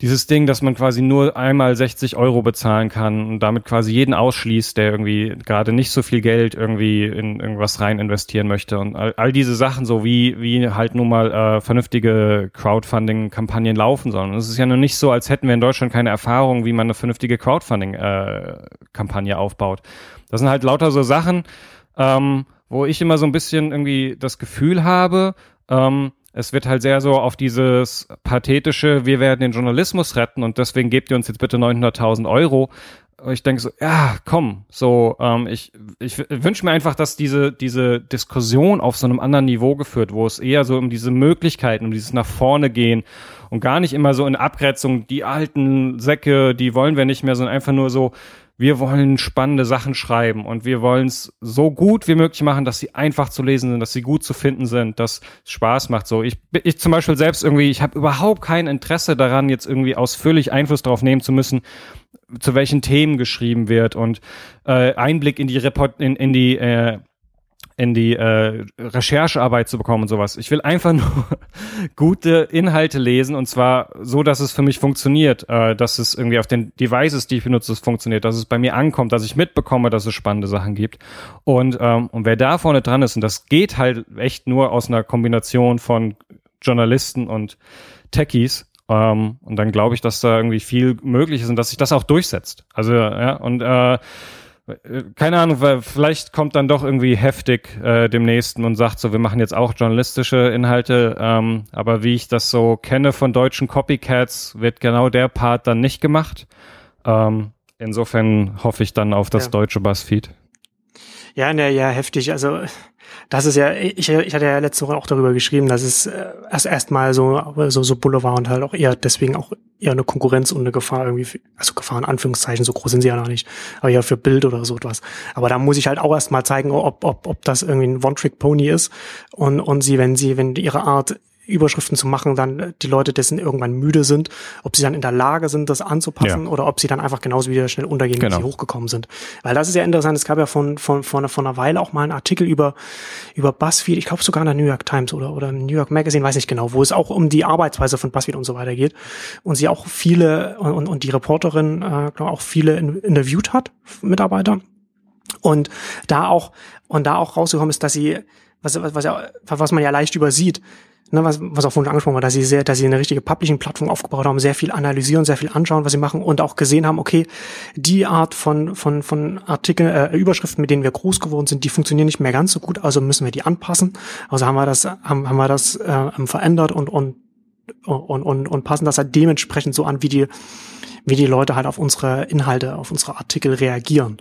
dieses 0.01 0.27
Ding, 0.27 0.45
dass 0.45 0.61
man 0.61 0.75
quasi 0.75 1.01
nur 1.01 1.37
einmal 1.37 1.73
60 1.75 2.17
Euro 2.17 2.41
bezahlen 2.41 2.89
kann 2.89 3.27
und 3.27 3.39
damit 3.39 3.63
quasi 3.63 3.93
jeden 3.93 4.13
ausschließt, 4.13 4.75
der 4.75 4.91
irgendwie 4.91 5.35
gerade 5.45 5.71
nicht 5.71 5.89
so 5.91 6.03
viel 6.03 6.19
Geld 6.19 6.53
irgendwie 6.53 7.05
in 7.05 7.39
irgendwas 7.39 7.79
rein 7.79 7.99
investieren 7.99 8.47
möchte 8.47 8.77
und 8.77 8.97
all, 8.97 9.13
all 9.15 9.31
diese 9.31 9.55
Sachen, 9.55 9.85
so 9.85 10.03
wie, 10.03 10.39
wie 10.41 10.69
halt 10.69 10.95
nun 10.95 11.07
mal 11.07 11.31
äh, 11.31 11.61
vernünftige 11.61 12.49
Crowdfunding-Kampagnen 12.51 13.77
laufen 13.77 14.11
sollen. 14.11 14.33
Es 14.33 14.49
ist 14.49 14.57
ja 14.57 14.65
nur 14.65 14.75
nicht 14.75 14.97
so, 14.97 15.11
als 15.11 15.29
hätten 15.29 15.47
wir 15.47 15.53
in 15.53 15.61
Deutschland 15.61 15.93
keine 15.93 16.09
Erfahrung, 16.09 16.65
wie 16.65 16.73
man 16.73 16.87
eine 16.87 16.93
vernünftige 16.93 17.37
Crowdfunding-Kampagne 17.37 19.31
äh, 19.31 19.37
aufbaut. 19.37 19.81
Das 20.29 20.41
sind 20.41 20.49
halt 20.49 20.63
lauter 20.63 20.91
so 20.91 21.03
Sachen, 21.03 21.43
ähm, 21.97 22.45
wo 22.67 22.85
ich 22.85 23.01
immer 23.01 23.17
so 23.17 23.25
ein 23.25 23.31
bisschen 23.31 23.71
irgendwie 23.71 24.17
das 24.19 24.39
Gefühl 24.39 24.83
habe, 24.83 25.35
ähm, 25.69 26.11
es 26.35 26.51
wird 26.51 26.67
halt 26.67 26.81
sehr 26.81 26.99
so 26.99 27.13
auf 27.13 27.37
dieses 27.37 28.07
pathetische, 28.23 29.05
wir 29.05 29.21
werden 29.21 29.39
den 29.39 29.53
Journalismus 29.53 30.17
retten 30.17 30.43
und 30.43 30.57
deswegen 30.57 30.89
gebt 30.89 31.09
ihr 31.09 31.15
uns 31.15 31.29
jetzt 31.29 31.39
bitte 31.39 31.55
900.000 31.57 32.29
Euro. 32.29 32.69
Ich 33.31 33.41
denke 33.41 33.61
so, 33.61 33.69
ja, 33.79 34.17
komm, 34.25 34.65
so, 34.69 35.15
ähm, 35.21 35.47
ich, 35.47 35.71
ich 35.99 36.17
wünsche 36.29 36.65
mir 36.65 36.71
einfach, 36.71 36.93
dass 36.93 37.15
diese, 37.15 37.53
diese 37.53 38.01
Diskussion 38.01 38.81
auf 38.81 38.97
so 38.97 39.07
einem 39.07 39.21
anderen 39.21 39.45
Niveau 39.45 39.77
geführt, 39.77 40.11
wo 40.11 40.25
es 40.25 40.39
eher 40.39 40.65
so 40.65 40.77
um 40.77 40.89
diese 40.89 41.09
Möglichkeiten, 41.09 41.85
um 41.85 41.91
dieses 41.91 42.11
nach 42.11 42.25
vorne 42.25 42.69
gehen 42.69 43.03
und 43.49 43.61
gar 43.61 43.79
nicht 43.79 43.93
immer 43.93 44.13
so 44.13 44.27
in 44.27 44.35
Abgrenzung, 44.35 45.07
die 45.07 45.23
alten 45.23 45.99
Säcke, 45.99 46.53
die 46.53 46.75
wollen 46.75 46.97
wir 46.97 47.05
nicht 47.05 47.23
mehr, 47.23 47.37
sondern 47.37 47.55
einfach 47.55 47.71
nur 47.71 47.89
so, 47.89 48.11
wir 48.57 48.79
wollen 48.79 49.17
spannende 49.17 49.65
Sachen 49.65 49.95
schreiben 49.95 50.45
und 50.45 50.63
wir 50.63 50.81
wollen 50.81 51.07
es 51.07 51.33
so 51.41 51.71
gut 51.71 52.07
wie 52.07 52.15
möglich 52.15 52.41
machen, 52.41 52.63
dass 52.63 52.79
sie 52.79 52.95
einfach 52.95 53.29
zu 53.29 53.43
lesen 53.43 53.71
sind, 53.71 53.79
dass 53.79 53.91
sie 53.91 54.01
gut 54.01 54.23
zu 54.23 54.33
finden 54.33 54.65
sind, 54.65 54.99
dass 54.99 55.21
es 55.43 55.51
Spaß 55.51 55.89
macht. 55.89 56.07
So, 56.07 56.23
ich, 56.23 56.37
ich 56.63 56.79
zum 56.79 56.91
Beispiel 56.91 57.17
selbst 57.17 57.43
irgendwie, 57.43 57.69
ich 57.69 57.81
habe 57.81 57.97
überhaupt 57.97 58.41
kein 58.41 58.67
Interesse 58.67 59.17
daran, 59.17 59.49
jetzt 59.49 59.65
irgendwie 59.65 59.95
ausführlich 59.95 60.53
Einfluss 60.53 60.83
darauf 60.83 61.01
nehmen 61.01 61.21
zu 61.21 61.33
müssen, 61.33 61.61
zu 62.39 62.55
welchen 62.55 62.81
Themen 62.81 63.17
geschrieben 63.17 63.67
wird 63.67 63.95
und 63.95 64.21
äh, 64.65 64.93
Einblick 64.95 65.39
in 65.39 65.47
die 65.47 65.57
Report, 65.57 65.99
in, 65.99 66.15
in 66.15 66.31
die 66.31 66.57
äh, 66.57 66.99
in 67.77 67.93
die 67.93 68.15
äh, 68.15 68.65
Recherchearbeit 68.79 69.67
zu 69.67 69.77
bekommen 69.77 70.03
und 70.03 70.07
sowas. 70.07 70.37
Ich 70.37 70.49
will 70.49 70.61
einfach 70.61 70.93
nur 70.93 71.25
gute 71.95 72.47
Inhalte 72.51 72.99
lesen 72.99 73.35
und 73.35 73.47
zwar 73.47 73.89
so, 74.01 74.23
dass 74.23 74.39
es 74.39 74.51
für 74.51 74.61
mich 74.61 74.79
funktioniert, 74.79 75.47
äh, 75.49 75.75
dass 75.75 75.99
es 75.99 76.15
irgendwie 76.15 76.39
auf 76.39 76.47
den 76.47 76.73
Devices, 76.79 77.27
die 77.27 77.37
ich 77.37 77.43
benutze, 77.43 77.75
funktioniert, 77.75 78.23
dass 78.23 78.35
es 78.35 78.45
bei 78.45 78.57
mir 78.57 78.75
ankommt, 78.75 79.11
dass 79.11 79.25
ich 79.25 79.35
mitbekomme, 79.35 79.89
dass 79.89 80.05
es 80.05 80.13
spannende 80.13 80.47
Sachen 80.47 80.75
gibt. 80.75 80.99
Und, 81.43 81.77
ähm, 81.81 82.07
und 82.07 82.25
wer 82.25 82.37
da 82.37 82.57
vorne 82.57 82.81
dran 82.81 83.01
ist, 83.01 83.15
und 83.15 83.21
das 83.21 83.45
geht 83.47 83.77
halt 83.77 84.05
echt 84.17 84.47
nur 84.47 84.71
aus 84.71 84.87
einer 84.87 85.03
Kombination 85.03 85.79
von 85.79 86.15
Journalisten 86.61 87.27
und 87.27 87.57
Techies, 88.11 88.71
ähm, 88.87 89.37
und 89.41 89.55
dann 89.55 89.71
glaube 89.71 89.95
ich, 89.95 90.01
dass 90.01 90.21
da 90.21 90.37
irgendwie 90.37 90.59
viel 90.59 90.97
möglich 91.01 91.41
ist 91.41 91.49
und 91.49 91.55
dass 91.55 91.69
sich 91.69 91.77
das 91.77 91.91
auch 91.91 92.03
durchsetzt. 92.03 92.65
Also, 92.73 92.93
ja, 92.93 93.33
und 93.33 93.61
äh, 93.61 93.97
keine 95.15 95.39
Ahnung, 95.39 95.61
weil 95.61 95.81
vielleicht 95.81 96.33
kommt 96.33 96.55
dann 96.55 96.67
doch 96.67 96.83
irgendwie 96.83 97.15
heftig 97.15 97.69
äh, 97.83 98.07
demnächst 98.07 98.57
und 98.57 98.75
sagt 98.75 98.99
so, 98.99 99.11
wir 99.11 99.19
machen 99.19 99.39
jetzt 99.39 99.53
auch 99.53 99.73
journalistische 99.75 100.37
Inhalte, 100.49 101.15
ähm, 101.19 101.65
aber 101.71 102.03
wie 102.03 102.15
ich 102.15 102.27
das 102.27 102.49
so 102.49 102.75
kenne 102.75 103.13
von 103.13 103.31
deutschen 103.31 103.67
Copycats, 103.67 104.59
wird 104.59 104.79
genau 104.79 105.09
der 105.09 105.27
Part 105.27 105.67
dann 105.67 105.81
nicht 105.81 106.01
gemacht. 106.01 106.47
Ähm, 107.05 107.51
insofern 107.77 108.63
hoffe 108.63 108.81
ich 108.81 108.93
dann 108.93 109.13
auf 109.13 109.29
das 109.29 109.45
ja. 109.45 109.51
deutsche 109.51 109.79
Buzzfeed. 109.81 110.31
Ja, 111.35 111.53
ne, 111.53 111.69
ja, 111.71 111.89
heftig. 111.89 112.31
Also 112.31 112.61
das 113.29 113.45
ist 113.45 113.55
ja, 113.55 113.73
ich, 113.73 114.09
ich 114.09 114.35
hatte 114.35 114.45
ja 114.45 114.59
letzte 114.59 114.87
Woche 114.87 114.95
auch 114.95 115.07
darüber 115.07 115.33
geschrieben, 115.33 115.67
dass 115.67 115.81
es 115.81 116.05
äh, 116.05 116.25
erst 116.51 116.65
erstmal 116.65 117.13
so, 117.13 117.53
so, 117.69 117.83
so 117.83 117.95
Boulevard 117.95 118.37
und 118.37 118.49
halt 118.49 118.63
auch 118.63 118.73
eher 118.73 118.95
deswegen 118.95 119.35
auch 119.35 119.51
eher 119.79 119.91
eine 119.91 120.03
Konkurrenz 120.03 120.51
und 120.51 120.61
eine 120.61 120.71
Gefahr 120.71 121.05
irgendwie, 121.05 121.25
für, 121.25 121.39
also 121.55 121.73
Gefahr 121.73 121.97
in 121.97 122.05
Anführungszeichen, 122.05 122.65
so 122.65 122.73
groß 122.73 122.91
sind 122.91 123.01
sie 123.01 123.07
ja 123.07 123.15
noch 123.15 123.27
nicht, 123.27 123.47
aber 123.79 123.89
ja 123.89 124.01
für 124.01 124.17
Bild 124.17 124.45
oder 124.45 124.63
so 124.65 124.75
etwas. 124.75 125.01
Aber 125.33 125.49
da 125.49 125.57
muss 125.59 125.77
ich 125.77 125.87
halt 125.87 125.99
auch 125.99 126.13
erstmal 126.13 126.43
zeigen, 126.43 126.71
ob, 126.71 127.03
ob, 127.03 127.27
ob 127.27 127.43
das 127.43 127.61
irgendwie 127.61 127.87
ein 127.87 128.03
One-Trick-Pony 128.03 128.69
ist 128.69 128.91
und, 129.33 129.59
und 129.59 129.81
sie, 129.81 129.97
wenn 129.97 130.15
sie, 130.15 130.37
wenn 130.37 130.55
ihre 130.55 130.83
Art 130.83 131.19
Überschriften 131.47 131.97
zu 131.97 132.07
machen, 132.07 132.35
dann 132.35 132.73
die 132.81 132.87
Leute 132.87 133.13
dessen 133.13 133.39
irgendwann 133.39 133.73
müde 133.73 134.03
sind, 134.03 134.29
ob 134.63 134.75
sie 134.75 134.81
dann 134.81 134.93
in 134.93 135.01
der 135.01 135.11
Lage 135.11 135.49
sind, 135.49 135.69
das 135.69 135.81
anzupassen 135.81 136.45
ja. 136.45 136.49
oder 136.49 136.65
ob 136.67 136.79
sie 136.79 136.87
dann 136.87 136.99
einfach 136.99 137.21
genauso 137.21 137.49
wieder 137.51 137.67
schnell 137.67 137.85
untergehen, 137.85 138.19
genau. 138.19 138.37
wie 138.37 138.41
sie 138.41 138.47
hochgekommen 138.47 138.87
sind. 138.87 139.07
Weil 139.43 139.55
das 139.55 139.69
ist 139.69 139.75
ja 139.75 139.83
interessant, 139.83 140.17
es 140.17 140.25
gab 140.25 140.37
ja 140.37 140.45
von, 140.45 140.77
von, 140.77 141.03
von, 141.03 141.27
von 141.29 141.47
einer 141.47 141.57
Weile 141.57 141.79
auch 141.79 141.93
mal 141.93 142.03
einen 142.03 142.11
Artikel 142.11 142.47
über, 142.47 142.75
über 143.35 143.51
BuzzFeed, 143.51 143.97
ich 143.97 144.05
glaube 144.05 144.23
sogar 144.23 144.41
in 144.41 144.45
der 144.45 144.55
New 144.55 144.65
York 144.65 144.85
Times 144.85 145.13
oder, 145.13 145.33
oder 145.33 145.51
New 145.51 145.73
York 145.73 145.91
Magazine, 145.91 146.23
weiß 146.23 146.35
nicht 146.35 146.47
genau, 146.47 146.73
wo 146.73 146.81
es 146.81 146.91
auch 146.91 147.09
um 147.09 147.29
die 147.29 147.45
Arbeitsweise 147.45 147.97
von 147.97 148.11
BuzzFeed 148.11 148.35
und 148.35 148.43
so 148.43 148.55
weiter 148.55 148.75
geht. 148.75 148.93
Und 149.43 149.55
sie 149.55 149.67
auch 149.67 149.87
viele, 149.87 150.57
und, 150.59 150.87
und 150.87 151.03
die 151.03 151.09
Reporterin 151.09 151.81
äh, 151.81 152.11
glaub, 152.15 152.29
auch 152.29 152.41
viele 152.41 152.77
in, 152.77 152.99
interviewt 152.99 153.53
hat, 153.53 153.71
Mitarbeiter. 154.01 154.59
Und 155.41 155.69
da 156.07 156.27
auch, 156.27 156.51
und 156.87 157.05
da 157.05 157.15
auch 157.15 157.37
rausgekommen 157.37 157.69
ist, 157.69 157.83
dass 157.83 157.93
sie, 157.93 158.19
was, 158.61 158.81
was, 158.81 158.93
was, 158.93 159.59
was 159.59 159.71
man 159.71 159.83
ja 159.83 159.89
leicht 159.89 160.15
übersieht, 160.15 160.61
ne, 161.11 161.23
was, 161.23 161.39
was 161.41 161.65
auch 161.65 161.71
vorhin 161.71 161.89
angesprochen 161.89 162.15
war, 162.15 162.21
dass 162.21 162.33
sie 162.33 162.43
sehr, 162.43 162.63
dass 162.63 162.77
sie 162.77 162.85
eine 162.85 162.99
richtige 162.99 163.21
Publishing-Plattform 163.21 163.89
aufgebaut 163.89 164.25
haben, 164.25 164.39
sehr 164.39 164.55
viel 164.55 164.71
analysieren, 164.71 165.25
sehr 165.25 165.37
viel 165.37 165.49
anschauen, 165.53 165.85
was 165.85 165.91
sie 165.91 165.97
machen 165.97 166.21
und 166.21 166.41
auch 166.41 166.55
gesehen 166.55 166.85
haben, 166.85 166.99
okay, 166.99 167.27
die 167.75 168.05
Art 168.05 168.33
von, 168.33 168.75
von, 168.75 169.03
von 169.03 169.39
Artikel, 169.45 169.87
äh, 169.87 170.15
Überschriften, 170.15 170.61
mit 170.61 170.69
denen 170.69 170.83
wir 170.83 170.91
groß 170.91 171.19
geworden 171.19 171.47
sind, 171.47 171.63
die 171.63 171.69
funktionieren 171.69 172.05
nicht 172.05 172.19
mehr 172.19 172.31
ganz 172.31 172.51
so 172.51 172.59
gut, 172.59 172.83
also 172.83 173.01
müssen 173.01 173.25
wir 173.25 173.31
die 173.31 173.43
anpassen. 173.43 173.93
Also 174.29 174.45
haben 174.45 174.55
wir 174.55 174.65
das, 174.65 174.85
haben, 174.85 175.29
haben 175.29 175.37
wir 175.37 175.47
das 175.47 175.75
äh, 175.75 176.25
verändert 176.25 176.71
und, 176.71 176.89
und, 176.89 177.15
und, 177.85 178.23
und, 178.23 178.47
und 178.47 178.63
passen 178.63 178.85
das 178.85 178.97
halt 178.97 179.15
dementsprechend 179.15 179.75
so 179.75 179.85
an, 179.85 180.01
wie 180.01 180.09
die, 180.09 180.27
wie 181.05 181.15
die 181.15 181.27
Leute 181.27 181.55
halt 181.55 181.65
auf 181.67 181.77
unsere 181.77 182.23
Inhalte, 182.23 182.75
auf 182.75 182.91
unsere 182.91 183.17
Artikel 183.17 183.53
reagieren. 183.53 184.17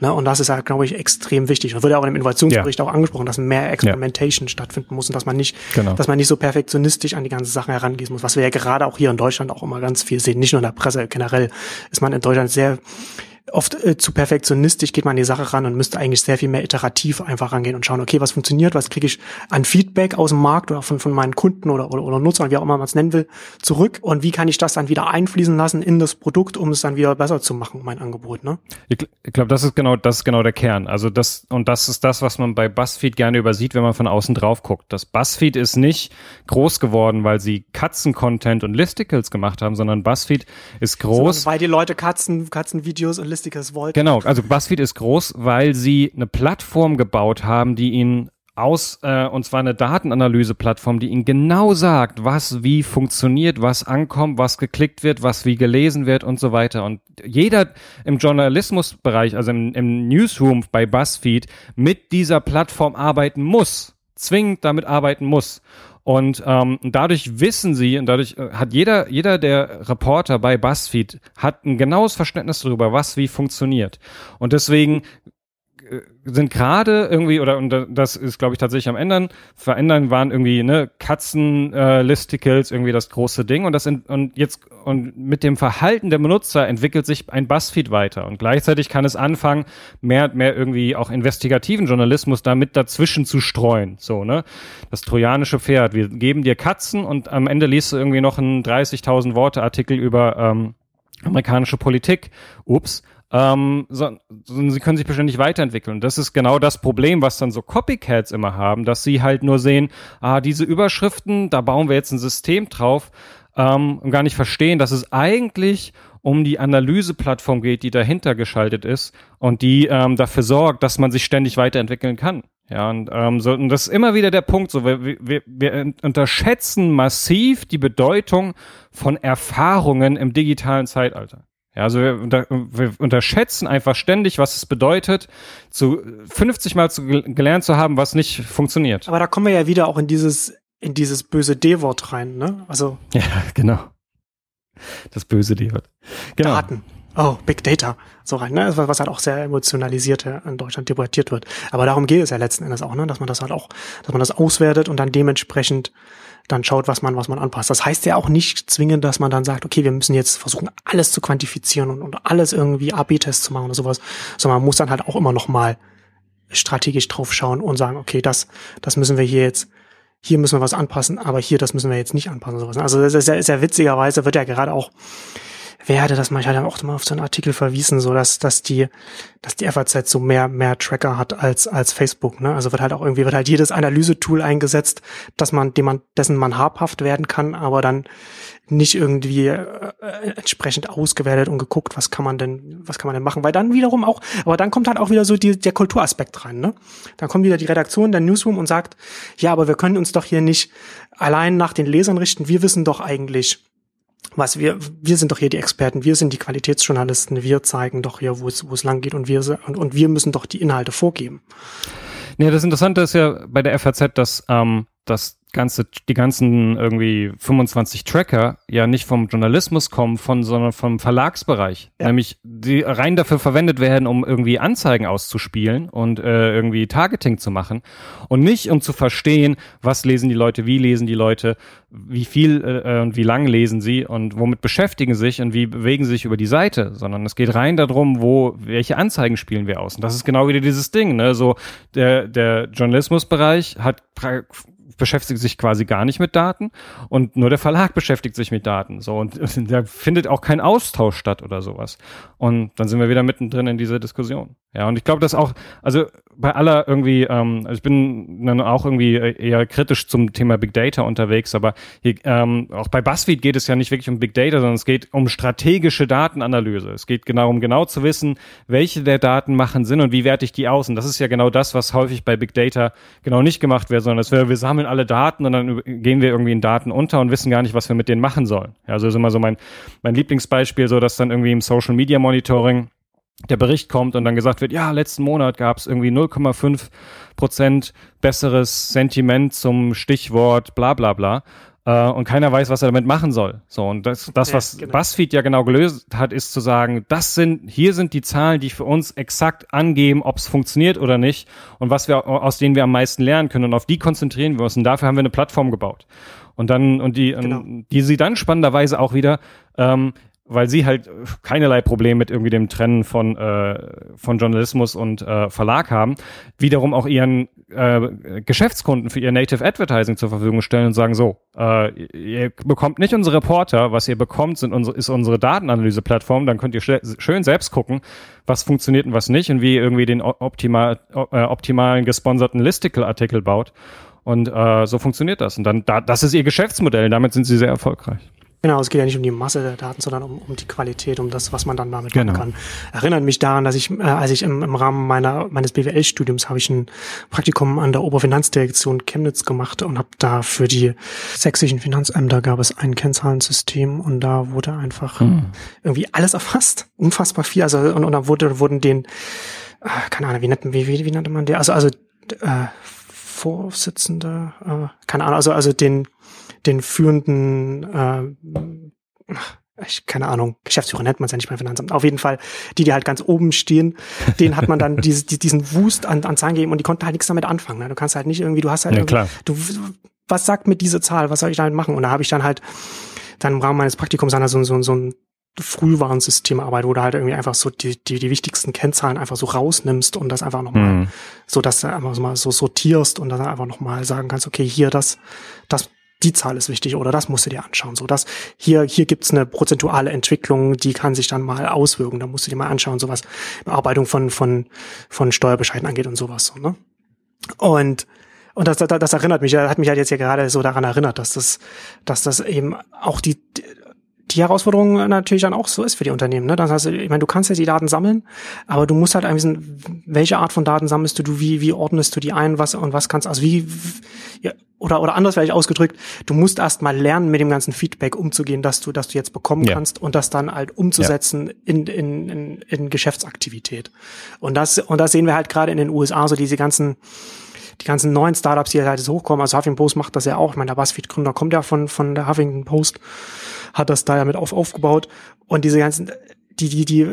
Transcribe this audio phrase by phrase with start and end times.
[0.00, 0.12] Ne?
[0.12, 1.72] Und das ist halt, glaube ich, extrem wichtig.
[1.72, 2.84] Das wird ja auch in dem Innovationsbericht ja.
[2.84, 4.50] auch angesprochen, dass mehr Experimentation ja.
[4.50, 5.94] stattfinden muss und dass man nicht, genau.
[5.94, 8.86] dass man nicht so perfektionistisch an die ganze Sache herangehen muss, was wir ja gerade
[8.86, 11.50] auch hier in Deutschland auch immer ganz viel sehen, nicht nur in der Presse, generell
[11.90, 12.78] ist man in Deutschland sehr
[13.52, 16.48] oft äh, zu perfektionistisch geht man an die Sache ran und müsste eigentlich sehr viel
[16.48, 19.18] mehr iterativ einfach rangehen und schauen, okay, was funktioniert, was kriege ich
[19.50, 22.56] an Feedback aus dem Markt oder von, von meinen Kunden oder, oder, oder Nutzern, wie
[22.56, 23.28] auch immer man es nennen will,
[23.62, 26.80] zurück und wie kann ich das dann wieder einfließen lassen in das Produkt, um es
[26.80, 28.42] dann wieder besser zu machen, mein Angebot.
[28.42, 28.58] Ne?
[28.88, 30.88] Ich, ich glaube, das ist genau, das ist genau der Kern.
[30.88, 34.08] Also das, und das ist das, was man bei BuzzFeed gerne übersieht, wenn man von
[34.08, 34.86] außen drauf guckt.
[34.88, 36.12] Das BuzzFeed ist nicht
[36.48, 40.46] groß geworden, weil sie Katzen-Content und Listicles gemacht haben, sondern BuzzFeed
[40.80, 41.42] ist groß.
[41.42, 43.35] So, weil die Leute Katzen, Katzenvideos und Listicles
[43.74, 43.98] wollten.
[43.98, 49.26] Genau, also BuzzFeed ist groß, weil sie eine Plattform gebaut haben, die ihnen aus, äh,
[49.26, 55.02] und zwar eine Datenanalyse-Plattform, die ihnen genau sagt, was wie funktioniert, was ankommt, was geklickt
[55.02, 56.84] wird, was wie gelesen wird und so weiter.
[56.84, 61.46] Und jeder im Journalismusbereich, also im, im Newsroom bei BuzzFeed,
[61.76, 65.60] mit dieser Plattform arbeiten muss, zwingend damit arbeiten muss.
[66.06, 71.18] Und ähm, dadurch wissen sie und dadurch äh, hat jeder, jeder der Reporter bei BuzzFeed
[71.36, 73.98] hat ein genaues Verständnis darüber, was wie funktioniert.
[74.38, 75.02] Und deswegen
[76.24, 80.62] sind gerade irgendwie, oder und das ist, glaube ich, tatsächlich am Ändern, verändern waren irgendwie,
[80.62, 83.64] ne, Katzen-Listicles, äh, irgendwie das große Ding.
[83.64, 87.90] Und das in, und jetzt, und mit dem Verhalten der Benutzer entwickelt sich ein Buzzfeed
[87.90, 88.26] weiter.
[88.26, 89.64] Und gleichzeitig kann es anfangen,
[90.00, 93.96] mehr, mehr irgendwie auch investigativen Journalismus damit dazwischen zu streuen.
[93.98, 94.44] So, ne?
[94.90, 95.94] Das trojanische Pferd.
[95.94, 99.98] Wir geben dir Katzen und am Ende liest du irgendwie noch einen 30.000 Worte Artikel
[99.98, 100.74] über, ähm,
[101.22, 102.30] amerikanische Politik.
[102.64, 103.02] Ups
[103.32, 106.00] ähm, so, so, sie können sich beständig weiterentwickeln.
[106.00, 109.58] Das ist genau das Problem, was dann so Copycats immer haben, dass sie halt nur
[109.58, 109.88] sehen,
[110.20, 113.10] ah, diese Überschriften, da bauen wir jetzt ein System drauf
[113.56, 115.92] ähm, und gar nicht verstehen, dass es eigentlich
[116.22, 121.10] um die Analyseplattform geht, die dahinter geschaltet ist und die ähm, dafür sorgt, dass man
[121.10, 122.42] sich ständig weiterentwickeln kann.
[122.68, 125.94] Ja, und, ähm, so, und das ist immer wieder der Punkt, so wir, wir, wir
[126.02, 128.54] unterschätzen massiv die Bedeutung
[128.90, 131.44] von Erfahrungen im digitalen Zeitalter.
[131.76, 135.28] Ja, also wir, unter, wir unterschätzen einfach ständig, was es bedeutet,
[135.68, 136.00] zu
[136.30, 139.08] 50 Mal zu gelernt zu haben, was nicht funktioniert.
[139.08, 142.64] Aber da kommen wir ja wieder auch in dieses in dieses böse D-Wort rein, ne?
[142.68, 143.22] Also ja,
[143.54, 143.78] genau.
[145.10, 145.88] Das böse D-Wort.
[146.36, 146.50] Genau.
[146.50, 146.82] Daten.
[147.14, 147.96] Oh, Big Data.
[148.24, 148.76] So rein, ne?
[148.76, 151.46] Was halt auch sehr emotionalisiert in Deutschland debattiert wird.
[151.70, 153.06] Aber darum geht es ja letzten Endes auch, ne?
[153.06, 153.68] Dass man das halt auch,
[154.02, 155.92] dass man das auswertet und dann dementsprechend
[156.48, 157.70] dann schaut, was man, was man anpasst.
[157.70, 160.70] Das heißt ja auch nicht zwingend, dass man dann sagt, okay, wir müssen jetzt versuchen,
[160.84, 164.00] alles zu quantifizieren und, und alles irgendwie AB-Tests zu machen oder sowas,
[164.38, 165.76] sondern man muss dann halt auch immer noch mal
[166.50, 168.46] strategisch drauf schauen und sagen, okay, das,
[168.80, 169.68] das müssen wir hier jetzt,
[170.20, 172.60] hier müssen wir was anpassen, aber hier, das müssen wir jetzt nicht anpassen.
[172.60, 172.76] Sowas.
[172.76, 174.90] Also sehr, sehr, witzigerweise wird ja gerade auch
[175.86, 178.38] wer hatte das mal, ich hatte auch mal auf so einen Artikel verwiesen, so dass,
[178.38, 178.88] dass die,
[179.40, 182.54] dass die FAZ so mehr, mehr Tracker hat als, als Facebook, ne?
[182.54, 185.02] Also wird halt auch irgendwie, wird halt jedes Analysetool eingesetzt,
[185.36, 188.04] dass man, dem man, dessen man habhaft werden kann, aber dann
[188.68, 189.92] nicht irgendwie äh,
[190.34, 193.72] entsprechend ausgewertet und geguckt, was kann man denn, was kann man denn machen, weil dann
[193.72, 196.74] wiederum auch, aber dann kommt halt auch wieder so die, der Kulturaspekt rein, ne?
[197.16, 198.96] Dann kommt wieder die Redaktion, der Newsroom und sagt,
[199.38, 200.72] ja, aber wir können uns doch hier nicht
[201.12, 203.65] allein nach den Lesern richten, wir wissen doch eigentlich,
[204.36, 208.20] was wir, wir sind doch hier die Experten, wir sind die Qualitätsjournalisten, wir zeigen doch
[208.20, 210.60] hier, wo es, wo es lang geht und wir, und, und wir müssen doch die
[210.60, 211.42] Inhalte vorgeben.
[212.38, 217.32] Ja, das Interessante ist ja bei der FAZ, dass, ähm, dass ganze, die ganzen irgendwie
[217.38, 221.90] 25 Tracker ja nicht vom Journalismus kommen, von, sondern vom Verlagsbereich.
[222.00, 222.06] Ja.
[222.06, 227.50] Nämlich, die rein dafür verwendet werden, um irgendwie Anzeigen auszuspielen und äh, irgendwie Targeting zu
[227.50, 227.82] machen.
[228.28, 231.56] Und nicht, um zu verstehen, was lesen die Leute, wie lesen die Leute,
[231.90, 236.04] wie viel äh, und wie lang lesen sie und womit beschäftigen sich und wie bewegen
[236.04, 239.80] sie sich über die Seite, sondern es geht rein darum, wo, welche Anzeigen spielen wir
[239.80, 239.96] aus.
[239.96, 241.34] Und das ist genau wieder dieses Ding, ne?
[241.34, 241.56] So,
[241.94, 244.02] der, der Journalismusbereich hat
[244.96, 246.70] beschäftigt sich quasi gar nicht mit Daten
[247.08, 249.00] und nur der Verlag beschäftigt sich mit Daten.
[249.00, 249.38] So und
[249.70, 251.98] da findet auch kein Austausch statt oder sowas.
[252.38, 254.56] Und dann sind wir wieder mittendrin in dieser Diskussion.
[254.76, 256.04] Ja, und ich glaube, dass auch, also
[256.36, 260.74] bei aller irgendwie, ähm, also ich bin dann auch irgendwie eher kritisch zum Thema Big
[260.74, 261.72] Data unterwegs, aber
[262.02, 264.84] hier, ähm, auch bei BuzzFeed geht es ja nicht wirklich um Big Data, sondern es
[264.84, 266.90] geht um strategische Datenanalyse.
[266.90, 270.44] Es geht genau um genau zu wissen, welche der Daten machen Sinn und wie werte
[270.44, 270.90] ich die aus.
[270.90, 272.92] Und das ist ja genau das, was häufig bei Big Data
[273.22, 276.28] genau nicht gemacht wird, sondern es wäre, wir sammeln alle Daten und dann gehen wir
[276.28, 278.74] irgendwie in Daten unter und wissen gar nicht, was wir mit denen machen sollen.
[278.86, 279.56] Ja, also ist immer so mein,
[280.02, 282.88] mein Lieblingsbeispiel, so dass dann irgendwie im Social Media Monitoring
[283.48, 286.88] der Bericht kommt und dann gesagt wird, ja, letzten Monat gab es irgendwie 0,5
[287.36, 291.42] Prozent besseres Sentiment zum Stichwort bla bla bla.
[291.84, 293.60] Äh, und keiner weiß, was er damit machen soll.
[293.68, 294.90] So, und das, das ja, was genau.
[294.90, 298.70] BuzzFeed ja genau gelöst hat, ist zu sagen, das sind, hier sind die Zahlen, die
[298.70, 301.48] für uns exakt angeben, ob es funktioniert oder nicht
[301.78, 303.66] und was wir, aus denen wir am meisten lernen können.
[303.66, 304.76] Und auf die konzentrieren wir uns.
[304.76, 306.06] Und dafür haben wir eine Plattform gebaut.
[306.56, 307.62] Und dann, und die, genau.
[307.92, 309.38] die sie dann spannenderweise auch wieder
[309.78, 310.14] ähm,
[310.48, 311.08] weil sie halt
[311.42, 313.78] keinerlei Problem mit irgendwie dem Trennen von, äh,
[314.16, 316.14] von Journalismus und äh, Verlag haben,
[316.58, 321.36] wiederum auch ihren äh, Geschäftskunden für ihr Native Advertising zur Verfügung stellen und sagen, so,
[321.56, 326.58] äh, ihr bekommt nicht unsere Reporter, was ihr bekommt, sind unsere, ist unsere Datenanalyse-Plattform, dann
[326.58, 328.00] könnt ihr schön selbst gucken,
[328.46, 331.00] was funktioniert und was nicht und wie ihr irgendwie den optimal,
[331.32, 333.72] äh, optimalen gesponserten Listicle-Artikel baut.
[334.22, 335.56] Und äh, so funktioniert das.
[335.56, 337.04] Und dann, da, das ist ihr Geschäftsmodell.
[337.04, 338.18] Und damit sind sie sehr erfolgreich.
[338.66, 341.20] Genau, es geht ja nicht um die Masse der Daten, sondern um, um die Qualität,
[341.20, 342.32] um das, was man dann damit genau.
[342.32, 342.54] machen kann.
[342.92, 346.58] Erinnert mich daran, dass ich, äh, als ich im, im Rahmen meiner meines BWL-Studiums habe
[346.58, 346.86] ich ein
[347.30, 350.94] Praktikum an der Oberfinanzdirektion Chemnitz gemacht und habe da für die
[351.36, 355.46] sächsischen Finanzämter gab es ein Kennzahlensystem und da wurde einfach hm.
[355.84, 357.62] irgendwie alles erfasst, unfassbar viel.
[357.62, 359.04] Also und, und dann wurde wurden den,
[359.80, 361.58] äh, keine Ahnung, wie nennt, wie, wie, wie nannte man der?
[361.58, 361.86] Also also
[362.40, 362.66] äh,
[363.12, 366.08] Vorsitzende, äh, keine Ahnung, also also den
[366.66, 369.34] den führenden, äh,
[369.86, 371.92] ich, keine Ahnung, Geschäftsführer nennt man es ja nicht beim Finanzamt.
[371.92, 372.38] Auf jeden Fall,
[372.78, 373.96] die, die halt ganz oben stehen,
[374.40, 377.12] den hat man dann diese, diesen Wust an, an Zahlen gegeben und die konnten halt
[377.12, 377.80] nichts damit anfangen.
[377.80, 377.88] Ne?
[377.88, 379.28] Du kannst halt nicht irgendwie, du hast halt, ja, klar.
[379.44, 379.56] du,
[380.28, 381.94] was sagt mit dieser Zahl, was soll ich damit machen?
[381.94, 382.62] Und da habe ich dann halt
[383.38, 385.14] dann im Rahmen meines Praktikums dann so, so, so ein
[385.58, 389.46] Frühwarnsystem arbeitet, wo du halt irgendwie einfach so die, die, die wichtigsten Kennzahlen einfach so
[389.46, 391.08] rausnimmst und das einfach nochmal, mhm.
[391.46, 394.90] so dass du einfach mal so sortierst und dann einfach nochmal sagen kannst, okay, hier
[394.90, 395.18] das,
[395.68, 395.88] das
[396.22, 397.96] die Zahl ist wichtig oder das musst du dir anschauen.
[397.96, 398.26] So dass
[398.56, 402.20] hier, hier gibt's eine prozentuale Entwicklung, die kann sich dann mal auswirken.
[402.20, 403.22] Da musst du dir mal anschauen, sowas
[403.64, 404.66] Bearbeitung von, von,
[405.08, 406.52] von Steuerbescheiden angeht und sowas.
[406.54, 406.74] So, ne?
[407.58, 408.06] Und
[408.54, 411.18] und das, das, das erinnert mich, hat mich halt jetzt ja gerade so daran erinnert,
[411.18, 411.58] dass das,
[412.06, 413.38] dass das eben auch die,
[414.30, 416.46] die Herausforderung natürlich dann auch so ist für die Unternehmen.
[416.46, 416.56] Ne?
[416.56, 418.24] Das heißt, ich meine, du kannst ja die Daten sammeln,
[418.66, 422.20] aber du musst halt wissen, welche Art von Daten sammelst du, wie, wie ordnest du
[422.20, 423.68] die ein, was und was kannst, also wie,
[424.42, 425.96] ja, oder, oder anders vielleicht ausgedrückt,
[426.26, 429.32] du musst erst mal lernen, mit dem ganzen Feedback umzugehen, dass du, dass du jetzt
[429.32, 429.74] bekommen ja.
[429.74, 431.54] kannst und das dann halt umzusetzen ja.
[431.64, 433.90] in, in, in, in Geschäftsaktivität.
[434.40, 436.96] Und das, und das sehen wir halt gerade in den USA, so diese ganzen,
[437.80, 439.42] die ganzen neuen Startups, die halt so hochkommen.
[439.42, 440.52] Also Huffington Post macht das ja auch.
[440.52, 443.00] Ich meine, der BuzzFeed-Gründer kommt ja von, von der Huffington Post
[443.74, 445.08] hat das da ja mit auf, aufgebaut.
[445.46, 446.10] Und diese ganzen,
[446.58, 447.06] die, die, die,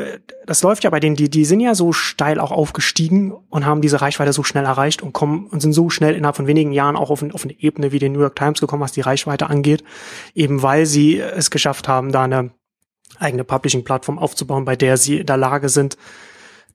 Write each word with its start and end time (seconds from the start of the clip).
das 0.46 0.62
läuft 0.64 0.84
ja 0.84 0.90
bei 0.90 1.00
denen, 1.00 1.16
die, 1.16 1.30
die 1.30 1.46
sind 1.46 1.60
ja 1.60 1.76
so 1.76 1.92
steil 1.92 2.40
auch 2.40 2.52
aufgestiegen 2.52 3.34
und 3.50 3.66
haben 3.66 3.82
diese 3.82 4.02
Reichweite 4.02 4.32
so 4.32 4.44
schnell 4.44 4.66
erreicht 4.66 5.02
und 5.02 5.12
kommen 5.12 5.48
und 5.48 5.62
sind 5.62 5.74
so 5.74 5.90
schnell 5.90 6.16
innerhalb 6.16 6.38
von 6.38 6.48
wenigen 6.48 6.72
Jahren 6.72 6.96
auch 6.96 7.10
auf, 7.10 7.22
auf 7.22 7.44
eine 7.44 7.60
Ebene 7.60 7.92
wie 7.92 8.00
den 8.00 8.14
New 8.14 8.22
York 8.22 8.36
Times 8.36 8.62
gekommen, 8.62 8.82
was 8.82 8.94
die 8.94 9.02
Reichweite 9.02 9.50
angeht, 9.50 9.84
eben 10.34 10.64
weil 10.64 10.86
sie 10.86 11.20
es 11.20 11.52
geschafft 11.52 11.88
haben, 11.88 12.12
da 12.12 12.24
eine 12.24 12.52
eigene 13.20 13.44
Publishing-Plattform 13.44 14.18
aufzubauen, 14.18 14.66
bei 14.66 14.76
der 14.76 14.98
sie 14.98 15.20
in 15.20 15.26
der 15.26 15.38
Lage 15.38 15.70
sind, 15.70 15.98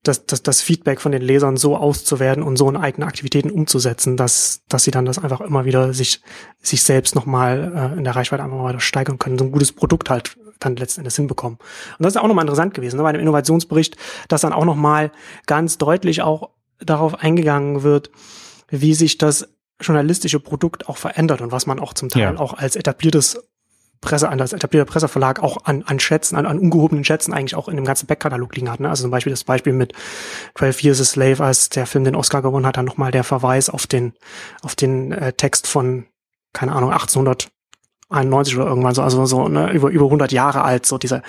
das, 0.02 0.26
das, 0.26 0.42
das 0.42 0.62
Feedback 0.62 1.00
von 1.00 1.12
den 1.12 1.22
Lesern 1.22 1.56
so 1.56 1.76
auszuwerten 1.76 2.42
und 2.42 2.56
so 2.56 2.68
in 2.68 2.76
eigene 2.76 3.06
Aktivitäten 3.06 3.50
umzusetzen, 3.50 4.16
dass, 4.16 4.62
dass 4.68 4.84
sie 4.84 4.90
dann 4.90 5.04
das 5.04 5.18
einfach 5.18 5.40
immer 5.40 5.64
wieder 5.64 5.92
sich, 5.92 6.22
sich 6.60 6.82
selbst 6.82 7.14
nochmal 7.14 7.92
äh, 7.94 7.98
in 7.98 8.04
der 8.04 8.16
Reichweite 8.16 8.42
einfach 8.42 8.58
mal 8.58 8.80
steigern 8.80 9.18
können, 9.18 9.38
so 9.38 9.44
ein 9.44 9.52
gutes 9.52 9.72
Produkt 9.72 10.10
halt 10.10 10.36
dann 10.60 10.76
letzten 10.76 11.00
Endes 11.00 11.16
hinbekommen. 11.16 11.58
Und 11.98 12.04
das 12.04 12.14
ist 12.14 12.20
auch 12.20 12.26
nochmal 12.26 12.44
interessant 12.44 12.74
gewesen, 12.74 12.96
ne, 12.96 13.02
bei 13.02 13.12
dem 13.12 13.20
Innovationsbericht, 13.20 13.96
dass 14.28 14.40
dann 14.40 14.52
auch 14.52 14.64
nochmal 14.64 15.12
ganz 15.46 15.78
deutlich 15.78 16.22
auch 16.22 16.50
darauf 16.80 17.20
eingegangen 17.20 17.82
wird, 17.82 18.10
wie 18.68 18.94
sich 18.94 19.18
das 19.18 19.48
journalistische 19.80 20.40
Produkt 20.40 20.88
auch 20.88 20.96
verändert 20.96 21.40
und 21.40 21.52
was 21.52 21.66
man 21.66 21.78
auch 21.78 21.94
zum 21.94 22.08
Teil 22.08 22.34
ja. 22.34 22.38
auch 22.38 22.54
als 22.54 22.76
etabliertes 22.76 23.40
Presse, 24.00 24.28
an 24.28 24.38
das 24.38 24.52
etablierte 24.52 24.90
Presseverlag 24.90 25.42
auch 25.42 25.64
an, 25.64 25.82
an 25.86 25.98
Schätzen, 25.98 26.36
an, 26.36 26.46
an 26.46 26.58
ungehobenen 26.58 27.04
Schätzen 27.04 27.32
eigentlich 27.32 27.54
auch 27.54 27.68
in 27.68 27.76
dem 27.76 27.84
ganzen 27.84 28.06
Backkatalog 28.06 28.54
liegen 28.54 28.70
hat. 28.70 28.80
Ne? 28.80 28.88
Also 28.88 29.02
zum 29.02 29.10
Beispiel 29.10 29.32
das 29.32 29.44
Beispiel 29.44 29.72
mit 29.72 29.92
12 30.56 30.82
Years 30.84 31.00
a 31.00 31.04
Slave, 31.04 31.44
als 31.44 31.68
der 31.68 31.86
Film 31.86 32.04
den 32.04 32.14
Oscar 32.14 32.42
gewonnen 32.42 32.66
hat, 32.66 32.76
dann 32.76 32.84
nochmal 32.84 33.10
der 33.10 33.24
Verweis 33.24 33.70
auf 33.70 33.86
den, 33.86 34.12
auf 34.62 34.76
den 34.76 35.12
äh, 35.12 35.32
Text 35.32 35.66
von, 35.66 36.06
keine 36.52 36.72
Ahnung, 36.72 36.92
1891 36.92 38.56
oder 38.56 38.66
irgendwann 38.66 38.94
so, 38.94 39.02
also 39.02 39.26
so 39.26 39.48
ne, 39.48 39.72
über 39.72 39.90
über 39.90 40.04
100 40.04 40.30
Jahre 40.32 40.62
alt, 40.62 40.86
so 40.86 40.96
dieser 40.96 41.22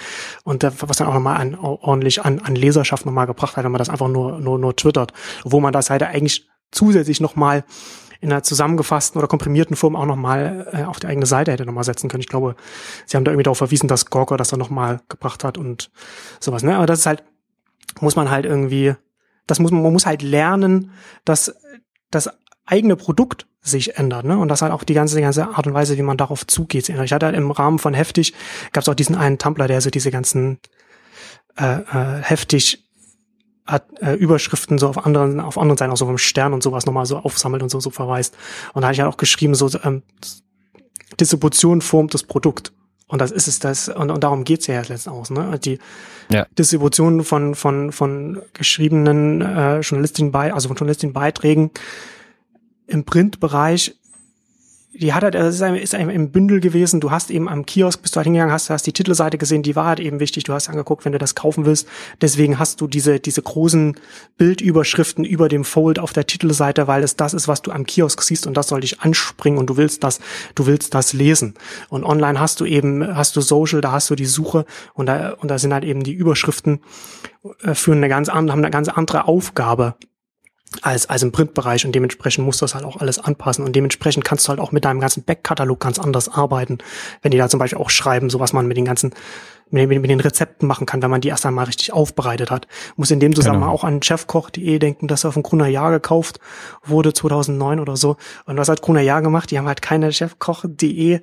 und 0.43 0.63
der, 0.63 0.73
was 0.81 0.97
dann 0.97 1.07
auch 1.07 1.13
nochmal 1.13 1.37
an, 1.37 1.55
ordentlich 1.55 2.23
an, 2.23 2.39
an 2.39 2.55
Leserschaft 2.55 3.05
nochmal 3.05 3.27
gebracht 3.27 3.57
hat, 3.57 3.63
wenn 3.63 3.71
man 3.71 3.79
das 3.79 3.89
einfach 3.89 4.07
nur 4.07 4.39
nur 4.39 4.59
nur 4.59 4.75
twittert, 4.75 5.13
wo 5.43 5.59
man 5.59 5.73
das 5.73 5.89
halt 5.89 6.03
eigentlich 6.03 6.47
zusätzlich 6.71 7.19
nochmal 7.19 7.63
in 8.21 8.31
einer 8.31 8.43
zusammengefassten 8.43 9.17
oder 9.17 9.27
komprimierten 9.27 9.75
Form 9.75 9.95
auch 9.95 10.05
nochmal 10.05 10.67
äh, 10.73 10.83
auf 10.83 10.99
die 10.99 11.07
eigene 11.07 11.25
Seite 11.25 11.51
hätte 11.51 11.65
nochmal 11.65 11.83
setzen 11.83 12.09
können. 12.09 12.21
Ich 12.21 12.27
glaube, 12.27 12.55
sie 13.05 13.15
haben 13.15 13.23
da 13.23 13.31
irgendwie 13.31 13.43
darauf 13.43 13.59
verwiesen, 13.59 13.87
dass 13.87 14.07
Gorka 14.07 14.35
das 14.37 14.49
dann 14.49 14.59
nochmal 14.59 15.01
gebracht 15.07 15.43
hat 15.43 15.57
und 15.57 15.89
sowas. 16.39 16.63
Ne? 16.63 16.75
Aber 16.75 16.85
das 16.85 16.99
ist 16.99 17.05
halt, 17.05 17.23
muss 18.01 18.15
man 18.15 18.29
halt 18.29 18.45
irgendwie, 18.45 18.95
das 19.47 19.59
muss 19.59 19.71
man, 19.71 19.81
man 19.81 19.93
muss 19.93 20.05
halt 20.05 20.21
lernen, 20.21 20.91
dass 21.23 21.55
das 22.11 22.29
eigene 22.65 22.95
Produkt 22.95 23.47
sich 23.61 23.97
ändert, 23.97 24.25
ne? 24.25 24.37
Und 24.37 24.47
das 24.47 24.61
halt 24.61 24.71
auch 24.71 24.83
die 24.83 24.93
ganze, 24.93 25.15
die 25.15 25.21
ganze 25.21 25.49
Art 25.49 25.67
und 25.67 25.73
Weise, 25.73 25.97
wie 25.97 26.01
man 26.01 26.17
darauf 26.17 26.47
zugeht. 26.47 26.87
Ich 26.87 27.13
hatte 27.13 27.25
halt 27.25 27.35
im 27.35 27.51
Rahmen 27.51 27.77
von 27.77 27.93
Heftig, 27.93 28.33
gab 28.71 28.83
es 28.83 28.89
auch 28.89 28.95
diesen 28.95 29.15
einen 29.15 29.37
Tumblr, 29.37 29.67
der 29.67 29.81
so 29.81 29.89
diese 29.89 30.11
ganzen 30.11 30.59
äh, 31.57 31.79
äh, 31.79 32.21
heftig 32.21 32.88
hat, 33.69 33.85
äh, 34.01 34.13
Überschriften 34.13 34.77
so 34.77 34.87
auf 34.87 35.05
anderen, 35.05 35.39
auf 35.39 35.57
anderen 35.57 35.77
Seiten 35.77 35.91
auch 35.91 35.97
so 35.97 36.05
vom 36.05 36.17
Stern 36.17 36.53
und 36.53 36.63
sowas 36.63 36.85
nochmal 36.85 37.05
so 37.05 37.17
aufsammelt 37.17 37.63
und 37.63 37.69
so, 37.69 37.79
so 37.79 37.89
verweist. 37.89 38.35
Und 38.73 38.81
da 38.81 38.87
hatte 38.87 38.95
ich 38.95 38.99
halt 39.01 39.13
auch 39.13 39.17
geschrieben, 39.17 39.55
so 39.55 39.69
ähm, 39.83 40.03
Distribution 41.19 41.81
formt 41.81 42.13
das 42.13 42.23
Produkt. 42.23 42.71
Und 43.07 43.19
das 43.19 43.31
ist 43.31 43.47
es 43.47 43.59
das, 43.59 43.89
und, 43.89 44.11
und 44.11 44.23
darum 44.23 44.43
geht's 44.43 44.67
ja 44.67 44.75
jetzt 44.75 44.89
letzten 44.89 45.09
aus, 45.09 45.31
ne? 45.31 45.59
Die 45.63 45.79
ja. 46.31 46.45
Distribution 46.57 47.23
von, 47.23 47.55
von, 47.55 47.91
von 47.91 48.41
geschriebenen 48.53 49.41
äh, 49.41 49.79
Journalistinnen 49.79 50.31
bei, 50.31 50.53
also 50.53 50.67
von 50.67 50.77
Journalistinnen 50.77 51.13
Beiträgen 51.13 51.71
im 52.85 53.05
Printbereich 53.05 53.95
die 54.91 55.13
hat 55.13 55.23
halt, 55.23 55.35
das 55.35 55.55
ist, 55.55 55.61
ist 55.61 55.93
im 55.93 56.31
Bündel 56.31 56.59
gewesen. 56.59 56.99
Du 56.99 57.11
hast 57.11 57.29
eben 57.29 57.47
am 57.47 57.65
Kiosk, 57.65 58.01
bist 58.01 58.15
du 58.15 58.17
halt 58.17 58.25
hingegangen, 58.25 58.51
hast, 58.51 58.71
hast 58.71 58.87
die 58.87 58.91
Titelseite 58.91 59.37
gesehen, 59.37 59.61
die 59.61 59.75
war 59.75 59.85
halt 59.85 59.99
eben 59.99 60.19
wichtig. 60.19 60.45
Du 60.45 60.53
hast 60.53 60.67
angeguckt, 60.67 61.05
wenn 61.05 61.11
du 61.11 61.19
das 61.19 61.35
kaufen 61.35 61.65
willst. 61.65 61.87
Deswegen 62.21 62.57
hast 62.57 62.81
du 62.81 62.87
diese, 62.87 63.19
diese 63.19 63.41
großen 63.43 63.95
Bildüberschriften 64.37 65.25
über 65.25 65.47
dem 65.47 65.63
Fold 65.63 65.99
auf 65.99 66.11
der 66.11 66.25
Titelseite, 66.25 66.87
weil 66.87 67.03
es 67.03 67.15
das 67.15 67.35
ist, 67.35 67.47
was 67.47 67.61
du 67.61 67.71
am 67.71 67.85
Kiosk 67.85 68.21
siehst 68.23 68.47
und 68.47 68.57
das 68.57 68.67
soll 68.67 68.81
dich 68.81 69.01
anspringen 69.01 69.59
und 69.59 69.69
du 69.69 69.77
willst 69.77 70.03
das, 70.03 70.19
du 70.55 70.65
willst 70.65 70.95
das 70.95 71.13
lesen. 71.13 71.53
Und 71.89 72.03
online 72.03 72.39
hast 72.39 72.59
du 72.59 72.65
eben, 72.65 73.15
hast 73.15 73.35
du 73.35 73.41
Social, 73.41 73.81
da 73.81 73.91
hast 73.91 74.09
du 74.09 74.15
die 74.15 74.25
Suche 74.25 74.65
und 74.95 75.05
da, 75.05 75.33
und 75.33 75.51
da 75.51 75.59
sind 75.59 75.71
halt 75.71 75.83
eben 75.83 76.03
die 76.03 76.13
Überschriften 76.13 76.79
äh, 77.61 77.75
für 77.75 77.91
eine 77.91 78.09
ganz 78.09 78.27
andere, 78.27 78.53
haben 78.53 78.63
eine 78.63 78.71
ganz 78.71 78.89
andere 78.89 79.27
Aufgabe 79.27 79.95
als, 80.81 81.09
als 81.09 81.23
im 81.23 81.31
Printbereich 81.31 81.85
und 81.85 81.93
dementsprechend 81.93 82.45
musst 82.45 82.61
du 82.61 82.63
das 82.63 82.75
halt 82.75 82.85
auch 82.85 82.97
alles 82.97 83.19
anpassen 83.19 83.65
und 83.65 83.75
dementsprechend 83.75 84.23
kannst 84.23 84.45
du 84.45 84.49
halt 84.49 84.59
auch 84.59 84.71
mit 84.71 84.85
deinem 84.85 84.99
ganzen 84.99 85.23
Backkatalog 85.23 85.79
ganz 85.79 85.99
anders 85.99 86.29
arbeiten. 86.29 86.77
Wenn 87.21 87.31
die 87.31 87.37
da 87.37 87.49
zum 87.49 87.59
Beispiel 87.59 87.79
auch 87.79 87.89
schreiben, 87.89 88.29
so 88.29 88.39
was 88.39 88.53
man 88.53 88.67
mit 88.67 88.77
den 88.77 88.85
ganzen 88.85 89.13
mit, 89.71 89.89
mit 89.89 90.09
den 90.09 90.19
Rezepten 90.19 90.67
machen 90.67 90.85
kann, 90.85 91.01
wenn 91.01 91.11
man 91.11 91.21
die 91.21 91.29
erst 91.29 91.45
einmal 91.45 91.65
richtig 91.65 91.93
aufbereitet 91.93 92.51
hat. 92.51 92.67
Muss 92.95 93.11
in 93.11 93.19
dem 93.19 93.35
Zusammenhang 93.35 93.69
genau. 93.69 93.73
auch 93.73 93.83
an 93.83 94.01
chefkoch.de 94.01 94.79
denken, 94.79 95.07
dass 95.07 95.23
er 95.23 95.31
von 95.31 95.43
Gruner 95.43 95.67
Jahr 95.67 95.91
gekauft 95.91 96.39
wurde 96.83 97.13
2009 97.13 97.79
oder 97.79 97.97
so. 97.97 98.17
Und 98.45 98.57
was 98.57 98.69
hat 98.69 98.81
Gruner 98.81 99.01
Jahr 99.01 99.21
gemacht? 99.21 99.51
Die 99.51 99.57
haben 99.57 99.67
halt 99.67 99.81
keine 99.81 100.11
chefkoch.de 100.11 101.21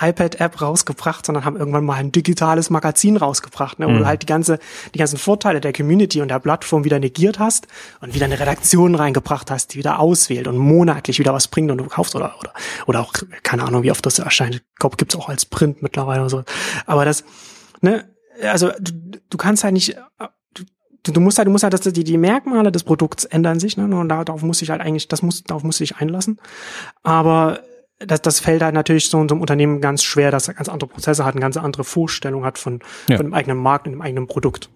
iPad-App 0.00 0.60
rausgebracht, 0.60 1.26
sondern 1.26 1.44
haben 1.44 1.56
irgendwann 1.56 1.84
mal 1.84 1.96
ein 1.96 2.12
digitales 2.12 2.70
Magazin 2.70 3.16
rausgebracht, 3.16 3.78
ne, 3.78 3.86
wo 3.86 3.90
mhm. 3.90 3.98
du 3.98 4.06
halt 4.06 4.22
die 4.22 4.26
ganze, 4.26 4.58
die 4.94 4.98
ganzen 4.98 5.18
Vorteile 5.18 5.60
der 5.60 5.72
Community 5.72 6.20
und 6.20 6.28
der 6.28 6.38
Plattform 6.38 6.84
wieder 6.84 6.98
negiert 6.98 7.38
hast 7.38 7.66
und 8.00 8.14
wieder 8.14 8.26
eine 8.26 8.38
Redaktion 8.38 8.94
reingebracht 8.94 9.50
hast, 9.50 9.74
die 9.74 9.78
wieder 9.78 9.98
auswählt 9.98 10.46
und 10.46 10.56
monatlich 10.56 11.18
wieder 11.18 11.34
was 11.34 11.48
bringt 11.48 11.70
und 11.70 11.78
du 11.78 11.84
kaufst 11.84 12.14
oder, 12.14 12.34
oder, 12.40 12.52
oder 12.86 13.00
auch, 13.00 13.12
keine 13.42 13.64
Ahnung, 13.64 13.82
wie 13.82 13.90
oft 13.90 14.04
das 14.06 14.18
erscheint. 14.18 14.56
Ich 14.56 14.62
glaube, 14.78 14.96
gibt's 14.96 15.16
auch 15.16 15.28
als 15.28 15.46
Print 15.46 15.82
mittlerweile 15.82 16.20
oder 16.20 16.30
so. 16.30 16.44
Aber 16.86 17.04
das, 17.04 17.24
ne, 17.80 18.04
also 18.42 18.70
du, 18.80 18.92
du 19.28 19.36
kannst 19.36 19.64
halt 19.64 19.74
nicht, 19.74 19.96
du, 21.02 21.12
du 21.12 21.20
musst 21.20 21.38
halt, 21.38 21.46
du 21.46 21.52
musst 21.52 21.64
halt, 21.64 21.74
dass 21.74 21.80
die, 21.80 22.04
die 22.04 22.18
Merkmale 22.18 22.72
des 22.72 22.84
Produkts 22.84 23.24
ändern 23.24 23.60
sich, 23.60 23.76
ne, 23.76 23.84
und 23.84 24.08
darauf 24.08 24.42
muss 24.42 24.62
ich 24.62 24.70
halt 24.70 24.80
eigentlich, 24.80 25.08
das 25.08 25.22
muss, 25.22 25.42
darauf 25.44 25.64
muss 25.64 25.80
ich 25.80 25.96
einlassen. 25.96 26.40
Aber 27.02 27.60
das, 27.98 28.22
das 28.22 28.40
fällt 28.40 28.62
halt 28.62 28.74
natürlich 28.74 29.08
so, 29.08 29.18
so 29.28 29.34
einem 29.34 29.40
Unternehmen 29.40 29.80
ganz 29.80 30.04
schwer, 30.04 30.30
dass 30.30 30.48
er 30.48 30.54
ganz 30.54 30.68
andere 30.68 30.88
Prozesse 30.88 31.24
hat, 31.24 31.34
eine 31.34 31.40
ganz 31.40 31.56
andere 31.56 31.84
Vorstellung 31.84 32.44
hat 32.44 32.58
von, 32.58 32.80
ja. 33.08 33.16
von 33.16 33.26
dem 33.26 33.34
eigenen 33.34 33.58
Markt 33.58 33.86
und 33.86 33.92
dem 33.92 34.02
eigenen 34.02 34.26
Produkt. 34.26 34.70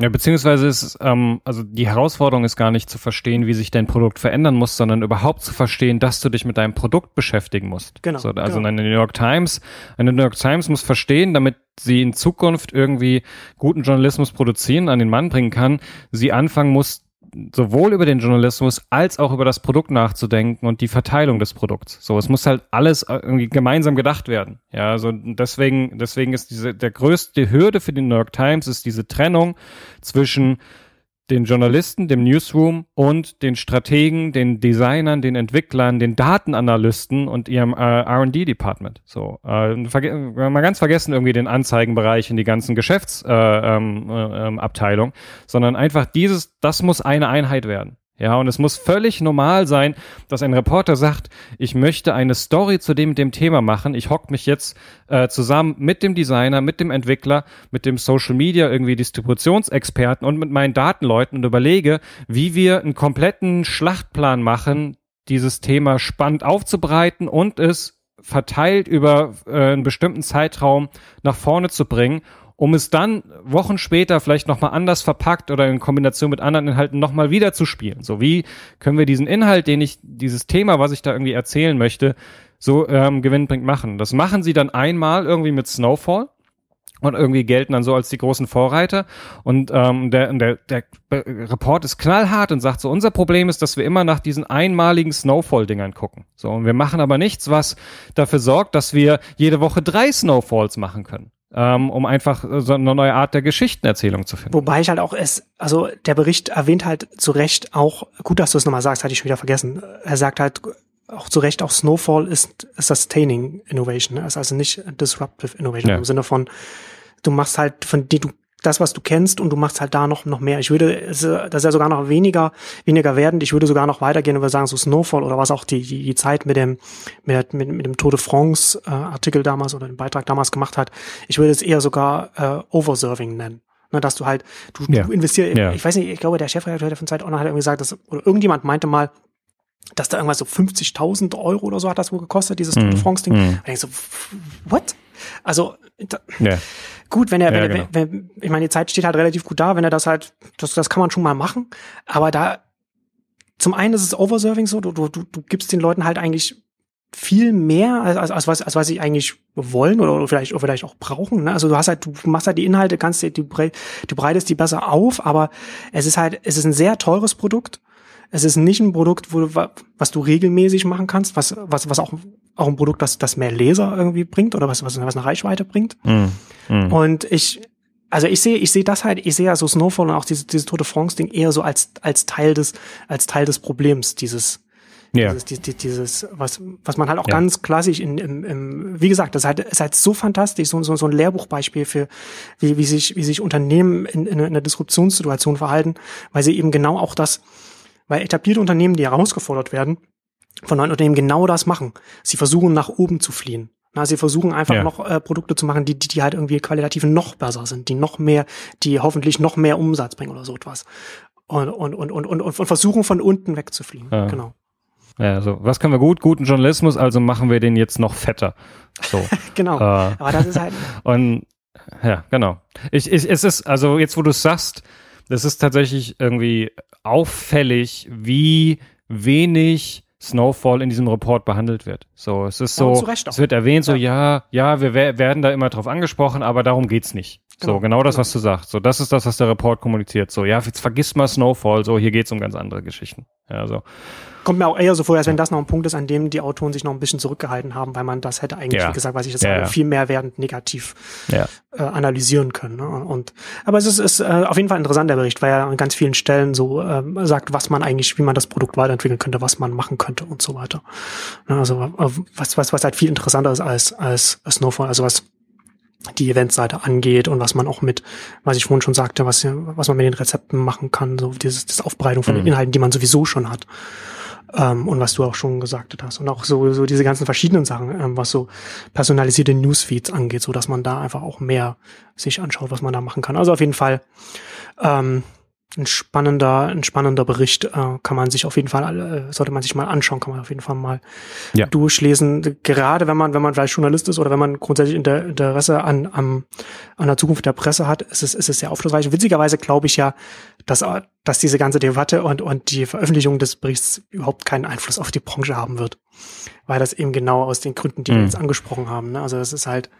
Ja, 0.00 0.08
beziehungsweise 0.08 0.66
ist, 0.66 0.96
ähm, 1.02 1.42
also 1.44 1.62
die 1.62 1.86
Herausforderung 1.86 2.44
ist 2.44 2.56
gar 2.56 2.70
nicht 2.70 2.88
zu 2.88 2.96
verstehen, 2.96 3.46
wie 3.46 3.52
sich 3.52 3.70
dein 3.70 3.86
Produkt 3.86 4.18
verändern 4.18 4.54
muss, 4.54 4.76
sondern 4.76 5.02
überhaupt 5.02 5.42
zu 5.42 5.52
verstehen, 5.52 5.98
dass 5.98 6.20
du 6.20 6.30
dich 6.30 6.46
mit 6.46 6.56
deinem 6.56 6.74
Produkt 6.74 7.14
beschäftigen 7.14 7.68
musst. 7.68 8.02
Genau. 8.02 8.18
So, 8.18 8.30
also 8.30 8.56
genau. 8.56 8.68
eine 8.68 8.82
New 8.82 8.88
York 8.88 9.12
Times, 9.12 9.60
eine 9.98 10.12
New 10.12 10.22
York 10.22 10.36
Times 10.36 10.70
muss 10.70 10.82
verstehen, 10.82 11.34
damit 11.34 11.56
sie 11.78 12.00
in 12.00 12.14
Zukunft 12.14 12.72
irgendwie 12.72 13.22
guten 13.58 13.82
Journalismus 13.82 14.32
produzieren, 14.32 14.88
an 14.88 14.98
den 14.98 15.10
Mann 15.10 15.28
bringen 15.28 15.50
kann, 15.50 15.80
sie 16.12 16.32
anfangen 16.32 16.70
muss, 16.72 17.04
sowohl 17.54 17.92
über 17.92 18.06
den 18.06 18.18
Journalismus 18.18 18.82
als 18.90 19.18
auch 19.18 19.32
über 19.32 19.44
das 19.44 19.60
Produkt 19.60 19.90
nachzudenken 19.90 20.66
und 20.66 20.80
die 20.80 20.88
Verteilung 20.88 21.38
des 21.38 21.54
Produkts. 21.54 21.98
So, 22.00 22.18
es 22.18 22.28
muss 22.28 22.46
halt 22.46 22.62
alles 22.70 23.04
irgendwie 23.08 23.48
gemeinsam 23.48 23.96
gedacht 23.96 24.28
werden. 24.28 24.60
Ja, 24.72 24.90
also 24.90 25.12
deswegen, 25.12 25.98
deswegen 25.98 26.32
ist 26.32 26.50
diese, 26.50 26.74
der 26.74 26.90
größte 26.90 27.50
Hürde 27.50 27.80
für 27.80 27.92
die 27.92 28.02
New 28.02 28.14
York 28.14 28.32
Times 28.32 28.66
ist 28.66 28.86
diese 28.86 29.06
Trennung 29.06 29.56
zwischen 30.00 30.58
den 31.30 31.44
Journalisten, 31.44 32.08
dem 32.08 32.24
Newsroom 32.24 32.86
und 32.94 33.42
den 33.42 33.56
Strategen, 33.56 34.32
den 34.32 34.60
Designern, 34.60 35.22
den 35.22 35.36
Entwicklern, 35.36 35.98
den 35.98 36.16
Datenanalysten 36.16 37.28
und 37.28 37.48
ihrem 37.48 37.72
äh, 37.72 37.76
R&D-Department. 37.76 39.00
So, 39.04 39.38
äh, 39.44 39.74
mal 39.76 40.60
ganz 40.60 40.78
vergessen 40.78 41.12
irgendwie 41.12 41.32
den 41.32 41.46
Anzeigenbereich 41.46 42.30
und 42.30 42.36
die 42.36 42.44
ganzen 42.44 42.74
Geschäftsabteilungen, 42.74 44.10
äh, 44.10 45.06
ähm, 45.06 45.08
äh, 45.08 45.46
sondern 45.46 45.76
einfach 45.76 46.06
dieses, 46.06 46.58
das 46.60 46.82
muss 46.82 47.00
eine 47.00 47.28
Einheit 47.28 47.66
werden. 47.66 47.96
Ja, 48.20 48.36
und 48.36 48.48
es 48.48 48.58
muss 48.58 48.76
völlig 48.76 49.22
normal 49.22 49.66
sein, 49.66 49.94
dass 50.28 50.42
ein 50.42 50.52
Reporter 50.52 50.94
sagt, 50.94 51.30
ich 51.56 51.74
möchte 51.74 52.12
eine 52.12 52.34
Story 52.34 52.78
zu 52.78 52.92
dem 52.92 53.14
dem 53.14 53.32
Thema 53.32 53.62
machen. 53.62 53.94
Ich 53.94 54.10
hock 54.10 54.30
mich 54.30 54.44
jetzt 54.44 54.76
äh, 55.08 55.28
zusammen 55.28 55.74
mit 55.78 56.02
dem 56.02 56.14
Designer, 56.14 56.60
mit 56.60 56.80
dem 56.80 56.90
Entwickler, 56.90 57.46
mit 57.70 57.86
dem 57.86 57.96
Social 57.96 58.34
Media 58.34 58.70
irgendwie 58.70 58.94
Distributionsexperten 58.94 60.26
und 60.28 60.38
mit 60.38 60.50
meinen 60.50 60.74
Datenleuten 60.74 61.38
und 61.38 61.44
überlege, 61.44 62.00
wie 62.28 62.54
wir 62.54 62.82
einen 62.82 62.92
kompletten 62.92 63.64
Schlachtplan 63.64 64.42
machen, 64.42 64.98
dieses 65.30 65.62
Thema 65.62 65.98
spannend 65.98 66.44
aufzubreiten 66.44 67.26
und 67.26 67.58
es 67.58 68.02
verteilt 68.20 68.86
über 68.86 69.32
äh, 69.46 69.72
einen 69.72 69.82
bestimmten 69.82 70.22
Zeitraum 70.22 70.90
nach 71.22 71.36
vorne 71.36 71.70
zu 71.70 71.86
bringen 71.86 72.20
um 72.60 72.74
es 72.74 72.90
dann 72.90 73.22
Wochen 73.42 73.78
später 73.78 74.20
vielleicht 74.20 74.46
nochmal 74.46 74.72
anders 74.72 75.00
verpackt 75.00 75.50
oder 75.50 75.66
in 75.66 75.80
Kombination 75.80 76.28
mit 76.28 76.42
anderen 76.42 76.68
Inhalten 76.68 76.98
nochmal 76.98 77.30
wieder 77.30 77.54
zu 77.54 77.64
spielen. 77.64 78.02
So 78.02 78.20
wie 78.20 78.44
können 78.80 78.98
wir 78.98 79.06
diesen 79.06 79.26
Inhalt, 79.26 79.66
den 79.66 79.80
ich, 79.80 79.98
dieses 80.02 80.46
Thema, 80.46 80.78
was 80.78 80.92
ich 80.92 81.00
da 81.00 81.10
irgendwie 81.10 81.32
erzählen 81.32 81.78
möchte, 81.78 82.14
so 82.58 82.86
ähm, 82.86 83.22
gewinnbringend 83.22 83.66
machen. 83.66 83.96
Das 83.96 84.12
machen 84.12 84.42
sie 84.42 84.52
dann 84.52 84.68
einmal 84.68 85.24
irgendwie 85.24 85.52
mit 85.52 85.68
Snowfall 85.68 86.28
und 87.00 87.14
irgendwie 87.14 87.44
gelten 87.44 87.72
dann 87.72 87.82
so 87.82 87.94
als 87.94 88.10
die 88.10 88.18
großen 88.18 88.46
Vorreiter. 88.46 89.06
Und 89.42 89.70
ähm, 89.72 90.10
der, 90.10 90.30
der, 90.34 90.58
der 90.68 90.84
Report 91.10 91.86
ist 91.86 91.96
knallhart 91.96 92.52
und 92.52 92.60
sagt 92.60 92.82
so, 92.82 92.90
unser 92.90 93.10
Problem 93.10 93.48
ist, 93.48 93.62
dass 93.62 93.78
wir 93.78 93.86
immer 93.86 94.04
nach 94.04 94.20
diesen 94.20 94.44
einmaligen 94.44 95.14
Snowfall-Dingern 95.14 95.94
gucken. 95.94 96.26
So, 96.36 96.50
und 96.50 96.66
wir 96.66 96.74
machen 96.74 97.00
aber 97.00 97.16
nichts, 97.16 97.48
was 97.48 97.76
dafür 98.14 98.38
sorgt, 98.38 98.74
dass 98.74 98.92
wir 98.92 99.20
jede 99.38 99.60
Woche 99.60 99.80
drei 99.80 100.12
Snowfalls 100.12 100.76
machen 100.76 101.04
können. 101.04 101.32
Ähm, 101.54 101.90
um 101.90 102.06
einfach 102.06 102.44
so 102.58 102.74
eine 102.74 102.94
neue 102.94 103.14
Art 103.14 103.34
der 103.34 103.42
Geschichtenerzählung 103.42 104.26
zu 104.26 104.36
finden. 104.36 104.54
Wobei 104.54 104.80
ich 104.80 104.88
halt 104.88 105.00
auch 105.00 105.12
es, 105.12 105.44
also 105.58 105.88
der 106.06 106.14
Bericht 106.14 106.50
erwähnt 106.50 106.84
halt 106.84 107.08
zu 107.20 107.32
Recht 107.32 107.74
auch, 107.74 108.06
gut, 108.22 108.38
dass 108.38 108.52
du 108.52 108.58
es 108.58 108.64
nochmal 108.64 108.82
sagst, 108.82 109.02
hatte 109.02 109.12
ich 109.12 109.18
schon 109.18 109.26
wieder 109.26 109.36
vergessen. 109.36 109.82
Er 110.04 110.16
sagt 110.16 110.40
halt 110.40 110.60
auch 111.08 111.28
zu 111.28 111.40
Recht, 111.40 111.62
auch 111.62 111.70
Snowfall 111.70 112.28
ist 112.28 112.68
sustaining 112.76 113.62
innovation, 113.66 114.18
ne? 114.18 114.26
ist 114.26 114.36
also 114.36 114.54
nicht 114.54 114.82
disruptive 115.00 115.58
innovation 115.58 115.90
ja. 115.90 115.96
im 115.96 116.04
Sinne 116.04 116.22
von, 116.22 116.48
du 117.22 117.32
machst 117.32 117.58
halt 117.58 117.84
von 117.84 118.08
die 118.08 118.20
du 118.20 118.30
das, 118.62 118.80
was 118.80 118.92
du 118.92 119.00
kennst, 119.00 119.40
und 119.40 119.50
du 119.50 119.56
machst 119.56 119.80
halt 119.80 119.94
da 119.94 120.06
noch, 120.06 120.24
noch 120.24 120.40
mehr. 120.40 120.58
Ich 120.58 120.70
würde, 120.70 121.06
das 121.08 121.22
ist 121.22 121.64
ja 121.64 121.72
sogar 121.72 121.88
noch 121.88 122.08
weniger, 122.08 122.52
weniger 122.84 123.16
werden. 123.16 123.40
Ich 123.40 123.52
würde 123.52 123.66
sogar 123.66 123.86
noch 123.86 124.00
weitergehen 124.00 124.36
und 124.36 124.42
würde 124.42 124.50
sagen, 124.50 124.66
so 124.66 124.76
Snowfall 124.76 125.22
oder 125.22 125.38
was 125.38 125.50
auch 125.50 125.64
die, 125.64 125.82
die, 125.82 126.02
die 126.02 126.14
Zeit 126.14 126.46
mit 126.46 126.56
dem, 126.56 126.78
mit, 127.24 127.54
mit, 127.54 127.68
mit 127.68 127.86
dem 127.86 127.96
Tour 127.96 128.10
de 128.10 128.20
France 128.20 128.80
äh, 128.86 128.90
Artikel 128.90 129.42
damals 129.42 129.74
oder 129.74 129.86
dem 129.86 129.96
Beitrag 129.96 130.26
damals 130.26 130.52
gemacht 130.52 130.76
hat. 130.76 130.90
Ich 131.28 131.38
würde 131.38 131.50
es 131.50 131.62
eher 131.62 131.80
sogar 131.80 132.30
äh, 132.36 132.76
Overserving 132.76 133.36
nennen. 133.36 133.62
Ne, 133.92 134.00
dass 134.00 134.14
du 134.14 134.24
halt, 134.24 134.44
du, 134.74 134.84
ja. 134.88 135.02
du 135.02 135.10
investierst, 135.10 135.58
ja. 135.58 135.72
ich 135.72 135.84
weiß 135.84 135.96
nicht, 135.96 136.08
ich 136.08 136.20
glaube, 136.20 136.38
der 136.38 136.46
Chefredakteur 136.46 136.94
von 136.94 137.08
Zeit 137.08 137.24
Online 137.24 137.40
hat 137.40 137.46
irgendwie 137.46 137.58
gesagt, 137.58 137.80
dass, 137.80 137.98
oder 138.06 138.24
irgendjemand 138.24 138.62
meinte 138.62 138.86
mal, 138.86 139.10
dass 139.96 140.08
da 140.08 140.18
irgendwas 140.18 140.38
so 140.38 140.44
50.000 140.44 141.36
Euro 141.36 141.66
oder 141.66 141.80
so 141.80 141.90
hat 141.90 141.98
das 141.98 142.12
wohl 142.12 142.20
gekostet, 142.20 142.60
dieses 142.60 142.76
mm. 142.76 142.78
Tour 142.78 142.88
de 142.90 142.96
mhm. 142.96 143.02
France 143.02 143.24
Ding. 143.24 143.32
Mm. 143.32 143.58
Und 143.66 143.72
ich 143.72 143.80
so, 143.80 143.88
what? 144.66 144.94
Also, 145.42 145.74
yeah. 146.40 146.58
gut, 147.08 147.30
wenn 147.30 147.40
er, 147.40 147.52
ja, 147.52 147.62
wenn, 147.62 147.70
genau. 147.70 147.88
wenn, 147.92 148.12
wenn, 148.12 148.30
ich 148.40 148.50
meine, 148.50 148.64
die 148.64 148.70
Zeit 148.70 148.90
steht 148.90 149.04
halt 149.04 149.16
relativ 149.16 149.44
gut 149.44 149.60
da, 149.60 149.76
wenn 149.76 149.84
er 149.84 149.90
das 149.90 150.06
halt, 150.06 150.34
das, 150.58 150.74
das 150.74 150.90
kann 150.90 151.00
man 151.00 151.10
schon 151.10 151.22
mal 151.22 151.34
machen, 151.34 151.68
aber 152.06 152.30
da, 152.30 152.62
zum 153.58 153.74
einen 153.74 153.94
ist 153.94 154.02
es 154.02 154.18
Overserving 154.18 154.66
so, 154.66 154.80
du, 154.80 154.92
du, 154.92 155.08
du, 155.08 155.24
du 155.24 155.42
gibst 155.42 155.72
den 155.72 155.80
Leuten 155.80 156.04
halt 156.04 156.18
eigentlich 156.18 156.62
viel 157.12 157.52
mehr 157.52 158.02
als, 158.02 158.16
als, 158.16 158.30
als, 158.30 158.46
was, 158.46 158.62
als 158.62 158.76
was 158.76 158.86
sie 158.86 159.00
eigentlich 159.00 159.34
wollen 159.54 160.00
oder, 160.00 160.14
oder 160.14 160.28
vielleicht 160.28 160.52
oder 160.52 160.60
vielleicht 160.60 160.84
auch 160.84 160.94
brauchen. 160.94 161.44
Ne? 161.44 161.52
Also 161.52 161.68
du 161.68 161.76
hast 161.76 161.88
halt, 161.88 162.06
du 162.06 162.12
machst 162.30 162.46
halt 162.46 162.56
die 162.56 162.64
Inhalte, 162.64 162.98
kannst 162.98 163.22
du, 163.22 163.30
du, 163.30 163.42
du 163.42 164.16
breitest 164.16 164.48
die 164.48 164.54
besser 164.54 164.88
auf, 164.88 165.26
aber 165.26 165.50
es 165.92 166.06
ist 166.06 166.16
halt, 166.16 166.40
es 166.44 166.56
ist 166.56 166.64
ein 166.64 166.72
sehr 166.72 166.98
teures 166.98 167.34
Produkt 167.34 167.80
es 168.30 168.44
ist 168.44 168.56
nicht 168.56 168.80
ein 168.80 168.92
Produkt, 168.92 169.32
wo 169.32 169.40
du, 169.40 169.70
was 169.98 170.10
du 170.10 170.20
regelmäßig 170.20 170.84
machen 170.84 171.06
kannst, 171.06 171.36
was, 171.36 171.54
was, 171.58 171.88
was 171.88 171.98
auch, 171.98 172.12
auch 172.60 172.68
ein 172.68 172.76
Produkt, 172.76 173.02
das, 173.02 173.18
das 173.18 173.36
mehr 173.36 173.50
Leser 173.50 173.94
irgendwie 173.96 174.24
bringt 174.24 174.54
oder 174.54 174.68
was, 174.68 174.84
was, 174.84 175.00
was 175.00 175.16
eine 175.16 175.24
Reichweite 175.24 175.64
bringt. 175.64 175.96
Mm, 176.04 176.26
mm. 176.68 176.92
Und 176.92 177.24
ich, 177.30 177.60
also 178.10 178.26
ich 178.26 178.40
sehe, 178.40 178.56
ich 178.56 178.70
sehe 178.70 178.84
das 178.84 179.04
halt, 179.04 179.24
ich 179.24 179.34
sehe 179.34 179.46
ja 179.46 179.56
so 179.56 179.66
Snowfall 179.66 180.08
und 180.08 180.14
auch 180.14 180.24
dieses, 180.24 180.46
dieses 180.46 180.66
Tote 180.66 180.84
France 180.84 181.16
Ding 181.16 181.28
eher 181.28 181.52
so 181.52 181.62
als, 181.62 181.90
als 182.02 182.26
Teil 182.26 182.54
des, 182.54 182.72
als 183.08 183.26
Teil 183.26 183.46
des 183.46 183.58
Problems, 183.58 184.14
dieses, 184.14 184.60
ja. 185.12 185.32
Dieses, 185.32 185.44
dieses, 185.44 185.76
dieses, 185.76 186.28
was, 186.30 186.60
was 186.84 186.96
man 186.96 187.08
halt 187.08 187.18
auch 187.18 187.26
ja. 187.26 187.34
ganz 187.34 187.62
klassisch 187.62 187.98
in, 187.98 188.18
im, 188.18 188.44
im, 188.44 189.00
wie 189.00 189.08
gesagt, 189.08 189.34
das 189.34 189.42
ist 189.42 189.46
halt, 189.46 189.60
ist 189.60 189.80
halt 189.80 189.94
so 189.96 190.14
fantastisch, 190.14 190.68
so, 190.68 190.80
so, 190.84 190.94
so 190.94 191.06
ein 191.06 191.12
Lehrbuchbeispiel 191.12 191.84
für, 191.84 192.06
wie, 192.60 192.76
wie 192.76 192.84
sich, 192.84 193.16
wie 193.16 193.24
sich 193.24 193.40
Unternehmen 193.40 194.06
in, 194.06 194.26
in 194.26 194.40
einer 194.40 194.60
Disruptionssituation 194.60 195.56
verhalten, 195.56 195.94
weil 196.32 196.44
sie 196.44 196.56
eben 196.56 196.70
genau 196.70 196.96
auch 196.96 197.16
das, 197.16 197.40
weil 198.06 198.22
etablierte 198.22 198.60
Unternehmen, 198.60 198.94
die 198.94 199.02
herausgefordert 199.02 199.72
werden, 199.72 199.98
von 200.62 200.78
neuen 200.78 200.90
Unternehmen 200.90 201.14
genau 201.14 201.46
das 201.46 201.66
machen. 201.66 201.92
Sie 202.22 202.36
versuchen 202.36 202.72
nach 202.72 202.88
oben 202.88 203.20
zu 203.20 203.32
fliehen. 203.32 203.70
Na, 203.92 204.06
sie 204.06 204.16
versuchen 204.16 204.52
einfach 204.52 204.76
ja. 204.76 204.84
noch 204.84 205.04
äh, 205.04 205.20
Produkte 205.20 205.56
zu 205.56 205.66
machen, 205.66 205.84
die, 205.84 205.98
die, 205.98 206.06
die 206.06 206.22
halt 206.22 206.34
irgendwie 206.34 206.60
qualitativ 206.60 207.02
noch 207.02 207.34
besser 207.34 207.66
sind, 207.66 207.88
die 207.88 207.94
noch 207.94 208.18
mehr, 208.18 208.46
die 208.84 209.00
hoffentlich 209.00 209.40
noch 209.40 209.56
mehr 209.56 209.78
Umsatz 209.78 210.14
bringen 210.14 210.30
oder 210.30 210.44
so 210.44 210.54
etwas. 210.54 210.84
Und, 211.48 211.68
und, 211.68 211.94
und, 211.94 212.12
und, 212.12 212.26
und, 212.26 212.40
und 212.40 212.52
versuchen 212.52 213.02
von 213.02 213.20
unten 213.20 213.56
wegzufliegen. 213.56 214.08
Ja. 214.12 214.26
Genau. 214.26 214.54
Ja, 215.18 215.40
so, 215.40 215.58
was 215.60 215.80
können 215.80 215.92
wir 215.92 215.98
gut? 215.98 216.20
Guten 216.20 216.44
Journalismus, 216.44 216.96
also 216.96 217.18
machen 217.18 217.50
wir 217.50 217.58
den 217.58 217.74
jetzt 217.74 217.98
noch 217.98 218.14
fetter. 218.14 218.54
So. 219.02 219.26
genau. 219.54 219.76
Äh, 219.78 220.14
Aber 220.18 220.32
das 220.32 220.46
ist 220.46 220.58
halt. 220.58 220.72
Und 221.02 221.46
ja, 222.02 222.24
genau. 222.30 222.60
Ich, 222.92 223.10
ich, 223.10 223.28
es 223.28 223.42
ist, 223.42 223.66
also 223.66 223.98
jetzt, 223.98 224.16
wo 224.16 224.22
du 224.22 224.30
es 224.30 224.40
sagst, 224.40 224.82
das 225.28 225.44
ist 225.44 225.58
tatsächlich 225.58 226.16
irgendwie 226.20 226.70
auffällig, 227.02 228.08
wie 228.10 228.78
wenig 229.08 230.04
Snowfall 230.20 230.82
in 230.82 230.90
diesem 230.90 231.08
Report 231.08 231.44
behandelt 231.44 231.86
wird. 231.86 232.06
So, 232.14 232.44
es 232.44 232.60
ist 232.60 232.76
so, 232.76 232.94
ja, 232.94 233.12
es 233.12 233.38
wird 233.38 233.52
erwähnt, 233.52 233.84
so, 233.84 233.94
ja, 233.94 234.44
ja, 234.50 234.80
wir 234.80 234.94
werden 234.94 235.42
da 235.42 235.50
immer 235.50 235.70
drauf 235.70 235.86
angesprochen, 235.86 236.42
aber 236.42 236.62
darum 236.62 236.88
geht's 236.88 237.14
nicht. 237.14 237.40
Genau, 237.60 237.74
so, 237.74 237.80
genau 237.80 238.02
das, 238.02 238.18
was 238.18 238.32
du 238.32 238.38
sagst. 238.38 238.70
So, 238.70 238.80
das 238.80 239.00
ist 239.00 239.12
das, 239.12 239.26
was 239.26 239.36
der 239.36 239.48
Report 239.48 239.80
kommuniziert. 239.80 240.30
So, 240.30 240.44
ja, 240.44 240.58
jetzt 240.58 240.80
vergiss 240.80 241.14
mal 241.14 241.28
Snowfall, 241.28 241.84
so, 241.84 241.98
hier 241.98 242.10
geht's 242.10 242.32
um 242.32 242.40
ganz 242.40 242.54
andere 242.54 242.82
Geschichten. 242.82 243.26
Ja, 243.48 243.66
so 243.66 243.82
kommt 244.44 244.58
mir 244.58 244.66
auch 244.66 244.78
eher 244.78 244.94
so 244.94 245.04
vor, 245.04 245.16
als 245.16 245.26
wenn 245.26 245.36
das 245.36 245.50
noch 245.50 245.58
ein 245.58 245.66
Punkt 245.66 245.86
ist, 245.86 245.94
an 245.94 246.06
dem 246.06 246.30
die 246.30 246.40
Autoren 246.40 246.72
sich 246.72 246.84
noch 246.84 246.92
ein 246.92 247.00
bisschen 247.00 247.18
zurückgehalten 247.18 247.74
haben, 247.74 247.94
weil 247.94 248.04
man 248.04 248.20
das 248.20 248.42
hätte 248.42 248.56
eigentlich, 248.56 248.82
ja. 248.82 248.88
wie 248.88 248.92
gesagt, 248.92 249.14
was 249.14 249.26
ich 249.26 249.32
das 249.32 249.42
ja, 249.42 249.60
sage, 249.60 249.66
viel 249.66 249.84
mehr 249.84 250.08
werdend 250.08 250.38
negativ 250.38 250.94
ja. 251.28 251.46
äh, 251.72 251.82
analysieren 251.82 252.52
können. 252.52 252.76
Ne? 252.76 252.88
Und 252.88 253.32
aber 253.64 253.78
es 253.78 253.86
ist, 253.86 253.98
ist 253.98 254.20
äh, 254.20 254.24
auf 254.24 254.56
jeden 254.56 254.68
Fall 254.68 254.78
ein 254.78 254.82
interessanter 254.82 255.16
Bericht, 255.16 255.42
weil 255.42 255.50
er 255.50 255.66
an 255.66 255.76
ganz 255.76 255.94
vielen 255.94 256.14
Stellen 256.14 256.54
so 256.54 256.82
ähm, 256.82 257.18
sagt, 257.26 257.52
was 257.52 257.70
man 257.70 257.82
eigentlich, 257.82 258.16
wie 258.18 258.22
man 258.22 258.34
das 258.34 258.46
Produkt 258.46 258.76
weiterentwickeln 258.76 259.18
könnte, 259.18 259.40
was 259.40 259.58
man 259.58 259.72
machen 259.72 259.98
könnte 259.98 260.24
und 260.24 260.42
so 260.42 260.54
weiter. 260.54 260.82
Ne? 261.48 261.58
Also 261.58 261.82
äh, 261.82 262.08
was, 262.36 262.56
was, 262.56 262.72
was 262.72 262.84
halt 262.84 262.96
viel 262.96 263.08
interessanter 263.08 263.52
ist 263.52 263.60
als, 263.60 263.92
als 263.92 264.40
Snowfall, 264.48 264.88
also 264.88 265.02
was 265.04 265.24
die 266.18 266.30
Eventseite 266.30 266.84
angeht 266.84 267.28
und 267.28 267.40
was 267.40 267.54
man 267.54 267.66
auch 267.66 267.82
mit, 267.82 268.02
was 268.42 268.56
ich 268.56 268.64
vorhin 268.64 268.82
schon 268.82 268.94
sagte, 268.94 269.26
was, 269.26 269.46
was 269.46 269.88
man 269.88 269.96
mit 269.96 270.06
den 270.06 270.14
Rezepten 270.14 270.58
machen 270.58 270.90
kann, 270.90 271.18
so 271.18 271.30
dieses, 271.30 271.66
das 271.66 271.80
Aufbereitung 271.80 272.22
von 272.22 272.34
mhm. 272.34 272.38
den 272.38 272.46
Inhalten, 272.48 272.72
die 272.72 272.78
man 272.78 272.92
sowieso 272.92 273.24
schon 273.24 273.50
hat. 273.50 273.66
Ähm, 274.52 274.88
und 274.88 274.98
was 274.98 275.14
du 275.14 275.22
auch 275.22 275.36
schon 275.36 275.60
gesagt 275.60 276.02
hast. 276.02 276.18
Und 276.18 276.28
auch 276.28 276.44
so, 276.44 276.72
so 276.72 276.84
diese 276.84 277.04
ganzen 277.04 277.24
verschiedenen 277.24 277.64
Sachen, 277.64 277.90
ähm, 278.00 278.16
was 278.16 278.30
so 278.30 278.48
personalisierte 278.94 279.54
Newsfeeds 279.54 280.10
angeht, 280.10 280.42
so 280.42 280.50
dass 280.50 280.66
man 280.66 280.82
da 280.82 281.00
einfach 281.00 281.22
auch 281.22 281.38
mehr 281.38 281.76
sich 282.16 282.40
anschaut, 282.40 282.70
was 282.70 282.82
man 282.82 282.92
da 282.92 283.00
machen 283.00 283.22
kann. 283.22 283.36
Also 283.36 283.52
auf 283.52 283.60
jeden 283.60 283.74
Fall 283.74 284.00
ähm, 284.80 285.22
ein 285.76 285.86
spannender, 285.86 286.66
ein 286.66 286.82
spannender 286.82 287.24
Bericht, 287.24 287.64
äh, 287.64 287.98
kann 288.02 288.16
man 288.16 288.30
sich 288.30 288.44
auf 288.44 288.56
jeden 288.56 288.68
Fall, 288.68 289.28
äh, 289.28 289.32
sollte 289.32 289.52
man 289.52 289.62
sich 289.62 289.74
mal 289.74 289.84
anschauen, 289.84 290.20
kann 290.20 290.32
man 290.32 290.40
auf 290.40 290.48
jeden 290.48 290.60
Fall 290.60 290.74
mal 290.74 291.00
ja. 291.54 291.66
durchlesen. 291.66 292.56
Gerade 292.62 293.06
wenn 293.06 293.16
man, 293.16 293.34
wenn 293.34 293.42
man 293.42 293.54
vielleicht 293.54 293.74
Journalist 293.74 294.08
ist 294.08 294.18
oder 294.18 294.30
wenn 294.30 294.38
man 294.38 294.58
grundsätzlich 294.58 294.96
Interesse 294.96 295.84
an, 295.84 296.06
an, 296.06 296.44
an 296.96 297.06
der 297.06 297.16
Zukunft 297.16 297.46
der 297.46 297.52
Presse 297.52 297.86
hat, 297.86 298.02
ist 298.02 298.22
es, 298.22 298.34
ist 298.34 298.48
es 298.48 298.58
sehr 298.58 298.72
aufschlussreich. 298.72 299.12
Witzigerweise 299.12 299.58
glaube 299.58 299.86
ich 299.86 299.96
ja, 299.96 300.14
dass, 300.66 300.84
dass 301.24 301.38
diese 301.38 301.58
ganze 301.58 301.78
Debatte 301.78 302.22
und, 302.22 302.42
und 302.42 302.70
die 302.70 302.86
Veröffentlichung 302.86 303.38
des 303.38 303.56
Berichts 303.56 304.02
überhaupt 304.10 304.44
keinen 304.44 304.64
Einfluss 304.64 304.98
auf 304.98 305.10
die 305.10 305.20
Branche 305.20 305.56
haben 305.56 305.78
wird. 305.78 305.98
Weil 306.66 306.80
das 306.80 306.92
eben 306.92 307.12
genau 307.12 307.44
aus 307.44 307.60
den 307.60 307.74
Gründen, 307.74 308.04
die 308.04 308.12
mhm. 308.12 308.16
wir 308.16 308.24
jetzt 308.24 308.36
angesprochen 308.36 308.88
haben. 308.88 309.12
Ne? 309.12 309.22
Also 309.22 309.36
das 309.36 309.52
ist 309.52 309.66
halt, 309.66 309.90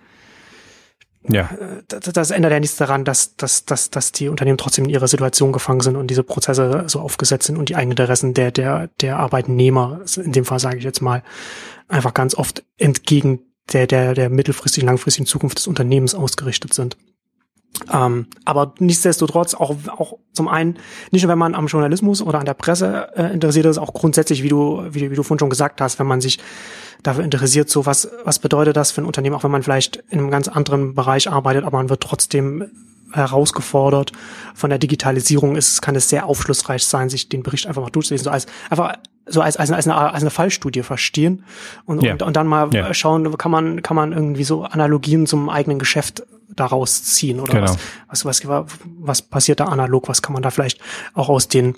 ja. 1.28 1.50
Äh, 1.50 1.82
das, 1.88 2.12
das 2.12 2.30
ändert 2.30 2.52
ja 2.52 2.60
nichts 2.60 2.76
daran, 2.76 3.04
dass, 3.04 3.36
dass, 3.36 3.64
dass, 3.64 3.90
dass 3.90 4.12
die 4.12 4.28
Unternehmen 4.28 4.58
trotzdem 4.58 4.84
in 4.84 4.90
ihrer 4.90 5.08
Situation 5.08 5.52
gefangen 5.52 5.80
sind 5.80 5.96
und 5.96 6.08
diese 6.08 6.22
Prozesse 6.22 6.84
so 6.86 7.00
aufgesetzt 7.00 7.46
sind 7.46 7.56
und 7.56 7.68
die 7.68 7.76
eigenen 7.76 7.92
Interessen 7.92 8.34
der, 8.34 8.50
der, 8.50 8.88
der 9.00 9.18
Arbeitnehmer, 9.18 10.00
in 10.16 10.32
dem 10.32 10.44
Fall 10.44 10.58
sage 10.58 10.78
ich 10.78 10.84
jetzt 10.84 11.02
mal, 11.02 11.22
einfach 11.88 12.14
ganz 12.14 12.34
oft 12.34 12.64
entgegen 12.78 13.40
der, 13.72 13.86
der, 13.86 14.14
der 14.14 14.30
mittelfristigen, 14.30 14.86
langfristigen 14.86 15.26
Zukunft 15.26 15.58
des 15.58 15.66
Unternehmens 15.66 16.14
ausgerichtet 16.14 16.74
sind. 16.74 16.96
Ähm, 17.92 18.26
aber 18.44 18.74
nichtsdestotrotz 18.78 19.54
auch, 19.54 19.74
auch 19.96 20.18
zum 20.32 20.48
einen, 20.48 20.78
nicht 21.10 21.22
nur 21.22 21.30
wenn 21.30 21.38
man 21.38 21.54
am 21.54 21.66
Journalismus 21.66 22.20
oder 22.20 22.38
an 22.38 22.44
der 22.44 22.54
Presse 22.54 23.08
äh, 23.16 23.32
interessiert 23.32 23.66
ist, 23.66 23.78
auch 23.78 23.94
grundsätzlich, 23.94 24.42
wie 24.42 24.48
du, 24.48 24.82
wie, 24.90 25.10
wie 25.10 25.14
du 25.14 25.22
vorhin 25.22 25.38
schon 25.38 25.50
gesagt 25.50 25.80
hast, 25.80 25.98
wenn 25.98 26.06
man 26.06 26.20
sich 26.20 26.38
dafür 27.02 27.24
interessiert, 27.24 27.70
so 27.70 27.86
was, 27.86 28.08
was 28.24 28.38
bedeutet 28.38 28.76
das 28.76 28.90
für 28.90 29.00
ein 29.00 29.06
Unternehmen, 29.06 29.34
auch 29.34 29.44
wenn 29.44 29.50
man 29.50 29.62
vielleicht 29.62 29.96
in 30.10 30.18
einem 30.18 30.30
ganz 30.30 30.48
anderen 30.48 30.94
Bereich 30.94 31.30
arbeitet, 31.30 31.64
aber 31.64 31.78
man 31.78 31.88
wird 31.88 32.02
trotzdem 32.02 32.70
herausgefordert 33.12 34.12
von 34.54 34.70
der 34.70 34.78
Digitalisierung 34.78 35.56
ist, 35.56 35.82
kann 35.82 35.96
es 35.96 36.08
sehr 36.08 36.26
aufschlussreich 36.26 36.84
sein, 36.84 37.08
sich 37.08 37.28
den 37.28 37.42
Bericht 37.42 37.66
einfach 37.66 37.82
mal 37.82 37.90
durchzulesen, 37.90 38.24
so 38.24 38.30
als 38.30 38.46
einfach 38.68 38.94
so 39.30 39.40
als, 39.40 39.56
als, 39.56 39.70
als, 39.70 39.86
eine, 39.86 39.96
als 39.96 40.22
eine 40.22 40.30
Fallstudie 40.30 40.82
verstehen 40.82 41.44
und, 41.86 42.02
ja. 42.02 42.12
und, 42.12 42.22
und 42.22 42.36
dann 42.36 42.46
mal 42.46 42.68
ja. 42.74 42.92
schauen, 42.92 43.36
kann 43.38 43.50
man, 43.50 43.82
kann 43.82 43.96
man 43.96 44.12
irgendwie 44.12 44.44
so 44.44 44.64
Analogien 44.64 45.26
zum 45.26 45.48
eigenen 45.48 45.78
Geschäft 45.78 46.24
daraus 46.48 47.04
ziehen 47.04 47.40
oder 47.40 47.54
genau. 47.54 47.76
was, 48.08 48.24
was, 48.24 48.46
was, 48.46 48.66
was 48.84 49.22
passiert 49.22 49.60
da 49.60 49.66
analog, 49.66 50.08
was 50.08 50.20
kann 50.20 50.32
man 50.32 50.42
da 50.42 50.50
vielleicht 50.50 50.80
auch 51.14 51.28
aus 51.28 51.48
den 51.48 51.76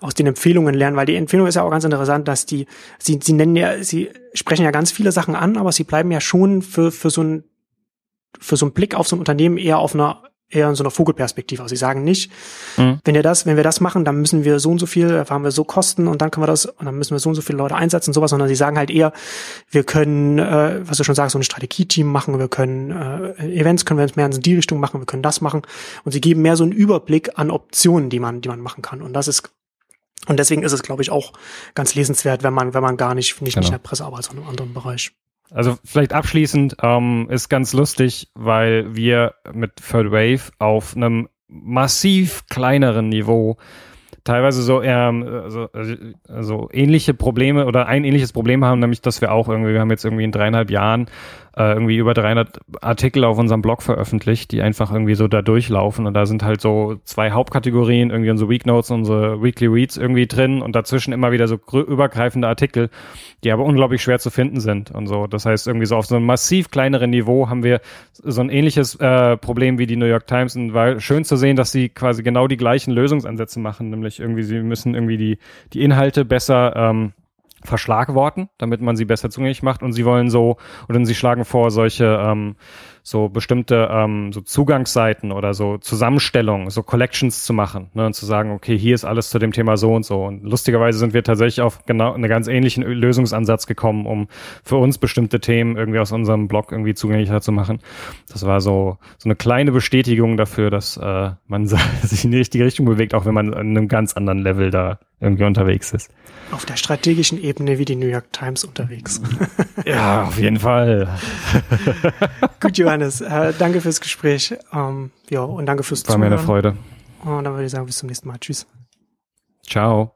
aus 0.00 0.12
den 0.12 0.26
Empfehlungen 0.26 0.74
lernen, 0.74 0.96
weil 0.98 1.06
die 1.06 1.14
Empfehlung 1.14 1.46
ist 1.46 1.54
ja 1.54 1.62
auch 1.62 1.70
ganz 1.70 1.84
interessant, 1.84 2.28
dass 2.28 2.44
die, 2.44 2.66
sie, 2.98 3.18
sie 3.22 3.32
nennen 3.32 3.56
ja, 3.56 3.82
sie 3.82 4.10
sprechen 4.34 4.62
ja 4.64 4.70
ganz 4.70 4.92
viele 4.92 5.12
Sachen 5.12 5.34
an, 5.34 5.56
aber 5.56 5.72
sie 5.72 5.84
bleiben 5.84 6.10
ja 6.10 6.20
schon 6.20 6.60
für, 6.60 6.92
für 6.92 7.08
so 7.08 7.22
ein, 7.22 7.44
für 8.38 8.56
so 8.56 8.66
einen 8.66 8.74
Blick 8.74 8.94
auf 8.94 9.08
so 9.08 9.16
ein 9.16 9.20
Unternehmen 9.20 9.56
eher 9.56 9.78
auf 9.78 9.94
einer 9.94 10.23
eher 10.50 10.68
in 10.68 10.74
so 10.74 10.84
einer 10.84 10.90
Vogelperspektive. 10.90 11.62
Also 11.62 11.74
sie 11.74 11.78
sagen 11.78 12.04
nicht, 12.04 12.30
mhm. 12.76 13.00
wenn 13.04 13.14
wir 13.14 13.22
das, 13.22 13.46
wenn 13.46 13.56
wir 13.56 13.64
das 13.64 13.80
machen, 13.80 14.04
dann 14.04 14.16
müssen 14.20 14.44
wir 14.44 14.60
so 14.60 14.70
und 14.70 14.78
so 14.78 14.86
viel, 14.86 15.24
haben 15.28 15.44
wir 15.44 15.50
so 15.50 15.64
Kosten 15.64 16.06
und 16.06 16.22
dann 16.22 16.30
können 16.30 16.42
wir 16.42 16.48
das 16.48 16.66
und 16.66 16.84
dann 16.84 16.96
müssen 16.96 17.12
wir 17.12 17.18
so 17.18 17.28
und 17.28 17.34
so 17.34 17.42
viele 17.42 17.58
Leute 17.58 17.74
einsetzen 17.74 18.10
und 18.10 18.14
sowas, 18.14 18.30
sondern 18.30 18.48
sie 18.48 18.54
sagen 18.54 18.78
halt 18.78 18.90
eher, 18.90 19.12
wir 19.70 19.84
können, 19.84 20.38
äh, 20.38 20.80
was 20.88 20.98
du 20.98 21.04
schon 21.04 21.14
sagst, 21.14 21.32
so 21.32 21.38
ein 21.38 21.42
Strategieteam 21.42 22.06
machen, 22.06 22.38
wir 22.38 22.48
können 22.48 22.90
äh, 22.90 23.58
Events 23.58 23.84
können 23.84 23.98
wir 23.98 24.08
mehr 24.16 24.26
in 24.26 24.40
die 24.40 24.54
Richtung 24.54 24.80
machen, 24.80 25.00
wir 25.00 25.06
können 25.06 25.22
das 25.22 25.40
machen 25.40 25.62
und 26.04 26.12
sie 26.12 26.20
geben 26.20 26.42
mehr 26.42 26.56
so 26.56 26.64
einen 26.64 26.72
Überblick 26.72 27.38
an 27.38 27.50
Optionen, 27.50 28.10
die 28.10 28.20
man, 28.20 28.40
die 28.40 28.48
man 28.48 28.60
machen 28.60 28.82
kann. 28.82 29.02
Und 29.02 29.12
das 29.12 29.28
ist 29.28 29.50
und 30.26 30.38
deswegen 30.38 30.62
ist 30.62 30.72
es, 30.72 30.82
glaube 30.82 31.02
ich, 31.02 31.10
auch 31.10 31.34
ganz 31.74 31.94
lesenswert, 31.94 32.42
wenn 32.42 32.54
man, 32.54 32.72
wenn 32.72 32.82
man 32.82 32.96
gar 32.96 33.14
nicht, 33.14 33.42
nicht, 33.42 33.54
genau. 33.54 33.60
nicht 33.60 33.68
in 33.68 33.74
der 33.74 33.78
Presse 33.78 34.04
arbeitet, 34.04 34.26
sondern 34.26 34.44
im 34.44 34.50
anderen 34.50 34.72
Bereich. 34.72 35.12
Also 35.50 35.76
vielleicht 35.84 36.12
abschließend 36.12 36.76
ähm, 36.82 37.28
ist 37.30 37.48
ganz 37.48 37.72
lustig, 37.72 38.30
weil 38.34 38.96
wir 38.96 39.34
mit 39.52 39.76
Third 39.76 40.10
Wave 40.10 40.50
auf 40.58 40.96
einem 40.96 41.28
massiv 41.48 42.44
kleineren 42.48 43.08
Niveau 43.08 43.56
teilweise 44.24 44.62
so 44.62 44.82
ähm, 44.82 45.22
also, 45.22 45.68
also 46.28 46.68
ähnliche 46.72 47.14
Probleme 47.14 47.66
oder 47.66 47.86
ein 47.86 48.04
ähnliches 48.04 48.32
Problem 48.32 48.64
haben, 48.64 48.80
nämlich 48.80 49.02
dass 49.02 49.20
wir 49.20 49.32
auch 49.32 49.48
irgendwie, 49.48 49.72
wir 49.72 49.80
haben 49.80 49.90
jetzt 49.90 50.04
irgendwie 50.04 50.24
in 50.24 50.32
dreieinhalb 50.32 50.70
Jahren 50.70 51.06
äh, 51.56 51.72
irgendwie 51.72 51.96
über 51.96 52.14
300 52.14 52.58
Artikel 52.80 53.24
auf 53.24 53.38
unserem 53.38 53.62
Blog 53.62 53.82
veröffentlicht, 53.82 54.50
die 54.52 54.62
einfach 54.62 54.92
irgendwie 54.92 55.14
so 55.14 55.28
da 55.28 55.42
durchlaufen 55.42 56.06
und 56.06 56.14
da 56.14 56.26
sind 56.26 56.42
halt 56.42 56.60
so 56.60 56.96
zwei 57.04 57.30
Hauptkategorien, 57.30 58.10
irgendwie 58.10 58.30
unsere 58.30 58.50
Week 58.50 58.66
Notes, 58.66 58.90
unsere 58.90 59.42
Weekly 59.42 59.68
Reads 59.68 59.96
irgendwie 59.96 60.26
drin 60.26 60.62
und 60.62 60.74
dazwischen 60.74 61.12
immer 61.12 61.32
wieder 61.32 61.46
so 61.46 61.58
übergreifende 61.72 62.48
Artikel, 62.48 62.90
die 63.44 63.52
aber 63.52 63.64
unglaublich 63.64 64.02
schwer 64.02 64.18
zu 64.18 64.30
finden 64.30 64.60
sind 64.60 64.90
und 64.90 65.06
so. 65.06 65.26
Das 65.26 65.46
heißt, 65.46 65.66
irgendwie 65.66 65.86
so 65.86 65.96
auf 65.96 66.06
so 66.06 66.16
einem 66.16 66.26
massiv 66.26 66.70
kleineren 66.70 67.10
Niveau 67.10 67.48
haben 67.48 67.62
wir 67.62 67.80
so 68.22 68.40
ein 68.40 68.50
ähnliches 68.50 68.96
äh, 68.96 69.36
Problem 69.36 69.78
wie 69.78 69.86
die 69.86 69.96
New 69.96 70.06
York 70.06 70.26
Times 70.26 70.56
und 70.56 70.74
war 70.74 70.98
schön 71.00 71.24
zu 71.24 71.36
sehen, 71.36 71.56
dass 71.56 71.70
sie 71.70 71.88
quasi 71.88 72.22
genau 72.22 72.48
die 72.48 72.56
gleichen 72.56 72.92
Lösungsansätze 72.92 73.60
machen, 73.60 73.90
nämlich 73.90 74.18
irgendwie 74.18 74.42
sie 74.42 74.60
müssen 74.60 74.94
irgendwie 74.94 75.16
die, 75.16 75.38
die 75.72 75.82
Inhalte 75.82 76.24
besser 76.24 76.74
ähm, 76.74 77.12
verschlagworten, 77.64 78.48
damit 78.58 78.80
man 78.80 78.96
sie 78.96 79.04
besser 79.04 79.30
zugänglich 79.30 79.62
macht 79.62 79.82
und 79.82 79.92
sie 79.92 80.04
wollen 80.04 80.30
so 80.30 80.56
oder 80.88 81.04
sie 81.04 81.14
schlagen 81.14 81.44
vor 81.44 81.70
solche 81.70 82.04
ähm, 82.04 82.56
so 83.02 83.28
bestimmte 83.28 83.88
ähm, 83.90 84.32
so 84.32 84.40
Zugangsseiten 84.40 85.30
oder 85.30 85.52
so 85.52 85.76
Zusammenstellungen, 85.76 86.70
so 86.70 86.82
Collections 86.82 87.44
zu 87.44 87.52
machen 87.52 87.90
ne, 87.92 88.06
und 88.06 88.14
zu 88.14 88.24
sagen, 88.24 88.50
okay, 88.50 88.78
hier 88.78 88.94
ist 88.94 89.04
alles 89.04 89.28
zu 89.28 89.38
dem 89.38 89.52
Thema 89.52 89.76
so 89.76 89.94
und 89.94 90.06
so. 90.06 90.24
Und 90.24 90.42
lustigerweise 90.42 90.98
sind 90.98 91.12
wir 91.12 91.22
tatsächlich 91.22 91.60
auf 91.60 91.84
genau 91.84 92.14
einen 92.14 92.28
ganz 92.28 92.48
ähnlichen 92.48 92.82
Lösungsansatz 92.82 93.66
gekommen, 93.66 94.06
um 94.06 94.28
für 94.62 94.76
uns 94.76 94.96
bestimmte 94.96 95.38
Themen 95.40 95.76
irgendwie 95.76 95.98
aus 95.98 96.12
unserem 96.12 96.48
Blog 96.48 96.72
irgendwie 96.72 96.94
zugänglicher 96.94 97.42
zu 97.42 97.52
machen. 97.52 97.80
Das 98.32 98.46
war 98.46 98.62
so 98.62 98.96
so 99.18 99.28
eine 99.28 99.36
kleine 99.36 99.70
Bestätigung 99.72 100.38
dafür, 100.38 100.70
dass 100.70 100.96
äh, 100.96 101.30
man 101.46 101.66
sich 102.02 102.24
in 102.24 102.30
die 102.30 102.38
richtige 102.38 102.64
Richtung 102.64 102.86
bewegt, 102.86 103.14
auch 103.14 103.26
wenn 103.26 103.34
man 103.34 103.52
an 103.52 103.68
einem 103.68 103.88
ganz 103.88 104.14
anderen 104.14 104.38
Level 104.38 104.70
da 104.70 104.98
irgendwie 105.20 105.44
unterwegs 105.44 105.92
ist. 105.92 106.10
Auf 106.50 106.64
der 106.64 106.76
strategischen 106.76 107.42
Ebene 107.42 107.78
wie 107.78 107.84
die 107.84 107.96
New 107.96 108.06
York 108.06 108.32
Times 108.32 108.64
unterwegs. 108.64 109.20
ja, 109.84 110.24
auf 110.24 110.38
jeden 110.38 110.58
Fall. 110.58 111.08
Gut, 112.60 112.78
Johannes, 112.78 113.20
äh, 113.20 113.52
danke 113.58 113.80
fürs 113.80 114.00
Gespräch. 114.00 114.54
Ähm, 114.72 115.10
ja, 115.30 115.40
und 115.40 115.66
danke 115.66 115.82
fürs 115.82 116.06
War 116.06 116.14
Zuhören. 116.14 116.22
War 116.22 116.28
mir 116.30 116.36
eine 116.36 116.44
Freude. 116.44 116.76
Und 117.24 117.44
dann 117.44 117.54
würde 117.54 117.64
ich 117.64 117.72
sagen, 117.72 117.86
bis 117.86 117.98
zum 117.98 118.08
nächsten 118.08 118.28
Mal. 118.28 118.38
Tschüss. 118.38 118.66
Ciao. 119.66 120.14